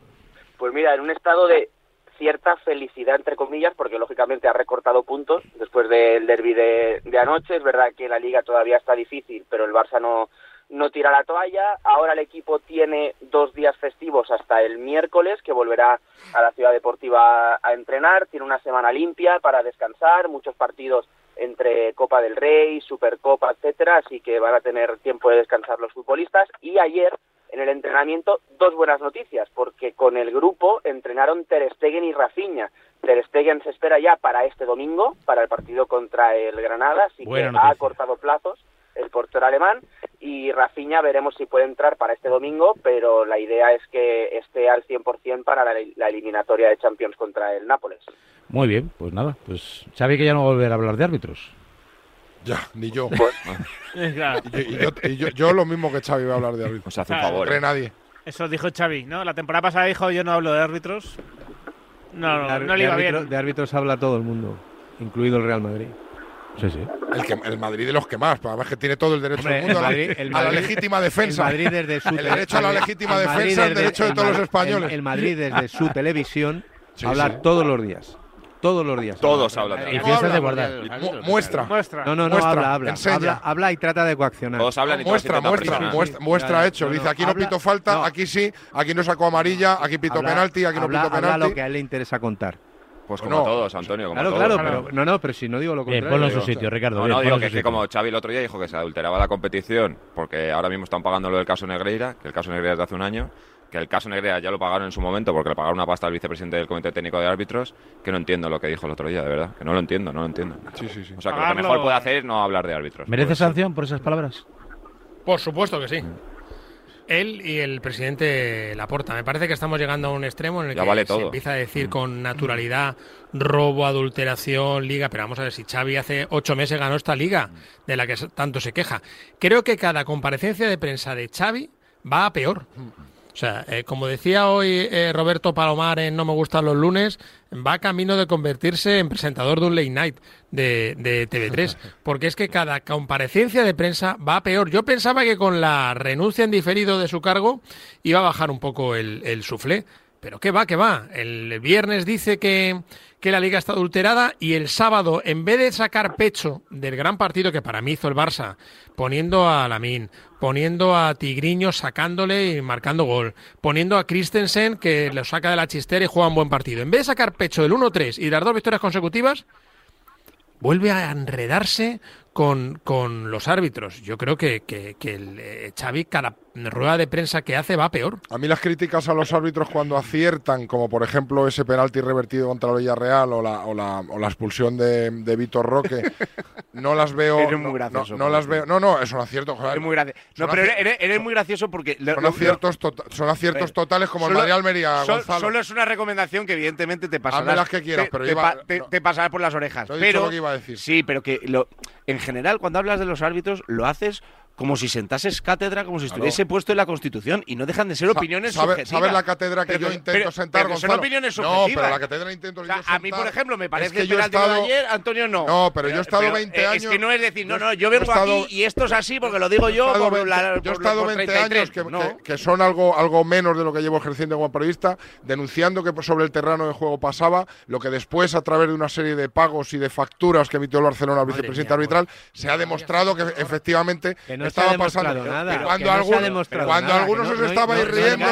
Pues 0.58 0.74
mira, 0.74 0.96
en 0.96 1.02
un 1.02 1.12
estado 1.12 1.46
de 1.48 1.70
cierta 2.18 2.56
felicidad, 2.58 3.16
entre 3.16 3.36
comillas, 3.36 3.74
porque 3.76 4.00
lógicamente 4.00 4.48
ha 4.48 4.54
recortado 4.54 5.04
puntos 5.04 5.44
después 5.56 5.90
del 5.90 6.26
derby 6.28 6.54
de, 6.54 7.02
de 7.04 7.20
anoche. 7.20 7.56
Es 7.56 7.64
verdad 7.64 7.94
que 7.96 8.10
la 8.10 8.20
liga 8.20 8.44
todavía 8.44 8.78
está 8.78 8.94
difícil, 8.96 9.46
pero 9.50 9.66
el 9.66 9.74
Barça 9.74 10.00
no, 10.00 10.30
no 10.70 10.90
tira 10.90 11.12
la 11.12 11.24
toalla. 11.24 11.78
Ahora 11.84 12.14
el 12.14 12.20
equipo 12.20 12.60
tiene 12.60 13.16
dos 13.22 13.54
días 13.54 13.76
festivos 13.78 14.30
hasta 14.32 14.62
el 14.62 14.78
miércoles, 14.78 15.42
que 15.44 15.52
volverá 15.52 16.00
a 16.34 16.42
la 16.42 16.52
ciudad 16.52 16.72
deportiva 16.72 17.60
a 17.62 17.74
entrenar. 17.74 18.28
Tiene 18.28 18.46
una 18.46 18.60
semana 18.60 18.92
limpia 18.92 19.40
para 19.40 19.64
descansar, 19.64 20.28
muchos 20.30 20.56
partidos 20.56 21.08
entre 21.36 21.94
Copa 21.94 22.22
del 22.22 22.36
Rey, 22.36 22.80
Supercopa, 22.82 23.52
etcétera, 23.52 23.98
así 23.98 24.20
que 24.20 24.40
van 24.40 24.54
a 24.54 24.62
tener 24.62 24.98
tiempo 25.00 25.30
de 25.30 25.38
descansar 25.38 25.80
los 25.80 25.92
futbolistas. 25.92 26.48
Y 26.62 26.78
ayer, 26.78 27.18
en 27.54 27.62
el 27.62 27.70
entrenamiento, 27.70 28.42
dos 28.58 28.74
buenas 28.76 29.00
noticias, 29.00 29.48
porque 29.54 29.94
con 29.94 30.18
el 30.18 30.32
grupo 30.32 30.82
entrenaron 30.84 31.46
Ter 31.46 31.72
Stegen 31.76 32.04
y 32.04 32.12
Rafinha. 32.12 32.72
Ter 33.02 33.24
Stegen 33.28 33.62
se 33.62 33.70
espera 33.70 34.00
ya 34.00 34.16
para 34.16 34.46
este 34.46 34.66
domingo, 34.66 35.16
para 35.26 35.44
el 35.44 35.48
partido 35.48 35.86
contra 35.86 36.36
el 36.36 36.60
Granada, 36.60 37.06
así 37.06 37.26
Buena 37.26 37.48
que 37.48 37.52
noticia. 37.52 37.70
ha 37.70 37.76
cortado 37.76 38.18
plazos 38.18 38.60
el 38.96 39.10
portero 39.10 39.46
alemán 39.46 39.80
y 40.20 40.52
Rafinha 40.52 41.02
veremos 41.02 41.36
si 41.36 41.46
puede 41.46 41.66
entrar 41.66 41.96
para 41.98 42.14
este 42.14 42.30
domingo, 42.30 42.74
pero 42.82 43.26
la 43.26 43.40
idea 43.40 43.74
es 43.74 43.82
que 43.92 44.38
esté 44.38 44.70
al 44.70 44.84
100% 44.86 45.44
para 45.44 45.64
la, 45.64 45.80
la 45.96 46.10
eliminatoria 46.10 46.70
de 46.70 46.78
Champions 46.78 47.16
contra 47.16 47.56
el 47.56 47.68
Nápoles. 47.68 48.00
Muy 48.50 48.68
bien, 48.68 48.92
pues 48.98 49.14
nada, 49.14 49.36
pues 49.46 49.86
Xavi 49.98 50.18
que 50.18 50.26
ya 50.26 50.34
no 50.34 50.44
volver 50.44 50.72
a 50.72 50.76
hablar 50.76 50.98
de 50.98 51.04
árbitros. 51.04 51.54
Ya, 52.46 52.60
ni 52.74 52.92
yo. 52.92 53.10
Pues, 53.10 53.34
y 53.96 54.12
yo, 54.14 54.60
y 54.60 54.78
yo- 54.78 54.90
y 55.10 55.18
yo- 55.18 55.28
yo 55.30 55.54
lo 55.54 55.66
mismo 55.66 55.92
que 55.92 56.02
Xavi 56.02 56.26
va 56.26 56.34
a 56.34 56.36
hablar 56.36 56.54
de 56.56 56.66
árbitros. 56.66 56.88
O 56.88 56.92
sea, 56.92 57.04
hace 57.04 57.14
un 57.14 57.22
favor. 57.22 57.48
No 57.48 57.54
¿eh? 57.56 57.62
nadie. 57.62 57.94
Eso 58.26 58.48
dijo 58.48 58.68
Xavi, 58.76 59.06
¿no? 59.06 59.24
La 59.24 59.34
temporada 59.34 59.62
pasada 59.64 59.86
dijo 59.86 60.10
yo 60.12 60.24
no 60.24 60.32
hablo 60.34 60.54
de 60.54 60.60
árbitros. 60.62 61.16
No, 62.14 62.40
no, 62.48 62.60
de, 62.60 62.66
no 62.66 62.76
le 62.76 62.84
de 62.84 62.84
iba 62.84 62.94
árbitro- 62.96 63.20
bien. 63.20 63.30
de 63.30 63.38
árbitros 63.38 63.74
habla 63.74 63.98
todo 63.98 64.18
el 64.18 64.24
mundo, 64.24 64.58
incluido 65.00 65.38
el 65.38 65.44
Real 65.44 65.62
Madrid. 65.62 65.88
Sí, 66.60 66.70
sí. 66.70 66.80
El, 67.16 67.24
que, 67.26 67.34
el 67.48 67.58
Madrid 67.58 67.88
de 67.88 67.94
los 67.94 68.06
que 68.08 68.18
más, 68.18 68.40
además 68.44 68.68
que 68.68 68.78
tiene 68.78 68.96
todo 68.96 69.16
el 69.16 69.22
derecho 69.22 69.40
Hombre, 69.42 69.56
del 69.56 69.64
mundo 69.64 69.80
el 69.80 69.86
a 69.86 69.90
la- 69.90 69.96
Madrid- 69.98 70.16
el 70.20 70.36
a 70.36 70.44
la 70.44 70.52
legítima 70.52 71.02
defensa. 71.02 71.42
El 71.50 71.54
Madrid 71.54 71.70
desde 71.72 72.00
su 72.02 72.10
El 72.10 72.16
derecho 72.18 72.58
a 72.58 72.62
la 72.62 72.74
legítima 72.74 73.14
el 73.16 73.20
defensa, 73.28 73.64
el 73.66 73.70
desde- 73.74 73.82
derecho 73.82 74.04
de 74.04 74.10
el 74.10 74.16
todos 74.16 74.30
los 74.30 74.40
españoles. 74.40 74.90
El, 74.90 74.96
el 74.96 75.02
Madrid 75.02 75.38
desde 75.38 75.68
su 75.68 75.90
televisión 75.94 76.64
Sí, 76.96 77.08
hablar 77.08 77.32
sí. 77.32 77.38
todos 77.42 77.66
los 77.66 77.82
días. 77.82 78.18
Todos 78.64 78.86
los 78.86 79.00
días. 79.00 79.20
Todos 79.20 79.56
habla. 79.58 79.76
hablan 79.76 79.92
de 79.92 79.96
Y 79.98 80.00
piensas 80.00 80.34
de 80.34 80.40
guardar. 80.40 80.72
Mu- 81.02 81.22
muestra. 81.24 81.64
Muestra. 81.66 82.06
No, 82.06 82.16
no, 82.16 82.24
no, 82.24 82.30
Muestra, 82.30 82.50
habla, 82.52 82.74
habla, 82.74 82.90
enseña. 82.92 83.16
habla. 83.16 83.42
Habla 83.44 83.72
y 83.74 83.78
trata 83.78 84.06
de 84.06 84.16
coaccionar. 84.16 84.60
Todos 84.62 84.78
hablan 84.78 85.02
y 85.02 85.04
todos 85.04 85.12
Muestra, 85.12 85.42
muestra, 85.42 85.80
muestra, 85.92 86.18
Sí, 86.20 86.24
muestra 86.24 86.66
hecho. 86.68 86.86
no, 86.88 86.94
Dice, 86.94 87.10
aquí 87.10 87.24
no 87.24 87.30
habla- 87.32 87.46
pito 87.46 87.60
falta, 87.60 87.94
no. 87.96 88.06
aquí 88.06 88.26
sí, 88.26 88.52
aquí 88.72 88.94
no 88.94 89.04
sacó 89.04 89.26
amarilla, 89.26 89.78
aquí 89.82 89.98
pito 89.98 90.16
Habla- 90.20 90.30
penalti, 90.30 90.66
aquí 90.66 90.78
no 90.80 90.86
habla- 90.86 91.04
pito 91.04 91.16
habla 91.16 91.28
penalti. 91.28 91.50
lo 91.50 91.54
que 91.56 91.62
a 91.62 91.68
él 91.68 91.74
le 91.74 91.80
interesa 91.80 92.20
contar. 92.20 92.58
Pues 93.06 93.22
como 93.22 93.36
No. 93.36 93.44
todos, 93.44 93.76
Antonio, 93.76 94.08
como 94.08 94.16
Claro, 94.22 94.30
todos. 94.30 94.46
claro, 94.58 94.64
pero 94.64 94.96
no, 94.96 95.04
no, 95.06 95.20
pero 95.20 95.34
si 95.34 95.50
no 95.50 95.60
digo 95.60 95.76
lo 95.76 95.84
contrario. 95.84 96.10
ponlo 96.10 96.28
en 96.28 96.32
su 96.32 96.40
sitio, 96.42 96.70
Ricardo. 96.70 97.00
No, 97.02 97.08
no, 97.10 97.20
digo 97.22 97.38
que, 97.38 97.50
su 97.50 97.56
que 97.56 97.62
como 97.64 97.86
Xavi 97.86 98.08
el 98.08 98.16
otro 98.16 98.32
día 98.32 98.40
dijo 98.40 98.58
que 98.58 98.70
se 98.70 98.78
adulteraba 98.78 99.20
la 99.20 99.28
competición, 99.28 99.98
porque 100.16 100.54
ahora 100.54 100.70
mismo 100.70 100.86
están 100.86 101.04
pagando 101.04 101.30
lo 101.30 101.36
del 101.36 101.46
caso 101.46 101.68
Negreira, 101.68 102.16
que 102.22 102.30
el 102.30 102.34
caso 102.34 102.50
Negreira 102.52 102.72
es 102.74 102.78
de 102.78 102.84
hace 102.86 102.96
un 102.96 103.02
año, 103.02 103.30
que 103.74 103.80
el 103.80 103.88
caso 103.88 104.08
Negreira 104.08 104.38
ya 104.38 104.52
lo 104.52 104.60
pagaron 104.60 104.86
en 104.86 104.92
su 104.92 105.02
momento 105.02 105.34
porque 105.34 105.50
le 105.50 105.56
pagaron 105.56 105.80
una 105.80 105.88
pasta 105.88 106.06
al 106.06 106.14
vicepresidente 106.14 106.58
del 106.58 106.68
Comité 106.68 106.92
Técnico 106.92 107.20
de 107.20 107.26
Árbitros, 107.26 107.74
que 108.04 108.12
no 108.12 108.18
entiendo 108.18 108.48
lo 108.48 108.60
que 108.60 108.68
dijo 108.68 108.86
el 108.86 108.92
otro 108.92 109.10
día, 109.10 109.24
de 109.24 109.30
verdad, 109.30 109.56
que 109.58 109.66
no 109.66 109.74
lo 109.74 109.80
entiendo, 109.80 110.14
no 110.14 110.20
lo 110.20 110.28
entiendo. 110.28 110.58
Sí, 110.76 110.88
sí, 110.90 111.04
sí. 111.04 111.16
O 111.18 111.22
sea, 111.22 111.32
que 111.34 111.40
lo 111.40 111.48
que 111.48 111.54
mejor 111.56 111.82
puede 111.82 111.96
hacer 111.96 112.18
es 112.18 112.24
no 112.24 112.44
hablar 112.44 112.68
de 112.68 112.76
árbitros. 112.76 113.08
¿Merece 113.10 113.30
Pues, 113.30 113.40
sanción 113.40 113.74
por 113.74 113.86
esas 113.86 114.00
palabras? 114.00 114.46
Por 115.26 115.40
supuesto 115.40 115.80
que 115.80 115.88
sí. 115.88 116.04
Él 117.08 117.42
y 117.46 117.58
el 117.60 117.82
presidente 117.82 118.74
Laporta. 118.76 119.14
Me 119.16 119.24
parece 119.24 119.48
que 119.48 119.54
estamos 119.54 119.78
llegando 119.80 120.08
a 120.10 120.12
un 120.12 120.24
extremo 120.24 120.64
en 120.64 120.70
el 120.70 120.76
Ya 120.76 120.84
que 120.84 120.88
vale 120.88 121.02
se 121.02 121.08
todo. 121.08 121.22
empieza 121.22 121.52
a 121.52 121.56
decir 121.56 121.90
con 121.90 122.22
naturalidad 122.24 122.96
robo, 123.34 123.86
adulteración, 123.88 124.88
liga. 124.88 125.10
Pero 125.10 125.24
vamos 125.24 125.40
a 125.40 125.44
ver 125.44 125.52
si 125.52 125.64
Xavi 125.66 125.98
hace 125.98 126.28
ocho 126.30 126.56
meses 126.56 126.80
ganó 126.80 126.96
esta 126.96 127.16
liga 127.16 127.50
de 127.88 127.98
la 127.98 128.06
que 128.08 128.16
tanto 128.36 128.62
se 128.62 128.72
queja. 128.72 129.02
Creo 129.40 129.64
que 129.64 129.76
cada 129.78 130.06
comparecencia 130.06 130.68
de 130.70 130.78
prensa 130.78 131.14
de 131.16 131.28
Xavi 131.28 131.70
va 132.12 132.26
a 132.28 132.34
peor. 132.34 132.68
O 133.34 133.36
sea, 133.36 133.66
eh, 133.68 133.84
como 133.84 134.06
decía 134.06 134.50
hoy 134.50 134.88
eh, 134.92 135.12
Roberto 135.12 135.56
Palomar 135.56 135.98
en 135.98 136.16
No 136.16 136.24
me 136.24 136.34
gustan 136.34 136.66
los 136.66 136.76
lunes, 136.76 137.18
va 137.52 137.80
camino 137.80 138.16
de 138.16 138.28
convertirse 138.28 139.00
en 139.00 139.10
presentador 139.10 139.60
de 139.60 139.68
un 139.68 139.76
late 139.76 139.90
night 139.90 140.20
de, 140.52 140.96
de 141.00 141.28
TV3, 141.28 141.76
porque 142.04 142.28
es 142.28 142.36
que 142.36 142.50
cada 142.50 142.82
comparecencia 142.82 143.64
de 143.64 143.74
prensa 143.74 144.18
va 144.18 144.44
peor. 144.44 144.70
Yo 144.70 144.84
pensaba 144.84 145.24
que 145.24 145.36
con 145.36 145.62
la 145.62 145.96
renuncia 145.96 146.44
en 146.44 146.52
diferido 146.52 147.00
de 147.00 147.08
su 147.08 147.22
cargo 147.22 147.62
iba 148.04 148.20
a 148.20 148.24
bajar 148.24 148.52
un 148.52 148.60
poco 148.60 148.96
el, 148.96 149.24
el 149.26 149.44
suflé, 149.44 149.86
pero 150.24 150.40
qué 150.40 150.52
va, 150.52 150.66
qué 150.66 150.78
va. 150.78 151.08
El 151.14 151.60
viernes 151.60 152.06
dice 152.06 152.40
que, 152.40 152.82
que 153.20 153.30
la 153.30 153.42
liga 153.42 153.60
está 153.60 153.74
adulterada 153.74 154.36
y 154.40 154.54
el 154.54 154.70
sábado, 154.70 155.22
en 155.26 155.44
vez 155.44 155.60
de 155.60 155.72
sacar 155.74 156.16
pecho 156.16 156.62
del 156.70 156.96
gran 156.96 157.18
partido 157.18 157.52
que 157.52 157.62
para 157.62 157.82
mí 157.82 157.92
hizo 157.92 158.08
el 158.08 158.16
Barça, 158.16 158.56
poniendo 158.96 159.50
a 159.50 159.68
Lamín, 159.68 160.10
poniendo 160.40 160.96
a 160.96 161.14
Tigriño, 161.16 161.74
sacándole 161.74 162.54
y 162.54 162.62
marcando 162.62 163.04
gol, 163.04 163.36
poniendo 163.60 163.98
a 163.98 164.08
Christensen 164.08 164.78
que 164.78 165.12
lo 165.14 165.26
saca 165.26 165.50
de 165.50 165.58
la 165.58 165.68
chistera 165.68 166.06
y 166.06 166.08
juega 166.08 166.30
un 166.30 166.36
buen 166.36 166.50
partido. 166.50 166.82
En 166.82 166.90
vez 166.90 167.02
de 167.02 167.06
sacar 167.06 167.34
pecho 167.34 167.62
del 167.62 167.74
1-3 167.74 168.18
y 168.18 168.30
las 168.30 168.46
dos 168.46 168.54
victorias 168.54 168.80
consecutivas, 168.80 169.46
vuelve 170.62 170.92
a 170.92 171.12
enredarse 171.12 172.00
con, 172.34 172.80
con 172.84 173.30
los 173.32 173.48
árbitros. 173.48 174.02
Yo 174.02 174.18
creo 174.18 174.38
que, 174.38 174.62
que, 174.62 174.96
que 175.00 175.16
el, 175.16 175.38
eh, 175.40 175.72
Xavi, 175.80 176.06
cada 176.06 176.36
rueda 176.56 176.98
de 176.98 177.08
prensa 177.08 177.42
que 177.44 177.56
hace 177.56 177.76
va 177.76 177.90
peor. 177.90 178.20
A 178.30 178.38
mí 178.38 178.48
las 178.48 178.60
críticas 178.60 179.08
a 179.10 179.14
los 179.14 179.34
árbitros 179.34 179.70
cuando 179.70 179.98
aciertan, 179.98 180.68
como 180.68 180.88
por 180.90 181.04
ejemplo 181.04 181.48
ese 181.48 181.64
penalti 181.66 182.00
revertido 182.02 182.48
contra 182.48 182.72
el 182.72 182.78
Villarreal 182.78 183.34
o 183.34 183.42
la, 183.42 183.60
o 183.66 183.74
la, 183.74 184.00
o 184.02 184.20
la 184.20 184.28
expulsión 184.28 184.78
de, 184.78 185.10
de 185.12 185.36
Víctor 185.36 185.66
Roque, 185.68 186.04
no 186.74 186.94
las 186.96 187.14
veo. 187.14 187.40
Eres 187.40 187.54
muy 187.60 187.68
no- 187.68 187.74
gracioso, 187.74 188.14
No, 188.18 188.26
no 188.26 188.30
las 188.32 188.46
veo. 188.48 188.66
No, 188.66 188.80
no, 188.80 189.00
es 189.02 189.12
un 189.12 189.20
acierto. 189.20 189.56
joder. 189.56 189.78
Es 189.78 189.82
muy 189.84 189.92
gracioso. 189.96 190.20
No, 190.38 190.48
pero 190.50 190.64
eres, 190.64 190.98
eres 191.00 191.20
muy 191.22 191.34
gracioso 191.34 191.70
porque. 191.70 191.98
lo- 192.00 192.16
Son 192.16 192.24
lo- 192.24 192.30
aciertos, 192.30 192.78
tota- 192.80 193.04
son 193.10 193.30
aciertos 193.30 193.74
totales 193.74 194.10
como 194.10 194.26
el 194.26 194.30
solo- 194.32 194.40
Madrid 194.40 194.54
Almería, 194.54 195.04
Gonzalo. 195.06 195.40
Solo 195.40 195.60
es 195.60 195.70
una 195.72 195.86
recomendación 195.86 196.46
que 196.46 196.54
evidentemente 196.54 197.08
te 197.10 197.20
pasará. 197.20 197.44
Hazme 197.44 197.56
las 197.56 197.70
que 197.70 197.82
quieras, 197.82 198.08
pero 198.12 198.26
te, 198.26 198.32
iba- 198.32 198.42
pa- 198.42 198.64
te- 198.66 198.82
te 198.90 199.02
pasará 199.02 199.30
por 199.30 199.42
las 199.42 199.54
orejas. 199.54 199.88
Te 199.88 199.94
he 199.94 199.98
dicho 199.98 200.08
pero 200.08 200.24
lo 200.26 200.30
que 200.30 200.36
iba 200.36 200.50
a 200.52 200.54
decir. 200.54 200.78
Sí, 200.78 201.02
pero 201.04 201.22
que 201.24 201.40
lo, 201.44 201.68
en 202.08 202.20
general 202.20 202.60
cuando 202.60 202.80
hablas 202.80 203.00
de 203.00 203.06
los 203.06 203.22
árbitros 203.22 203.64
lo 203.68 203.86
haces 203.86 204.24
como 204.56 204.76
si 204.78 204.88
sentases 204.88 205.42
cátedra, 205.42 205.84
como 205.84 206.00
si 206.00 206.06
Claro. 206.06 206.16
estuviese 206.18 206.46
puesto 206.46 206.72
en 206.72 206.78
la 206.78 206.86
Constitución 206.86 207.44
y 207.48 207.56
no 207.56 207.66
dejan 207.66 207.90
de 207.90 207.96
ser 207.96 208.10
opiniones 208.10 208.54
sabe- 208.54 208.74
subjetivas. 208.74 209.00
¿Sabes 209.00 209.12
la 209.14 209.24
cátedra 209.24 209.66
que 209.66 209.74
Pero 209.74 209.88
yo 209.90 209.94
intento 209.94 210.32
sentar, 210.32 210.64
pero 210.68 210.78
son 210.80 210.92
opiniones 210.92 211.38
No, 211.38 211.44
subjetivas. 211.44 211.84
pero 211.84 211.90
la 211.96 212.00
cátedra 212.00 212.32
intento 212.32 212.62
O 212.62 212.66
sea, 212.66 212.78
yo 212.78 212.84
a 212.86 213.00
mí, 213.00 213.10
por 213.10 213.28
ejemplo, 213.28 213.58
me 213.58 213.70
parece 213.70 213.96
es 213.96 214.02
que, 214.02 214.08
yo 214.08 214.14
he 214.14 214.18
penalti 214.18 214.38
de 214.38 214.44
estado- 214.44 214.64
ayer, 214.64 214.86
Antonio 214.92 215.28
no. 215.28 215.48
No, 215.48 215.72
pero 215.74 215.90
yo 215.90 215.98
he 215.98 216.02
estado 216.02 216.32
20 216.32 216.62
eh, 216.62 216.68
años- 216.68 216.84
Es 216.84 216.90
que 216.90 217.00
no 217.00 217.12
es 217.12 217.22
decir, 217.22 217.48
no, 217.48 217.58
no, 217.58 217.74
yo 217.74 217.90
vengo 217.90 218.04
estado- 218.04 218.44
aquí 218.44 218.56
y 218.56 218.64
esto 218.64 218.86
es 218.86 218.92
así 218.92 219.20
porque 219.20 219.40
lo 219.40 219.50
digo 219.50 219.70
Yo 219.70 219.76
yo 219.76 219.88
estado 219.88 220.04
por 220.06 220.14
20 220.14 220.30
la- 220.30 220.62
yo 220.62 220.72
he 220.72 220.74
estado 220.74 221.00
por 221.00 221.08
20 221.16 221.26
33. 221.34 221.62
años 221.62 221.72
que, 221.72 221.92
No. 221.92 222.18
que- 222.18 222.24
que 222.24 222.38
son 222.38 222.62
algo, 222.62 222.98
algo 222.98 223.24
menos 223.24 223.58
de 223.58 223.64
lo 223.64 223.74
que 223.74 223.82
llevo 223.82 223.98
ejerciendo 223.98 224.36
como 224.36 224.52
periodista, 224.52 224.98
denunciando 225.24 225.84
que 225.84 225.92
sobre 226.04 226.26
el 226.26 226.32
terreno 226.32 226.68
de 226.68 226.74
juego 226.74 227.00
pasaba, 227.00 227.48
lo 227.68 227.80
que 227.80 227.90
después, 227.90 228.36
a 228.36 228.42
través 228.42 228.68
de 228.68 228.74
una 228.76 228.90
serie 228.90 229.16
de 229.16 229.30
pagos 229.30 229.74
y 229.74 229.78
de 229.78 229.90
facturas 229.90 230.48
que 230.50 230.58
emitió 230.58 230.80
el 230.80 230.86
Barcelona 230.86 231.22
al 231.22 231.28
vicepresidente 231.28 231.74
arbitral, 231.74 232.08
se 232.34 232.50
ha 232.50 232.58
demostrado 232.58 233.16
que 233.16 233.24
efectivamente 233.38 234.16
no 234.38 234.46
estaba 234.62 234.78
pasando. 234.78 235.26
nada, 235.26 235.64
cuando 235.64 235.70
no 235.70 235.76
se 235.86 235.90
ha 235.90 235.94
algunos, 235.96 236.22
demostrado 236.24 236.68
cuando 236.68 236.88
nada, 236.90 237.02
algunos 237.02 237.30
os 237.30 237.40
no- 237.40 237.46
estabais 237.46 237.80
no- 237.80 237.86
no 237.86 237.92
riendo, 237.92 238.26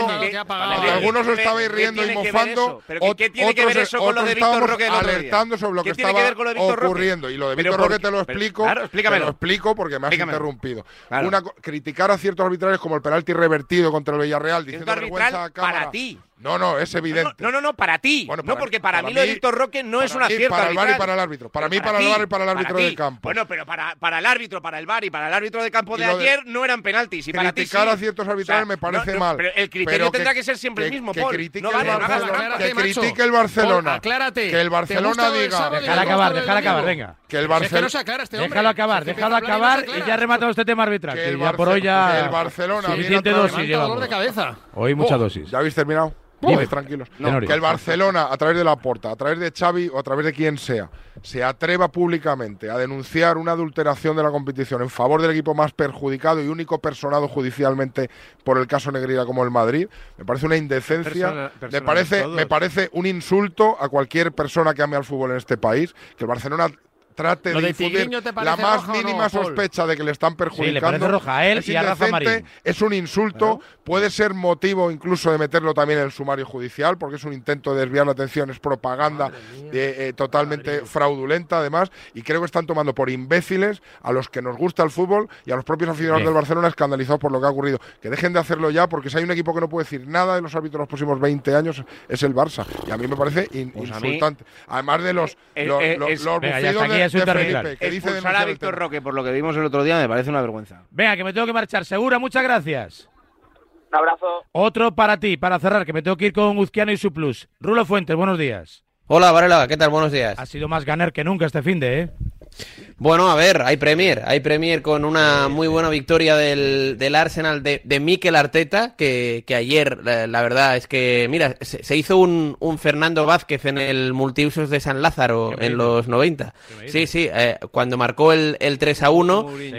cuando 0.45 0.91
algunos 0.91 1.27
os 1.27 1.37
estabais 1.39 1.69
¿Qué 1.69 1.75
riendo 1.75 2.05
y 2.05 2.13
mofando, 2.13 2.81
otros- 3.01 3.75
eso 3.77 3.97
con 3.97 4.05
lo 4.05 4.11
otros 4.11 4.25
de 4.27 4.35
Víctor 4.35 4.69
estábamos 4.71 4.99
alertando 4.99 5.57
sobre 5.57 5.73
lo 5.75 5.83
que 5.83 5.89
¿Qué 5.91 5.95
tiene 5.95 6.13
que 6.13 6.19
estaba 6.27 6.61
ocurriendo. 6.85 7.29
Y 7.29 7.37
lo 7.37 7.49
de 7.49 7.55
Víctor 7.55 7.79
Roque 7.79 7.99
te 7.99 8.11
lo 8.11 8.21
explico. 8.21 8.65
Te 8.91 9.19
lo 9.19 9.29
explico 9.29 9.75
porque 9.75 9.99
me 9.99 10.07
has 10.07 10.13
interrumpido. 10.13 10.85
Una 11.09 11.41
co- 11.41 11.53
criticar 11.61 12.11
a 12.11 12.17
ciertos 12.17 12.45
arbitrarios 12.45 12.79
como 12.79 12.95
el 12.95 13.01
penalti 13.01 13.33
revertido 13.33 13.91
contra 13.91 14.15
el 14.15 14.21
Villarreal 14.21 14.65
diciendo 14.65 14.93
vergüenza 14.93 15.45
a 15.45 15.49
cámara. 15.49 15.79
para 15.79 15.91
ti. 15.91 16.19
No, 16.41 16.57
no, 16.57 16.79
es 16.79 16.93
evidente. 16.95 17.35
No, 17.37 17.51
no, 17.51 17.61
no, 17.61 17.73
para 17.73 17.99
ti. 17.99 18.25
Bueno, 18.25 18.41
no, 18.43 18.53
para- 18.53 18.59
porque 18.59 18.79
para, 18.79 18.97
para 18.99 19.07
mí 19.07 19.13
lo 19.13 19.21
de 19.21 19.27
Víctor 19.27 19.55
Roque 19.55 19.83
no 19.83 20.01
es 20.01 20.15
mí, 20.15 20.21
cierta 20.27 20.49
para 20.49 20.69
el 20.69 20.75
VAR 20.75 20.89
y 20.89 20.93
para 20.95 21.13
el 21.13 21.19
árbitro. 21.19 21.49
Para 21.49 21.69
Pero 21.69 21.79
mí, 21.81 21.85
para 21.85 21.99
el 21.99 22.07
VAR 22.09 22.21
y 22.21 22.25
para 22.25 22.43
el 22.45 22.49
árbitro 22.49 22.77
del 22.77 22.95
campo. 22.95 23.19
Bueno, 23.21 23.47
pero 23.47 23.65
para, 23.65 23.95
para 23.95 24.19
el 24.19 24.25
árbitro, 24.25 24.61
para 24.61 24.79
el 24.79 24.85
VAR 24.87 25.03
y 25.03 25.09
para 25.11 25.27
el 25.27 25.33
árbitro 25.33 25.61
de 25.61 25.69
campo 25.69 25.97
de 25.97 26.05
ayer 26.05 26.43
no 26.45 26.65
eran 26.65 26.81
penaltis. 26.81 27.27
Y 27.27 27.33
para 27.33 27.51
ti 27.53 27.61
criticar 27.61 27.87
a 27.87 27.95
ciertos 27.97 28.27
arbitrales 28.27 28.67
me 28.67 28.77
parece 28.77 29.07
no, 29.07 29.13
no, 29.13 29.19
mal. 29.19 29.37
Pero 29.37 29.49
el 29.55 29.69
criterio 29.69 29.97
Pero 29.99 30.11
tendrá 30.11 30.33
que, 30.33 30.43
ser 30.43 30.57
siempre 30.57 30.85
el 30.85 30.91
mismo, 30.91 31.13
que 31.13 31.21
Paul. 31.21 31.33
critique 31.35 31.61
no 31.61 31.69
el 31.69 31.75
vale, 31.75 31.91
no 31.91 31.99
Barcelona, 31.99 32.57
que 32.57 32.71
critique 32.71 33.21
el 33.23 33.31
Barcelona. 33.31 33.83
Paul, 33.91 33.97
aclárate. 33.97 34.49
Que 34.49 34.61
el 34.61 34.67
¿Te 34.67 34.69
Barcelona 34.69 35.31
diga. 35.31 35.69
Déjala 35.69 35.93
el 35.93 35.99
acabar, 35.99 36.33
déjala 36.33 36.59
acabar, 36.59 36.85
venga. 36.85 37.15
Que 37.27 37.37
el 37.37 37.47
Barcelona. 37.47 37.81
no 37.81 37.89
se 37.89 37.97
aclara 37.97 38.23
este. 38.23 38.37
Déjalo 38.37 38.69
acabar, 38.69 39.05
déjalo 39.05 39.35
acabar 39.35 39.85
y 39.87 40.07
ya 40.07 40.17
rematado 40.17 40.49
este 40.51 40.65
tema 40.65 40.83
arbitral. 40.83 41.15
Que 41.15 41.29
el 41.29 41.39
ya 41.39 41.53
por 41.53 41.69
hoy 41.69 41.81
ya. 41.81 42.13
que 42.13 42.25
el 42.25 42.29
Barcelona 42.29 42.87
viene 42.87 42.95
Suficiente 42.95 43.29
dosis 43.29 43.57
Levanta 43.57 43.73
dolor 43.73 43.87
llevamos. 43.87 44.01
de 44.01 44.09
cabeza. 44.09 44.55
Hoy 44.73 44.95
mucha 44.95 45.17
dosis. 45.17 45.49
¿Ya 45.49 45.59
habéis 45.59 45.75
terminado? 45.75 46.13
Dime. 46.41 46.55
Pues 46.55 46.69
tranquilos. 46.69 47.07
Que 47.47 47.53
el 47.53 47.61
Barcelona, 47.61 48.27
a 48.31 48.37
través 48.37 48.57
de 48.57 48.63
la 48.63 48.75
Porta, 48.75 49.11
a 49.11 49.15
través 49.15 49.39
de 49.39 49.51
Xavi 49.51 49.89
o 49.93 49.99
a 49.99 50.03
través 50.03 50.25
de 50.25 50.33
quien 50.33 50.57
sea, 50.57 50.89
se 51.21 51.43
atreva 51.43 51.91
públicamente 51.91 52.69
a 52.69 52.77
denunciar 52.77 53.37
una 53.37 53.51
adulteración 53.51 54.15
de 54.15 54.23
la 54.23 54.31
competición 54.31 54.81
en 54.81 54.89
favor 54.89 55.21
del 55.21 55.31
equipo 55.31 55.53
más 55.53 55.71
perjudicado 55.71 56.41
y 56.43 56.47
único 56.47 56.79
personado 56.79 57.27
judicialmente 57.27 58.09
por 58.43 58.57
el 58.57 58.65
caso 58.67 58.91
Negreira 58.91 59.25
como 59.25 59.43
el 59.43 59.51
Madrid, 59.51 59.87
me 60.17 60.25
parece 60.25 60.47
una 60.47 60.57
indecencia, 60.57 61.51
Persona- 61.59 61.71
me 61.71 61.81
parece, 61.81 62.27
me 62.27 62.47
parece 62.47 62.89
un 62.93 63.05
insulto 63.05 63.77
a 63.79 63.87
cualquier 63.89 64.31
persona 64.31 64.73
que 64.73 64.81
ame 64.81 64.95
al 64.95 65.05
fútbol 65.05 65.31
en 65.31 65.37
este 65.37 65.57
país, 65.57 65.93
que 66.17 66.23
el 66.23 66.27
Barcelona 66.27 66.67
trate 67.13 67.49
de 67.53 67.61
de 67.61 67.67
difundir 67.67 67.93
Tigriño, 67.97 68.21
¿te 68.21 68.31
la 68.31 68.55
más 68.55 68.81
roja 68.81 68.91
o 68.91 68.95
no, 68.95 69.03
mínima 69.03 69.29
sospecha 69.29 69.85
de 69.85 69.95
que 69.97 70.03
le 70.03 70.11
están 70.11 70.35
perjudicando. 70.35 70.73
le 70.73 70.81
parece 70.81 71.07
roja 71.07 71.37
a 71.37 71.47
él 71.47 71.57
es 71.59 71.67
y 71.69 71.75
a 71.75 71.83
Rafa 71.83 72.07
Marín. 72.07 72.45
es 72.63 72.81
un 72.81 72.93
insulto, 72.93 73.59
puede 73.83 74.09
ser 74.09 74.33
motivo 74.33 74.91
incluso 74.91 75.31
de 75.31 75.37
meterlo 75.37 75.73
también 75.73 75.99
en 75.99 76.05
el 76.05 76.11
sumario 76.11 76.45
judicial, 76.45 76.97
porque 76.97 77.15
es 77.17 77.23
un 77.23 77.33
intento 77.33 77.73
de 77.73 77.81
desviar 77.81 78.05
la 78.05 78.11
atención, 78.13 78.49
es 78.49 78.59
propaganda 78.59 79.31
eh, 79.71 79.95
eh, 80.09 80.13
totalmente 80.15 80.81
fraudulenta 80.85 81.59
además, 81.59 81.91
y 82.13 82.21
creo 82.21 82.39
que 82.41 82.45
están 82.45 82.65
tomando 82.65 82.93
por 82.95 83.09
imbéciles 83.09 83.81
a 84.01 84.11
los 84.11 84.29
que 84.29 84.41
nos 84.41 84.57
gusta 84.57 84.83
el 84.83 84.91
fútbol 84.91 85.27
y 85.45 85.51
a 85.51 85.55
los 85.55 85.65
propios 85.65 85.89
aficionados 85.89 86.19
Bien. 86.21 86.27
del 86.27 86.35
Barcelona 86.35 86.67
escandalizados 86.67 87.19
por 87.19 87.31
lo 87.31 87.39
que 87.39 87.47
ha 87.47 87.49
ocurrido. 87.49 87.79
Que 88.01 88.09
dejen 88.09 88.33
de 88.33 88.39
hacerlo 88.39 88.69
ya, 88.69 88.87
porque 88.87 89.09
si 89.09 89.17
hay 89.17 89.23
un 89.23 89.31
equipo 89.31 89.53
que 89.53 89.61
no 89.61 89.69
puede 89.69 89.85
decir 89.85 90.07
nada 90.07 90.35
de 90.35 90.41
los 90.41 90.53
árbitros 90.55 90.79
los 90.79 90.87
próximos 90.87 91.19
20 91.19 91.55
años, 91.55 91.83
es 92.07 92.23
el 92.23 92.33
Barça. 92.35 92.65
Y 92.87 92.91
a 92.91 92.97
mí 92.97 93.07
me 93.07 93.15
parece 93.15 93.47
in- 93.51 93.71
Pues 93.71 93.89
mí- 93.89 93.95
insultante. 94.07 94.43
Además 94.67 95.03
de 95.03 95.13
los, 95.13 95.37
Eh, 95.55 95.65
los, 95.65 95.81
eh, 95.81 95.95
los- 95.97 96.09
Venga, 96.41 96.57
bufidos 96.57 96.89
de, 96.89 97.00
Expulsar 97.05 97.37
denunciar 97.37 98.35
a 98.35 98.45
Víctor. 98.45 98.75
Roque 98.75 99.01
por 99.01 99.13
lo 99.13 99.23
que 99.23 99.31
vimos 99.31 99.55
el 99.57 99.65
otro 99.65 99.83
día 99.83 99.97
me 99.97 100.07
parece 100.07 100.29
una 100.29 100.41
vergüenza. 100.41 100.83
Venga, 100.91 101.15
que 101.15 101.23
me 101.23 101.33
tengo 101.33 101.47
que 101.47 101.53
marchar. 101.53 101.85
Segura, 101.85 102.19
muchas 102.19 102.43
gracias. 102.43 103.09
Un 103.91 103.97
abrazo. 103.97 104.45
Otro 104.53 104.95
para 104.95 105.17
ti, 105.17 105.37
para 105.37 105.59
cerrar, 105.59 105.85
que 105.85 105.93
me 105.93 106.01
tengo 106.01 106.15
que 106.17 106.27
ir 106.27 106.33
con 106.33 106.57
Uzquiano 106.57 106.91
y 106.91 106.97
su 106.97 107.11
plus. 107.11 107.49
Rulo 107.59 107.85
Fuentes, 107.85 108.15
buenos 108.15 108.37
días. 108.37 108.85
Hola, 109.07 109.31
Varela, 109.33 109.67
¿qué 109.67 109.75
tal? 109.75 109.89
Buenos 109.89 110.11
días. 110.13 110.39
Ha 110.39 110.45
sido 110.45 110.69
más 110.69 110.85
ganar 110.85 111.11
que 111.11 111.25
nunca 111.25 111.45
este 111.45 111.61
fin 111.61 111.79
de, 111.81 111.99
¿eh? 111.99 112.09
Bueno, 112.97 113.31
a 113.31 113.35
ver, 113.35 113.63
hay 113.63 113.77
Premier. 113.77 114.21
Hay 114.25 114.41
Premier 114.41 114.81
con 114.81 115.05
una 115.05 115.47
muy 115.47 115.67
buena 115.67 115.89
victoria 115.89 116.35
del, 116.35 116.97
del 116.99 117.15
Arsenal 117.15 117.63
de, 117.63 117.81
de 117.83 117.99
Mikel 117.99 118.35
Arteta, 118.35 118.95
que, 118.95 119.43
que 119.47 119.55
ayer, 119.55 119.99
la, 120.03 120.27
la 120.27 120.41
verdad 120.43 120.77
es 120.77 120.85
que, 120.87 121.25
mira, 121.29 121.55
se, 121.61 121.83
se 121.83 121.97
hizo 121.97 122.17
un, 122.17 122.57
un 122.59 122.77
Fernando 122.77 123.25
Vázquez 123.25 123.65
en 123.65 123.79
el 123.79 124.13
multiusos 124.13 124.69
de 124.69 124.79
San 124.79 125.01
Lázaro 125.01 125.59
en 125.59 125.77
los 125.77 126.07
90. 126.07 126.53
Sí, 126.87 127.07
sí, 127.07 127.27
eh, 127.33 127.57
cuando 127.71 127.97
marcó 127.97 128.33
el, 128.33 128.57
el 128.59 128.77
3 128.77 129.03
a 129.03 129.09
1. 129.09 129.49
Sí, 129.57 129.73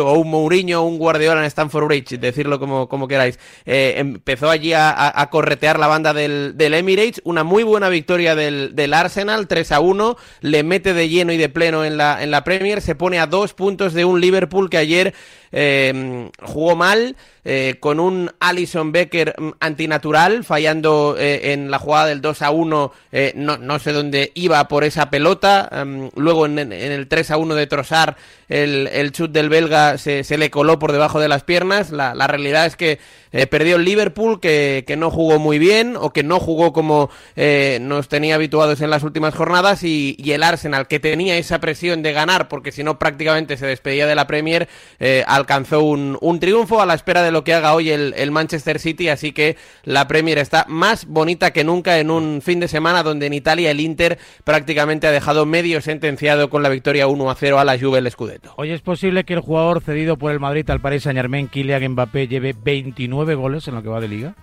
o 0.00 0.12
un 0.14 0.30
Mourinho 0.30 0.82
o 0.82 0.86
un 0.86 0.98
Guardiola 0.98 1.40
en 1.40 1.46
Stamford 1.46 1.86
Bridge, 1.86 2.18
decirlo 2.18 2.58
como, 2.58 2.88
como 2.88 3.06
queráis. 3.08 3.38
Eh, 3.66 3.94
empezó 3.98 4.50
allí 4.50 4.72
a, 4.72 4.90
a- 5.20 5.30
corretear 5.30 5.78
la 5.78 5.86
banda 5.86 6.14
del, 6.14 6.52
del 6.56 6.74
Emirates, 6.74 7.20
una 7.24 7.44
muy 7.44 7.62
buena 7.62 7.88
victoria 7.88 8.34
del, 8.34 8.74
del 8.74 8.94
Arsenal, 8.94 9.46
3 9.46 9.72
a 9.72 9.80
1, 9.80 10.16
le 10.40 10.62
mete 10.62 10.94
de 10.94 11.08
lleno 11.08 11.32
y 11.32 11.36
de 11.36 11.48
pleno 11.48 11.84
en 11.84 11.96
la, 11.96 12.22
en 12.22 12.30
la 12.30 12.44
Premier, 12.44 12.80
se 12.80 12.94
pone 12.94 13.18
a 13.18 13.26
dos 13.26 13.54
puntos 13.54 13.92
de 13.94 14.04
un 14.04 14.20
Liverpool 14.20 14.70
que 14.70 14.78
ayer 14.78 15.14
eh, 15.52 16.30
jugó 16.42 16.76
mal, 16.76 17.16
eh, 17.50 17.76
con 17.80 17.98
un 17.98 18.30
Alison 18.40 18.92
Becker 18.92 19.34
mm, 19.38 19.48
antinatural, 19.60 20.44
fallando 20.44 21.16
eh, 21.18 21.52
en 21.54 21.70
la 21.70 21.78
jugada 21.78 22.06
del 22.06 22.20
2 22.20 22.42
a 22.42 22.50
1, 22.50 22.92
eh, 23.12 23.32
no, 23.36 23.56
no 23.56 23.78
sé 23.78 23.92
dónde 23.92 24.32
iba 24.34 24.68
por 24.68 24.84
esa 24.84 25.08
pelota, 25.08 25.66
em, 25.72 26.10
luego 26.14 26.44
en- 26.44 26.58
en 26.58 26.72
el 26.92 27.08
3 27.08 27.30
a 27.30 27.38
1 27.38 27.54
de 27.54 27.66
Trossard, 27.66 28.16
el, 28.50 28.86
el 28.92 29.12
chut 29.12 29.30
del 29.32 29.48
belga 29.48 29.96
se, 29.96 30.24
se 30.24 30.36
le 30.36 30.50
coló 30.50 30.78
por 30.78 30.92
debajo 30.92 31.20
de 31.20 31.28
las 31.28 31.42
piernas, 31.42 31.90
la, 31.90 32.14
la 32.14 32.26
realidad 32.26 32.66
es 32.66 32.76
que 32.76 32.98
eh, 33.32 33.46
perdió 33.46 33.76
el 33.76 33.84
Liverpool, 33.84 34.40
que, 34.40 34.84
que 34.86 34.96
no 34.96 35.10
jugó 35.10 35.38
muy 35.38 35.58
bien, 35.58 35.96
o 35.96 36.12
que 36.12 36.22
no 36.22 36.40
jugó 36.40 36.72
como 36.72 37.10
eh, 37.36 37.78
nos 37.80 38.08
tenía 38.08 38.34
habituados 38.34 38.80
en 38.80 38.90
las 38.90 39.02
últimas 39.02 39.34
jornadas, 39.34 39.82
y, 39.82 40.16
y 40.18 40.32
el 40.32 40.42
Arsenal, 40.42 40.88
que 40.88 41.00
tenía 41.00 41.36
esa 41.36 41.60
presión 41.60 42.02
de 42.02 42.12
ganar, 42.12 42.48
porque 42.48 42.72
si 42.72 42.82
no 42.82 42.98
prácticamente 42.98 43.56
se 43.56 43.66
despedía 43.66 44.06
de 44.06 44.14
la 44.14 44.26
Premier, 44.26 44.68
eh, 44.98 45.24
alcanzó 45.26 45.82
un, 45.82 46.18
un 46.20 46.40
triunfo 46.40 46.80
a 46.80 46.86
la 46.86 46.94
espera 46.94 47.22
de 47.22 47.30
lo 47.30 47.44
que 47.44 47.54
haga 47.54 47.74
hoy 47.74 47.90
el, 47.90 48.14
el 48.16 48.30
Manchester 48.30 48.78
City, 48.78 49.08
así 49.08 49.32
que 49.32 49.56
la 49.84 50.08
Premier 50.08 50.38
está 50.38 50.64
más 50.68 51.06
bonita 51.06 51.52
que 51.52 51.64
nunca 51.64 51.98
en 51.98 52.10
un 52.10 52.40
fin 52.42 52.60
de 52.60 52.68
semana 52.68 53.02
donde 53.02 53.26
en 53.26 53.32
Italia 53.32 53.70
el 53.70 53.80
Inter 53.80 54.18
prácticamente 54.44 55.06
ha 55.06 55.10
dejado 55.10 55.46
medio 55.46 55.80
sentenciado 55.80 56.50
con 56.50 56.62
la 56.62 56.68
victoria 56.68 57.06
1 57.06 57.30
a 57.30 57.34
0 57.34 57.58
a 57.58 57.64
la 57.64 57.78
Juve 57.78 57.98
el 57.98 58.10
Scudetto. 58.10 58.54
Hoy 58.56 58.70
es 58.70 58.80
posible 58.80 59.24
que 59.24 59.34
el 59.34 59.40
jugador 59.40 59.82
cedido 59.82 60.16
por 60.16 60.32
el 60.32 60.40
Madrid 60.40 60.68
al 60.70 60.80
Paris 60.80 61.04
Saint 61.04 61.18
Germain, 61.18 61.48
Kylian 61.48 61.92
Mbappé, 61.92 62.28
lleve 62.28 62.54
29 62.56 63.17
goles 63.34 63.66
en 63.68 63.74
lo 63.74 63.82
que 63.82 63.88
va 63.88 64.00
de 64.00 64.08
liga. 64.08 64.34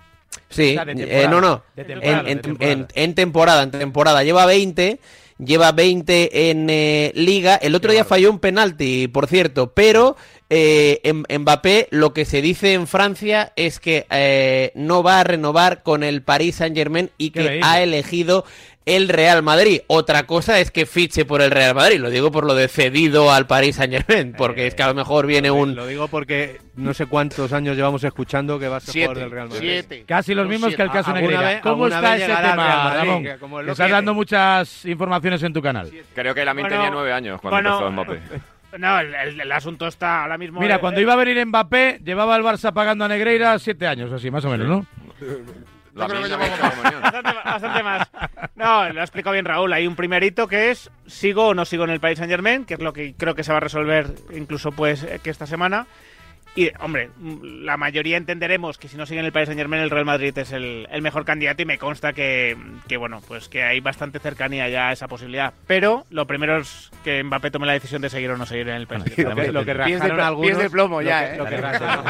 Sí, 0.49 0.71
O 0.71 0.83
sea, 0.83 0.85
de 0.85 0.93
eh, 1.23 1.27
no, 1.29 1.39
no, 1.41 1.63
de 1.75 1.81
en, 1.83 1.87
temporada, 1.87 2.29
en- 2.29 2.41
temporada. 2.41 2.71
en- 2.73 2.87
en 2.95 3.15
temporada, 3.15 3.63
en 3.63 3.71
temporada. 3.71 4.23
Lleva 4.23 4.45
20, 4.45 4.99
lleva 5.37 5.71
20 5.71 6.49
en 6.49 6.69
eh, 6.69 7.11
liga. 7.15 7.55
El 7.55 7.73
otro 7.75 7.91
día 7.91 8.03
falló 8.03 8.29
un 8.31 8.39
penalti, 8.39 9.07
por 9.07 9.27
cierto, 9.27 9.71
pero 9.73 10.17
eh, 10.49 10.99
em- 11.03 11.23
Mbappé, 11.39 11.87
lo 11.91 12.13
que 12.13 12.25
se 12.25 12.41
dice 12.41 12.73
en 12.73 12.85
Francia 12.87 13.53
es 13.55 13.79
que 13.79 14.05
eh, 14.11 14.71
no 14.75 15.03
va 15.03 15.21
a 15.21 15.23
renovar 15.23 15.83
con 15.83 16.03
el 16.03 16.21
Paris 16.21 16.55
Saint 16.57 16.75
Germain 16.75 17.09
y 17.17 17.31
que 17.31 17.61
ha 17.63 17.81
elegido 17.81 18.45
el 18.85 19.09
Real 19.09 19.41
Madrid. 19.43 19.81
Otra 19.87 20.23
cosa 20.27 20.59
es 20.59 20.69
que 20.71 20.85
fiche 20.85 21.25
por 21.25 21.41
el 21.41 21.49
Real 21.51 21.73
Madrid. 21.75 21.99
Lo 21.99 22.09
digo 22.09 22.31
por 22.31 22.45
lo 22.45 22.53
de 22.53 22.67
cedido 22.67 23.31
al 23.31 23.47
Paris 23.47 23.77
Saint 23.77 23.93
Germain, 23.93 24.33
porque 24.37 24.67
es 24.67 24.75
que 24.75 24.83
a 24.83 24.87
lo 24.87 24.93
mejor 24.93 25.25
viene 25.25 25.49
un... 25.51 25.75
Lo 25.75 25.87
digo 25.87 26.07
porque 26.07 26.61
no 26.75 26.93
sé 26.93 27.05
cuántos 27.07 27.51
años 27.53 27.75
llevamos 27.75 28.03
escuchando 28.03 28.59
que 28.59 28.67
va 28.67 28.77
a 28.77 28.79
ser 28.79 28.91
Siete, 28.93 29.07
jugador 29.07 29.23
del 29.23 29.31
Real 29.31 29.49
Madrid. 29.49 29.69
siete. 29.69 30.03
Casi 30.07 30.33
los 30.35 30.47
mismos 30.47 30.75
que 30.75 30.81
el 30.83 30.91
caso 30.91 31.13
Negreira. 31.13 31.61
¿Cómo 31.61 31.87
está 31.87 32.15
ese 32.15 32.27
tema, 32.27 32.93
Ramón? 32.95 33.23
que 33.23 33.37
como 33.37 33.61
lo 33.61 33.71
estás 33.71 33.87
que- 33.87 33.91
dando 33.93 34.13
muchas 34.13 34.85
informaciones 34.85 35.41
en 35.43 35.53
tu 35.53 35.61
canal. 35.61 35.91
Creo 36.13 36.35
que 36.35 36.45
Lamin 36.45 36.63
Bueno, 36.63 36.75
tenía 36.75 36.91
nueve 36.91 37.11
años 37.13 37.41
cuando 37.41 37.55
bueno, 37.55 37.87
empezó 37.87 37.91
Mbappé. 37.91 38.19
No, 38.77 38.99
el, 38.99 39.15
el- 39.15 39.39
el 39.39 39.51
asunto 39.53 39.87
está 39.87 40.23
ahora 40.23 40.37
mismo. 40.37 40.59
Mira, 40.59 40.75
eh, 40.75 40.79
cuando 40.79 40.99
iba 40.99 41.13
a 41.13 41.15
venir 41.15 41.45
Mbappé, 41.45 42.01
llevaba 42.03 42.35
el 42.35 42.43
Barça 42.43 42.73
pagando 42.73 43.05
a 43.05 43.07
Negreira 43.07 43.57
siete 43.57 43.87
años, 43.87 44.11
así, 44.11 44.29
más 44.29 44.43
o 44.43 44.49
menos, 44.49 44.67
¿no? 44.67 44.85
Creo 45.95 46.21
que 46.21 46.27
llevamos. 46.27 46.59
Bastante, 47.01 47.33
bastante 47.45 47.83
más. 47.83 48.11
No, 48.55 48.89
lo 48.89 48.99
ha 48.99 49.03
explicado 49.03 49.33
bien 49.33 49.45
Raúl. 49.45 49.71
Hay 49.71 49.87
un 49.87 49.95
primerito 49.95 50.47
que 50.47 50.71
es 50.71 50.91
sigo 51.07 51.47
o 51.47 51.53
no 51.53 51.65
sigo 51.65 51.85
en 51.85 51.91
el 51.91 51.99
Paris 51.99 52.17
Saint 52.17 52.31
Germain, 52.31 52.65
que 52.65 52.73
es 52.73 52.79
lo 52.81 52.91
que 52.91 53.15
creo 53.15 53.35
que 53.35 53.43
se 53.43 53.51
va 53.51 53.57
a 53.57 53.61
resolver 53.61 54.13
incluso 54.33 54.71
pues 54.71 55.03
eh, 55.03 55.19
que 55.23 55.29
esta 55.29 55.47
semana. 55.47 55.87
Y, 56.57 56.71
hombre, 56.79 57.09
la 57.43 57.75
mayoría 57.75 58.15
entenderemos 58.15 58.77
que 58.77 58.87
si 58.87 58.95
no 58.95 59.05
sigue 59.05 59.19
en 59.19 59.25
el 59.25 59.33
Paris 59.33 59.47
Saint 59.47 59.59
Germain, 59.59 59.81
el 59.83 59.89
Real 59.89 60.05
Madrid 60.05 60.37
es 60.37 60.53
el, 60.53 60.87
el 60.89 61.01
mejor 61.01 61.25
candidato 61.25 61.61
y 61.61 61.65
me 61.65 61.77
consta 61.77 62.13
que, 62.13 62.55
que, 62.87 62.95
bueno, 62.95 63.21
pues 63.27 63.49
que 63.49 63.61
hay 63.61 63.81
bastante 63.81 64.19
cercanía 64.19 64.69
ya 64.69 64.87
a 64.87 64.93
esa 64.93 65.09
posibilidad. 65.09 65.53
Pero 65.67 66.05
lo 66.11 66.25
primero 66.27 66.57
es 66.59 66.91
que 67.03 67.21
Mbappé 67.23 67.51
tome 67.51 67.67
la 67.67 67.73
decisión 67.73 68.01
de 68.01 68.09
seguir 68.09 68.31
o 68.31 68.37
no 68.37 68.45
seguir 68.45 68.69
en 68.69 68.75
el 68.75 68.87
Paris 68.87 69.03
Saint 69.03 69.17
Lo 69.17 69.35
que, 69.35 69.41
Germain. 69.41 69.53
lo 69.53 69.65
que 69.65 69.75
Pies 69.85 70.01
de, 70.01 70.11
algunos. 70.11 70.47
pies 70.47 70.57
de 70.57 70.69
plomo 70.69 71.01
lo 71.01 71.07
ya, 71.07 71.25
que- 71.29 71.33
¿eh? 71.33 71.37
Lo 71.37 71.45
que, 71.45 71.57
rajaron, 71.61 72.05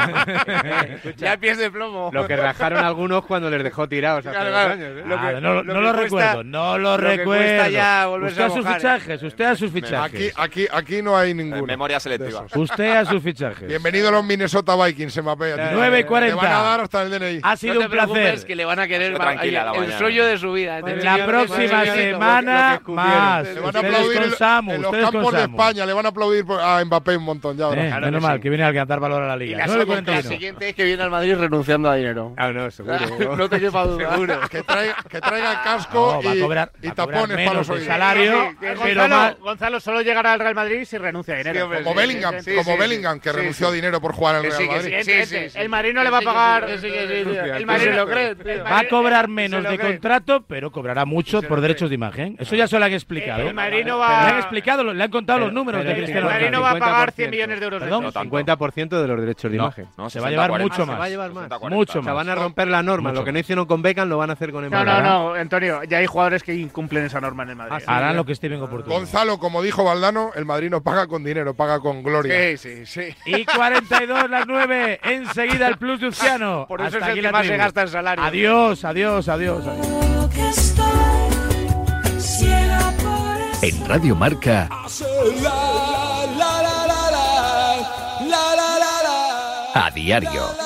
ya 1.16 1.36
pies 1.38 1.58
de 1.58 1.70
plomo. 1.72 2.10
lo 2.12 2.26
que 2.28 2.36
rajaron 2.36 2.84
algunos 2.84 3.24
cuando 3.26 3.50
les 3.50 3.64
dejó 3.64 3.88
tirados 3.88 4.24
hace 4.26 4.30
Claro, 4.36 4.50
dos 4.50 4.60
claro. 4.60 4.72
años. 4.74 4.88
¿eh? 4.98 5.02
Lo 5.08 5.16
que- 5.20 5.26
Ah, 5.26 5.40
no 5.40 5.54
lo 5.54 5.64
no 5.64 5.80
lo 5.80 5.92
cuesta- 5.92 6.02
recuerdo, 6.04 6.44
no 6.44 6.78
lo, 6.78 6.96
recuerdo. 6.96 7.68
ya 7.70 8.08
usted 8.08 8.42
a 8.42 8.46
a 8.46 8.48
sus 8.50 8.58
mojar, 8.58 8.76
¿eh? 8.76 8.80
fichajes, 8.80 9.22
usted 9.24 9.44
a 9.44 9.56
sus 9.56 9.70
Aquí, 9.72 9.80
fichajes. 9.80 10.34
aquí, 10.36 10.66
aquí 10.72 11.02
no 11.02 11.16
hay 11.18 11.34
ninguno. 11.34 11.66
Memoria 11.66 11.98
selectiva. 11.98 12.46
Usted 12.54 12.90
a 12.96 13.04
sus 13.04 13.20
fichajes. 13.22 13.66
Bienvenido 13.66 14.08
a 14.08 14.12
los 14.12 14.24
Minnesota 14.36 14.76
Vikings, 14.76 15.22
Mbappé. 15.22 15.52
a 15.52 15.56
ti. 15.56 15.62
9 15.74 15.98
y 15.98 16.02
Te 16.02 16.06
40. 16.06 16.36
van 16.36 16.52
a 16.52 16.62
dar 16.62 16.80
hasta 16.80 17.02
el 17.02 17.10
DNI. 17.10 17.40
Ha 17.42 17.56
sido 17.56 17.74
no 17.74 17.80
te 17.80 17.86
un 17.86 17.92
placer. 17.92 18.44
que 18.46 18.54
le 18.54 18.64
van 18.66 18.78
a 18.78 18.86
querer 18.86 19.16
tranquila 19.16 19.64
la 19.64 19.72
el 19.72 19.78
mañana. 19.80 19.98
sueño 19.98 20.26
de 20.26 20.38
su 20.38 20.52
vida. 20.52 20.78
Este 20.78 20.96
La 20.96 21.14
tío- 21.16 21.26
próxima 21.26 21.84
semana 21.86 22.72
lo 22.72 22.78
que- 22.78 22.80
lo 22.80 22.86
que 22.86 22.92
más. 22.92 23.44
Le 23.48 23.60
van 23.60 23.76
a 23.76 23.78
aplaudir 23.80 24.14
con 24.20 24.24
en- 24.24 24.36
Samu, 24.36 24.72
en 24.72 24.82
los 24.82 24.96
campos 24.96 25.32
de. 25.32 25.40
España. 25.42 25.86
Le 25.86 25.92
van 25.94 26.06
a 26.06 26.08
aplaudir 26.10 26.44
por- 26.44 26.60
a 26.60 26.84
Mbappé 26.84 27.16
un 27.16 27.24
montón. 27.24 27.56
Ya. 27.56 27.68
Eh, 27.70 28.00
menos 28.00 28.22
mal, 28.22 28.40
que 28.40 28.48
viene 28.50 28.64
a 28.64 28.72
dar 28.84 29.00
valor 29.00 29.22
a 29.22 29.26
la 29.36 29.42
Y 29.42 29.48
liga. 29.48 29.58
la, 29.58 29.66
9 29.66 29.82
y 29.82 29.86
siguiente- 29.86 30.10
la 30.10 30.16
41. 30.18 30.28
siguiente 30.36 30.68
es 30.68 30.74
que 30.74 30.84
viene 30.84 31.02
al 31.02 31.10
Madrid 31.10 31.34
renunciando 31.36 31.88
a 31.90 31.94
dinero. 31.96 32.34
Ah, 32.36 32.50
no, 32.52 32.70
seguro. 32.70 32.96
no 33.36 33.48
te 33.48 33.58
quepa 33.60 33.84
duda. 33.84 34.10
Seguro. 34.10 34.40
Que 34.50 34.62
traiga, 34.62 34.96
que 35.08 35.20
traiga 35.20 35.62
casco 35.62 36.20
No, 36.22 36.34
y, 36.34 36.40
cobrar- 36.40 36.72
y 36.82 36.90
tapones 36.90 37.36
para 37.46 37.58
los 37.58 37.70
oídos. 37.70 37.86
salario, 37.86 38.54
Gonzalo, 39.40 39.80
solo 39.80 40.02
llegará 40.02 40.32
al 40.34 40.40
Real 40.40 40.54
Madrid 40.54 40.84
si 40.84 40.98
renuncia 40.98 41.34
a 41.34 41.38
dinero. 41.38 41.68
Como 41.82 41.94
Bellingham, 41.94 42.40
sí, 42.42 42.54
como 42.54 42.72
sí, 42.72 42.78
Bellingham, 42.78 43.20
que 43.20 43.30
sí, 43.30 43.36
renunció 43.36 43.66
sí. 43.68 43.72
a 43.72 43.74
dinero 43.74 44.00
por 44.00 44.12
jugar 44.12 44.25
jugar 44.30 44.36
el 44.36 44.42
Que 44.42 44.48
Real 44.48 44.60
sí, 44.62 44.68
que 44.68 44.74
Madrid. 44.74 44.96
sí, 45.02 45.26
sí, 45.26 45.48
sí, 45.50 45.58
El 45.58 45.68
Madrid 45.68 45.92
no 45.94 46.04
le 46.04 46.10
va 46.10 46.18
a 46.18 46.22
pagar. 46.22 46.70
El 46.70 46.78
se 46.80 47.92
lo 47.92 48.06
cree, 48.06 48.34
tío. 48.34 48.64
Va 48.64 48.78
a 48.80 48.88
cobrar 48.88 49.24
se 49.26 49.30
menos 49.30 49.62
de 49.64 49.78
contrato, 49.78 50.44
pero 50.46 50.70
cobrará 50.70 51.04
mucho 51.04 51.42
por 51.42 51.60
derechos 51.60 51.88
de 51.88 51.94
imagen. 51.94 52.36
Eso 52.38 52.54
ya 52.56 52.66
se 52.68 52.78
lo 52.78 52.84
han 52.84 52.92
explicado. 52.92 53.42
El 53.48 53.54
Madrid 53.54 53.84
no 53.84 53.94
Le 53.94 54.00
va- 54.00 54.28
han 54.28 54.36
explicado, 54.38 54.84
le 54.92 55.02
han 55.02 55.10
contado 55.10 55.40
los 55.40 55.52
números 55.52 55.84
de 55.84 55.94
Cristiano 55.94 56.30
El 56.30 56.50
no 56.50 56.60
Ronaldo. 56.60 56.60
va 56.62 56.70
a 56.70 56.78
pagar 56.78 57.12
100 57.12 57.30
50%. 57.30 57.30
millones 57.30 57.60
de 57.60 57.64
euros 57.64 57.80
de 57.80 57.86
Perdón. 57.86 58.02
No 58.02 58.08
esto. 58.08 58.20
tanto. 58.20 58.36
50% 58.36 59.00
de 59.02 59.08
los 59.08 59.20
derechos 59.20 59.50
de 59.50 59.56
No, 59.56 59.64
imagen. 59.64 59.86
No, 59.96 60.10
se 60.10 60.20
va 60.20 60.26
a 60.28 60.30
llevar 60.30 60.50
60-40. 60.50 60.62
mucho 60.62 60.76
Se 60.76 60.86
más. 60.90 61.00
va 61.00 61.04
a 61.04 61.08
llevar 61.08 61.32
más. 61.32 61.44
60-40. 61.48 61.70
Mucho 61.76 62.02
más. 62.02 62.14
van 62.14 62.28
a 62.28 62.34
romper 62.34 62.68
la 62.68 62.82
norma. 62.82 63.12
Lo 63.12 63.24
que 63.24 63.32
no 63.32 63.38
hicieron 63.38 63.66
con 63.66 63.82
Beckham 63.82 64.08
lo 64.08 64.18
van 64.18 64.30
a 64.30 64.32
hacer 64.34 64.52
con 64.52 64.62
No, 64.64 64.70
Mbappé. 64.70 64.84
no, 64.86 65.00
no, 65.02 65.34
Antonio, 65.34 65.84
ya 65.84 65.98
hay 65.98 66.06
jugadores 66.06 66.42
que 66.42 66.54
incumplen 66.54 67.04
esa 67.04 67.20
norma 67.20 67.42
en 67.44 67.50
el 67.50 67.56
Madrid. 67.56 67.84
Harán 67.86 68.16
lo 68.16 68.24
que 68.24 68.32
estimen 68.32 68.60
oportuno. 68.62 68.94
Gonzalo, 68.96 69.38
como 69.38 69.62
dijo 69.62 69.84
Valdano, 69.84 70.30
el 70.34 70.44
Madrid 70.44 70.70
no 70.70 70.82
paga 70.82 71.06
con 71.06 71.24
dinero, 71.24 71.54
paga 71.54 71.80
con 71.80 72.02
gloria. 72.02 72.56
Sí, 72.56 72.56
sí, 72.56 72.86
sí. 72.86 73.14
Y 73.26 73.44
42 73.44 74.15
las 74.28 74.46
9. 74.46 75.00
Enseguida 75.02 75.68
el 75.68 75.76
plus 75.76 76.00
de 76.00 76.06
Luciano. 76.06 76.66
Por 76.68 76.80
eso 76.80 76.86
Hasta 76.86 76.98
es 76.98 77.04
el 77.04 77.10
aquí 77.10 77.18
que 77.18 77.22
la 77.22 77.32
más 77.32 77.46
se 77.46 77.56
gasta 77.56 77.82
en 77.82 77.88
salario. 77.88 78.24
Adiós, 78.24 78.84
adiós, 78.84 79.28
adiós. 79.28 79.66
adiós. 79.66 80.06
En 83.62 83.88
Radio 83.88 84.14
Marca, 84.14 84.68
a 89.74 89.90
diario. 89.90 90.65